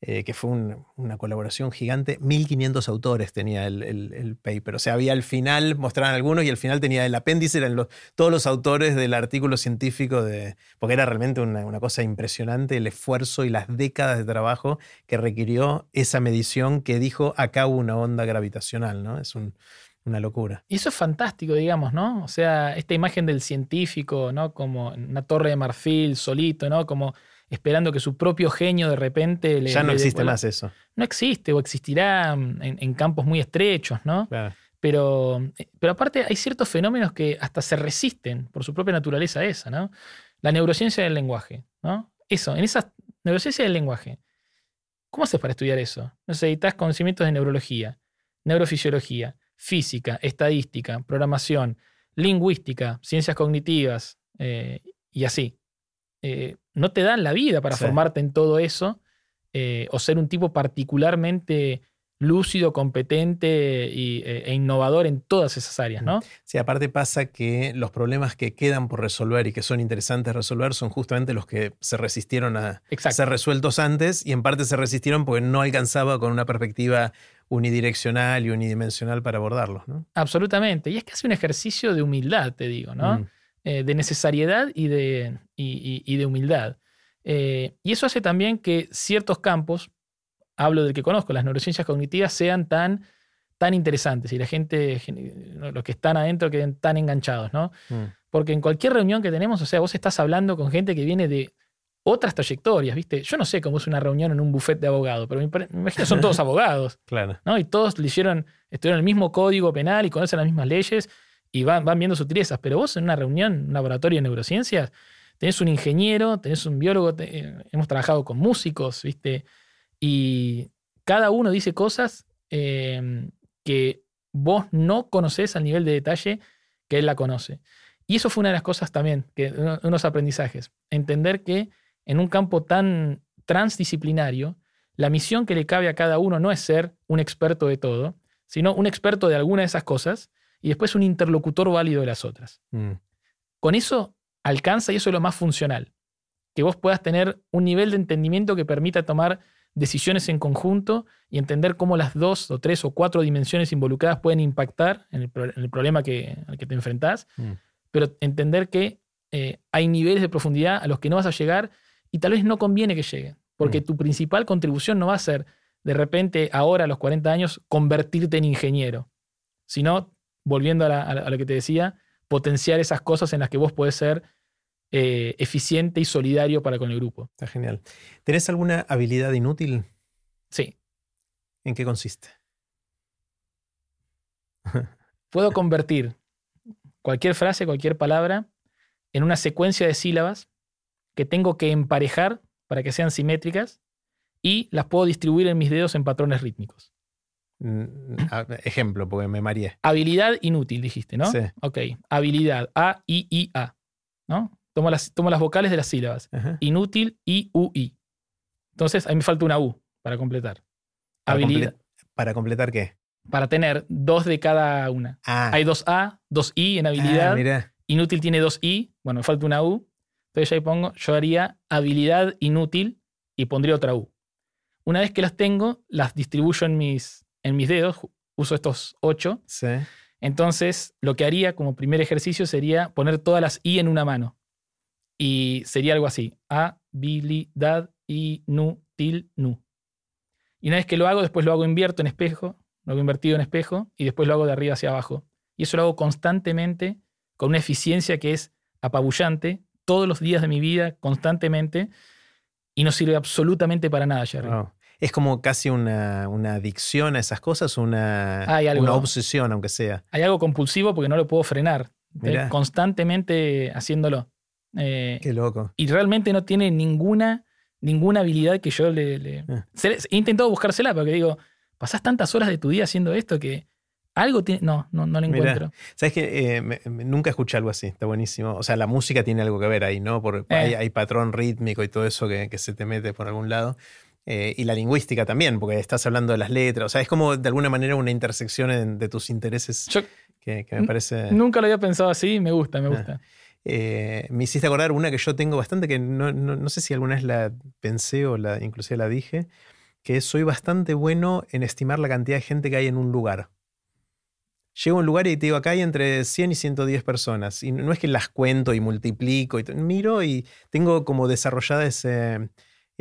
eh, 0.04 0.24
que 0.24 0.34
fue 0.34 0.50
una 0.96 1.16
colaboración 1.16 1.70
gigante. 1.70 2.18
1500 2.20 2.88
autores 2.88 3.32
tenía 3.32 3.68
el, 3.68 4.36
paper. 4.42 4.74
O 4.74 4.78
sea, 4.80 4.94
había 4.94 5.12
al 5.12 5.22
final, 5.22 5.76
mostraban 5.76 6.12
algunos 6.12 6.44
y 6.44 6.50
al 6.50 6.56
final 6.56 6.80
tenía 6.80 7.06
el 7.06 7.14
apéndice, 7.14 7.58
eran 7.58 7.76
los, 7.76 7.86
todos 8.16 8.32
los 8.32 8.48
autores 8.48 8.96
del 8.96 9.14
artículo 9.14 9.56
científico, 9.56 10.24
de, 10.24 10.56
porque 10.80 10.94
era 10.94 11.06
realmente 11.06 11.40
una, 11.40 11.78
cosa 11.78 12.02
impresionante 12.02 12.78
el 12.78 12.88
esfuerzo 12.88 13.44
y 13.44 13.48
las 13.48 13.68
décadas 13.68 14.18
de 14.18 14.24
trabajo 14.24 14.80
que 15.06 15.18
requirió 15.18 15.86
esa 15.92 16.18
medición 16.18 16.82
que 16.82 16.98
dijo 16.98 17.32
acá 17.36 17.68
hubo 17.68 17.76
una 17.76 17.96
onda 17.96 18.24
gravitacional, 18.24 19.04
¿no? 19.04 19.20
Es 19.20 19.36
una 19.36 20.18
locura. 20.18 20.64
Y 20.66 20.74
eso 20.74 20.88
es 20.88 20.96
fantástico, 20.96 21.54
digamos, 21.54 21.92
¿no? 21.92 22.24
O 22.24 22.28
sea, 22.28 22.76
esta 22.76 22.94
imagen 22.94 23.24
del 23.24 23.40
científico, 23.40 24.32
¿no? 24.32 24.52
Como 24.52 24.88
una 24.88 25.22
torre 25.22 25.50
de 25.50 25.56
marfil 25.56 26.16
solito, 26.16 26.68
¿no? 26.68 26.86
Como 26.86 27.14
esperando 27.52 27.92
que 27.92 28.00
su 28.00 28.16
propio 28.16 28.50
genio 28.50 28.88
de 28.88 28.96
repente 28.96 29.60
le. 29.60 29.70
Ya 29.70 29.82
no 29.82 29.92
existe 29.92 30.24
más 30.24 30.42
eso. 30.42 30.72
No 30.96 31.04
existe 31.04 31.52
o 31.52 31.60
existirá 31.60 32.32
en, 32.32 32.94
campos 32.94 33.26
muy 33.26 33.40
estrechos, 33.40 34.00
¿no? 34.04 34.26
Pero, 34.80 35.40
eh, 35.58 35.68
pero 35.78 35.92
aparte 35.92 36.24
hay 36.28 36.34
ciertos 36.34 36.68
fenómenos 36.68 37.12
que 37.12 37.38
hasta 37.40 37.60
se 37.62 37.76
resisten 37.76 38.46
por 38.46 38.64
su 38.64 38.74
propia 38.74 38.92
naturaleza 38.92 39.44
esa, 39.44 39.70
¿no? 39.70 39.92
La 40.40 40.50
neurociencia 40.50 41.04
del 41.04 41.14
lenguaje, 41.14 41.62
¿no? 41.82 42.10
Eso, 42.28 42.56
en 42.56 42.64
esa 42.64 42.92
neurociencia 43.22 43.64
del 43.64 43.74
lenguaje. 43.74 44.18
¿Cómo 45.10 45.24
haces 45.24 45.38
para 45.38 45.50
estudiar 45.50 45.78
eso? 45.78 46.10
Necesitas 46.26 46.74
conocimientos 46.74 47.26
de 47.26 47.32
neurología, 47.32 47.98
neurofisiología, 48.44 49.36
física, 49.56 50.18
estadística, 50.22 51.00
programación, 51.00 51.76
lingüística, 52.14 52.98
ciencias 53.02 53.36
cognitivas 53.36 54.18
eh, 54.38 54.80
y 55.10 55.24
así. 55.24 55.58
Eh, 56.22 56.56
no 56.74 56.92
te 56.92 57.02
dan 57.02 57.22
la 57.22 57.32
vida 57.32 57.60
para 57.60 57.76
formarte 57.76 58.20
en 58.20 58.32
todo 58.32 58.58
eso 58.58 59.00
eh, 59.52 59.88
o 59.90 59.98
ser 59.98 60.18
un 60.18 60.28
tipo 60.28 60.52
particularmente 60.52 61.82
lúcido, 62.22 62.72
competente 62.72 63.84
e, 63.86 64.44
e 64.46 64.54
innovador 64.54 65.06
en 65.06 65.20
todas 65.20 65.56
esas 65.56 65.80
áreas, 65.80 66.04
¿no? 66.04 66.20
Sí, 66.44 66.56
aparte 66.56 66.88
pasa 66.88 67.26
que 67.26 67.72
los 67.74 67.90
problemas 67.90 68.36
que 68.36 68.54
quedan 68.54 68.86
por 68.86 69.00
resolver 69.00 69.48
y 69.48 69.52
que 69.52 69.62
son 69.62 69.80
interesantes 69.80 70.32
resolver 70.32 70.72
son 70.72 70.88
justamente 70.88 71.34
los 71.34 71.46
que 71.46 71.72
se 71.80 71.96
resistieron 71.96 72.56
a 72.56 72.82
ser 72.96 73.28
resueltos 73.28 73.80
antes 73.80 74.24
y 74.24 74.30
en 74.30 74.42
parte 74.42 74.64
se 74.64 74.76
resistieron 74.76 75.24
porque 75.24 75.40
no 75.40 75.62
alcanzaba 75.62 76.20
con 76.20 76.30
una 76.30 76.46
perspectiva 76.46 77.12
unidireccional 77.48 78.46
y 78.46 78.50
unidimensional 78.50 79.20
para 79.22 79.38
abordarlos, 79.38 79.86
¿no? 79.88 80.06
Absolutamente. 80.14 80.90
Y 80.90 80.98
es 80.98 81.04
casi 81.04 81.26
un 81.26 81.32
ejercicio 81.32 81.92
de 81.92 82.02
humildad, 82.02 82.54
te 82.54 82.68
digo, 82.68 82.94
¿no? 82.94 83.18
Mm. 83.18 83.26
Eh, 83.64 83.84
de 83.84 83.94
necesariedad 83.94 84.72
y 84.74 84.88
de, 84.88 85.38
y, 85.54 86.16
de 86.16 86.26
humildad. 86.26 86.78
Eh, 87.22 87.76
y 87.84 87.92
eso 87.92 88.06
hace 88.06 88.20
también 88.20 88.58
que 88.58 88.88
ciertos 88.90 89.38
campos, 89.38 89.92
hablo 90.56 90.82
del 90.82 90.92
que 90.92 91.04
conozco, 91.04 91.32
las 91.32 91.44
neurociencias 91.44 91.86
cognitivas, 91.86 92.32
sean 92.32 92.66
tan, 92.66 93.04
tan 93.58 93.72
interesantes 93.72 94.32
y 94.32 94.38
la 94.38 94.46
gente, 94.46 95.00
los 95.56 95.84
que 95.84 95.92
están 95.92 96.16
adentro, 96.16 96.50
queden 96.50 96.74
tan 96.74 96.96
enganchados, 96.96 97.52
¿no? 97.52 97.70
Mm. 97.88 98.06
Porque 98.30 98.52
en 98.52 98.60
cualquier 98.60 98.94
reunión 98.94 99.22
que 99.22 99.30
tenemos, 99.30 99.62
o 99.62 99.66
sea, 99.66 99.78
vos 99.78 99.94
estás 99.94 100.18
hablando 100.18 100.56
con 100.56 100.72
gente 100.72 100.96
que 100.96 101.04
viene 101.04 101.28
de 101.28 101.54
otras 102.02 102.34
trayectorias, 102.34 102.96
¿viste? 102.96 103.22
Yo 103.22 103.36
no 103.36 103.44
sé 103.44 103.60
cómo 103.60 103.76
es 103.76 103.86
una 103.86 104.00
reunión 104.00 104.32
en 104.32 104.40
un 104.40 104.50
buffet 104.50 104.80
de 104.80 104.88
abogados, 104.88 105.28
pero 105.28 105.40
me, 105.40 105.68
imagino 105.72 106.04
son 106.04 106.20
todos 106.20 106.40
abogados. 106.40 106.98
Claro. 107.04 107.38
¿no? 107.44 107.56
Y 107.58 107.62
todos 107.62 107.96
le 108.00 108.08
hicieron, 108.08 108.44
estudiaron 108.70 108.98
el 108.98 109.04
mismo 109.04 109.30
código 109.30 109.72
penal 109.72 110.04
y 110.04 110.10
conocen 110.10 110.38
las 110.38 110.46
mismas 110.46 110.66
leyes 110.66 111.08
y 111.52 111.64
van, 111.64 111.84
van 111.84 111.98
viendo 111.98 112.16
sutilezas. 112.16 112.58
Pero 112.58 112.78
vos 112.78 112.96
en 112.96 113.04
una 113.04 113.14
reunión, 113.14 113.66
un 113.68 113.72
laboratorio 113.74 114.16
de 114.16 114.22
neurociencias, 114.22 114.90
tenés 115.38 115.60
un 115.60 115.68
ingeniero, 115.68 116.38
tenés 116.38 116.66
un 116.66 116.78
biólogo, 116.78 117.14
eh, 117.18 117.64
hemos 117.70 117.86
trabajado 117.86 118.24
con 118.24 118.38
músicos, 118.38 119.02
¿viste? 119.02 119.44
Y 120.00 120.70
cada 121.04 121.30
uno 121.30 121.50
dice 121.50 121.74
cosas 121.74 122.26
em, 122.50 123.30
que 123.64 124.02
vos 124.32 124.66
no 124.72 125.08
conocés 125.08 125.54
al 125.56 125.64
nivel 125.64 125.84
de 125.84 125.92
detalle 125.92 126.40
que 126.88 126.98
él 126.98 127.06
la 127.06 127.14
conoce. 127.14 127.60
Y 128.06 128.16
eso 128.16 128.30
fue 128.30 128.42
una 128.42 128.48
de 128.48 128.54
las 128.54 128.62
cosas 128.62 128.92
también, 128.92 129.26
que, 129.34 129.52
unos 129.82 130.04
aprendizajes. 130.04 130.72
Entender 130.90 131.42
que 131.42 131.70
en 132.04 132.18
un 132.18 132.28
campo 132.28 132.62
tan 132.62 133.22
transdisciplinario, 133.46 134.56
la 134.96 135.10
misión 135.10 135.46
que 135.46 135.54
le 135.54 135.66
cabe 135.66 135.88
a 135.88 135.94
cada 135.94 136.18
uno 136.18 136.40
no 136.40 136.52
es 136.52 136.60
ser 136.60 136.94
un 137.06 137.20
experto 137.20 137.66
de 137.66 137.76
todo, 137.76 138.14
sino 138.46 138.74
un 138.74 138.86
experto 138.86 139.28
de 139.28 139.36
alguna 139.36 139.62
de 139.62 139.66
esas 139.66 139.84
cosas 139.84 140.30
y 140.62 140.68
después 140.68 140.94
un 140.94 141.02
interlocutor 141.02 141.70
válido 141.70 142.00
de 142.00 142.06
las 142.06 142.24
otras. 142.24 142.62
Mm. 142.70 142.92
Con 143.60 143.74
eso 143.74 144.14
alcanza 144.42 144.92
y 144.92 144.96
eso 144.96 145.10
es 145.10 145.14
lo 145.14 145.20
más 145.20 145.34
funcional. 145.34 145.92
Que 146.54 146.62
vos 146.62 146.76
puedas 146.76 147.02
tener 147.02 147.42
un 147.50 147.64
nivel 147.64 147.90
de 147.90 147.96
entendimiento 147.96 148.56
que 148.56 148.64
permita 148.64 149.04
tomar 149.04 149.40
decisiones 149.74 150.28
en 150.28 150.38
conjunto 150.38 151.06
y 151.30 151.38
entender 151.38 151.76
cómo 151.76 151.96
las 151.96 152.14
dos 152.14 152.50
o 152.50 152.58
tres 152.58 152.84
o 152.84 152.92
cuatro 152.92 153.22
dimensiones 153.22 153.72
involucradas 153.72 154.20
pueden 154.20 154.40
impactar 154.40 155.06
en 155.10 155.22
el, 155.22 155.30
problema 155.70 156.02
que, 156.02 156.36
al 156.46 156.58
que 156.58 156.66
te 156.66 156.74
enfrentás, 156.74 157.26
mm. 157.36 157.52
pero 157.90 158.16
entender 158.20 158.68
que 158.68 159.00
eh, 159.32 159.60
hay 159.72 159.88
niveles 159.88 160.20
de 160.20 160.28
profundidad 160.28 160.76
a 160.82 160.86
los 160.86 160.98
que 160.98 161.08
no 161.08 161.16
vas 161.16 161.26
a 161.26 161.30
llegar 161.30 161.70
y 162.10 162.18
tal 162.18 162.32
vez 162.32 162.44
no 162.44 162.58
conviene 162.58 162.94
que 162.94 163.02
lleguen, 163.02 163.38
porque 163.56 163.80
mm. 163.80 163.84
tu 163.84 163.96
principal 163.96 164.44
contribución 164.44 164.98
no 164.98 165.06
va 165.06 165.14
a 165.14 165.18
ser 165.18 165.46
de 165.84 165.94
repente 165.94 166.50
ahora 166.52 166.84
a 166.84 166.86
los 166.86 166.98
40 166.98 167.32
años 167.32 167.62
convertirte 167.68 168.36
en 168.36 168.44
ingeniero, 168.44 169.08
sino 169.66 170.11
volviendo 170.44 170.84
a, 170.86 171.30
lo 171.30 171.38
que 171.38 171.46
te 171.46 171.54
decía, 171.54 171.98
potenciar 172.28 172.80
esas 172.80 173.00
cosas 173.00 173.32
en 173.32 173.40
las 173.40 173.48
que 173.48 173.58
vos 173.58 173.72
podés 173.72 173.94
ser 173.94 174.22
eh, 174.90 175.34
eficiente 175.38 176.00
y 176.00 176.04
solidario 176.04 176.62
para 176.62 176.78
con 176.78 176.90
el 176.90 176.96
grupo. 176.96 177.28
Está 177.30 177.46
genial. 177.46 177.80
¿Tenés 178.24 178.48
alguna 178.48 178.86
habilidad 178.88 179.32
inútil? 179.32 179.84
Sí. 180.50 180.76
¿En 181.64 181.74
qué 181.74 181.84
consiste? 181.84 182.28
Puedo 185.30 185.52
convertir 185.52 186.16
cualquier 187.02 187.34
frase, 187.34 187.66
cualquier 187.66 187.96
palabra, 187.96 188.48
en 189.12 189.22
una 189.22 189.36
secuencia 189.36 189.86
de 189.86 189.94
sílabas 189.94 190.48
que 191.14 191.24
tengo 191.24 191.56
que 191.56 191.70
emparejar 191.70 192.40
para 192.66 192.82
que 192.82 192.92
sean 192.92 193.10
simétricas 193.10 193.80
y 194.40 194.68
las 194.72 194.86
puedo 194.86 195.04
distribuir 195.04 195.46
en 195.46 195.58
mis 195.58 195.70
dedos 195.70 195.94
en 195.94 196.04
patrones 196.04 196.40
rítmicos. 196.40 196.91
Ejemplo, 198.64 199.08
porque 199.08 199.28
me 199.28 199.40
mareé. 199.40 199.78
Habilidad 199.82 200.34
inútil, 200.40 200.80
dijiste, 200.80 201.16
¿no? 201.16 201.26
Sí. 201.26 201.38
Ok. 201.60 201.78
Habilidad. 202.10 202.70
A, 202.74 203.02
I, 203.06 203.26
I, 203.30 203.50
A. 203.54 203.76
¿No? 204.28 204.58
Tomo 204.74 204.90
las, 204.90 205.12
las 205.16 205.40
vocales 205.40 205.70
de 205.70 205.76
las 205.76 205.86
sílabas. 205.86 206.30
Inútil, 206.60 207.18
I, 207.24 207.50
U, 207.52 207.70
I. 207.74 207.96
Entonces, 208.72 209.06
ahí 209.06 209.14
me 209.14 209.22
falta 209.22 209.44
una 209.44 209.58
U 209.58 209.80
para 210.02 210.16
completar. 210.16 210.64
Habilidad. 211.26 211.76
¿Para 212.14 212.34
completar 212.34 212.72
qué? 212.72 212.96
Para 213.30 213.48
tener 213.48 213.86
dos 213.88 214.24
de 214.24 214.40
cada 214.40 214.90
una. 214.90 215.20
Ah. 215.24 215.50
Hay 215.52 215.64
dos 215.64 215.84
A, 215.86 216.20
dos 216.28 216.52
I 216.54 216.78
en 216.78 216.86
habilidad. 216.86 217.36
Ah, 217.38 217.72
inútil 217.86 218.20
tiene 218.20 218.40
dos 218.40 218.58
I. 218.62 218.94
Bueno, 219.04 219.20
me 219.20 219.24
falta 219.24 219.46
una 219.46 219.62
U. 219.62 219.88
Entonces 220.34 220.52
ahí 220.52 220.60
pongo, 220.60 220.92
yo 220.94 221.14
haría 221.14 221.58
habilidad 221.68 222.34
inútil 222.40 223.00
y 223.36 223.44
pondría 223.46 223.74
otra 223.74 223.94
U. 223.94 224.10
Una 224.84 225.00
vez 225.00 225.12
que 225.12 225.22
las 225.22 225.36
tengo, 225.36 225.84
las 225.88 226.14
distribuyo 226.14 226.66
en 226.66 226.78
mis, 226.78 227.26
en 227.42 227.56
mis 227.56 227.68
dedos, 227.68 227.98
uso 228.36 228.54
estos 228.54 228.96
ocho. 229.00 229.42
Sí. 229.46 229.68
Entonces, 230.20 230.94
lo 231.00 231.16
que 231.16 231.24
haría 231.24 231.56
como 231.56 231.74
primer 231.74 232.00
ejercicio 232.00 232.46
sería 232.46 232.94
poner 232.94 233.18
todas 233.18 233.40
las 233.40 233.60
I 233.64 233.80
en 233.80 233.88
una 233.88 234.04
mano. 234.04 234.36
Y 235.18 235.62
sería 235.66 235.94
algo 235.94 236.06
así. 236.06 236.34
Habilidad 236.48 237.90
inútil 238.06 239.30
nu. 239.34 239.62
Y 240.60 240.68
una 240.68 240.76
vez 240.76 240.86
que 240.86 240.96
lo 240.96 241.08
hago, 241.08 241.22
después 241.22 241.44
lo 241.44 241.52
hago 241.52 241.64
invierto 241.64 242.02
en 242.02 242.06
espejo, 242.06 242.56
lo 242.84 242.92
hago 242.92 243.00
invertido 243.00 243.34
en 243.34 243.40
espejo, 243.40 243.90
y 243.96 244.04
después 244.04 244.28
lo 244.28 244.34
hago 244.34 244.46
de 244.46 244.52
arriba 244.52 244.74
hacia 244.74 244.90
abajo. 244.90 245.24
Y 245.56 245.64
eso 245.64 245.76
lo 245.76 245.82
hago 245.82 245.96
constantemente, 245.96 247.00
con 247.36 247.48
una 247.48 247.58
eficiencia 247.58 248.18
que 248.18 248.32
es 248.32 248.52
apabullante, 248.80 249.64
todos 249.84 250.06
los 250.06 250.20
días 250.20 250.40
de 250.40 250.48
mi 250.48 250.60
vida, 250.60 250.96
constantemente, 251.00 251.88
y 252.74 252.84
no 252.84 252.92
sirve 252.92 253.16
absolutamente 253.16 253.90
para 253.90 254.06
nada, 254.06 254.24
Jerry. 254.24 254.50
Es 255.02 255.10
como 255.10 255.42
casi 255.42 255.68
una, 255.68 256.26
adicción 256.54 257.16
a 257.16 257.18
esas 257.18 257.40
cosas, 257.40 257.76
una, 257.76 258.46
una 258.78 258.94
obsesión, 258.94 259.50
aunque 259.50 259.68
sea. 259.68 260.04
Hay 260.12 260.22
algo 260.22 260.38
compulsivo 260.38 260.94
porque 260.94 261.08
no 261.08 261.16
lo 261.16 261.26
puedo 261.26 261.42
frenar. 261.42 261.90
Constantemente 262.48 263.72
haciéndolo. 263.74 264.28
Eh, 264.76 265.18
Qué 265.20 265.32
loco. 265.32 265.72
Y 265.76 265.88
realmente 265.88 266.32
no 266.32 266.44
tiene 266.44 266.70
ninguna, 266.70 267.44
ninguna 267.80 268.20
habilidad 268.20 268.60
que 268.60 268.70
yo 268.70 268.90
le. 268.90 269.44
Ah. 269.48 269.66
He 269.82 270.16
intentado 270.16 270.48
buscársela 270.48 270.94
porque 270.94 271.10
digo, 271.10 271.36
pasás 271.78 272.00
tantas 272.00 272.32
horas 272.36 272.48
de 272.48 272.58
tu 272.58 272.68
día 272.68 272.84
haciendo 272.84 273.12
esto 273.12 273.40
que 273.40 273.66
algo 274.14 274.44
tiene. 274.44 274.60
No, 274.62 274.86
no, 274.92 275.08
no 275.08 275.20
lo 275.20 275.26
encuentro. 275.26 275.72
Sabes 275.96 276.12
que 276.12 276.58
eh, 276.58 276.80
nunca 276.86 277.28
escuché 277.30 277.56
algo 277.56 277.70
así, 277.70 277.88
está 277.88 278.06
buenísimo. 278.06 278.54
O 278.54 278.62
sea, 278.62 278.76
la 278.76 278.86
música 278.86 279.24
tiene 279.24 279.42
algo 279.42 279.58
que 279.58 279.66
ver 279.66 279.82
ahí, 279.82 279.98
¿no? 279.98 280.22
Porque 280.22 280.46
eh. 280.54 280.76
hay, 280.76 280.90
patrón 280.90 281.32
rítmico 281.32 281.82
y 281.82 281.88
todo 281.88 282.06
eso 282.06 282.28
que, 282.28 282.48
que 282.48 282.58
se 282.58 282.72
te 282.72 282.86
mete 282.86 283.12
por 283.12 283.26
algún 283.26 283.48
lado. 283.48 283.76
Eh, 284.24 284.54
y 284.56 284.64
la 284.64 284.74
lingüística 284.74 285.26
también, 285.26 285.58
porque 285.58 285.80
estás 285.80 286.06
hablando 286.06 286.32
de 286.32 286.38
las 286.38 286.50
letras. 286.50 286.86
O 286.86 286.88
sea, 286.88 287.00
es 287.00 287.08
como 287.08 287.36
de 287.36 287.48
alguna 287.48 287.68
manera 287.68 287.96
una 287.96 288.10
intersección 288.10 288.98
de 288.98 289.08
tus 289.08 289.30
intereses 289.30 289.88
que, 290.40 290.66
me 290.70 290.84
parece. 290.84 291.32
Nunca 291.32 291.60
lo 291.60 291.66
había 291.66 291.78
pensado 291.78 292.10
así, 292.10 292.38
me 292.38 292.52
gusta, 292.52 292.80
me 292.80 292.86
ah. 292.86 292.90
gusta. 292.90 293.20
Eh, 293.64 294.26
me 294.30 294.44
hiciste 294.44 294.66
acordar 294.66 294.92
una 294.92 295.10
que 295.10 295.18
yo 295.18 295.34
tengo 295.34 295.56
bastante, 295.56 295.88
que 295.88 295.98
no, 295.98 296.32
no, 296.32 296.68
sé 296.68 296.80
si 296.80 296.94
alguna 296.94 297.14
vez 297.14 297.24
la 297.24 297.52
pensé 297.80 298.26
o 298.26 298.36
la, 298.36 298.62
inclusive 298.62 298.96
la 298.96 299.08
dije, 299.08 299.48
que 300.02 300.20
soy 300.20 300.42
bastante 300.42 300.94
bueno 300.94 301.44
en 301.50 301.62
estimar 301.62 301.98
la 301.98 302.08
cantidad 302.08 302.36
de 302.36 302.42
gente 302.42 302.70
que 302.70 302.76
hay 302.76 302.86
en 302.86 302.96
un 302.96 303.12
lugar. 303.12 303.50
Llego 304.84 304.96
a 304.96 305.00
un 305.00 305.06
lugar 305.06 305.26
y 305.26 305.36
te 305.36 305.46
digo, 305.46 305.56
acá 305.56 305.70
hay 305.70 305.82
entre 305.82 306.24
100 306.24 306.52
y 306.52 306.54
110 306.54 307.02
personas. 307.02 307.62
Y 307.62 307.72
no 307.72 307.92
es 307.92 307.98
que 307.98 308.08
las 308.08 308.28
cuento 308.28 308.72
y 308.72 308.80
multiplico, 308.80 309.60
y 309.60 309.64
miro 309.74 310.22
y 310.22 310.46
tengo 310.70 311.04
como 311.04 311.28
desarrollada 311.28 311.84
ese 311.84 312.48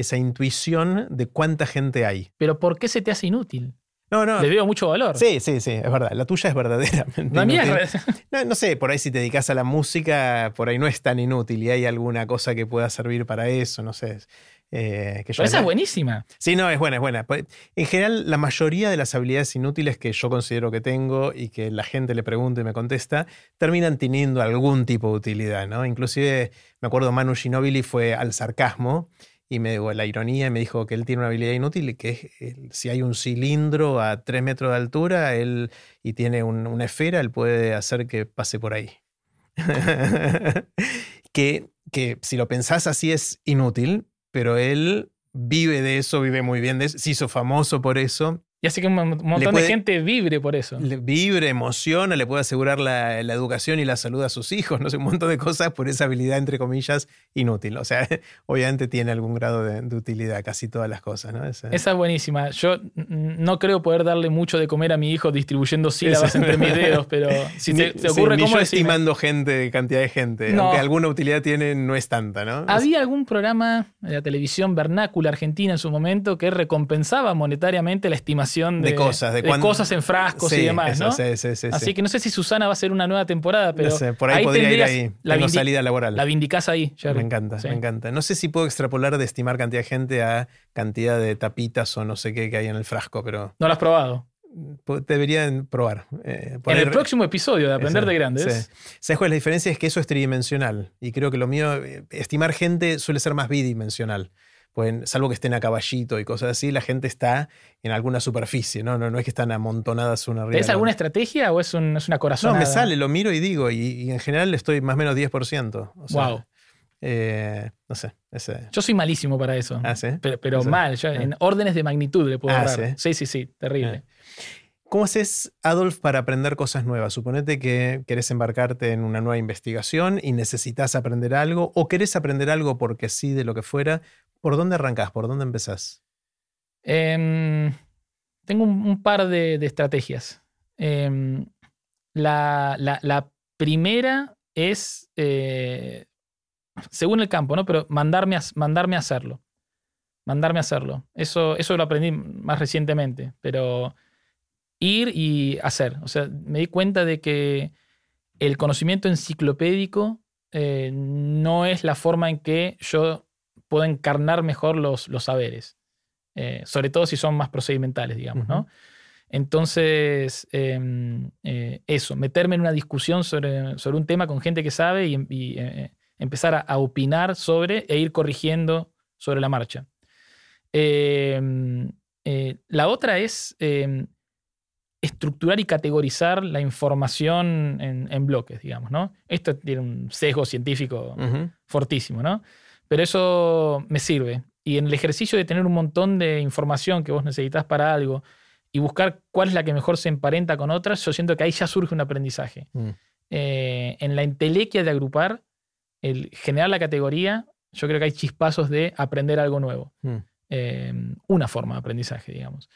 esa 0.01 0.17
intuición 0.17 1.07
de 1.09 1.27
cuánta 1.27 1.65
gente 1.65 2.05
hay. 2.05 2.31
Pero 2.37 2.59
¿por 2.59 2.77
qué 2.77 2.87
se 2.87 3.01
te 3.01 3.11
hace 3.11 3.27
inútil? 3.27 3.73
No, 4.11 4.25
no. 4.25 4.41
Le 4.41 4.49
veo 4.49 4.65
mucho 4.65 4.89
valor. 4.89 5.17
Sí, 5.17 5.39
sí, 5.39 5.61
sí, 5.61 5.71
es 5.71 5.89
verdad. 5.89 6.11
La 6.11 6.25
tuya 6.25 6.49
es 6.49 6.55
verdaderamente. 6.55 7.33
La 7.33 7.45
mía 7.45 7.63
no, 8.29 8.43
no 8.43 8.55
sé, 8.55 8.75
por 8.75 8.91
ahí 8.91 8.97
si 8.97 9.09
te 9.09 9.19
dedicas 9.19 9.49
a 9.49 9.53
la 9.53 9.63
música, 9.63 10.51
por 10.55 10.67
ahí 10.67 10.77
no 10.77 10.85
es 10.85 11.01
tan 11.01 11.17
inútil 11.17 11.63
y 11.63 11.69
hay 11.69 11.85
alguna 11.85 12.27
cosa 12.27 12.53
que 12.53 12.65
pueda 12.65 12.89
servir 12.89 13.25
para 13.25 13.47
eso, 13.47 13.81
no 13.83 13.93
sé. 13.93 14.17
Eh, 14.73 15.23
Pero 15.27 15.43
esa 15.43 15.59
es 15.59 15.63
buenísima. 15.63 16.25
Sí, 16.39 16.57
no, 16.57 16.69
es 16.69 16.79
buena, 16.79 16.97
es 16.97 17.01
buena. 17.01 17.23
Pues, 17.23 17.45
en 17.75 17.85
general, 17.85 18.29
la 18.29 18.37
mayoría 18.37 18.89
de 18.89 18.97
las 18.97 19.15
habilidades 19.15 19.55
inútiles 19.55 19.97
que 19.97 20.11
yo 20.11 20.29
considero 20.29 20.71
que 20.71 20.81
tengo 20.81 21.33
y 21.33 21.49
que 21.49 21.71
la 21.71 21.83
gente 21.83 22.13
le 22.13 22.23
pregunta 22.23 22.61
y 22.61 22.63
me 22.65 22.73
contesta, 22.73 23.27
terminan 23.57 23.97
teniendo 23.97 24.41
algún 24.41 24.85
tipo 24.85 25.09
de 25.09 25.15
utilidad, 25.15 25.67
¿no? 25.67 25.85
Inclusive, 25.85 26.51
me 26.81 26.87
acuerdo, 26.87 27.11
Manu 27.11 27.35
Ginobili 27.35 27.81
fue 27.81 28.13
al 28.13 28.33
sarcasmo 28.33 29.09
y 29.51 29.59
me 29.59 29.71
dijo 29.71 29.91
la 29.91 30.05
ironía 30.05 30.49
me 30.49 30.61
dijo 30.61 30.85
que 30.85 30.95
él 30.95 31.05
tiene 31.05 31.19
una 31.19 31.27
habilidad 31.27 31.51
inútil 31.51 31.89
y 31.89 31.95
que 31.95 32.69
si 32.71 32.87
hay 32.87 33.01
un 33.01 33.15
cilindro 33.15 33.99
a 33.99 34.23
3 34.23 34.41
metros 34.41 34.71
de 34.71 34.77
altura 34.77 35.35
él, 35.35 35.71
y 36.01 36.13
tiene 36.13 36.41
una 36.43 36.85
esfera, 36.85 37.19
él 37.19 37.31
puede 37.31 37.73
hacer 37.73 38.07
que 38.07 38.25
pase 38.25 38.61
por 38.61 38.73
ahí. 38.73 38.91
que, 41.33 41.69
que 41.91 42.17
si 42.21 42.37
lo 42.37 42.47
pensás 42.47 42.87
así 42.87 43.11
es 43.11 43.41
inútil, 43.43 44.07
pero 44.31 44.57
él 44.57 45.11
vive 45.33 45.81
de 45.81 45.97
eso, 45.97 46.21
vive 46.21 46.41
muy 46.41 46.61
bien 46.61 46.79
de 46.79 46.85
eso, 46.85 46.97
se 46.97 47.09
hizo 47.09 47.27
famoso 47.27 47.81
por 47.81 47.97
eso 47.97 48.41
y 48.63 48.67
así 48.67 48.79
que 48.79 48.85
un 48.85 48.93
montón 48.93 49.55
de 49.55 49.63
gente 49.63 49.99
vibre 50.01 50.39
por 50.39 50.55
eso. 50.55 50.77
Vibre, 50.79 51.49
emociona, 51.49 52.15
le 52.15 52.27
puede 52.27 52.41
asegurar 52.41 52.79
la, 52.79 53.19
educación 53.19 53.79
y 53.79 53.85
la 53.85 53.95
salud 53.95 54.21
a 54.21 54.29
sus 54.29 54.51
hijos, 54.51 54.79
no 54.79 54.89
sé, 54.91 54.97
un 54.97 55.03
montón 55.03 55.29
de 55.29 55.39
cosas 55.39 55.71
por 55.71 55.89
esa 55.89 56.03
habilidad, 56.03 56.37
entre 56.37 56.59
comillas, 56.59 57.07
inútil. 57.33 57.77
O 57.77 57.85
sea, 57.85 58.07
obviamente 58.45 58.87
tiene 58.87 59.11
algún 59.11 59.33
grado 59.33 59.63
de, 59.63 59.95
utilidad, 59.95 60.43
casi 60.43 60.67
todas 60.67 60.87
las 60.87 61.01
cosas, 61.01 61.33
¿no? 61.33 61.43
Esa, 61.43 61.69
es 61.69 61.95
buenísima. 61.95 62.51
Yo 62.51 62.77
no 62.93 63.57
creo 63.57 63.81
poder 63.81 64.03
darle 64.03 64.29
mucho 64.29 64.59
de 64.59 64.67
comer 64.67 64.93
a 64.93 64.97
mi 64.97 65.11
hijo 65.11 65.31
distribuyendo 65.31 65.89
sílabas 65.89 66.35
entre 66.35 66.57
mis 66.57 66.75
dedos, 66.75 67.07
pero 67.07 67.29
si 67.57 67.73
te, 67.73 67.95
ocurre 68.09 68.37
cómo. 68.37 68.59
estimando 68.59 69.15
gente, 69.15 69.71
cantidad 69.71 70.01
de 70.01 70.09
gente. 70.09 70.55
Aunque 70.55 70.77
alguna 70.77 71.07
utilidad 71.07 71.41
tiene, 71.41 71.73
no 71.73 71.95
es 71.95 72.09
tanta, 72.09 72.45
¿no? 72.45 72.65
Había 72.67 72.99
algún 72.99 73.25
programa 73.25 73.87
de 74.01 74.13
la 74.13 74.21
televisión 74.21 74.75
vernácula 74.75 75.29
argentina 75.29 75.73
en 75.73 75.79
su 75.79 75.89
momento 75.89 76.37
que 76.37 76.51
recompensaba 76.51 77.33
monetariamente 77.33 78.07
la 78.09 78.15
estimación 78.15 78.50
de, 78.53 78.95
cosas, 78.95 79.33
de, 79.33 79.43
cosas 79.59 79.91
en 79.91 80.01
frascos 80.01 80.51
y 80.53 80.65
demás. 80.65 80.99
¿no? 80.99 81.07
Así 81.07 81.93
que 81.93 82.01
no 82.01 82.09
sé 82.09 82.19
si 82.19 82.29
Susana 82.29 82.67
va 82.67 82.73
a 82.73 82.75
ser 82.75 82.91
una 82.91 83.07
nueva 83.07 83.25
temporada, 83.25 83.73
pero. 83.73 83.95
por 84.17 84.31
ahí, 84.31 84.43
podría 84.43 84.71
ir 84.71 84.83
ahí. 84.83 85.11
La 85.23 85.47
salida 85.49 85.81
laboral. 85.81 86.15
La 86.15 86.25
vindicás 86.25 86.69
ahí, 86.69 86.95
Me 87.03 87.21
encanta, 87.21 87.57
me 87.63 87.73
encanta. 87.73 88.11
No 88.11 88.21
sé 88.21 88.35
si 88.35 88.47
puedo 88.47 88.65
extrapolar 88.65 89.17
de 89.17 89.25
estimar 89.25 89.57
cantidad 89.57 89.81
de 89.81 89.87
gente 89.87 90.23
a 90.23 90.47
cantidad 90.73 91.19
de 91.19 91.35
tapitas 91.35 91.95
o 91.97 92.05
no 92.05 92.15
sé 92.15 92.33
qué 92.33 92.49
que 92.49 92.57
hay 92.57 92.67
en 92.67 92.75
el 92.75 92.85
frasco, 92.85 93.23
pero. 93.23 93.55
No 93.59 93.67
lo 93.67 93.73
has 93.73 93.79
probado. 93.79 94.27
Deberían 95.07 95.65
probar. 95.65 96.07
Eh, 96.25 96.59
en 96.65 96.77
el 96.77 96.91
próximo 96.91 97.23
episodio 97.23 97.69
de 97.69 97.73
Aprender 97.73 98.05
de 98.05 98.13
Grandes. 98.13 98.69
¿Sabes 98.99 99.17
cuál 99.17 99.29
es 99.29 99.31
la 99.31 99.35
diferencia? 99.35 99.71
Es 99.71 99.79
que 99.79 99.87
eso 99.87 100.01
es 100.01 100.07
tridimensional. 100.07 100.91
Y 100.99 101.13
creo 101.13 101.31
que 101.31 101.37
lo 101.37 101.47
mío, 101.47 101.75
eh, 101.75 102.03
estimar 102.09 102.51
gente 102.51 102.99
suele 102.99 103.21
ser 103.21 103.33
más 103.33 103.47
bidimensional 103.47 104.31
salvo 105.05 105.27
que 105.27 105.33
estén 105.33 105.53
a 105.53 105.59
caballito 105.59 106.19
y 106.19 106.25
cosas 106.25 106.51
así, 106.51 106.71
la 106.71 106.81
gente 106.81 107.07
está 107.07 107.49
en 107.83 107.91
alguna 107.91 108.19
superficie, 108.19 108.83
¿no? 108.83 108.97
No, 108.97 109.11
no 109.11 109.19
es 109.19 109.25
que 109.25 109.31
están 109.31 109.51
amontonadas 109.51 110.27
una 110.27 110.43
arriba. 110.43 110.59
¿Es 110.59 110.69
alguna 110.69 110.91
estrategia 110.91 111.51
o 111.51 111.59
es, 111.59 111.73
una 111.73 111.99
corazón? 112.19 112.53
No, 112.53 112.59
me 112.59 112.65
sale, 112.65 112.95
lo 112.95 113.09
miro 113.09 113.31
y 113.31 113.39
digo, 113.39 113.69
y, 113.69 114.09
en 114.11 114.19
general 114.19 114.53
estoy 114.53 114.81
más 114.81 114.95
o 114.95 114.97
menos 114.97 115.15
10%. 115.15 115.91
wow. 116.11 116.43
Eh, 117.03 117.71
no 117.89 117.95
sé. 117.95 118.13
Yo 118.71 118.81
soy 118.81 118.93
malísimo 118.93 119.37
para 119.37 119.55
eso. 119.57 119.81
¿Ah, 119.83 119.95
sí? 119.95 120.07
Pero, 120.21 120.63
mal, 120.63 120.95
ah. 121.03 121.13
en 121.15 121.35
órdenes 121.39 121.75
de 121.75 121.83
magnitud 121.83 122.29
le 122.29 122.37
puedo 122.37 122.55
ah, 122.55 122.67
¿sí? 122.67 123.13
sí, 123.13 123.25
sí, 123.25 123.53
terrible. 123.57 124.03
Ah. 124.05 124.11
¿Cómo 124.91 125.05
haces, 125.05 125.53
Adolf, 125.63 125.99
para 125.99 126.19
aprender 126.19 126.57
cosas 126.57 126.83
nuevas? 126.83 127.13
Suponete 127.13 127.59
que 127.59 128.03
querés 128.07 128.29
embarcarte 128.29 128.91
en 128.91 129.05
una 129.05 129.21
nueva 129.21 129.37
investigación 129.37 130.19
y 130.21 130.33
necesitas 130.33 130.95
aprender 130.95 131.33
algo, 131.33 131.71
o 131.75 131.87
querés 131.87 132.17
aprender 132.17 132.49
algo 132.49 132.77
porque 132.77 133.07
sí, 133.07 133.31
de 133.31 133.45
lo 133.45 133.55
que 133.55 133.61
fuera. 133.61 134.01
¿Por 134.41 134.57
dónde 134.57 134.75
arrancás? 134.75 135.11
¿Por 135.11 135.27
dónde 135.27 135.43
empezás? 135.43 136.03
Em, 136.83 137.71
tengo 138.45 138.63
un, 138.63 139.01
par 139.01 139.27
de, 139.27 139.55
estrategias. 139.61 140.41
Em, 140.77 141.45
la, 142.13 143.31
primera 143.57 144.35
es, 144.55 145.09
eh, 145.15 146.05
según 146.89 147.21
el 147.21 147.29
campo, 147.29 147.55
¿no? 147.55 147.65
Pero 147.65 147.85
mandarme 147.89 148.35
a, 148.35 148.41
mandarme 148.55 148.95
a 148.95 148.99
hacerlo. 148.99 149.41
Mandarme 150.25 150.59
a 150.59 150.61
hacerlo. 150.61 151.05
Eso, 151.13 151.55
eso 151.57 151.77
lo 151.77 151.83
aprendí 151.83 152.11
más 152.11 152.57
recientemente, 152.57 153.33
pero 153.41 153.95
ir 154.79 155.11
y 155.15 155.59
hacer. 155.61 155.97
O 156.01 156.07
sea, 156.07 156.27
me 156.27 156.59
di 156.59 156.67
cuenta 156.67 157.05
de 157.05 157.21
que 157.21 157.71
el 158.39 158.57
conocimiento 158.57 159.07
enciclopédico 159.07 160.19
eh, 160.51 160.89
no 160.91 161.65
es 161.65 161.83
la 161.83 161.95
forma 161.95 162.29
en 162.29 162.39
que 162.39 162.77
yo 162.79 163.27
puedo 163.71 163.85
encarnar 163.85 164.43
mejor 164.43 164.75
los, 164.75 165.07
los 165.07 165.23
saberes. 165.23 165.77
Eh, 166.35 166.61
sobre 166.65 166.89
todo 166.89 167.05
si 167.05 167.15
son 167.15 167.35
más 167.35 167.47
procedimentales, 167.47 168.17
digamos, 168.17 168.45
¿no? 168.49 168.67
Entonces, 169.29 170.45
em, 170.51 171.31
eh, 171.43 171.81
eso, 171.87 172.17
meterme 172.17 172.55
en 172.55 172.61
una 172.61 172.73
discusión 172.73 173.23
sobre, 173.23 173.77
sobre, 173.77 173.95
un 173.95 174.05
tema 174.05 174.27
con 174.27 174.41
gente 174.41 174.61
que 174.61 174.71
sabe 174.71 175.07
y, 175.07 175.55
empezar 176.19 176.53
a, 176.53 176.59
a, 176.59 176.79
opinar 176.79 177.37
sobre 177.37 177.85
e 177.87 177.97
ir 177.97 178.11
corrigiendo 178.11 178.91
sobre 179.15 179.39
la 179.39 179.47
marcha. 179.47 179.85
Em, 180.73 181.89
la 182.67 182.89
otra 182.89 183.19
es 183.19 183.55
em, 183.59 184.05
estructurar 185.01 185.61
y 185.61 185.65
categorizar 185.65 186.43
la 186.43 186.59
información 186.59 187.79
en, 187.79 188.25
bloques, 188.25 188.61
digamos, 188.61 188.91
¿no? 188.91 189.13
Esto 189.29 189.55
tiene 189.55 189.79
un 189.79 190.11
sesgo 190.11 190.43
científico 190.43 191.15
fortísimo, 191.65 192.21
¿no? 192.21 192.43
Pero 192.91 193.03
eso 193.03 193.85
me 193.87 193.99
sirve. 193.99 194.43
Y 194.65 194.77
en 194.77 194.87
el 194.87 194.93
ejercicio 194.93 195.37
de 195.37 195.45
tener 195.45 195.65
un 195.65 195.71
montón 195.71 196.19
de 196.19 196.41
información 196.41 197.05
que 197.05 197.13
vos 197.13 197.23
necesitas 197.23 197.63
para 197.63 197.93
algo 197.93 198.21
y 198.69 198.79
buscar 198.79 199.21
cuál 199.31 199.47
es 199.47 199.53
la 199.53 199.63
que 199.63 199.73
mejor 199.73 199.95
se 199.95 200.09
emparenta 200.09 200.57
con 200.57 200.71
otras, 200.71 201.05
yo 201.05 201.13
siento 201.13 201.37
que 201.37 201.45
ahí 201.45 201.51
ya 201.51 201.67
surge 201.67 201.95
un 201.95 202.01
aprendizaje. 202.01 202.67
Mm. 202.73 202.89
Eh, 203.29 203.95
en 204.01 204.17
la 204.17 204.23
entelequia 204.23 204.83
de 204.83 204.89
agrupar, 204.89 205.41
el 206.01 206.31
generar 206.33 206.69
la 206.69 206.79
categoría, 206.79 207.45
yo 207.71 207.87
creo 207.87 207.97
que 207.97 208.03
hay 208.03 208.11
chispazos 208.11 208.69
de 208.69 208.93
aprender 208.97 209.39
algo 209.39 209.61
nuevo. 209.61 209.93
Mm. 210.01 210.17
Eh, 210.49 210.93
una 211.27 211.47
forma 211.47 211.75
de 211.75 211.79
aprendizaje, 211.79 212.33
digamos. 212.33 212.69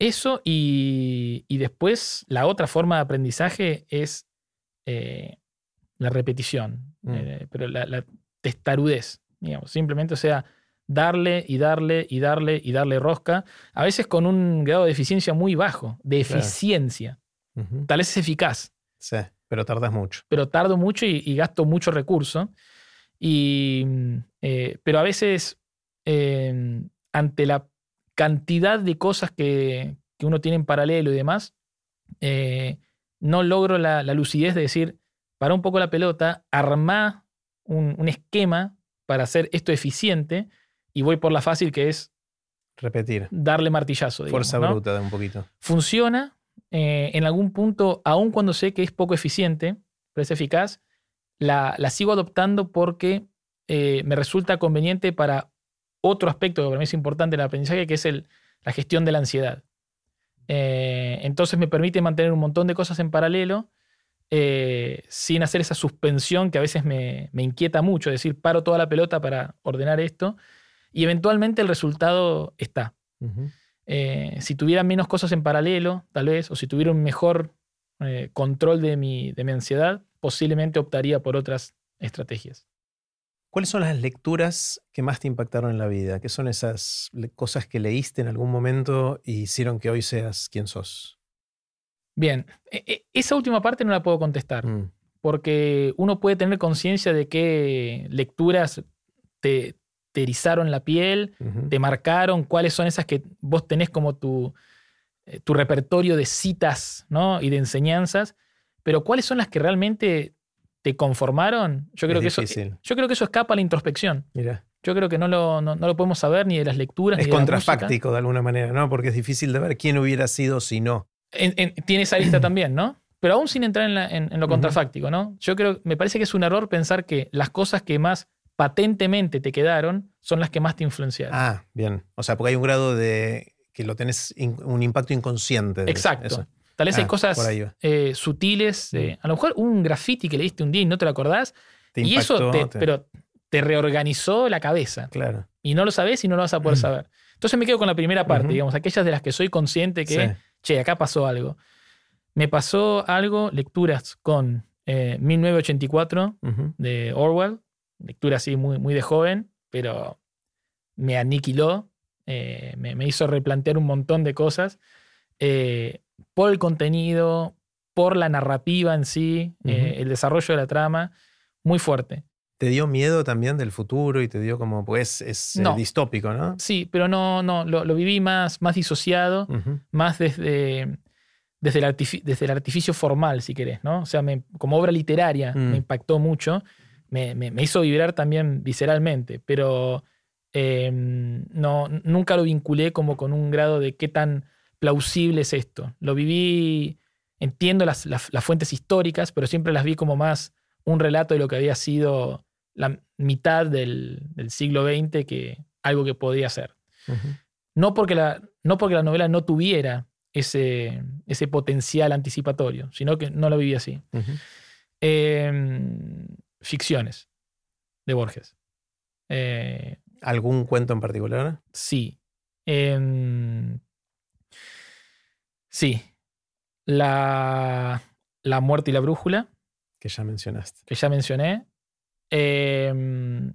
Eso 0.00 0.42
y, 0.44 1.44
después 1.48 2.26
la 2.26 2.46
otra 2.46 2.66
forma 2.66 2.96
de 2.96 3.02
aprendizaje 3.02 3.86
es 3.90 4.26
eh, 4.86 5.37
la 5.98 6.10
repetición, 6.10 6.94
Mm. 7.02 7.14
eh, 7.14 7.46
pero 7.50 7.68
la, 7.68 7.86
la 7.86 8.04
testarudez, 8.40 9.20
digamos. 9.40 9.70
Simplemente, 9.70 10.14
o 10.14 10.16
sea, 10.16 10.44
darle 10.86 11.44
y 11.46 11.58
darle 11.58 12.06
y 12.08 12.18
darle 12.20 12.60
y 12.62 12.72
darle 12.72 12.98
rosca, 12.98 13.44
a 13.74 13.84
veces 13.84 14.06
con 14.06 14.26
un 14.26 14.64
grado 14.64 14.84
de 14.86 14.90
eficiencia 14.92 15.34
muy 15.34 15.54
bajo, 15.54 15.98
de 16.02 16.24
Claro. 16.24 16.40
eficiencia. 16.40 17.18
Tal 17.86 17.98
vez 17.98 18.08
es 18.10 18.16
eficaz, 18.18 18.72
Sí, 18.98 19.16
pero 19.48 19.64
tardas 19.64 19.92
mucho. 19.92 20.22
pero 20.28 20.48
tardo 20.48 20.76
mucho 20.76 21.04
y, 21.06 21.22
y 21.26 21.34
gasto 21.36 21.64
mucho 21.64 21.90
recurso. 21.90 22.50
Y, 23.18 23.84
eh, 24.42 24.78
pero 24.84 24.98
a 24.98 25.02
veces, 25.02 25.58
eh, 26.04 26.82
ante 27.12 27.46
la 27.46 27.66
cantidad 28.14 28.78
de 28.78 28.96
cosas 28.96 29.30
que, 29.32 29.96
que 30.18 30.26
uno 30.26 30.40
tiene 30.40 30.56
en 30.56 30.64
paralelo 30.64 31.12
y 31.12 31.16
demás, 31.16 31.54
eh, 32.20 32.78
no 33.20 33.42
logro 33.42 33.78
la, 33.78 34.02
la 34.02 34.14
lucidez 34.14 34.54
de 34.54 34.60
decir, 34.62 34.97
para 35.38 35.54
un 35.54 35.62
poco 35.62 35.78
la 35.78 35.90
pelota, 35.90 36.44
armá 36.50 37.24
un, 37.64 37.94
un 37.98 38.08
esquema 38.08 38.76
para 39.06 39.22
hacer 39.24 39.48
esto 39.52 39.72
eficiente 39.72 40.48
y 40.92 41.02
voy 41.02 41.16
por 41.16 41.32
la 41.32 41.40
fácil 41.40 41.72
que 41.72 41.88
es 41.88 42.12
Repetir. 42.76 43.28
darle 43.30 43.70
martillazo. 43.70 44.24
digamos, 44.24 44.48
Fuerza 44.48 44.58
¿no? 44.58 44.72
bruta 44.72 44.94
de 44.94 45.00
un 45.00 45.10
poquito. 45.10 45.44
funciona 45.60 46.36
eh, 46.70 47.10
en 47.14 47.24
algún 47.24 47.52
punto, 47.52 48.02
aun 48.04 48.30
cuando 48.30 48.52
sé 48.52 48.74
que 48.74 48.82
es 48.82 48.90
poco 48.92 49.14
eficiente, 49.14 49.76
pero 50.12 50.22
es 50.22 50.30
eficaz, 50.30 50.80
la, 51.38 51.74
la 51.78 51.90
sigo 51.90 52.12
adoptando 52.12 52.70
porque 52.72 53.26
eh, 53.68 54.02
me 54.04 54.16
resulta 54.16 54.58
conveniente 54.58 55.12
para 55.12 55.50
otro 56.00 56.28
aspecto 56.28 56.62
que 56.62 56.68
para 56.68 56.78
mí 56.78 56.84
es 56.84 56.94
importante 56.94 57.34
en 57.34 57.40
el 57.40 57.46
aprendizaje, 57.46 57.86
que 57.86 57.94
es 57.94 58.04
el, 58.04 58.26
la 58.62 58.72
gestión 58.72 59.04
de 59.04 59.12
la 59.12 59.18
ansiedad. 59.18 59.62
Eh, 60.48 61.18
entonces 61.22 61.58
me 61.58 61.68
permite 61.68 62.00
mantener 62.00 62.32
un 62.32 62.38
montón 62.38 62.66
de 62.66 62.74
cosas 62.74 62.98
en 62.98 63.10
paralelo 63.10 63.68
eh, 64.30 65.04
sin 65.08 65.42
hacer 65.42 65.60
esa 65.60 65.74
suspensión 65.74 66.50
que 66.50 66.58
a 66.58 66.60
veces 66.60 66.84
me, 66.84 67.30
me 67.32 67.42
inquieta 67.42 67.82
mucho, 67.82 68.10
es 68.10 68.14
decir, 68.14 68.40
paro 68.40 68.62
toda 68.62 68.76
la 68.78 68.88
pelota 68.88 69.20
para 69.20 69.56
ordenar 69.62 70.00
esto 70.00 70.36
y 70.92 71.04
eventualmente 71.04 71.62
el 71.62 71.68
resultado 71.68 72.54
está. 72.58 72.94
Eh, 73.86 74.36
si 74.40 74.54
tuviera 74.54 74.82
menos 74.82 75.08
cosas 75.08 75.32
en 75.32 75.42
paralelo, 75.42 76.04
tal 76.12 76.26
vez, 76.26 76.50
o 76.50 76.56
si 76.56 76.66
tuviera 76.66 76.90
un 76.90 77.02
mejor 77.02 77.54
eh, 78.00 78.30
control 78.32 78.82
de 78.82 78.96
mi, 78.96 79.32
de 79.32 79.44
mi 79.44 79.52
ansiedad, 79.52 80.04
posiblemente 80.20 80.78
optaría 80.78 81.20
por 81.20 81.36
otras 81.36 81.74
estrategias. 81.98 82.68
¿Cuáles 83.50 83.70
son 83.70 83.80
las 83.80 83.98
lecturas 83.98 84.82
que 84.92 85.02
más 85.02 85.20
te 85.20 85.26
impactaron 85.26 85.70
en 85.70 85.78
la 85.78 85.88
vida? 85.88 86.20
¿Qué 86.20 86.28
son 86.28 86.48
esas 86.48 87.10
cosas 87.34 87.66
que 87.66 87.80
leíste 87.80 88.20
en 88.20 88.28
algún 88.28 88.50
momento 88.50 89.20
y 89.24 89.42
hicieron 89.42 89.80
que 89.80 89.88
hoy 89.88 90.02
seas 90.02 90.48
quien 90.50 90.66
sos? 90.66 91.17
Bien, 92.18 92.46
e- 92.72 92.82
e- 92.84 93.04
esa 93.14 93.36
última 93.36 93.62
parte 93.62 93.84
no 93.84 93.92
la 93.92 94.02
puedo 94.02 94.18
contestar, 94.18 94.66
Mm, 94.66 94.90
porque 95.20 95.94
uno 95.96 96.18
puede 96.18 96.34
tener 96.34 96.58
conciencia 96.58 97.12
de 97.12 97.28
qué 97.28 98.08
lecturas 98.10 98.82
te, 99.38 99.76
te 100.10 100.22
erizaron 100.24 100.72
la 100.72 100.80
piel, 100.80 101.36
te 101.68 101.78
marcaron, 101.78 102.42
cuáles 102.42 102.74
son 102.74 102.88
esas 102.88 103.04
que 103.06 103.22
vos 103.40 103.68
tenés 103.68 103.88
como 103.88 104.16
tu, 104.16 104.52
eh, 105.26 105.38
tu 105.44 105.54
repertorio 105.54 106.16
de 106.16 106.24
citas 106.26 107.06
¿no? 107.08 107.40
y 107.40 107.50
de 107.50 107.58
enseñanzas, 107.58 108.34
pero 108.82 109.04
cuáles 109.04 109.24
son 109.24 109.38
las 109.38 109.46
que 109.46 109.60
realmente 109.60 110.34
te 110.82 110.96
conformaron, 110.96 111.88
yo 111.94 112.08
creo, 112.08 112.20
Es 112.20 112.34
que 112.36 112.42
eso, 112.44 112.60
yo 112.82 112.96
creo 112.96 113.06
que 113.06 113.14
eso 113.14 113.24
escapa 113.24 113.54
a 113.54 113.56
la 113.56 113.60
introspección. 113.60 114.24
Mira, 114.34 114.64
Yo 114.82 114.92
creo 114.94 115.08
que 115.08 115.18
no 115.18 115.28
lo, 115.28 115.60
no, 115.60 115.76
no 115.76 115.86
lo 115.86 115.94
podemos 115.96 116.18
saber 116.18 116.48
ni 116.48 116.58
de 116.58 116.64
las 116.64 116.76
lecturas. 116.76 117.20
es 117.20 117.26
ni 117.26 117.30
de 117.30 117.32
la 117.36 117.38
contrafáctico 117.38 118.10
de 118.10 118.18
alguna 118.18 118.42
manera, 118.42 118.72
¿no? 118.72 118.88
Porque 118.88 119.08
es 119.08 119.14
difícil 119.14 119.52
de 119.52 119.60
ver 119.60 119.76
quién 119.76 119.98
hubiera 119.98 120.26
sido 120.26 120.60
si 120.60 120.80
no. 120.80 121.06
En- 121.32 121.54
en- 121.56 121.74
tiene 121.84 122.02
esa 122.04 122.18
lista 122.18 122.40
también, 122.40 122.74
¿no? 122.74 122.96
Pero 123.20 123.34
aún 123.34 123.48
sin 123.48 123.64
entrar 123.64 123.84
en, 123.86 123.94
la- 123.94 124.08
en- 124.08 124.30
lo 124.38 124.48
contrafáctico, 124.48 125.10
¿no? 125.10 125.36
Yo 125.40 125.56
creo, 125.56 125.80
me 125.84 125.96
parece 125.96 126.18
que 126.18 126.22
es 126.24 126.34
un 126.34 126.44
error 126.44 126.68
pensar 126.68 127.04
que 127.04 127.28
las 127.32 127.50
cosas 127.50 127.82
que 127.82 127.98
más 127.98 128.28
patentemente 128.56 129.40
te 129.40 129.50
quedaron 129.52 130.12
son 130.20 130.40
las 130.40 130.50
que 130.50 130.60
más 130.60 130.76
te 130.76 130.84
influenciaron. 130.84 131.34
Ah, 131.34 131.64
bien. 131.74 132.04
O 132.16 132.22
sea, 132.22 132.36
porque 132.36 132.50
hay 132.50 132.56
un 132.56 132.62
grado 132.62 132.94
de 132.96 133.54
que 133.72 133.84
lo 133.84 133.96
tenés 133.96 134.34
in- 134.36 134.56
un 134.64 134.82
impacto 134.82 135.12
inconsciente. 135.14 135.84
de 135.84 135.90
Exacto. 135.90 136.26
eso. 136.26 136.46
Tal 136.76 136.86
vez 136.86 136.96
Ah, 136.96 137.00
hay 137.00 137.06
cosas 137.06 137.38
ahí 137.40 137.62
va. 137.62 137.74
eh, 137.80 138.12
sutiles. 138.14 138.92
eh, 138.94 139.18
a 139.20 139.26
lo 139.28 139.34
mejor 139.34 139.52
un 139.56 139.82
graffiti 139.82 140.28
que 140.28 140.38
leíste 140.38 140.62
un 140.62 140.70
día 140.72 140.82
y 140.82 140.86
no 140.86 140.98
te 140.98 141.04
lo 141.06 141.10
acordás. 141.10 141.54
Te 141.92 142.02
y 142.02 142.14
eso 142.16 142.50
te, 142.50 142.66
te- 142.66 142.78
pero 142.78 143.08
te 143.48 143.60
reorganizó 143.60 144.48
la 144.48 144.60
cabeza. 144.60 145.08
Claro. 145.08 145.48
Y 145.62 145.74
no 145.74 145.84
lo 145.84 145.90
sabes 145.90 146.22
y 146.24 146.28
no 146.28 146.36
lo 146.36 146.42
vas 146.42 146.54
a 146.54 146.60
poder 146.60 146.78
Mm. 146.78 146.80
saber. 146.80 147.10
Entonces 147.34 147.58
me 147.58 147.66
quedo 147.66 147.78
con 147.78 147.86
la 147.86 147.94
primera 147.94 148.26
parte, 148.26 148.48
digamos, 148.48 148.74
aquellas 148.74 149.04
de 149.04 149.10
las 149.12 149.22
que 149.22 149.32
soy 149.32 149.48
consciente 149.48 150.04
que, 150.04 150.28
Sí. 150.28 150.34
Che, 150.62 150.78
acá 150.80 150.96
pasó 150.96 151.26
algo. 151.26 151.56
Me 152.34 152.48
pasó 152.48 153.04
algo, 153.08 153.50
lecturas 153.52 154.16
con 154.16 154.64
eh, 154.86 155.18
1984 155.20 156.36
Ujú. 156.42 156.74
de 156.78 157.12
Orwell, 157.14 157.60
lectura 157.98 158.36
así 158.36 158.56
muy, 158.56 158.78
muy 158.78 158.94
de 158.94 159.02
joven, 159.02 159.50
pero 159.70 160.18
me 160.96 161.16
aniquiló, 161.18 161.88
eh, 162.26 162.74
me, 162.78 162.94
me 162.94 163.06
hizo 163.06 163.26
replantear 163.26 163.78
un 163.78 163.86
montón 163.86 164.24
de 164.24 164.34
cosas 164.34 164.78
eh, 165.38 166.02
por 166.34 166.50
el 166.50 166.58
contenido, 166.58 167.54
por 167.94 168.16
la 168.16 168.28
narrativa 168.28 168.94
en 168.94 169.04
sí, 169.04 169.56
eh, 169.64 169.94
el 169.98 170.08
desarrollo 170.08 170.54
de 170.54 170.56
la 170.56 170.66
trama, 170.66 171.12
muy 171.64 171.78
fuerte. 171.78 172.24
¿Te 172.58 172.66
dio 172.68 172.86
miedo 172.88 173.22
también 173.24 173.56
del 173.56 173.70
futuro 173.70 174.20
y 174.20 174.28
te 174.28 174.40
dio 174.40 174.58
como, 174.58 174.84
pues 174.84 175.20
es 175.20 175.56
eh, 175.56 175.62
distópico, 175.76 176.32
¿no? 176.34 176.56
Sí, 176.58 176.88
pero 176.90 177.06
no, 177.08 177.42
no, 177.42 177.64
lo, 177.64 177.84
lo 177.84 177.94
viví 177.94 178.20
más, 178.20 178.60
más 178.60 178.74
disociado, 178.74 179.46
más 179.92 180.18
desde, 180.18 180.98
desde, 181.60 181.78
el 181.78 181.96
desde 182.24 182.44
el 182.44 182.50
artificio 182.50 182.92
formal, 182.94 183.42
si 183.42 183.54
querés, 183.54 183.82
¿no? 183.84 184.00
O 184.02 184.06
sea, 184.06 184.22
me- 184.22 184.42
como 184.58 184.76
obra 184.76 184.90
literaria 184.90 185.54
Mm. 185.54 185.70
me 185.70 185.76
impactó 185.76 186.18
mucho, 186.18 186.62
me, 187.10 187.34
me- 187.36 187.50
me 187.52 187.62
hizo 187.62 187.80
vibrar 187.82 188.12
también 188.12 188.62
visceralmente, 188.64 189.38
pero 189.38 190.02
eh, 190.52 190.90
no, 190.92 191.88
nunca 192.04 192.36
lo 192.36 192.42
vinculé 192.42 192.92
como 192.92 193.16
con 193.16 193.32
un 193.32 193.50
grado 193.52 193.78
de 193.80 193.94
qué 193.96 194.08
tan 194.08 194.46
plausible 194.80 195.42
es 195.42 195.52
esto. 195.52 195.94
Lo 196.00 196.14
viví, 196.16 196.98
entiendo 197.38 197.84
las, 197.84 198.04
las- 198.06 198.32
las 198.32 198.42
fuentes 198.44 198.72
históricas, 198.72 199.30
pero 199.30 199.46
siempre 199.46 199.72
las 199.72 199.84
vi 199.84 199.94
como 199.94 200.16
más 200.16 200.52
un 200.84 200.98
relato 201.00 201.34
de 201.34 201.38
lo 201.40 201.48
que 201.48 201.56
había 201.56 201.74
sido 201.74 202.44
la 202.78 203.00
mitad 203.16 203.66
del, 203.66 204.20
del 204.34 204.50
siglo 204.50 204.86
XX 204.86 205.24
que 205.26 205.64
algo 205.82 206.04
que 206.04 206.14
podía 206.14 206.48
ser. 206.48 206.76
No 207.74 207.94
porque 207.94 208.14
la, 208.14 208.40
no 208.62 208.78
porque 208.78 208.94
la 208.94 209.02
novela 209.02 209.28
no 209.28 209.44
tuviera 209.44 210.06
ese, 210.32 211.02
ese 211.26 211.48
potencial 211.48 212.12
anticipatorio, 212.12 212.90
sino 212.92 213.18
que 213.18 213.30
no 213.30 213.50
lo 213.50 213.56
viví 213.58 213.74
así. 213.74 214.00
Eh, 215.00 216.26
ficciones 216.60 217.28
de 218.06 218.14
Borges. 218.14 218.56
Eh, 219.28 219.98
¿Algún 220.22 220.64
cuento 220.64 220.92
en 220.92 221.00
particular? 221.00 221.60
sí. 221.72 222.18
Em, 222.66 223.80
sí. 225.70 226.02
La, 226.84 228.02
la 228.42 228.60
muerte 228.60 228.90
y 228.90 228.94
la 228.94 229.00
brújula, 229.00 229.48
Que 229.98 230.08
ya 230.10 230.22
mencionaste. 230.24 230.82
que 230.84 230.94
ya 230.94 231.08
mencioné. 231.08 231.66
Em, 232.30 233.52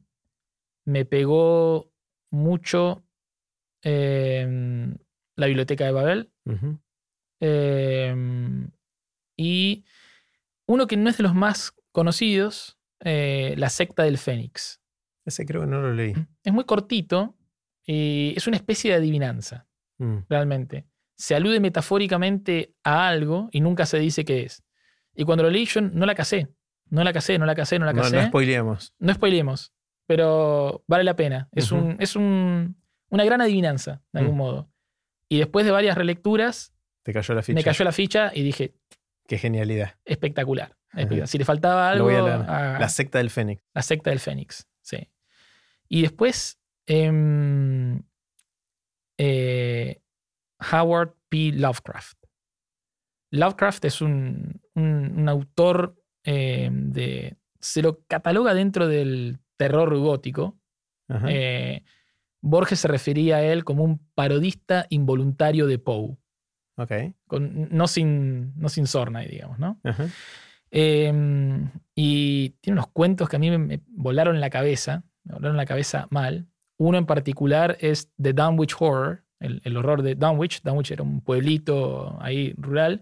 me 0.85 1.05
pegó 1.05 1.91
mucho 2.31 3.03
em, 3.81 4.95
la 5.35 5.45
biblioteca 5.47 5.85
de 5.85 5.91
Babel. 5.91 6.31
Eh, 7.39 8.15
y 9.37 9.83
uno 10.67 10.87
que 10.87 10.97
no 10.97 11.09
es 11.09 11.17
de 11.17 11.23
los 11.23 11.35
más 11.35 11.73
conocidos, 11.91 12.77
eh, 13.01 13.53
La 13.57 13.69
secta 13.69 14.03
del 14.03 14.17
Fénix. 14.17 14.81
Ese 15.25 15.45
creo 15.45 15.61
que 15.61 15.67
no 15.67 15.81
lo 15.81 15.93
leí. 15.93 16.13
Es 16.43 16.53
muy 16.53 16.63
cortito 16.65 17.35
y 17.85 18.33
es 18.35 18.47
una 18.47 18.57
especie 18.57 18.91
de 18.91 18.97
adivinanza, 18.97 19.67
Mm. 19.99 20.19
realmente. 20.29 20.85
Se 21.15 21.35
alude 21.35 21.59
metafóricamente 21.59 22.73
a 22.83 23.07
algo 23.07 23.49
y 23.51 23.61
nunca 23.61 23.85
se 23.85 23.99
dice 23.99 24.25
qué 24.25 24.43
es. 24.43 24.63
Y 25.15 25.23
cuando 25.25 25.43
lo 25.43 25.49
leí 25.51 25.65
yo 25.65 25.81
no 25.81 26.05
la 26.05 26.15
casé. 26.15 26.47
No 26.93 27.03
la 27.03 27.11
casé, 27.11 27.39
no 27.39 27.45
la 27.47 27.55
casé, 27.55 27.79
no 27.79 27.85
la 27.85 27.93
No, 27.93 28.03
casé. 28.03 28.15
no 28.17 28.27
spoileemos. 28.27 28.93
No 28.99 29.13
spoilemos, 29.13 29.73
pero 30.05 30.83
vale 30.87 31.03
la 31.03 31.15
pena. 31.15 31.49
Es, 31.51 31.71
un, 31.71 31.97
es 31.99 32.15
un- 32.15 32.79
una 33.09 33.23
gran 33.25 33.41
adivinanza, 33.41 34.03
de 34.11 34.19
algún 34.19 34.35
Mm. 34.35 34.37
modo. 34.37 34.71
Y 35.27 35.39
después 35.39 35.65
de 35.65 35.71
varias 35.71 35.97
relecturas, 35.97 36.75
Te 37.03 37.11
cayó 37.11 37.33
la 37.33 37.41
ficha. 37.41 37.55
me 37.55 37.63
cayó 37.63 37.83
la 37.83 37.91
ficha 37.91 38.31
y 38.33 38.43
dije, 38.43 38.75
Qué 39.27 39.39
genialidad. 39.39 39.95
espectacular. 40.05 40.77
Si 41.25 41.39
le 41.39 41.45
faltaba 41.45 41.89
algo, 41.89 42.05
voy 42.05 42.13
a 42.15 42.21
leer. 42.21 42.41
a 42.49 42.77
La 42.79 42.89
secta 42.89 43.17
del 43.17 43.31
Fénix. 43.31 43.63
la 43.73 43.81
secta 43.81 44.11
del 44.11 44.19
Fénix. 44.19 44.67
Sí. 44.81 45.09
Y 45.89 46.03
después, 46.03 46.59
em, 46.85 48.03
eh, 49.17 49.99
Howard 50.71 51.15
P. 51.29 51.51
Lovecraft. 51.53 52.17
Lovecraft 53.31 53.85
es 53.85 54.01
un, 54.01 54.61
un- 54.75 55.13
un 55.19 55.29
autor 55.29 55.95
em, 56.23 56.91
de. 56.91 57.37
Se 57.59 57.81
lo 57.81 58.03
cataloga 58.07 58.53
dentro 58.53 58.87
del 58.87 59.39
terror 59.57 59.97
gótico. 59.97 60.57
Eh, 61.27 61.83
Borges 62.41 62.79
se 62.79 62.87
refería 62.87 63.37
a 63.37 63.43
él 63.43 63.63
como 63.63 63.83
un 63.83 63.99
parodista 64.15 64.85
involuntario 64.89 65.67
de 65.67 65.77
Poe. 65.79 66.17
ok. 66.77 66.91
con- 67.27 67.69
no, 67.69 67.87
sin, 67.87 68.53
no 68.59 68.67
sin 68.67 68.87
sorna, 68.87 69.19
digamos, 69.21 69.59
¿no? 69.59 69.79
Ajá. 69.83 70.07
Em, 70.75 71.69
y 71.93 72.49
tiene 72.61 72.79
unos 72.79 72.87
cuentos 72.87 73.29
que 73.29 73.35
a 73.35 73.39
mí 73.39 73.55
me, 73.55 73.81
volaron 73.89 74.39
la 74.39 74.49
cabeza, 74.49 75.03
me 75.23 75.35
volaron 75.35 75.55
la 75.55 75.67
cabeza 75.67 76.07
mal. 76.09 76.47
Uno 76.77 76.97
en 76.97 77.05
particular 77.05 77.77
es 77.79 78.11
The 78.19 78.33
Dunwich 78.33 78.75
Horror, 78.79 79.23
el, 79.39 79.77
horror 79.77 80.01
de 80.01 80.15
Dunwich. 80.15 80.63
Dunwich 80.63 80.89
era 80.91 81.03
un 81.03 81.21
pueblito 81.21 82.17
ahí 82.21 82.55
rural. 82.57 83.01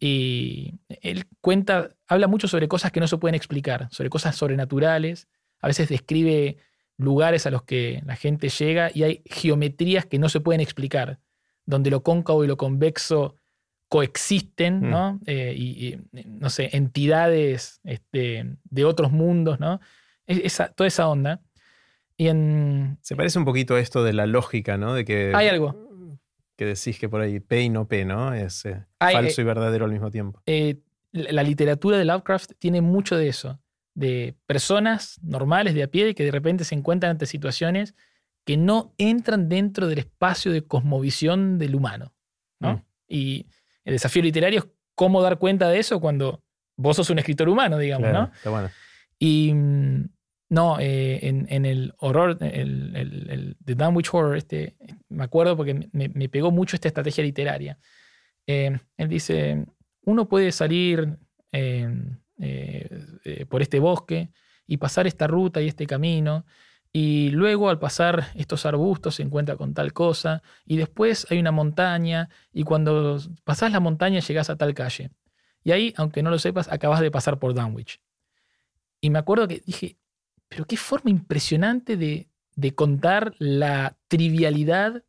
Y 0.00 0.74
él 1.02 1.24
cuenta, 1.40 1.90
habla 2.06 2.28
mucho 2.28 2.48
sobre 2.48 2.68
cosas 2.68 2.92
que 2.92 3.00
no 3.00 3.08
se 3.08 3.18
pueden 3.18 3.34
explicar, 3.34 3.88
sobre 3.90 4.10
cosas 4.10 4.36
sobrenaturales. 4.36 5.28
A 5.60 5.66
veces 5.66 5.88
describe 5.88 6.58
lugares 6.96 7.46
a 7.46 7.50
los 7.50 7.62
que 7.62 8.02
la 8.06 8.16
gente 8.16 8.48
llega 8.48 8.90
y 8.94 9.02
hay 9.02 9.22
geometrías 9.26 10.06
que 10.06 10.18
no 10.18 10.28
se 10.28 10.40
pueden 10.40 10.60
explicar, 10.60 11.18
donde 11.66 11.90
lo 11.90 12.02
cóncavo 12.02 12.44
y 12.44 12.46
lo 12.46 12.56
convexo 12.56 13.36
coexisten, 13.88 14.80
mm. 14.80 14.90
¿no? 14.90 15.20
Eh, 15.26 15.54
y, 15.56 15.98
no 16.12 16.50
sé, 16.50 16.70
entidades 16.72 17.80
este, 17.84 18.56
de 18.64 18.84
otros 18.84 19.12
mundos, 19.12 19.58
¿no? 19.60 19.80
Esa, 20.26 20.68
toda 20.68 20.86
esa 20.86 21.08
onda. 21.08 21.40
Y 22.16 22.28
en, 22.28 22.98
Se 23.00 23.16
parece 23.16 23.38
un 23.38 23.44
poquito 23.44 23.76
a 23.76 23.80
esto 23.80 24.04
de 24.04 24.12
la 24.12 24.26
lógica, 24.26 24.76
¿no? 24.76 24.92
De 24.92 25.04
que... 25.04 25.32
Hay 25.34 25.48
algo. 25.48 25.87
Que 26.58 26.64
decís 26.66 26.98
que 26.98 27.08
por 27.08 27.20
ahí 27.20 27.38
P 27.38 27.62
y 27.62 27.68
no 27.68 27.86
P, 27.86 28.04
¿no? 28.04 28.34
Es 28.34 28.64
eh, 28.64 28.84
falso 28.98 29.40
y 29.40 29.44
verdadero 29.44 29.84
al 29.84 29.92
mismo 29.92 30.10
tiempo. 30.10 30.42
Eh, 30.44 30.80
la 31.12 31.44
literatura 31.44 31.96
de 31.96 32.04
Lovecraft 32.04 32.54
tiene 32.58 32.80
mucho 32.80 33.16
de 33.16 33.28
eso, 33.28 33.60
de 33.94 34.36
personas 34.46 35.20
normales 35.22 35.74
de 35.74 35.84
a 35.84 35.86
pie 35.86 36.16
que 36.16 36.24
de 36.24 36.32
repente 36.32 36.64
se 36.64 36.74
encuentran 36.74 37.10
ante 37.12 37.26
situaciones 37.26 37.94
que 38.44 38.56
no 38.56 38.92
entran 38.98 39.48
dentro 39.48 39.86
del 39.86 40.00
espacio 40.00 40.50
de 40.50 40.66
cosmovisión 40.66 41.58
del 41.58 41.76
humano, 41.76 42.12
¿no? 42.58 42.74
Mm. 42.74 42.82
Y 43.06 43.46
el 43.84 43.92
desafío 43.92 44.22
literario 44.22 44.58
es 44.58 44.66
cómo 44.96 45.22
dar 45.22 45.38
cuenta 45.38 45.68
de 45.68 45.78
eso 45.78 46.00
cuando 46.00 46.42
vos 46.76 46.96
sos 46.96 47.08
un 47.10 47.20
escritor 47.20 47.48
humano, 47.48 47.78
digamos, 47.78 48.12
¿no? 48.12 48.32
Está 48.34 48.50
bueno. 48.50 48.68
Y 49.16 49.52
mm, 49.54 50.08
no, 50.48 50.80
eh, 50.80 51.20
en, 51.22 51.64
el 51.64 51.94
horror, 51.98 52.38
el, 52.40 52.96
el, 52.96 53.56
The 53.64 53.74
Dunwich 53.74 54.08
Horror, 54.12 54.36
este, 54.36 54.76
me 55.08 55.24
acuerdo 55.24 55.56
porque 55.56 55.88
me, 55.92 56.28
pegó 56.28 56.50
mucho 56.50 56.76
esta 56.76 56.88
estrategia 56.88 57.22
literaria. 57.24 57.78
Eh, 58.46 58.78
él 58.96 59.08
dice, 59.08 59.66
uno 60.02 60.28
puede 60.28 60.52
salir 60.52 61.18
eh, 61.52 61.88
por 63.48 63.62
este 63.62 63.78
bosque 63.78 64.30
y 64.66 64.78
pasar 64.78 65.06
esta 65.06 65.26
ruta 65.26 65.60
y 65.60 65.68
este 65.68 65.86
camino 65.86 66.46
y 66.92 67.30
luego 67.30 67.68
al 67.68 67.78
pasar 67.78 68.28
estos 68.34 68.64
arbustos 68.66 69.16
se 69.16 69.22
encuentra 69.22 69.56
con 69.56 69.74
tal 69.74 69.92
cosa, 69.92 70.42
y 70.64 70.76
después 70.76 71.26
hay 71.30 71.38
una 71.38 71.52
montaña, 71.52 72.30
y 72.52 72.64
cuando 72.64 73.18
pasás 73.44 73.72
la 73.72 73.80
montaña 73.80 74.20
llegás 74.20 74.50
a 74.50 74.56
tal 74.56 74.74
calle. 74.74 75.10
Y 75.62 75.72
ahí, 75.72 75.92
aunque 75.96 76.22
no 76.22 76.30
lo 76.30 76.38
sepas, 76.38 76.68
acabas 76.68 77.00
de 77.00 77.10
pasar 77.10 77.38
por 77.38 77.54
Dunwich. 77.54 78.00
Y 79.00 79.10
me 79.10 79.18
acuerdo 79.18 79.46
que 79.46 79.60
dije, 79.64 79.98
pero 80.48 80.64
qué 80.64 80.76
forma 80.76 81.10
impresionante 81.10 81.96
de, 81.96 82.28
de 82.56 82.74
contar 82.74 83.34
la 83.38 83.96
trivialidad, 84.08 85.04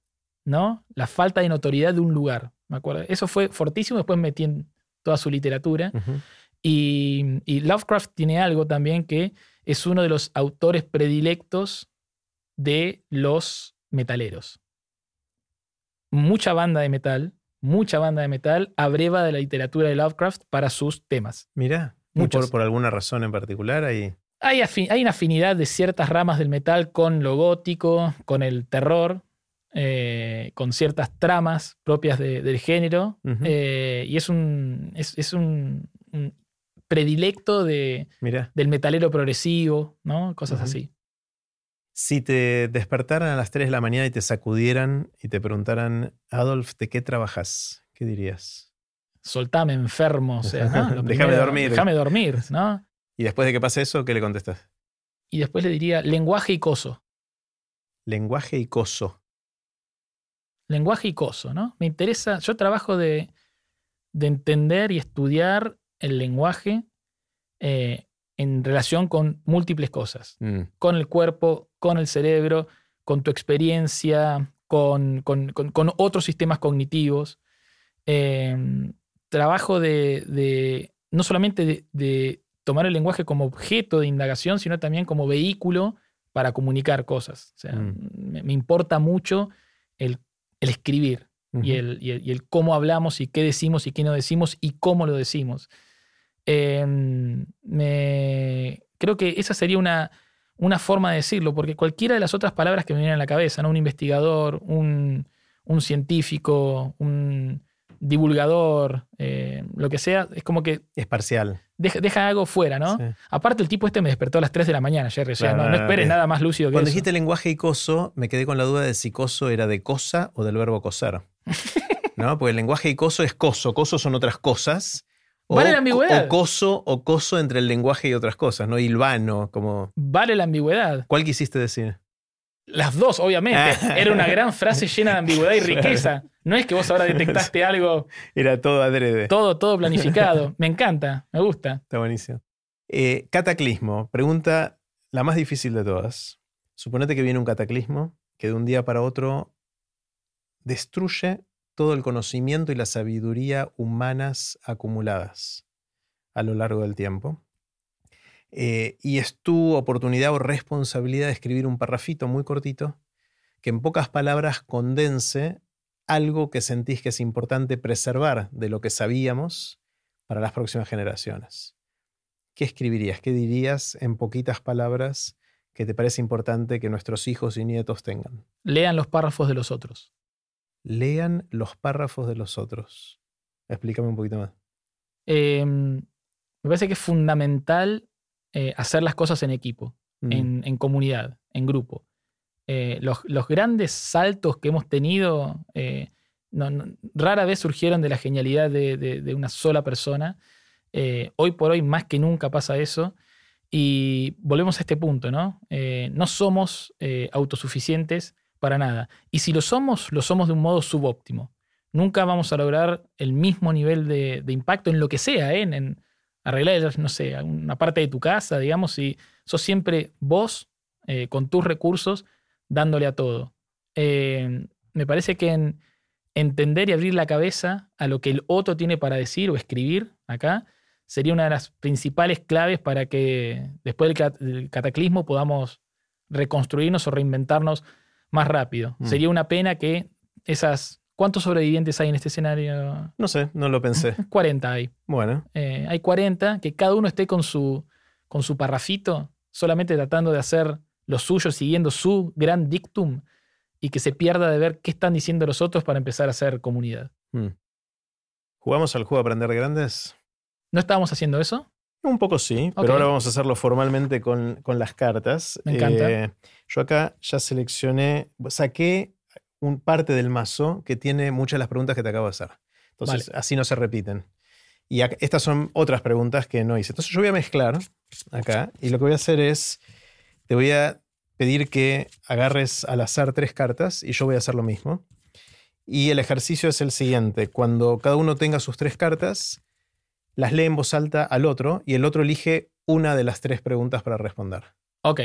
¿no? 0.45 0.85
La 0.95 1.07
falta 1.07 1.41
de 1.41 1.49
notoriedad 1.49 1.93
de 1.93 2.01
un 2.01 2.13
lugar. 2.13 2.51
Me 2.67 2.77
acuerdo. 2.77 3.03
Eso 3.07 3.27
fue 3.27 3.49
fortísimo, 3.49 3.97
después 3.97 4.19
metí 4.19 4.43
en 4.43 4.69
toda 5.03 5.17
su 5.17 5.29
literatura. 5.29 5.91
y, 6.61 7.41
y 7.45 7.61
Lovecraft 7.61 8.11
tiene 8.13 8.39
algo 8.39 8.67
también 8.67 9.03
que 9.03 9.33
es 9.65 9.85
uno 9.87 10.01
de 10.01 10.09
los 10.09 10.31
autores 10.33 10.83
predilectos 10.83 11.89
de 12.55 13.03
los 13.09 13.75
metaleros. 13.89 14.59
Mucha 16.11 16.53
banda 16.53 16.81
de 16.81 16.89
metal, 16.89 17.33
mucha 17.61 17.99
banda 17.99 18.21
de 18.21 18.27
metal 18.27 18.73
abreva 18.77 19.23
de 19.23 19.31
la 19.31 19.39
literatura 19.39 19.89
de 19.89 19.95
Lovecraft 19.95 20.43
para 20.49 20.69
sus 20.69 21.07
temas. 21.07 21.49
Mira, 21.53 21.95
por, 22.13 22.49
por, 22.49 22.61
alguna 22.61 22.89
razón 22.89 23.23
en 23.23 23.31
particular 23.31 23.83
ahí. 23.83 24.13
Hay, 24.41 24.61
hay, 24.61 25.01
una 25.01 25.09
afinidad 25.09 25.55
de 25.55 25.65
ciertas 25.65 26.09
ramas 26.09 26.39
del 26.39 26.49
metal 26.49 26.91
con 26.91 27.23
lo 27.23 27.35
gótico, 27.35 28.13
con 28.25 28.41
el 28.41 28.67
terror, 28.67 29.23
eh, 29.73 30.51
con 30.55 30.71
ciertas 30.71 31.11
tramas 31.19 31.77
propias 31.83 32.17
del 32.19 32.57
género. 32.59 33.19
Eh, 33.43 34.05
y 34.07 34.17
es 34.17 34.29
un, 34.29 34.93
es, 34.95 35.33
un, 35.33 35.89
predilecto 36.87 37.63
de, 37.63 38.07
del 38.55 38.67
metalero 38.67 39.11
progresivo, 39.11 39.97
¿no? 40.03 40.35
Cosas 40.35 40.61
así. 40.61 40.91
Si 41.93 42.21
te 42.21 42.69
despertaran 42.69 43.29
a 43.29 43.35
las 43.35 43.51
3 43.51 43.67
de 43.67 43.71
la 43.71 43.81
mañana 43.81 44.05
y 44.05 44.09
te 44.09 44.21
sacudieran 44.21 45.11
y 45.21 45.27
te 45.27 45.41
preguntaran, 45.41 46.13
Adolf, 46.29 46.77
¿de 46.77 46.87
qué 46.87 47.01
trabajas? 47.01 47.83
¿Qué 47.93 48.05
dirías? 48.05 48.73
Soltame 49.21 49.73
enfermo, 49.73 50.39
o 50.39 50.43
sea, 50.43 50.69
¿no? 50.69 51.03
déjame 51.03 51.35
dormir. 51.35 51.71
Déjame 51.71 51.93
dormir, 51.93 52.39
¿no? 52.51 52.85
Y 53.19 53.23
después 53.23 53.45
de 53.45 53.51
que 53.51 53.59
pase 53.59 53.81
eso, 53.81 54.05
¿qué 54.05 54.13
le 54.13 54.21
contestas? 54.21 54.69
Y 55.29 55.39
después 55.39 55.65
le 55.65 55.69
diría 55.69 56.01
lenguaje 56.01 56.53
y 56.53 56.59
coso. 56.59 57.03
Lenguaje 58.05 58.57
y 58.57 58.67
coso. 58.67 59.21
Lenguaje 60.69 61.09
y 61.09 61.13
coso, 61.13 61.53
¿no? 61.53 61.75
Me 61.79 61.85
interesa, 61.85 62.39
yo 62.39 62.55
trabajo 62.55 62.95
de, 62.95 63.29
de 64.13 64.27
entender 64.27 64.93
y 64.93 64.99
estudiar 64.99 65.77
el 65.99 66.17
lenguaje 66.17 66.85
eh, 67.59 68.05
en 68.37 68.63
relación 68.63 69.09
con 69.09 69.41
múltiples 69.43 69.89
cosas, 69.89 70.37
mm. 70.39 70.61
con 70.77 70.95
el 70.95 71.07
cuerpo, 71.07 71.69
con 71.77 71.97
el 71.97 72.07
cerebro, 72.07 72.69
con 73.03 73.21
tu 73.21 73.31
experiencia, 73.31 74.53
con, 74.65 75.25
otros 75.97 76.23
sistemas 76.23 76.59
cognitivos. 76.59 77.37
Em, 78.05 78.93
trabajo 79.27 79.81
de, 79.81 80.93
no 81.11 81.23
solamente 81.23 81.85
de, 81.91 82.43
tomar 82.69 82.85
el 82.85 82.93
lenguaje 82.93 83.25
como 83.25 83.45
objeto 83.45 83.99
de 83.99 84.05
indagación, 84.05 84.59
sino 84.59 84.77
también 84.77 85.05
como 85.05 85.25
vehículo 85.25 85.95
para 86.33 86.51
comunicar 86.51 87.05
cosas. 87.05 87.53
O 87.55 87.59
sea, 87.61 87.73
mm. 87.73 88.43
me, 88.43 88.53
importa 88.53 88.99
mucho 88.99 89.49
el, 89.97 90.19
escribir 90.59 91.27
y, 91.63 91.71
el, 91.71 91.97
y 91.99 92.29
el 92.29 92.47
cómo 92.47 92.75
hablamos 92.75 93.21
y 93.21 93.27
qué 93.27 93.41
decimos 93.41 93.87
y 93.87 93.91
qué 93.91 94.03
no 94.03 94.11
decimos 94.11 94.55
y 94.61 94.73
cómo 94.73 95.07
lo 95.07 95.13
decimos. 95.13 95.67
Em, 96.45 97.47
me, 97.63 98.83
creo 98.99 99.17
que 99.17 99.33
esa 99.37 99.55
sería 99.55 99.79
una, 99.79 100.11
una, 100.57 100.77
forma 100.77 101.09
de 101.09 101.15
decirlo, 101.15 101.55
porque 101.55 101.75
cualquiera 101.75 102.13
de 102.13 102.19
las 102.19 102.35
otras 102.35 102.51
palabras 102.51 102.85
que 102.85 102.93
me 102.93 102.99
vienen 102.99 103.15
a 103.15 103.17
la 103.17 103.25
cabeza, 103.25 103.63
¿no? 103.63 103.69
un 103.71 103.77
investigador, 103.77 104.61
un, 104.61 105.25
científico, 105.79 106.93
un 106.99 107.63
divulgador, 107.99 109.05
eh, 109.17 109.63
lo 109.75 109.89
que 109.89 109.97
sea, 109.97 110.27
es 110.33 110.43
como 110.43 110.63
que... 110.63 110.81
Es 110.95 111.05
parcial. 111.05 111.61
Deja, 111.77 112.27
algo 112.27 112.45
fuera, 112.45 112.77
¿no? 112.77 112.97
Aparte, 113.29 113.63
el 113.63 113.69
tipo 113.69 113.87
este 113.87 114.01
me 114.01 114.09
despertó 114.09 114.37
a 114.37 114.41
las 114.41 114.51
3 114.51 114.67
de 114.67 114.73
la 114.73 114.81
mañana, 114.81 115.09
Jerry. 115.09 115.33
no, 115.55 115.73
esperes 115.73 116.07
nada 116.07 116.27
más 116.27 116.41
lúcido 116.41 116.69
que 116.69 116.73
Cuando 116.73 116.89
dijiste 116.89 117.11
lenguaje 117.11 117.49
y 117.49 117.55
coso, 117.55 118.11
me 118.15 118.27
quedé 118.27 118.45
con 118.45 118.57
la 118.57 118.65
duda 118.65 118.81
de 118.81 118.93
si 118.93 119.11
coso 119.11 119.49
era 119.49 119.65
de 119.65 119.81
cosa 119.81 120.31
o 120.33 120.43
del 120.43 120.57
verbo 120.57 120.81
coser. 120.81 121.21
¿No? 122.17 122.37
Porque 122.39 122.49
el 122.49 122.57
lenguaje 122.57 122.89
y 122.89 122.95
coso 122.95 123.23
es 123.23 123.33
coso. 123.33 123.73
Coso 123.73 123.97
son 123.97 124.15
otras 124.15 124.37
cosas. 124.37 125.05
Vale 125.47 125.71
la 125.71 125.79
ambigüedad. 125.79 126.25
O 126.25 126.27
coso, 126.27 126.83
o 126.85 127.03
coso 127.03 127.39
entre 127.39 127.59
el 127.59 127.67
lenguaje 127.67 128.09
y 128.09 128.13
otras 128.13 128.35
cosas, 128.35 128.67
¿no? 128.67 128.77
Hilvano, 128.77 129.49
como. 129.51 129.91
Vale 129.95 130.35
la 130.35 130.43
ambigüedad. 130.43 131.05
¿Cuál 131.07 131.23
quisiste 131.23 131.57
decir? 131.57 131.97
Las 132.65 132.95
dos, 132.95 133.19
obviamente. 133.19 133.77
Era 133.97 134.11
una 134.13 134.27
gran 134.27 134.53
frase 134.53 134.87
llena 134.87 135.13
de 135.13 135.17
ambigüedad 135.17 135.53
y 135.53 135.59
riqueza. 135.61 136.23
No 136.49 136.55
es 136.55 136.65
que 136.65 136.73
vos 136.73 136.89
ahora 136.89 137.05
detectaste 137.13 137.63
algo. 137.63 138.07
Era 138.33 138.59
todo 138.59 138.81
adrede. 138.81 139.27
Todo, 139.27 139.59
todo 139.59 139.77
planificado. 139.77 140.55
Me 140.57 140.65
encanta, 140.65 141.27
me 141.31 141.41
gusta. 141.41 141.81
Está 141.83 141.99
buenísimo. 141.99 142.41
Eh, 142.87 143.27
cataclismo. 143.29 144.09
Pregunta 144.09 144.79
la 145.11 145.23
más 145.23 145.35
difícil 145.35 145.75
de 145.75 145.83
todas. 145.83 146.41
Suponete 146.73 147.15
que 147.15 147.21
viene 147.21 147.37
un 147.37 147.45
cataclismo 147.45 148.17
que 148.37 148.47
de 148.47 148.53
un 148.53 148.65
día 148.65 148.83
para 148.83 149.03
otro 149.03 149.53
destruye 150.63 151.41
todo 151.75 151.93
el 151.93 152.01
conocimiento 152.01 152.71
y 152.71 152.75
la 152.75 152.87
sabiduría 152.87 153.71
humanas 153.77 154.57
acumuladas 154.63 155.67
a 156.33 156.41
lo 156.41 156.55
largo 156.55 156.81
del 156.81 156.95
tiempo. 156.95 157.43
Eh, 158.49 158.97
y 159.03 159.19
es 159.19 159.37
tu 159.39 159.75
oportunidad 159.75 160.33
o 160.33 160.39
responsabilidad 160.39 161.27
de 161.27 161.33
escribir 161.33 161.67
un 161.67 161.77
parrafito 161.77 162.27
muy 162.27 162.43
cortito 162.43 162.97
que 163.61 163.69
en 163.69 163.81
pocas 163.81 164.09
palabras 164.09 164.61
condense 164.63 165.61
algo 166.09 166.49
que 166.49 166.61
sentís 166.61 167.01
que 167.01 167.09
es 167.09 167.19
importante 167.19 167.77
preservar 167.77 168.49
de 168.51 168.69
lo 168.69 168.81
que 168.81 168.89
sabíamos 168.89 169.79
para 170.27 170.41
las 170.41 170.51
próximas 170.51 170.89
generaciones. 170.89 171.75
¿Qué 172.55 172.65
escribirías? 172.65 173.21
¿Qué 173.21 173.31
dirías 173.31 173.97
en 174.01 174.17
poquitas 174.17 174.59
palabras 174.59 175.37
que 175.73 175.85
te 175.85 175.93
parece 175.93 176.21
importante 176.21 176.79
que 176.79 176.89
nuestros 176.89 177.27
hijos 177.27 177.57
y 177.57 177.63
nietos 177.63 178.03
tengan? 178.03 178.45
Lean 178.63 178.95
los 178.95 179.07
párrafos 179.07 179.47
de 179.47 179.53
los 179.53 179.71
otros 179.71 180.13
lean 180.83 181.47
los 181.51 181.75
párrafos 181.75 182.27
de 182.27 182.35
los 182.35 182.57
otros. 182.57 183.19
Explícame 183.67 184.07
un 184.07 184.15
poquito 184.15 184.37
más. 184.37 184.51
Em, 185.25 185.97
me 185.97 186.67
parece 186.67 186.87
que 186.87 186.93
es 186.93 186.99
fundamental 186.99 188.09
eh, 188.53 188.73
hacer 188.77 189.03
las 189.03 189.15
cosas 189.15 189.43
en 189.43 189.51
equipo, 189.51 189.95
mm. 190.21 190.63
en, 190.63 190.77
comunidad, 190.77 191.37
en 191.53 191.65
grupo. 191.65 192.05
Eh, 192.71 192.99
los, 193.01 193.47
grandes 193.47 193.91
saltos 193.91 194.57
que 194.57 194.67
hemos 194.67 194.87
tenido 194.87 195.65
eh, 195.73 196.11
rara 197.15 197.43
vez 197.45 197.57
surgieron 197.57 197.99
de 197.99 198.09
la 198.09 198.17
genialidad 198.17 198.69
de, 198.69 199.33
una 199.35 199.49
sola 199.49 199.83
persona. 199.83 200.37
Eh, 200.93 201.31
hoy 201.35 201.53
por 201.53 201.71
hoy, 201.71 201.81
más 201.81 202.05
que 202.05 202.19
nunca 202.19 202.51
pasa 202.51 202.77
eso. 202.77 203.15
Y 203.71 204.35
volvemos 204.37 204.77
a 204.77 204.81
este 204.81 204.95
punto, 204.95 205.31
¿no? 205.31 205.59
No 206.11 206.27
somos 206.27 206.93
autosuficientes 207.31 208.35
para 208.59 208.77
nada. 208.77 209.09
Y 209.31 209.39
si 209.39 209.51
lo 209.51 209.61
somos, 209.61 210.11
lo 210.11 210.21
somos 210.21 210.47
de 210.47 210.53
un 210.53 210.61
modo 210.61 210.83
subóptimo. 210.83 211.51
Nunca 211.91 212.23
vamos 212.23 212.53
a 212.53 212.57
lograr 212.57 213.03
el 213.17 213.33
mismo 213.33 213.73
nivel 213.73 214.07
de, 214.07 214.43
impacto 214.47 214.91
en 214.91 214.99
lo 214.99 215.09
que 215.09 215.17
sea, 215.17 215.55
¿eh? 215.55 215.63
en, 215.63 216.03
arreglar, 216.43 216.99
no 216.99 217.09
sé, 217.09 217.35
una 217.41 217.77
parte 217.77 218.01
de 218.01 218.07
tu 218.09 218.19
casa, 218.19 218.59
digamos, 218.59 218.91
si 218.91 219.17
sos 219.43 219.63
siempre 219.63 220.13
vos 220.19 220.69
con 221.29 221.49
tus 221.49 221.63
recursos 221.63 222.25
dándole 222.69 223.05
a 223.05 223.15
todo. 223.15 223.53
me 223.95 225.05
parece 225.05 225.35
que 225.35 225.49
en 225.49 225.81
entender 226.35 226.89
y 226.89 226.93
abrir 226.93 227.13
la 227.13 227.25
cabeza 227.25 227.89
a 227.97 228.07
lo 228.07 228.21
que 228.21 228.29
el 228.29 228.43
otro 228.47 228.77
tiene 228.77 228.97
para 228.97 229.17
decir 229.17 229.49
o 229.49 229.55
escribir 229.55 230.13
acá 230.27 230.65
sería 231.09 231.33
una 231.33 231.45
de 231.45 231.49
las 231.49 231.71
principales 231.71 232.39
claves 232.39 232.77
para 232.77 233.07
que 233.07 233.71
después 233.83 234.13
del 234.13 234.69
cataclismo 234.69 235.25
podamos 235.25 235.81
reconstruirnos 236.29 237.07
o 237.07 237.11
reinventarnos 237.11 237.83
más 238.29 238.47
rápido. 238.47 238.95
Mm. 238.99 239.05
Sería 239.07 239.29
una 239.29 239.47
pena 239.47 239.75
que 239.75 240.09
esas... 240.45 241.01
¿Cuántos 241.15 241.43
sobrevivientes 241.43 241.99
hay 241.99 242.07
en 242.07 242.15
este 242.15 242.29
escenario? 242.29 243.11
No 243.17 243.27
sé, 243.27 243.49
no 243.53 243.67
lo 243.67 243.81
pensé. 243.81 244.15
40 244.29 244.71
hay. 244.71 244.91
Bueno. 245.05 245.43
Eh, 245.53 245.85
hay 245.89 245.99
40, 245.99 246.59
que 246.61 246.75
cada 246.75 246.95
uno 246.95 247.09
esté 247.09 247.27
con 247.27 247.43
su, 247.43 247.85
con 248.29 248.41
su 248.41 248.55
parrafito, 248.55 249.29
solamente 249.51 249.95
tratando 249.95 250.31
de 250.31 250.39
hacer 250.39 250.77
lo 251.09 251.17
suyo, 251.17 251.51
siguiendo 251.51 251.89
su 251.89 252.33
gran 252.35 252.69
dictum, 252.69 253.21
y 253.81 253.89
que 253.89 253.99
se 253.99 254.11
pierda 254.11 254.51
de 254.51 254.59
ver 254.59 254.79
qué 254.79 254.91
están 254.91 255.13
diciendo 255.13 255.47
los 255.47 255.59
otros 255.59 255.83
para 255.83 255.97
empezar 255.97 256.27
a 256.27 256.31
hacer 256.31 256.61
comunidad. 256.61 257.09
Mm. 257.31 257.47
¿Jugamos 258.59 258.95
al 258.95 259.05
juego 259.05 259.21
Aprender 259.21 259.51
Grandes? 259.51 260.15
¿No 260.71 260.79
estábamos 260.79 261.11
haciendo 261.11 261.39
eso? 261.39 261.71
Un 262.03 262.19
poco 262.19 262.37
sí, 262.37 262.71
pero 262.75 262.93
ahora 262.93 263.05
vamos 263.05 263.25
a 263.25 263.29
hacerlo 263.29 263.55
formalmente 263.55 264.21
con, 264.21 264.61
las 264.67 264.93
cartas. 264.93 265.59
Me 265.65 265.73
encanta. 265.73 266.11
Eh, 266.11 266.31
yo 266.67 266.81
acá 266.81 267.15
ya 267.21 267.39
seleccioné, 267.39 268.29
saqué 268.47 269.15
un 269.59 269.79
parte 269.79 270.13
del 270.13 270.29
mazo 270.29 270.83
que 270.85 270.95
tiene 270.95 271.31
muchas 271.31 271.57
de 271.57 271.59
las 271.59 271.69
preguntas 271.69 271.95
que 271.95 272.03
te 272.03 272.09
acabo 272.09 272.27
de 272.27 272.31
hacer. 272.31 272.51
Entonces, 272.91 273.31
así 273.33 273.55
no 273.55 273.63
se 273.63 273.73
repiten. 273.73 274.27
Y 274.87 275.01
estas 275.01 275.41
son 275.41 275.71
otras 275.73 276.01
preguntas 276.01 276.45
que 276.45 276.63
no 276.63 276.77
hice. 276.77 276.91
Entonces, 276.91 277.11
yo 277.11 277.19
voy 277.19 277.29
a 277.29 277.33
mezclar 277.33 277.79
acá 278.31 278.71
y 278.79 278.89
lo 278.89 278.99
que 278.99 279.05
voy 279.05 279.11
a 279.13 279.15
hacer 279.15 279.39
es, 279.39 279.79
te 280.49 280.55
voy 280.55 280.71
a 280.71 280.99
pedir 281.37 281.69
que 281.69 282.07
agarres 282.27 282.83
al 282.83 283.01
azar 283.01 283.33
tres 283.33 283.53
cartas 283.53 284.01
y 284.01 284.13
yo 284.13 284.25
voy 284.25 284.33
a 284.33 284.39
hacer 284.39 284.55
lo 284.55 284.63
mismo. 284.63 285.05
Y 285.85 286.09
el 286.09 286.17
ejercicio 286.17 286.69
es 286.69 286.81
el 286.81 286.89
siguiente. 286.89 287.49
Cuando 287.49 287.99
cada 287.99 288.15
uno 288.15 288.33
tenga 288.33 288.59
sus 288.59 288.75
tres 288.75 288.97
cartas, 288.97 289.61
las 290.33 290.51
lee 290.51 290.63
en 290.63 290.75
voz 290.75 290.95
alta 290.95 291.23
al 291.23 291.45
otro 291.45 291.83
y 291.85 291.93
el 291.93 292.03
otro 292.03 292.23
elige 292.23 292.71
una 292.87 293.15
de 293.15 293.23
las 293.23 293.41
tres 293.41 293.61
preguntas 293.61 294.01
para 294.01 294.17
responder. 294.17 294.73
Ok. 295.03 295.19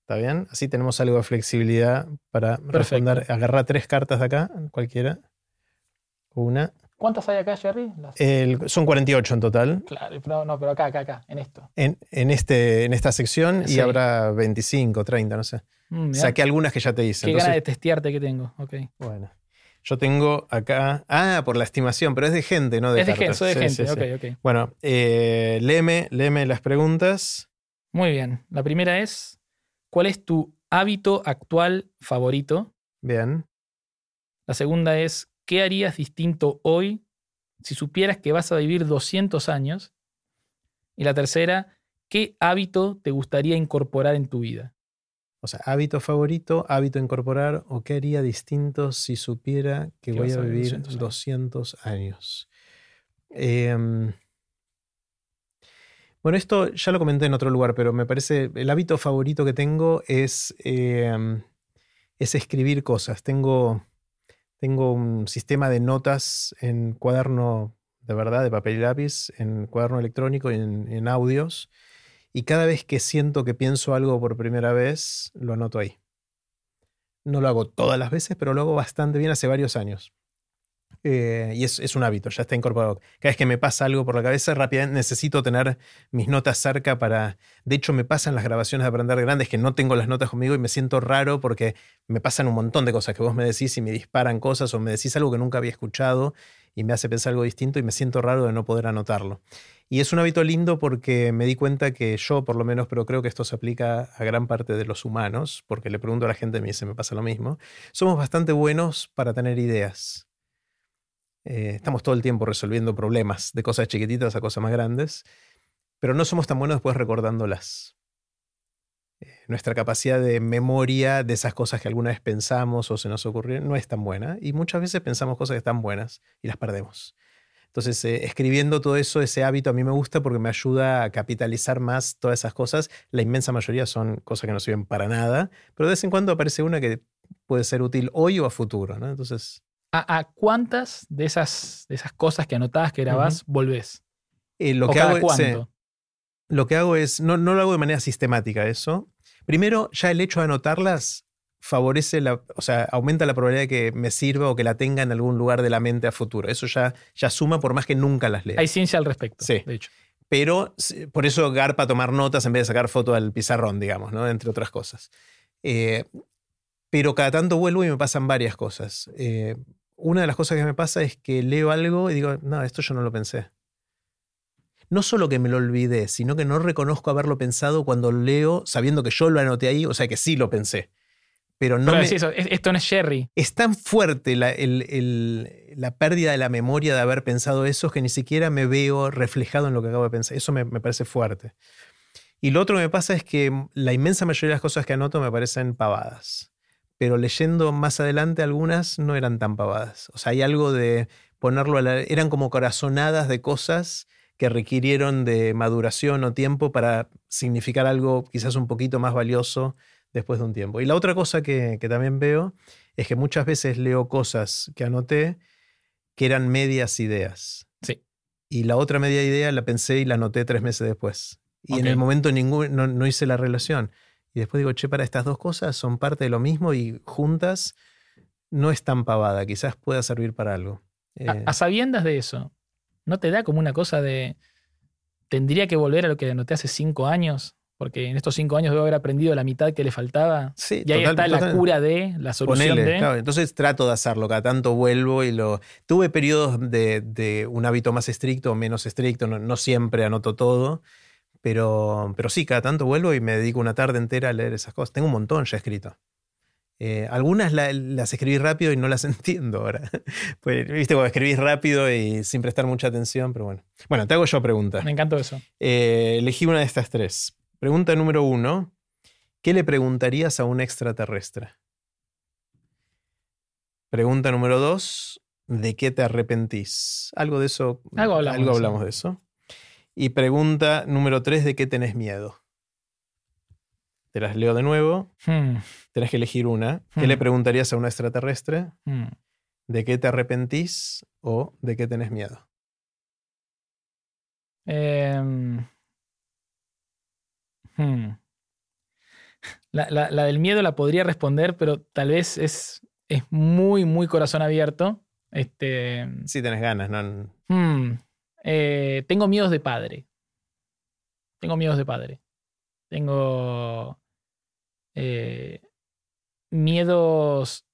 ¿Está 0.00 0.16
bien? 0.16 0.46
Así 0.50 0.68
tenemos 0.68 0.98
algo 1.02 1.18
de 1.18 1.22
flexibilidad 1.22 2.08
para 2.30 2.56
responder. 2.56 3.30
Agarra 3.30 3.64
tres 3.64 3.86
cartas 3.86 4.20
de 4.20 4.24
acá, 4.24 4.50
cualquiera. 4.70 5.20
Una. 6.30 6.72
¿Cuántas 7.02 7.28
hay 7.28 7.38
acá, 7.38 7.56
Jerry? 7.56 7.92
son 8.66 8.86
48 8.86 9.34
en 9.34 9.40
total. 9.40 9.82
Claro, 9.84 10.20
pero 10.22 10.44
no, 10.44 10.56
pero 10.56 10.70
acá, 10.70 10.84
acá, 10.84 11.00
acá, 11.00 11.24
en 11.26 11.40
esto. 11.40 11.68
En, 11.74 11.96
este, 12.30 12.84
en 12.84 12.92
esta 12.92 13.10
sección 13.10 13.64
y 13.66 13.80
habrá 13.80 14.30
25, 14.30 15.02
30, 15.02 15.36
no 15.36 15.42
sé. 15.42 15.62
Mm, 15.90 16.14
Saqué 16.14 16.42
algunas 16.42 16.72
que 16.72 16.78
ya 16.78 16.92
te 16.92 17.04
hice. 17.04 17.26
Qué 17.26 17.32
gana 17.32 17.54
de 17.54 17.60
testearte 17.60 18.12
que 18.12 18.20
tengo. 18.20 18.54
Ok. 18.56 18.74
Bueno. 19.00 19.32
Yo 19.82 19.98
tengo 19.98 20.46
acá. 20.48 21.04
Ah, 21.08 21.42
por 21.44 21.56
la 21.56 21.64
estimación, 21.64 22.14
pero 22.14 22.28
es 22.28 22.32
de 22.32 22.42
gente, 22.42 22.80
no 22.80 22.92
de 22.92 23.00
Es 23.00 23.08
de 23.08 23.16
gente, 23.16 23.34
soy 23.34 23.52
de 23.52 23.68
gente. 23.68 23.90
ok, 23.90 24.22
ok. 24.22 24.38
Bueno, 24.40 24.72
eh, 24.80 25.58
léeme, 25.60 26.46
las 26.46 26.60
preguntas. 26.60 27.50
Muy 27.92 28.12
bien. 28.12 28.44
La 28.48 28.62
primera 28.62 29.00
es: 29.00 29.40
¿Cuál 29.90 30.06
es 30.06 30.24
tu 30.24 30.54
hábito 30.70 31.22
actual 31.26 31.90
favorito? 32.00 32.72
Bien. 33.00 33.44
La 34.46 34.54
segunda 34.54 34.96
es: 35.00 35.31
¿Qué 35.44 35.62
harías 35.62 35.96
distinto 35.96 36.60
hoy 36.62 37.04
si 37.62 37.74
supieras 37.74 38.18
que 38.18 38.32
vas 38.32 38.52
a 38.52 38.56
vivir 38.56 38.86
200 38.86 39.48
años? 39.48 39.92
Y 40.96 41.04
la 41.04 41.14
tercera, 41.14 41.78
¿qué 42.08 42.36
hábito 42.40 42.98
te 43.02 43.10
gustaría 43.10 43.56
incorporar 43.56 44.14
en 44.14 44.28
tu 44.28 44.40
vida? 44.40 44.74
O 45.40 45.48
sea, 45.48 45.60
hábito 45.64 45.98
favorito, 45.98 46.64
hábito 46.68 47.00
incorporar, 47.00 47.64
o 47.68 47.82
qué 47.82 47.94
haría 47.94 48.22
distinto 48.22 48.92
si 48.92 49.16
supiera 49.16 49.90
que 50.00 50.12
voy 50.12 50.30
a 50.30 50.36
vivir 50.38 50.80
200 50.82 51.76
años. 51.84 52.48
Em, 53.30 54.12
bueno, 56.22 56.38
esto 56.38 56.72
ya 56.72 56.92
lo 56.92 57.00
comenté 57.00 57.26
en 57.26 57.34
otro 57.34 57.50
lugar, 57.50 57.74
pero 57.74 57.92
me 57.92 58.06
parece, 58.06 58.50
el 58.54 58.70
hábito 58.70 58.96
favorito 58.98 59.44
que 59.44 59.52
tengo 59.52 60.04
es, 60.06 60.54
em, 60.60 61.42
es 62.20 62.34
escribir 62.36 62.84
cosas. 62.84 63.24
Tengo, 63.24 63.84
tengo 64.62 64.92
un 64.92 65.26
sistema 65.26 65.68
de 65.68 65.80
notas 65.80 66.54
en 66.60 66.92
cuaderno 66.92 67.74
de 68.02 68.14
verdad, 68.14 68.44
de 68.44 68.50
papel 68.52 68.76
y 68.76 68.78
lápiz, 68.78 69.32
en 69.36 69.66
cuaderno 69.66 69.98
electrónico 69.98 70.52
y 70.52 70.54
en 70.54 71.08
audios 71.08 71.68
y 72.32 72.44
cada 72.44 72.64
vez 72.64 72.84
que 72.84 73.00
siento 73.00 73.44
que 73.44 73.54
pienso 73.54 73.92
algo 73.92 74.20
por 74.20 74.36
primera 74.36 74.72
vez, 74.72 75.32
lo 75.34 75.52
anoto 75.52 75.80
ahí. 75.80 75.98
No 77.24 77.40
lo 77.40 77.48
hago 77.48 77.66
todas 77.66 77.98
las 77.98 78.12
veces, 78.12 78.36
pero 78.36 78.54
lo 78.54 78.60
hago 78.60 78.74
bastante 78.76 79.18
bien 79.18 79.32
hace 79.32 79.48
varios 79.48 79.74
años. 79.74 80.12
Eh, 81.04 81.52
y 81.56 81.64
es, 81.64 81.96
un 81.96 82.04
hábito, 82.04 82.30
ya 82.30 82.42
está 82.42 82.54
incorporado. 82.54 83.00
Cada 83.18 83.30
vez 83.30 83.36
que 83.36 83.46
me 83.46 83.58
pasa 83.58 83.86
algo 83.86 84.04
por 84.04 84.14
la 84.14 84.22
cabeza, 84.22 84.54
rápidamente 84.54 84.94
necesito 84.94 85.42
tener 85.42 85.78
mis 86.10 86.28
notas 86.28 86.58
cerca 86.58 86.98
para... 86.98 87.38
De 87.64 87.76
hecho, 87.76 87.92
me 87.92 88.04
pasan 88.04 88.34
las 88.34 88.44
grabaciones 88.44 88.84
de 88.84 88.88
Aprender 88.88 89.20
Grandes 89.20 89.48
que 89.48 89.58
no 89.58 89.74
tengo 89.74 89.96
las 89.96 90.06
notas 90.06 90.30
conmigo 90.30 90.54
y 90.54 90.58
me 90.58 90.68
siento 90.68 91.00
raro 91.00 91.40
porque 91.40 91.74
me 92.06 92.20
pasan 92.20 92.46
un 92.46 92.54
montón 92.54 92.84
de 92.84 92.92
cosas 92.92 93.16
que 93.16 93.22
vos 93.22 93.34
me 93.34 93.44
decís 93.44 93.76
y 93.76 93.80
me 93.80 93.90
disparan 93.90 94.38
cosas 94.38 94.72
o 94.74 94.78
me 94.78 94.92
decís 94.92 95.16
algo 95.16 95.32
que 95.32 95.38
nunca 95.38 95.58
había 95.58 95.70
escuchado 95.70 96.34
y 96.74 96.84
me 96.84 96.92
hace 96.92 97.08
pensar 97.08 97.32
algo 97.32 97.42
distinto 97.42 97.78
y 97.78 97.82
me 97.82 97.92
siento 97.92 98.22
raro 98.22 98.46
de 98.46 98.52
no 98.52 98.64
poder 98.64 98.86
anotarlo. 98.86 99.40
Y 99.88 100.00
es 100.00 100.12
un 100.12 100.20
hábito 100.20 100.42
lindo 100.42 100.78
porque 100.78 101.32
me 101.32 101.44
di 101.44 101.54
cuenta 101.54 101.92
que 101.92 102.16
yo, 102.16 102.44
por 102.44 102.56
lo 102.56 102.64
menos, 102.64 102.86
pero 102.86 103.04
creo 103.04 103.20
que 103.20 103.28
esto 103.28 103.44
se 103.44 103.54
aplica 103.56 104.08
a 104.16 104.24
gran 104.24 104.46
parte 104.46 104.72
de 104.74 104.86
los 104.86 105.04
humanos, 105.04 105.64
porque 105.66 105.90
le 105.90 105.98
pregunto 105.98 106.24
a 106.24 106.28
la 106.28 106.34
gente 106.34 106.58
y 106.58 106.60
me 106.62 106.68
dice, 106.68 106.86
me 106.86 106.94
pasa 106.94 107.14
lo 107.14 107.22
mismo, 107.22 107.58
somos 107.92 108.16
bastante 108.16 108.52
buenos 108.52 109.10
para 109.14 109.34
tener 109.34 109.58
ideas. 109.58 110.31
Eh, 111.44 111.72
estamos 111.74 112.02
todo 112.02 112.14
el 112.14 112.22
tiempo 112.22 112.44
resolviendo 112.44 112.94
problemas, 112.94 113.52
de 113.52 113.62
cosas 113.62 113.88
chiquititas 113.88 114.36
a 114.36 114.40
cosas 114.40 114.62
más 114.62 114.72
grandes, 114.72 115.24
pero 115.98 116.14
no 116.14 116.24
somos 116.24 116.46
tan 116.46 116.58
buenos 116.58 116.76
después 116.76 116.96
recordándolas. 116.96 117.96
Eh, 119.20 119.28
nuestra 119.48 119.74
capacidad 119.74 120.20
de 120.20 120.40
memoria 120.40 121.24
de 121.24 121.34
esas 121.34 121.54
cosas 121.54 121.80
que 121.80 121.88
alguna 121.88 122.10
vez 122.10 122.20
pensamos 122.20 122.90
o 122.90 122.96
se 122.96 123.08
nos 123.08 123.26
ocurrieron 123.26 123.68
no 123.68 123.76
es 123.76 123.86
tan 123.88 124.02
buena 124.04 124.36
y 124.40 124.52
muchas 124.52 124.80
veces 124.80 125.00
pensamos 125.00 125.36
cosas 125.36 125.54
que 125.54 125.58
están 125.58 125.82
buenas 125.82 126.22
y 126.42 126.48
las 126.48 126.56
perdemos. 126.56 127.14
Entonces, 127.66 128.04
eh, 128.04 128.24
escribiendo 128.26 128.80
todo 128.80 128.96
eso, 128.96 129.22
ese 129.22 129.44
hábito 129.44 129.70
a 129.70 129.72
mí 129.72 129.82
me 129.82 129.92
gusta 129.92 130.22
porque 130.22 130.38
me 130.38 130.50
ayuda 130.50 131.04
a 131.04 131.10
capitalizar 131.10 131.80
más 131.80 132.16
todas 132.18 132.40
esas 132.40 132.52
cosas. 132.52 132.90
La 133.10 133.22
inmensa 133.22 133.50
mayoría 133.50 133.86
son 133.86 134.16
cosas 134.24 134.46
que 134.46 134.52
no 134.52 134.60
sirven 134.60 134.84
para 134.84 135.08
nada, 135.08 135.50
pero 135.74 135.88
de 135.88 135.92
vez 135.92 136.04
en 136.04 136.10
cuando 136.10 136.32
aparece 136.32 136.62
una 136.62 136.80
que 136.80 137.00
puede 137.46 137.64
ser 137.64 137.80
útil 137.80 138.10
hoy 138.12 138.38
o 138.40 138.46
a 138.46 138.50
futuro, 138.50 138.98
¿no? 138.98 139.08
Entonces... 139.08 139.62
¿A, 139.94 140.24
cuántas 140.34 141.06
de 141.10 141.26
esas, 141.26 141.84
de 141.88 141.96
esas 141.96 142.12
cosas 142.12 142.46
que 142.46 142.54
anotabas, 142.56 142.92
que 142.92 143.02
grabás, 143.02 143.44
volvés? 143.46 144.02
Eh, 144.58 144.72
lo, 144.72 144.88
que 144.88 145.00
hago 145.00 145.32
Es, 145.34 145.58
lo 146.48 146.66
que 146.66 146.76
hago 146.76 146.96
es, 146.96 147.20
no, 147.20 147.36
no 147.36 147.54
lo 147.54 147.60
hago 147.60 147.72
de 147.72 147.78
manera 147.78 148.00
sistemática 148.00 148.66
eso. 148.66 149.10
Primero, 149.44 149.90
ya 149.92 150.10
el 150.10 150.20
hecho 150.22 150.40
de 150.40 150.44
anotarlas 150.44 151.26
favorece 151.60 152.20
la, 152.20 152.42
o 152.56 152.62
sea, 152.62 152.88
aumenta 152.90 153.26
la 153.26 153.34
probabilidad 153.34 153.62
de 153.62 153.68
que 153.68 153.92
me 153.92 154.10
sirva 154.10 154.48
o 154.48 154.56
que 154.56 154.64
la 154.64 154.76
tenga 154.76 155.02
en 155.02 155.12
algún 155.12 155.38
lugar 155.38 155.62
de 155.62 155.70
la 155.70 155.78
mente 155.78 156.06
a 156.06 156.12
futuro. 156.12 156.48
Eso 156.48 156.66
ya, 156.66 156.94
ya 157.14 157.30
suma 157.30 157.60
por 157.60 157.74
más 157.74 157.86
que 157.86 157.94
nunca 157.94 158.28
las 158.28 158.46
lea. 158.46 158.56
Hay 158.58 158.68
ciencia 158.68 158.98
al 158.98 159.04
respecto. 159.04 159.44
Sí. 159.44 159.62
De 159.64 159.74
hecho. 159.74 159.90
Pero 160.28 160.74
por 161.12 161.26
eso 161.26 161.52
garpa 161.52 161.86
tomar 161.86 162.10
notas 162.10 162.46
en 162.46 162.54
vez 162.54 162.62
de 162.62 162.64
sacar 162.64 162.88
foto 162.88 163.14
al 163.14 163.32
pizarrón, 163.32 163.78
digamos, 163.78 164.12
¿no? 164.12 164.26
Entre 164.26 164.48
otras 164.48 164.70
cosas. 164.70 165.10
Eh, 165.62 166.04
pero 166.88 167.14
cada 167.14 167.30
tanto 167.30 167.58
vuelvo 167.58 167.84
y 167.84 167.90
me 167.90 167.96
pasan 167.96 168.26
varias 168.26 168.56
cosas. 168.56 169.10
Eh, 169.16 169.56
una 170.02 170.20
de 170.20 170.26
las 170.26 170.36
cosas 170.36 170.58
que 170.58 170.64
me 170.64 170.74
pasa 170.74 171.02
es 171.02 171.16
que 171.16 171.42
leo 171.42 171.70
algo 171.70 172.10
y 172.10 172.14
digo, 172.14 172.38
no, 172.42 172.62
esto 172.62 172.82
yo 172.82 172.94
no 172.94 173.02
lo 173.02 173.12
pensé. 173.12 173.50
No 174.90 175.02
solo 175.02 175.28
que 175.28 175.38
me 175.38 175.48
lo 175.48 175.56
olvidé, 175.56 176.08
sino 176.08 176.36
que 176.36 176.44
no 176.44 176.58
reconozco 176.58 177.10
haberlo 177.10 177.38
pensado 177.38 177.84
cuando 177.84 178.12
leo 178.12 178.62
sabiendo 178.66 179.02
que 179.02 179.10
yo 179.10 179.30
lo 179.30 179.40
anoté 179.40 179.68
ahí, 179.68 179.86
o 179.86 179.94
sea 179.94 180.08
que 180.08 180.16
sí 180.16 180.36
lo 180.36 180.50
pensé 180.50 180.90
pero 181.62 181.78
no 181.78 181.96
esto 181.96 182.72
no 182.72 182.78
es 182.78 182.88
Jerry. 182.88 183.30
Es 183.36 183.54
tan 183.54 183.76
fuerte 183.76 184.34
la, 184.34 184.52
pérdida 185.96 186.32
de 186.32 186.36
la 186.36 186.48
memoria 186.48 186.92
de 186.92 187.00
haber 187.00 187.22
pensado 187.22 187.66
eso 187.66 187.88
que 187.88 188.02
ni 188.02 188.08
siquiera 188.08 188.50
me 188.50 188.66
veo 188.66 189.12
reflejado 189.12 189.68
en 189.68 189.74
lo 189.74 189.80
que 189.80 189.86
acabo 189.86 190.02
de 190.02 190.10
pensar. 190.10 190.36
Eso 190.36 190.50
me, 190.50 190.64
parece 190.64 191.04
fuerte. 191.04 191.52
Y 192.40 192.50
lo 192.50 192.60
otro 192.60 192.74
que 192.74 192.82
me 192.82 192.88
pasa 192.88 193.14
es 193.14 193.22
que 193.22 193.52
la 193.74 193.92
inmensa 193.92 194.26
mayoría 194.26 194.48
de 194.48 194.54
las 194.54 194.60
cosas 194.60 194.84
que 194.84 194.94
anoto 194.94 195.20
me 195.20 195.30
parecen 195.30 195.76
pavadas. 195.76 196.51
Pero 197.02 197.16
leyendo 197.16 197.72
más 197.72 197.98
adelante 197.98 198.44
algunas 198.44 199.00
no 199.00 199.16
eran 199.16 199.40
tan 199.40 199.56
pavadas. 199.56 200.08
O 200.14 200.18
sea, 200.18 200.30
hay 200.30 200.40
algo 200.40 200.72
de 200.72 201.08
ponerlo 201.40 201.78
a 201.78 201.82
la... 201.82 202.00
Eran 202.00 202.30
como 202.30 202.48
corazonadas 202.48 203.26
de 203.26 203.40
cosas 203.40 204.06
que 204.36 204.48
requirieron 204.48 205.24
de 205.24 205.52
maduración 205.52 206.22
o 206.22 206.32
tiempo 206.32 206.70
para 206.70 207.08
significar 207.26 207.86
algo 207.86 208.30
quizás 208.30 208.54
un 208.54 208.68
poquito 208.68 209.00
más 209.00 209.14
valioso 209.14 209.74
después 210.12 210.38
de 210.38 210.44
un 210.44 210.52
tiempo. 210.52 210.80
Y 210.80 210.86
la 210.86 210.94
otra 210.94 211.16
cosa 211.16 211.42
que, 211.42 211.78
que 211.80 211.88
también 211.88 212.20
veo 212.20 212.54
es 212.96 213.08
que 213.08 213.16
muchas 213.16 213.46
veces 213.46 213.78
leo 213.78 214.06
cosas 214.06 214.70
que 214.76 214.84
anoté 214.84 215.38
que 216.14 216.26
eran 216.26 216.50
medias 216.50 217.00
ideas. 217.00 217.66
Sí. 217.82 218.04
Y 218.48 218.62
la 218.62 218.76
otra 218.76 219.00
media 219.00 219.24
idea 219.24 219.50
la 219.50 219.64
pensé 219.64 219.98
y 219.98 220.04
la 220.04 220.14
anoté 220.14 220.44
tres 220.44 220.62
meses 220.62 220.86
después. 220.86 221.40
Y 221.64 221.80
en 221.80 221.88
el 221.88 221.96
momento 221.96 222.30
ningún, 222.30 222.76
no, 222.76 222.86
no 222.86 223.08
hice 223.08 223.26
la 223.26 223.36
relación. 223.36 223.90
Y 224.34 224.40
después 224.40 224.60
digo, 224.60 224.72
che, 224.72 224.88
para 224.88 225.04
estas 225.04 225.24
dos 225.24 225.38
cosas 225.38 225.76
son 225.76 225.98
parte 225.98 226.24
de 226.24 226.30
lo 226.30 226.40
mismo 226.40 226.72
y 226.74 227.00
juntas 227.04 227.74
no 228.50 228.70
es 228.70 228.82
tan 228.82 229.04
pavada, 229.04 229.44
quizás 229.46 229.76
pueda 229.76 230.02
servir 230.02 230.34
para 230.34 230.54
algo. 230.54 230.82
A, 231.26 231.36
Eh, 231.36 231.42
a 231.46 231.52
sabiendas 231.52 232.04
de 232.04 232.16
eso, 232.18 232.52
¿no 233.04 233.18
te 233.18 233.30
da 233.30 233.42
como 233.44 233.58
una 233.58 233.72
cosa 233.72 234.00
de. 234.00 234.36
Tendría 235.28 235.66
que 235.66 235.76
volver 235.76 236.04
a 236.04 236.08
lo 236.08 236.16
que 236.16 236.30
anoté 236.30 236.54
hace 236.54 236.68
cinco 236.68 237.06
años? 237.06 237.56
Porque 237.78 238.06
en 238.08 238.16
estos 238.16 238.34
cinco 238.36 238.56
años 238.56 238.70
debo 238.72 238.82
haber 238.82 238.94
aprendido 238.94 239.34
la 239.34 239.42
mitad 239.42 239.72
que 239.72 239.82
le 239.82 239.90
faltaba. 239.90 240.52
sí, 240.56 240.84
Y 240.86 240.92
ahí 240.92 241.04
total- 241.04 241.32
está 241.34 241.46
la 241.46 241.52
cura 241.52 241.80
de, 241.80 242.14
la 242.18 242.32
solución 242.32 242.68
Ponele, 242.68 242.90
de. 242.92 242.98
claro, 242.98 243.16
entonces 243.16 243.54
trato 243.54 243.86
de 243.86 243.92
hacerlo, 243.92 244.28
cada 244.28 244.42
tanto 244.42 244.74
vuelvo 244.74 245.24
y 245.24 245.32
lo... 245.32 245.60
Tuve 245.86 246.08
periodos 246.08 246.58
de, 246.60 247.00
de 247.00 247.48
un 247.50 247.66
hábito 247.66 247.92
más 247.92 248.08
estricto 248.08 248.52
o 248.52 248.54
menos 248.54 248.86
estricto, 248.86 249.26
no, 249.26 249.38
no 249.40 249.56
siempre 249.56 250.04
anoto 250.04 250.36
todo, 250.36 250.82
pero, 251.42 252.14
pero 252.16 252.30
sí, 252.30 252.46
cada 252.46 252.62
tanto 252.62 252.86
vuelvo 252.86 253.12
y 253.12 253.20
me 253.20 253.36
dedico 253.36 253.60
una 253.60 253.74
tarde 253.74 253.98
entera 253.98 254.30
a 254.30 254.32
leer 254.32 254.54
esas 254.54 254.72
cosas. 254.72 254.92
Tengo 254.92 255.06
un 255.06 255.12
montón 255.12 255.44
ya 255.44 255.58
escrito. 255.58 255.98
Eh, 256.78 257.06
algunas 257.10 257.52
la- 257.52 257.72
las 257.72 258.12
escribí 258.12 258.38
rápido 258.38 258.72
y 258.72 258.76
no 258.76 258.88
las 258.88 259.04
entiendo 259.04 259.58
ahora. 259.60 259.88
pues, 260.40 260.66
Viste, 260.66 260.94
cuando 260.94 261.06
escribís 261.06 261.38
rápido 261.38 261.92
y 261.92 262.24
sin 262.24 262.42
prestar 262.42 262.66
mucha 262.66 262.88
atención, 262.88 263.32
pero 263.32 263.44
bueno. 263.44 263.62
Bueno, 263.88 264.06
te 264.08 264.14
hago 264.14 264.24
yo 264.24 264.40
pregunta. 264.42 264.80
Me 264.82 264.90
encantó 264.92 265.16
eso. 265.16 265.40
Eh, 265.60 266.16
elegí 266.18 266.46
una 266.46 266.58
de 266.60 266.64
estas 266.64 266.88
tres. 266.90 267.36
Pregunta 267.58 267.94
número 267.94 268.22
uno. 268.22 268.72
¿Qué 269.42 269.52
le 269.52 269.62
preguntarías 269.64 270.40
a 270.40 270.44
un 270.44 270.60
extraterrestre? 270.60 271.50
Pregunta 273.90 274.30
número 274.32 274.58
dos. 274.58 275.20
¿De 275.46 275.76
qué 275.76 275.90
te 275.90 276.02
arrepentís? 276.02 277.10
Algo 277.16 277.38
de 277.40 277.46
eso. 277.46 277.82
Algo 277.96 278.14
hablamos 278.16 278.40
eso. 278.42 278.52
hablamos 278.56 278.82
de 278.84 278.88
eso. 278.88 279.20
Y 279.94 280.10
pregunta 280.10 280.84
número 280.86 281.22
tres. 281.22 281.44
¿De 281.44 281.54
qué 281.54 281.66
tenés 281.66 281.94
miedo? 281.94 282.36
Te 284.12 284.20
las 284.20 284.36
leo 284.36 284.54
de 284.54 284.62
nuevo. 284.62 285.10
Hmm, 285.26 285.56
Tenés 285.92 286.10
que 286.10 286.16
elegir 286.16 286.46
una. 286.46 286.82
¿Qué 286.94 287.06
Hmm. 287.06 287.08
le 287.08 287.16
preguntarías 287.16 287.72
a 287.72 287.76
un 287.76 287.84
extraterrestre? 287.86 288.72
hmm. 288.84 289.06
¿De 289.68 289.84
qué 289.84 289.96
te 289.98 290.08
arrepentís? 290.08 291.06
¿O 291.20 291.54
de 291.62 291.76
qué 291.76 291.86
tenés 291.86 292.10
miedo? 292.10 292.48
Em, 294.66 295.66
hmm. 297.76 298.10
La, 299.72 299.88
la- 299.90 300.10
la 300.10 300.24
del 300.24 300.38
miedo 300.38 300.62
la 300.62 300.76
podría 300.76 301.04
responder, 301.04 301.56
pero 301.56 301.80
tal 301.80 302.10
vez 302.10 302.38
es, 302.38 302.86
es 303.08 303.22
muy, 303.30 303.84
muy 303.84 304.06
corazón 304.06 304.42
abierto. 304.42 305.02
Este, 305.30 306.06
Si 306.26 306.42
tenés 306.42 306.60
ganas, 306.60 306.90
¿no? 306.90 307.30
hmm, 307.48 307.94
eh, 308.44 309.04
tengo 309.08 309.28
miedos 309.28 309.50
de 309.50 309.60
padre. 309.60 310.06
Tengo 311.40 311.56
miedos 311.56 311.76
de 311.76 311.84
padre. 311.84 312.20
Tengo 312.88 313.98
eh, 314.94 315.60
miedos 316.50 317.66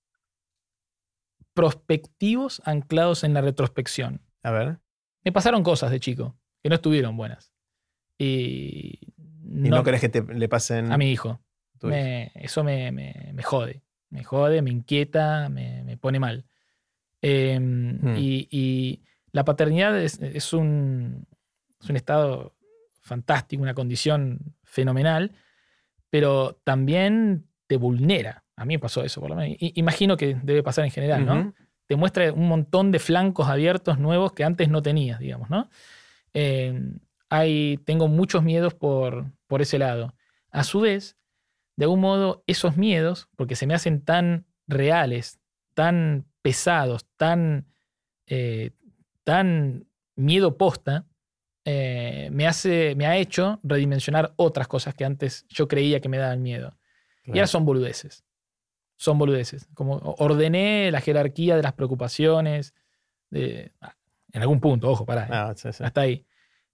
prospectivos 1.55 2.63
anclados 2.65 3.25
en 3.25 3.35
la 3.35 3.41
retrospección. 3.41 4.23
A 4.43 4.51
ver. 4.51 4.79
Me 5.25 5.33
pasaron 5.33 5.63
cosas 5.63 5.91
de 5.91 6.01
chico 6.01 6.39
que 6.63 6.69
no 6.69 6.77
estuvieron 6.77 7.17
buenas. 7.17 7.53
Y 8.19 8.99
¿Y 9.45 9.69
no, 9.71 9.83
querés 9.83 10.01
que 10.01 10.09
te, 10.09 10.23
le 10.23 10.49
pasen 10.49 10.93
a 10.93 10.99
mi 10.99 11.11
hijo. 11.11 11.41
Me- 11.83 12.31
eso 12.35 12.65
me, 12.65 12.91
me- 12.93 13.31
me 13.35 13.43
jode. 13.43 13.83
Me 14.11 14.25
jode, 14.25 14.63
me 14.63 14.71
inquieta, 14.71 15.49
me, 15.49 15.83
me 15.85 15.97
pone 15.97 16.19
mal. 16.21 16.47
Eh, 17.23 17.59
Hmm. 17.61 18.17
y, 18.17 18.49
y 18.51 19.03
la 19.33 19.45
paternidad 19.45 19.99
es, 20.01 20.21
es 20.21 20.53
un, 20.53 21.27
es 21.81 21.91
un 21.91 21.97
estado 21.97 22.55
fantástico, 23.01 23.63
una 23.63 23.75
condición 23.75 24.55
fenomenal, 24.65 25.33
pero 26.11 26.61
también 26.65 27.47
te 27.67 27.77
vulnera. 27.77 28.45
A 28.57 28.65
mí 28.65 28.75
me 28.75 28.79
pasó 28.79 29.03
eso, 29.03 29.21
por 29.21 29.31
lo 29.31 29.37
menos. 29.37 29.57
I- 29.61 29.73
imagino 29.77 30.17
que 30.17 30.35
debe 30.43 30.63
pasar 30.63 30.85
en 30.85 30.91
general, 30.91 31.25
¿no? 31.27 31.55
Te 31.87 31.97
muestra 31.97 32.33
un 32.33 32.49
montón 32.49 32.91
de 32.93 32.99
flancos 32.99 33.49
abiertos 33.49 33.99
nuevos 33.99 34.33
que 34.33 34.45
antes 34.45 34.69
no 34.69 34.83
tenías, 34.83 35.21
digamos, 35.21 35.49
¿no? 35.49 35.71
Eh, 36.35 36.79
hay, 37.31 37.79
tengo 37.85 38.09
muchos 38.09 38.43
miedos 38.43 38.75
por, 38.75 39.33
por 39.47 39.63
ese 39.63 39.79
lado. 39.79 40.15
A 40.51 40.65
su 40.65 40.81
vez, 40.81 41.17
de 41.77 41.85
algún 41.85 42.01
modo, 42.01 42.43
esos 42.47 42.77
miedos, 42.77 43.29
porque 43.37 43.57
se 43.57 43.67
me 43.67 43.75
hacen 43.75 44.03
tan 44.03 44.47
reales, 44.67 45.39
tan 45.75 46.27
pesados, 46.43 47.07
tan, 47.17 47.67
eh, 48.27 48.73
tan 49.29 49.87
miedo 50.17 50.57
posta, 50.57 51.07
eh, 51.67 52.31
me, 52.33 52.47
hace, 52.47 52.95
me 52.97 53.05
ha 53.07 53.19
hecho 53.19 53.61
redimensionar 53.63 54.33
otras 54.37 54.69
cosas 54.69 54.95
que 54.95 55.05
antes 55.05 55.45
yo 55.51 55.69
creía 55.69 56.01
que 56.01 56.09
me 56.09 56.17
daban 56.17 56.41
miedo. 56.43 56.79
Y 57.25 57.33
ahora 57.33 57.47
son 57.47 57.67
boludeces. 57.67 58.25
Son 58.97 59.19
boludeces. 59.19 59.69
Como 59.75 59.97
ordené 60.19 60.91
la 60.91 61.03
jerarquía 61.03 61.57
de 61.57 61.63
las 61.63 61.75
preocupaciones. 61.75 62.73
de- 63.29 63.75
ah, 63.83 63.95
en 64.33 64.41
algún 64.41 64.61
punto, 64.61 64.89
ojo, 64.89 65.05
pará. 65.05 65.25
eh, 65.25 65.29
Ah, 65.31 65.53
sí, 65.55 65.71
sí. 65.75 65.85
Hasta 65.85 66.01
ahí. 66.01 66.25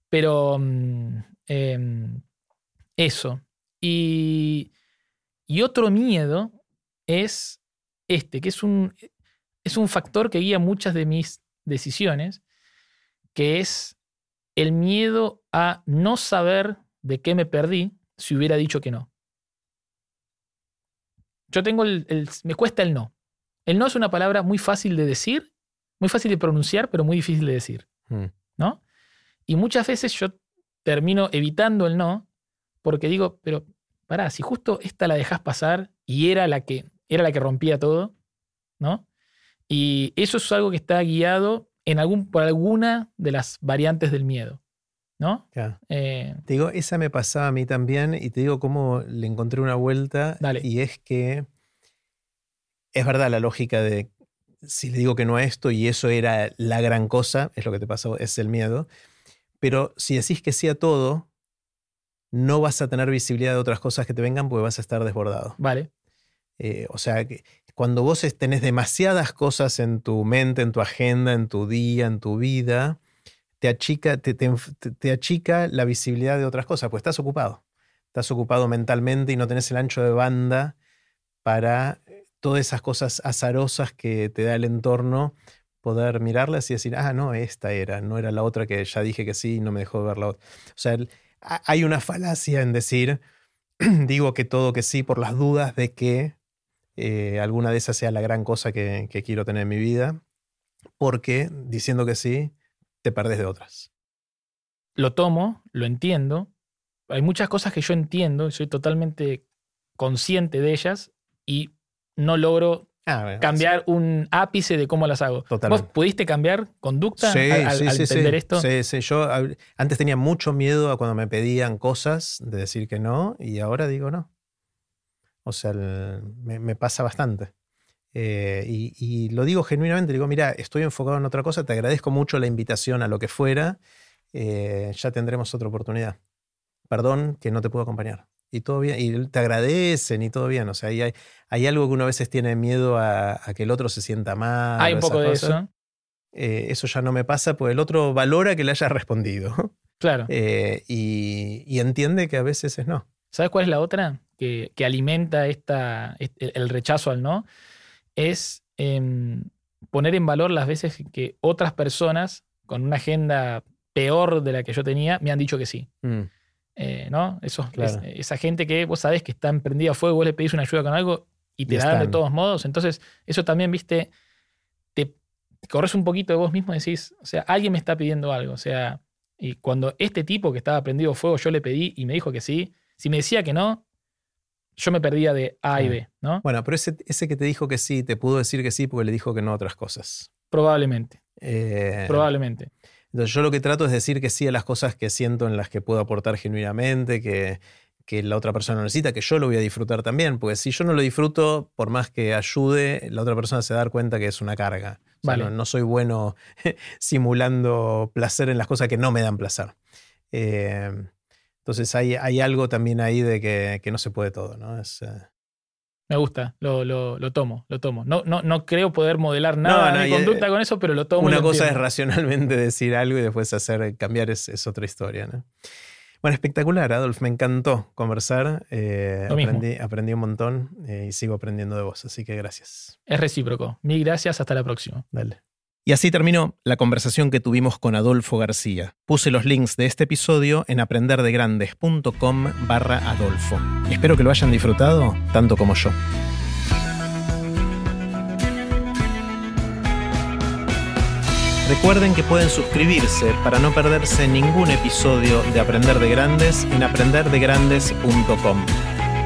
Pero 0.09 0.57
mm, 0.57 1.17
em, 1.47 2.21
eso. 2.95 3.41
Y, 3.81 4.71
y 5.45 5.61
otro 5.61 5.91
miedo 5.91 6.53
es 7.05 7.59
este, 8.07 8.39
que 8.39 8.47
es 8.47 8.63
un, 8.63 8.95
es 9.65 9.75
un 9.75 9.89
factor 9.89 10.29
que 10.29 10.39
guía 10.39 10.57
muchas 10.57 10.93
de 10.93 11.05
mis 11.05 11.41
decisiones, 11.65 12.41
que 13.35 13.59
es 13.59 13.95
el 14.55 14.71
miedo 14.71 15.43
a 15.51 15.83
no 15.85 16.17
saber 16.17 16.77
de 17.03 17.21
qué 17.21 17.35
me 17.35 17.45
perdí 17.45 17.91
si 18.17 18.35
hubiera 18.35 18.55
dicho 18.55 18.81
que 18.81 18.89
no. 18.89 19.11
Yo 21.49 21.61
tengo 21.63 21.83
el, 21.83 22.05
el- 22.09 22.29
me 22.43 22.55
cuesta 22.55 22.81
el 22.81 22.93
no. 22.93 23.13
El 23.65 23.77
no 23.77 23.85
es 23.87 23.95
una 23.95 24.09
palabra 24.09 24.41
muy 24.41 24.57
fácil 24.57 24.95
de 24.95 25.05
decir, 25.05 25.53
muy 25.99 26.09
fácil 26.09 26.31
de 26.31 26.37
pronunciar, 26.37 26.89
pero 26.89 27.03
muy 27.03 27.15
difícil 27.17 27.45
de 27.45 27.53
decir, 27.53 27.87
Mm. 28.09 28.25
¿no? 28.57 28.83
Y 29.47 29.55
muchas 29.55 29.87
veces 29.87 30.13
yo 30.13 30.27
termino 30.83 31.29
evitando 31.31 31.87
el 31.87 31.97
no 31.97 32.27
porque 32.81 33.07
digo, 33.09 33.39
pero 33.43 33.65
pará, 34.07 34.29
si 34.29 34.43
justo 34.43 34.79
esta 34.81 35.07
la 35.07 35.15
dejas 35.15 35.39
pasar 35.41 35.91
y 36.05 36.29
era 36.31 36.47
la 36.47 36.61
que 36.61 36.85
era 37.09 37.23
la 37.23 37.31
que 37.31 37.39
rompía 37.39 37.79
todo, 37.79 38.15
¿no? 38.79 39.07
Y 39.67 40.13
eso 40.15 40.37
es 40.37 40.51
algo 40.51 40.69
que 40.71 40.77
está 40.77 41.01
guiado 41.01 41.69
en 41.85 41.99
algún, 41.99 42.29
por 42.29 42.43
alguna 42.43 43.11
de 43.17 43.31
las 43.31 43.57
variantes 43.61 44.11
del 44.11 44.23
miedo, 44.25 44.61
¿no? 45.19 45.47
Eh, 45.89 46.35
Te 46.45 46.53
digo, 46.53 46.69
esa 46.69 46.97
me 46.97 47.09
pasaba 47.09 47.47
a 47.47 47.51
mí 47.51 47.65
también 47.65 48.13
y 48.13 48.29
te 48.31 48.41
digo 48.41 48.59
cómo 48.59 49.01
le 49.07 49.27
encontré 49.27 49.61
una 49.61 49.75
vuelta 49.75 50.37
Dale. 50.39 50.61
y 50.63 50.81
es 50.81 50.99
que 50.99 51.45
es 52.93 53.05
verdad 53.05 53.29
la 53.29 53.39
lógica 53.39 53.81
de 53.81 54.09
si 54.61 54.89
le 54.89 54.97
digo 54.97 55.15
que 55.15 55.25
no 55.25 55.35
a 55.35 55.43
esto 55.43 55.69
y 55.69 55.87
eso 55.87 56.09
era 56.09 56.51
la 56.57 56.81
gran 56.81 57.07
cosa, 57.07 57.51
es 57.55 57.65
lo 57.65 57.71
que 57.71 57.79
te 57.79 57.87
pasó, 57.87 58.17
es 58.17 58.37
el 58.39 58.49
miedo, 58.49 58.87
pero 59.59 59.93
si 59.95 60.15
decís 60.15 60.41
que 60.41 60.53
sí 60.53 60.67
a 60.67 60.75
todo, 60.75 61.27
no 62.31 62.61
vas 62.61 62.81
a 62.81 62.87
tener 62.87 63.09
visibilidad 63.09 63.53
de 63.53 63.59
otras 63.59 63.79
cosas 63.79 64.07
que 64.07 64.13
te 64.13 64.21
vengan 64.21 64.49
porque 64.49 64.63
vas 64.63 64.79
a 64.79 64.81
estar 64.81 65.03
desbordado. 65.03 65.55
vale, 65.57 65.91
Eh, 66.57 66.87
o 66.89 66.97
sea, 66.97 67.25
que 67.27 67.43
cuando 67.75 68.03
vos 68.03 68.25
tenés 68.37 68.61
demasiadas 68.61 69.33
cosas 69.33 69.79
en 69.79 70.01
tu 70.01 70.23
mente, 70.23 70.61
en 70.61 70.71
tu 70.71 70.81
agenda, 70.81 71.33
en 71.33 71.49
tu 71.49 71.67
día, 71.67 72.07
en 72.07 72.19
tu 72.21 72.37
vida, 72.37 72.99
te 73.59 73.67
achica, 73.67 74.17
te, 74.17 74.33
te 74.33 75.11
achica 75.11 75.67
la 75.67 75.85
visibilidad 75.85 76.37
de 76.37 76.45
otras 76.45 76.65
cosas, 76.65 76.89
pues 76.89 77.01
estás 77.01 77.19
ocupado. 77.19 77.63
Estás 78.07 78.31
ocupado 78.31 78.69
mentalmente 78.69 79.33
y 79.33 79.35
no 79.35 79.45
tenés 79.47 79.69
el 79.71 79.77
ancho 79.77 80.01
de 80.01 80.11
banda 80.11 80.77
para 81.43 82.01
eh, 82.05 82.23
todas 82.39 82.61
esas 82.61 82.81
cosas 82.81 83.21
azarosas 83.25 83.91
que 83.91 84.29
te 84.29 84.43
da 84.43 84.55
el 84.55 84.63
entorno, 84.63 85.35
poder 85.81 86.21
mirarlas 86.21 86.71
y 86.71 86.75
decir, 86.75 86.95
ah, 86.95 87.11
no, 87.11 87.33
esta 87.33 87.73
era, 87.73 87.99
no 87.99 88.17
era 88.17 88.31
la 88.31 88.43
otra 88.43 88.65
que 88.67 88.85
ya 88.85 89.01
dije 89.01 89.25
que 89.25 89.33
sí 89.33 89.55
y 89.55 89.59
no 89.59 89.73
me 89.73 89.81
dejó 89.81 90.01
ver 90.03 90.17
la 90.17 90.29
otra. 90.29 90.45
O 90.69 90.77
sea, 90.77 90.97
hay 91.41 91.83
una 91.83 91.99
falacia 91.99 92.61
en 92.61 92.71
decir, 92.71 93.19
digo 93.79 94.33
que 94.33 94.45
todo 94.45 94.71
que 94.71 94.81
sí 94.81 95.03
por 95.03 95.19
las 95.19 95.37
dudas 95.37 95.75
de 95.75 95.93
que 95.93 96.35
eh, 96.95 97.39
alguna 97.39 97.71
de 97.71 97.77
esas 97.77 97.97
sea 97.97 98.11
la 98.11 98.21
gran 98.21 98.43
cosa 98.43 98.71
que, 98.71 99.07
que 99.09 99.23
quiero 99.23 99.45
tener 99.45 99.63
en 99.63 99.67
mi 99.67 99.77
vida, 99.77 100.21
porque 100.97 101.49
diciendo 101.51 102.05
que 102.05 102.15
sí, 102.15 102.51
te 103.01 103.11
perdés 103.11 103.37
de 103.37 103.45
otras. 103.45 103.91
lo 104.95 105.13
tomo, 105.13 105.61
lo 105.71 105.85
entiendo. 105.85 106.47
Hay 107.09 107.21
muchas 107.21 107.49
cosas 107.49 107.73
que 107.73 107.81
yo 107.81 107.93
entiendo 107.93 108.47
y 108.47 108.51
soy 108.51 108.67
totalmente 108.67 109.45
consciente 109.95 110.59
de 110.61 110.71
ellas 110.71 111.11
y 111.45 111.71
no 112.15 112.37
logro 112.37 112.89
ah, 113.05 113.37
cambiar 113.41 113.83
un 113.85 114.27
ápice 114.31 114.77
de 114.77 114.87
cómo 114.87 115.05
las 115.05 115.21
hago. 115.21 115.43
Totalmente. 115.43 115.83
¿Vos 115.83 115.91
pudiste 115.93 116.25
cambiar 116.25 116.69
conducta 116.79 117.31
sí, 117.31 117.51
al, 117.51 117.77
sí, 117.77 117.89
sí, 117.89 118.01
entender 118.03 118.35
esto? 118.35 118.59
Sí, 118.59 118.83
sí. 118.83 119.01
Yo 119.01 119.29
antes 119.77 119.97
tenía 119.97 120.15
mucho 120.15 120.53
miedo 120.53 120.91
a 120.91 120.97
cuando 120.97 121.13
me 121.13 121.27
pedían 121.27 121.77
cosas 121.77 122.41
de 122.43 122.57
decir 122.57 122.87
que 122.87 122.99
no 122.99 123.35
y 123.39 123.59
ahora 123.59 123.87
digo 123.87 124.09
no. 124.09 124.31
O 125.47 125.53
sea, 125.53 125.73
me, 125.73 126.59
me, 126.59 126.75
pasa 126.75 127.03
bastante. 127.03 127.53
Eh, 128.15 128.65
y, 128.67 128.93
y, 128.97 129.29
lo 129.29 129.45
digo 129.45 129.61
genuinamente, 129.63 130.11
digo, 130.11 130.25
mira, 130.25 130.51
estoy 130.51 130.81
enfocado 130.81 131.17
en 131.17 131.25
otra 131.25 131.43
cosa, 131.43 131.65
te 131.65 131.73
agradezco 131.73 132.09
mucho 132.09 132.39
la 132.39 132.47
invitación 132.47 133.03
a 133.03 133.07
lo 133.07 133.19
que 133.19 133.27
fuera, 133.27 133.77
eh, 134.33 134.91
ya 134.95 135.11
tendremos 135.11 135.53
otra 135.53 135.67
oportunidad. 135.67 136.17
Perdón 136.89 137.37
que 137.39 137.51
no 137.51 137.61
te 137.61 137.69
puedo 137.69 137.83
acompañar. 137.83 138.27
Y 138.51 138.61
todo 138.61 138.79
bien, 138.79 138.99
y 138.99 139.27
te 139.27 139.39
agradecen 139.39 140.23
y 140.23 140.31
todo 140.31 140.47
bien. 140.47 140.67
O 140.67 140.73
sea, 140.73 140.89
hay, 140.89 141.13
hay 141.49 141.67
algo 141.67 141.87
que 141.87 141.93
uno 141.93 142.03
a 142.05 142.07
veces 142.07 142.29
tiene 142.29 142.55
miedo 142.55 142.97
a, 142.97 143.39
a 143.43 143.53
que 143.53 143.63
el 143.63 143.71
otro 143.71 143.87
se 143.87 144.01
sienta 144.01 144.35
mal. 144.35 144.81
Hay 144.81 144.95
un 144.95 144.99
poco 144.99 145.19
de 145.19 145.27
cosas. 145.27 145.49
eso. 145.49 145.69
Eh, 146.31 146.67
eso 146.69 146.87
ya 146.87 147.01
no 147.03 147.11
me 147.11 147.23
pasa, 147.23 147.55
pues 147.55 147.71
el 147.71 147.79
otro 147.79 148.13
valora 148.13 148.55
que 148.55 148.63
le 148.63 148.71
haya 148.71 148.89
respondido. 148.89 149.53
Claro. 149.99 150.25
Y, 150.87 151.63
y, 151.65 151.79
entiende 151.79 152.27
que 152.27 152.37
a 152.37 152.43
veces 152.43 152.77
es 152.77 152.87
no. 152.87 153.07
¿Sabes 153.31 153.49
cuál 153.49 153.63
es 153.63 153.69
la 153.69 153.79
otra? 153.79 154.21
Que, 154.37 154.73
que 154.75 154.83
alimenta 154.83 155.47
esta, 155.47 156.17
el 156.19 156.67
rechazo 156.67 157.09
al 157.09 157.21
no 157.21 157.45
es 158.15 158.63
eh, 158.77 159.01
poner 159.89 160.15
en 160.15 160.25
valor 160.25 160.51
las 160.51 160.67
veces 160.67 161.03
que 161.11 161.37
otras 161.41 161.73
personas 161.73 162.43
con 162.65 162.83
una 162.83 162.97
agenda 162.97 163.63
peor 163.93 164.43
de 164.43 164.51
la 164.51 164.63
que 164.63 164.73
yo 164.73 164.83
tenía 164.83 165.19
me 165.21 165.31
han 165.31 165.39
dicho 165.39 165.57
que 165.57 165.65
sí. 165.65 165.87
Mm. 166.01 166.21
Eh, 166.77 167.07
¿no? 167.09 167.39
Eso, 167.41 167.69
claro. 167.71 168.01
es, 168.03 168.19
esa 168.19 168.37
gente 168.37 168.67
que 168.67 168.85
vos 168.85 168.99
sabés 168.99 169.23
que 169.23 169.31
está 169.31 169.47
emprendida 169.47 169.91
a 169.91 169.93
fuego, 169.93 170.17
vos 170.17 170.25
le 170.25 170.33
pedís 170.33 170.53
una 170.53 170.63
ayuda 170.63 170.83
con 170.83 170.93
algo 170.93 171.27
y 171.55 171.65
te 171.65 171.75
y 171.75 171.77
la 171.77 171.85
dan 171.85 171.99
de 171.99 172.07
todos 172.07 172.31
modos. 172.31 172.65
Entonces, 172.65 173.01
eso 173.25 173.45
también, 173.45 173.71
viste, 173.71 174.11
te, 174.93 175.05
te 175.05 175.67
corres 175.69 175.95
un 175.95 176.03
poquito 176.03 176.33
de 176.33 176.37
vos 176.37 176.51
mismo 176.51 176.73
y 176.73 176.79
decís, 176.79 177.15
o 177.21 177.25
sea, 177.25 177.41
alguien 177.43 177.71
me 177.71 177.77
está 177.77 177.95
pidiendo 177.95 178.33
algo. 178.33 178.51
O 178.53 178.57
sea, 178.57 178.99
y 179.37 179.55
cuando 179.55 179.95
este 179.99 180.25
tipo 180.25 180.51
que 180.51 180.57
estaba 180.57 180.83
prendido 180.83 181.11
a 181.11 181.15
fuego 181.15 181.37
yo 181.37 181.51
le 181.51 181.61
pedí 181.61 181.93
y 181.95 182.05
me 182.05 182.13
dijo 182.13 182.33
que 182.33 182.41
sí, 182.41 182.73
si 182.97 183.09
me 183.09 183.17
decía 183.17 183.43
que 183.43 183.53
no, 183.53 183.84
yo 184.75 184.91
me 184.91 185.01
perdía 185.01 185.33
de 185.33 185.57
A 185.61 185.81
y 185.81 185.89
B, 185.89 186.09
¿no? 186.21 186.41
Bueno, 186.41 186.63
pero 186.63 186.75
ese, 186.75 186.95
ese 187.05 187.27
que 187.27 187.35
te 187.35 187.45
dijo 187.45 187.67
que 187.67 187.77
sí, 187.77 188.03
te 188.03 188.17
pudo 188.17 188.37
decir 188.37 188.61
que 188.63 188.71
sí 188.71 188.87
porque 188.87 189.05
le 189.05 189.11
dijo 189.11 189.33
que 189.33 189.41
no 189.41 189.51
a 189.51 189.55
otras 189.55 189.75
cosas. 189.75 190.31
Probablemente. 190.49 191.21
Eh, 191.41 192.05
Probablemente. 192.07 192.71
Entonces 193.11 193.33
yo 193.33 193.41
lo 193.41 193.51
que 193.51 193.59
trato 193.59 193.85
es 193.85 193.91
decir 193.91 194.19
que 194.19 194.29
sí 194.29 194.47
a 194.47 194.51
las 194.51 194.65
cosas 194.65 194.95
que 194.95 195.09
siento 195.09 195.47
en 195.47 195.55
las 195.55 195.69
que 195.69 195.81
puedo 195.81 195.99
aportar 195.99 196.37
genuinamente, 196.37 197.21
que, 197.21 197.59
que 198.05 198.21
la 198.23 198.35
otra 198.35 198.53
persona 198.53 198.83
necesita, 198.83 199.13
que 199.13 199.21
yo 199.21 199.39
lo 199.39 199.47
voy 199.47 199.57
a 199.57 199.61
disfrutar 199.61 200.03
también, 200.03 200.37
porque 200.37 200.55
si 200.55 200.71
yo 200.71 200.83
no 200.83 200.93
lo 200.93 201.01
disfruto, 201.01 201.71
por 201.75 201.89
más 201.89 202.11
que 202.11 202.35
ayude, 202.35 203.07
la 203.09 203.21
otra 203.21 203.35
persona 203.35 203.61
se 203.61 203.73
va 203.73 203.79
a 203.79 203.83
dar 203.83 203.91
cuenta 203.91 204.19
que 204.19 204.27
es 204.27 204.41
una 204.41 204.55
carga. 204.55 204.99
O 205.23 205.27
sea, 205.27 205.33
Vale. 205.33 205.45
no, 205.45 205.49
no, 205.49 205.65
soy 205.65 205.81
bueno 205.81 206.35
simulando 206.99 208.11
placer 208.13 208.49
en 208.49 208.57
las 208.57 208.67
cosas 208.67 208.87
que 208.87 208.97
no 208.97 209.11
me 209.11 209.21
dan 209.21 209.37
placer. 209.37 209.75
Eh, 210.31 210.91
entonces 211.65 211.95
hay, 211.95 212.13
hay, 212.13 212.41
algo 212.41 212.69
también 212.69 213.01
ahí 213.01 213.23
de 213.23 213.41
que, 213.41 213.81
que 213.83 213.89
no 213.89 213.97
se 213.97 214.11
puede 214.11 214.29
todo, 214.29 214.55
¿no? 214.55 214.79
Es, 214.79 215.01
uh... 215.01 215.07
Me 216.07 216.15
gusta, 216.15 216.55
lo, 216.59 216.85
lo, 216.85 217.17
lo, 217.17 217.33
tomo, 217.33 217.65
lo 217.69 217.79
tomo. 217.79 218.05
No, 218.05 218.21
no, 218.23 218.43
no 218.43 218.67
creo 218.67 218.93
poder 218.93 219.17
modelar 219.17 219.57
nada 219.57 219.89
no, 219.89 219.97
no, 219.97 220.03
de 220.03 220.09
conducta 220.11 220.47
con 220.47 220.61
eso, 220.61 220.77
pero 220.77 220.93
lo 220.93 221.07
tomo. 221.07 221.25
Una 221.25 221.37
lo 221.37 221.41
cosa 221.41 221.63
entiendo. 221.63 221.79
es 221.79 221.83
racionalmente 221.83 222.55
decir 222.65 222.95
algo 222.95 223.17
y 223.17 223.23
después 223.23 223.51
hacer 223.51 223.97
cambiar 223.97 224.29
es, 224.29 224.47
es 224.47 224.67
otra 224.67 224.85
historia, 224.85 225.25
¿no? 225.25 225.43
Bueno, 226.21 226.35
espectacular, 226.35 226.93
Adolf. 226.93 227.21
Me 227.21 227.29
encantó 227.29 227.91
conversar. 227.95 228.67
Eh, 228.69 229.27
aprendí, 229.27 229.77
aprendí, 229.77 230.13
un 230.13 230.19
montón 230.19 230.69
eh, 230.87 231.07
y 231.09 231.11
sigo 231.11 231.33
aprendiendo 231.33 231.75
de 231.75 231.81
vos, 231.81 232.05
así 232.05 232.23
que 232.23 232.35
gracias. 232.35 232.99
Es 233.07 233.19
recíproco. 233.19 233.79
Mil 233.81 234.03
gracias, 234.03 234.39
hasta 234.39 234.53
la 234.53 234.63
próxima. 234.63 235.03
Dale. 235.11 235.44
Y 235.87 235.91
así 235.91 236.09
terminó 236.09 236.55
la 236.63 236.77
conversación 236.77 237.29
que 237.29 237.39
tuvimos 237.39 237.77
con 237.77 237.93
Adolfo 237.93 238.39
García. 238.39 238.95
Puse 239.05 239.29
los 239.29 239.45
links 239.45 239.75
de 239.77 239.85
este 239.85 240.05
episodio 240.05 240.65
en 240.67 240.79
aprenderdegrandes.com 240.79 242.53
barra 242.67 243.07
Adolfo. 243.07 243.59
Espero 243.91 244.17
que 244.17 244.23
lo 244.23 244.31
hayan 244.31 244.51
disfrutado 244.51 245.15
tanto 245.31 245.55
como 245.55 245.75
yo. 245.75 245.91
Recuerden 251.69 252.15
que 252.15 252.23
pueden 252.23 252.49
suscribirse 252.49 253.35
para 253.43 253.59
no 253.59 253.71
perderse 253.71 254.27
ningún 254.27 254.71
episodio 254.71 255.43
de 255.53 255.59
Aprender 255.59 255.99
de 255.99 256.09
Grandes 256.09 256.63
en 256.63 256.81
aprenderdegrandes.com. 256.81 258.65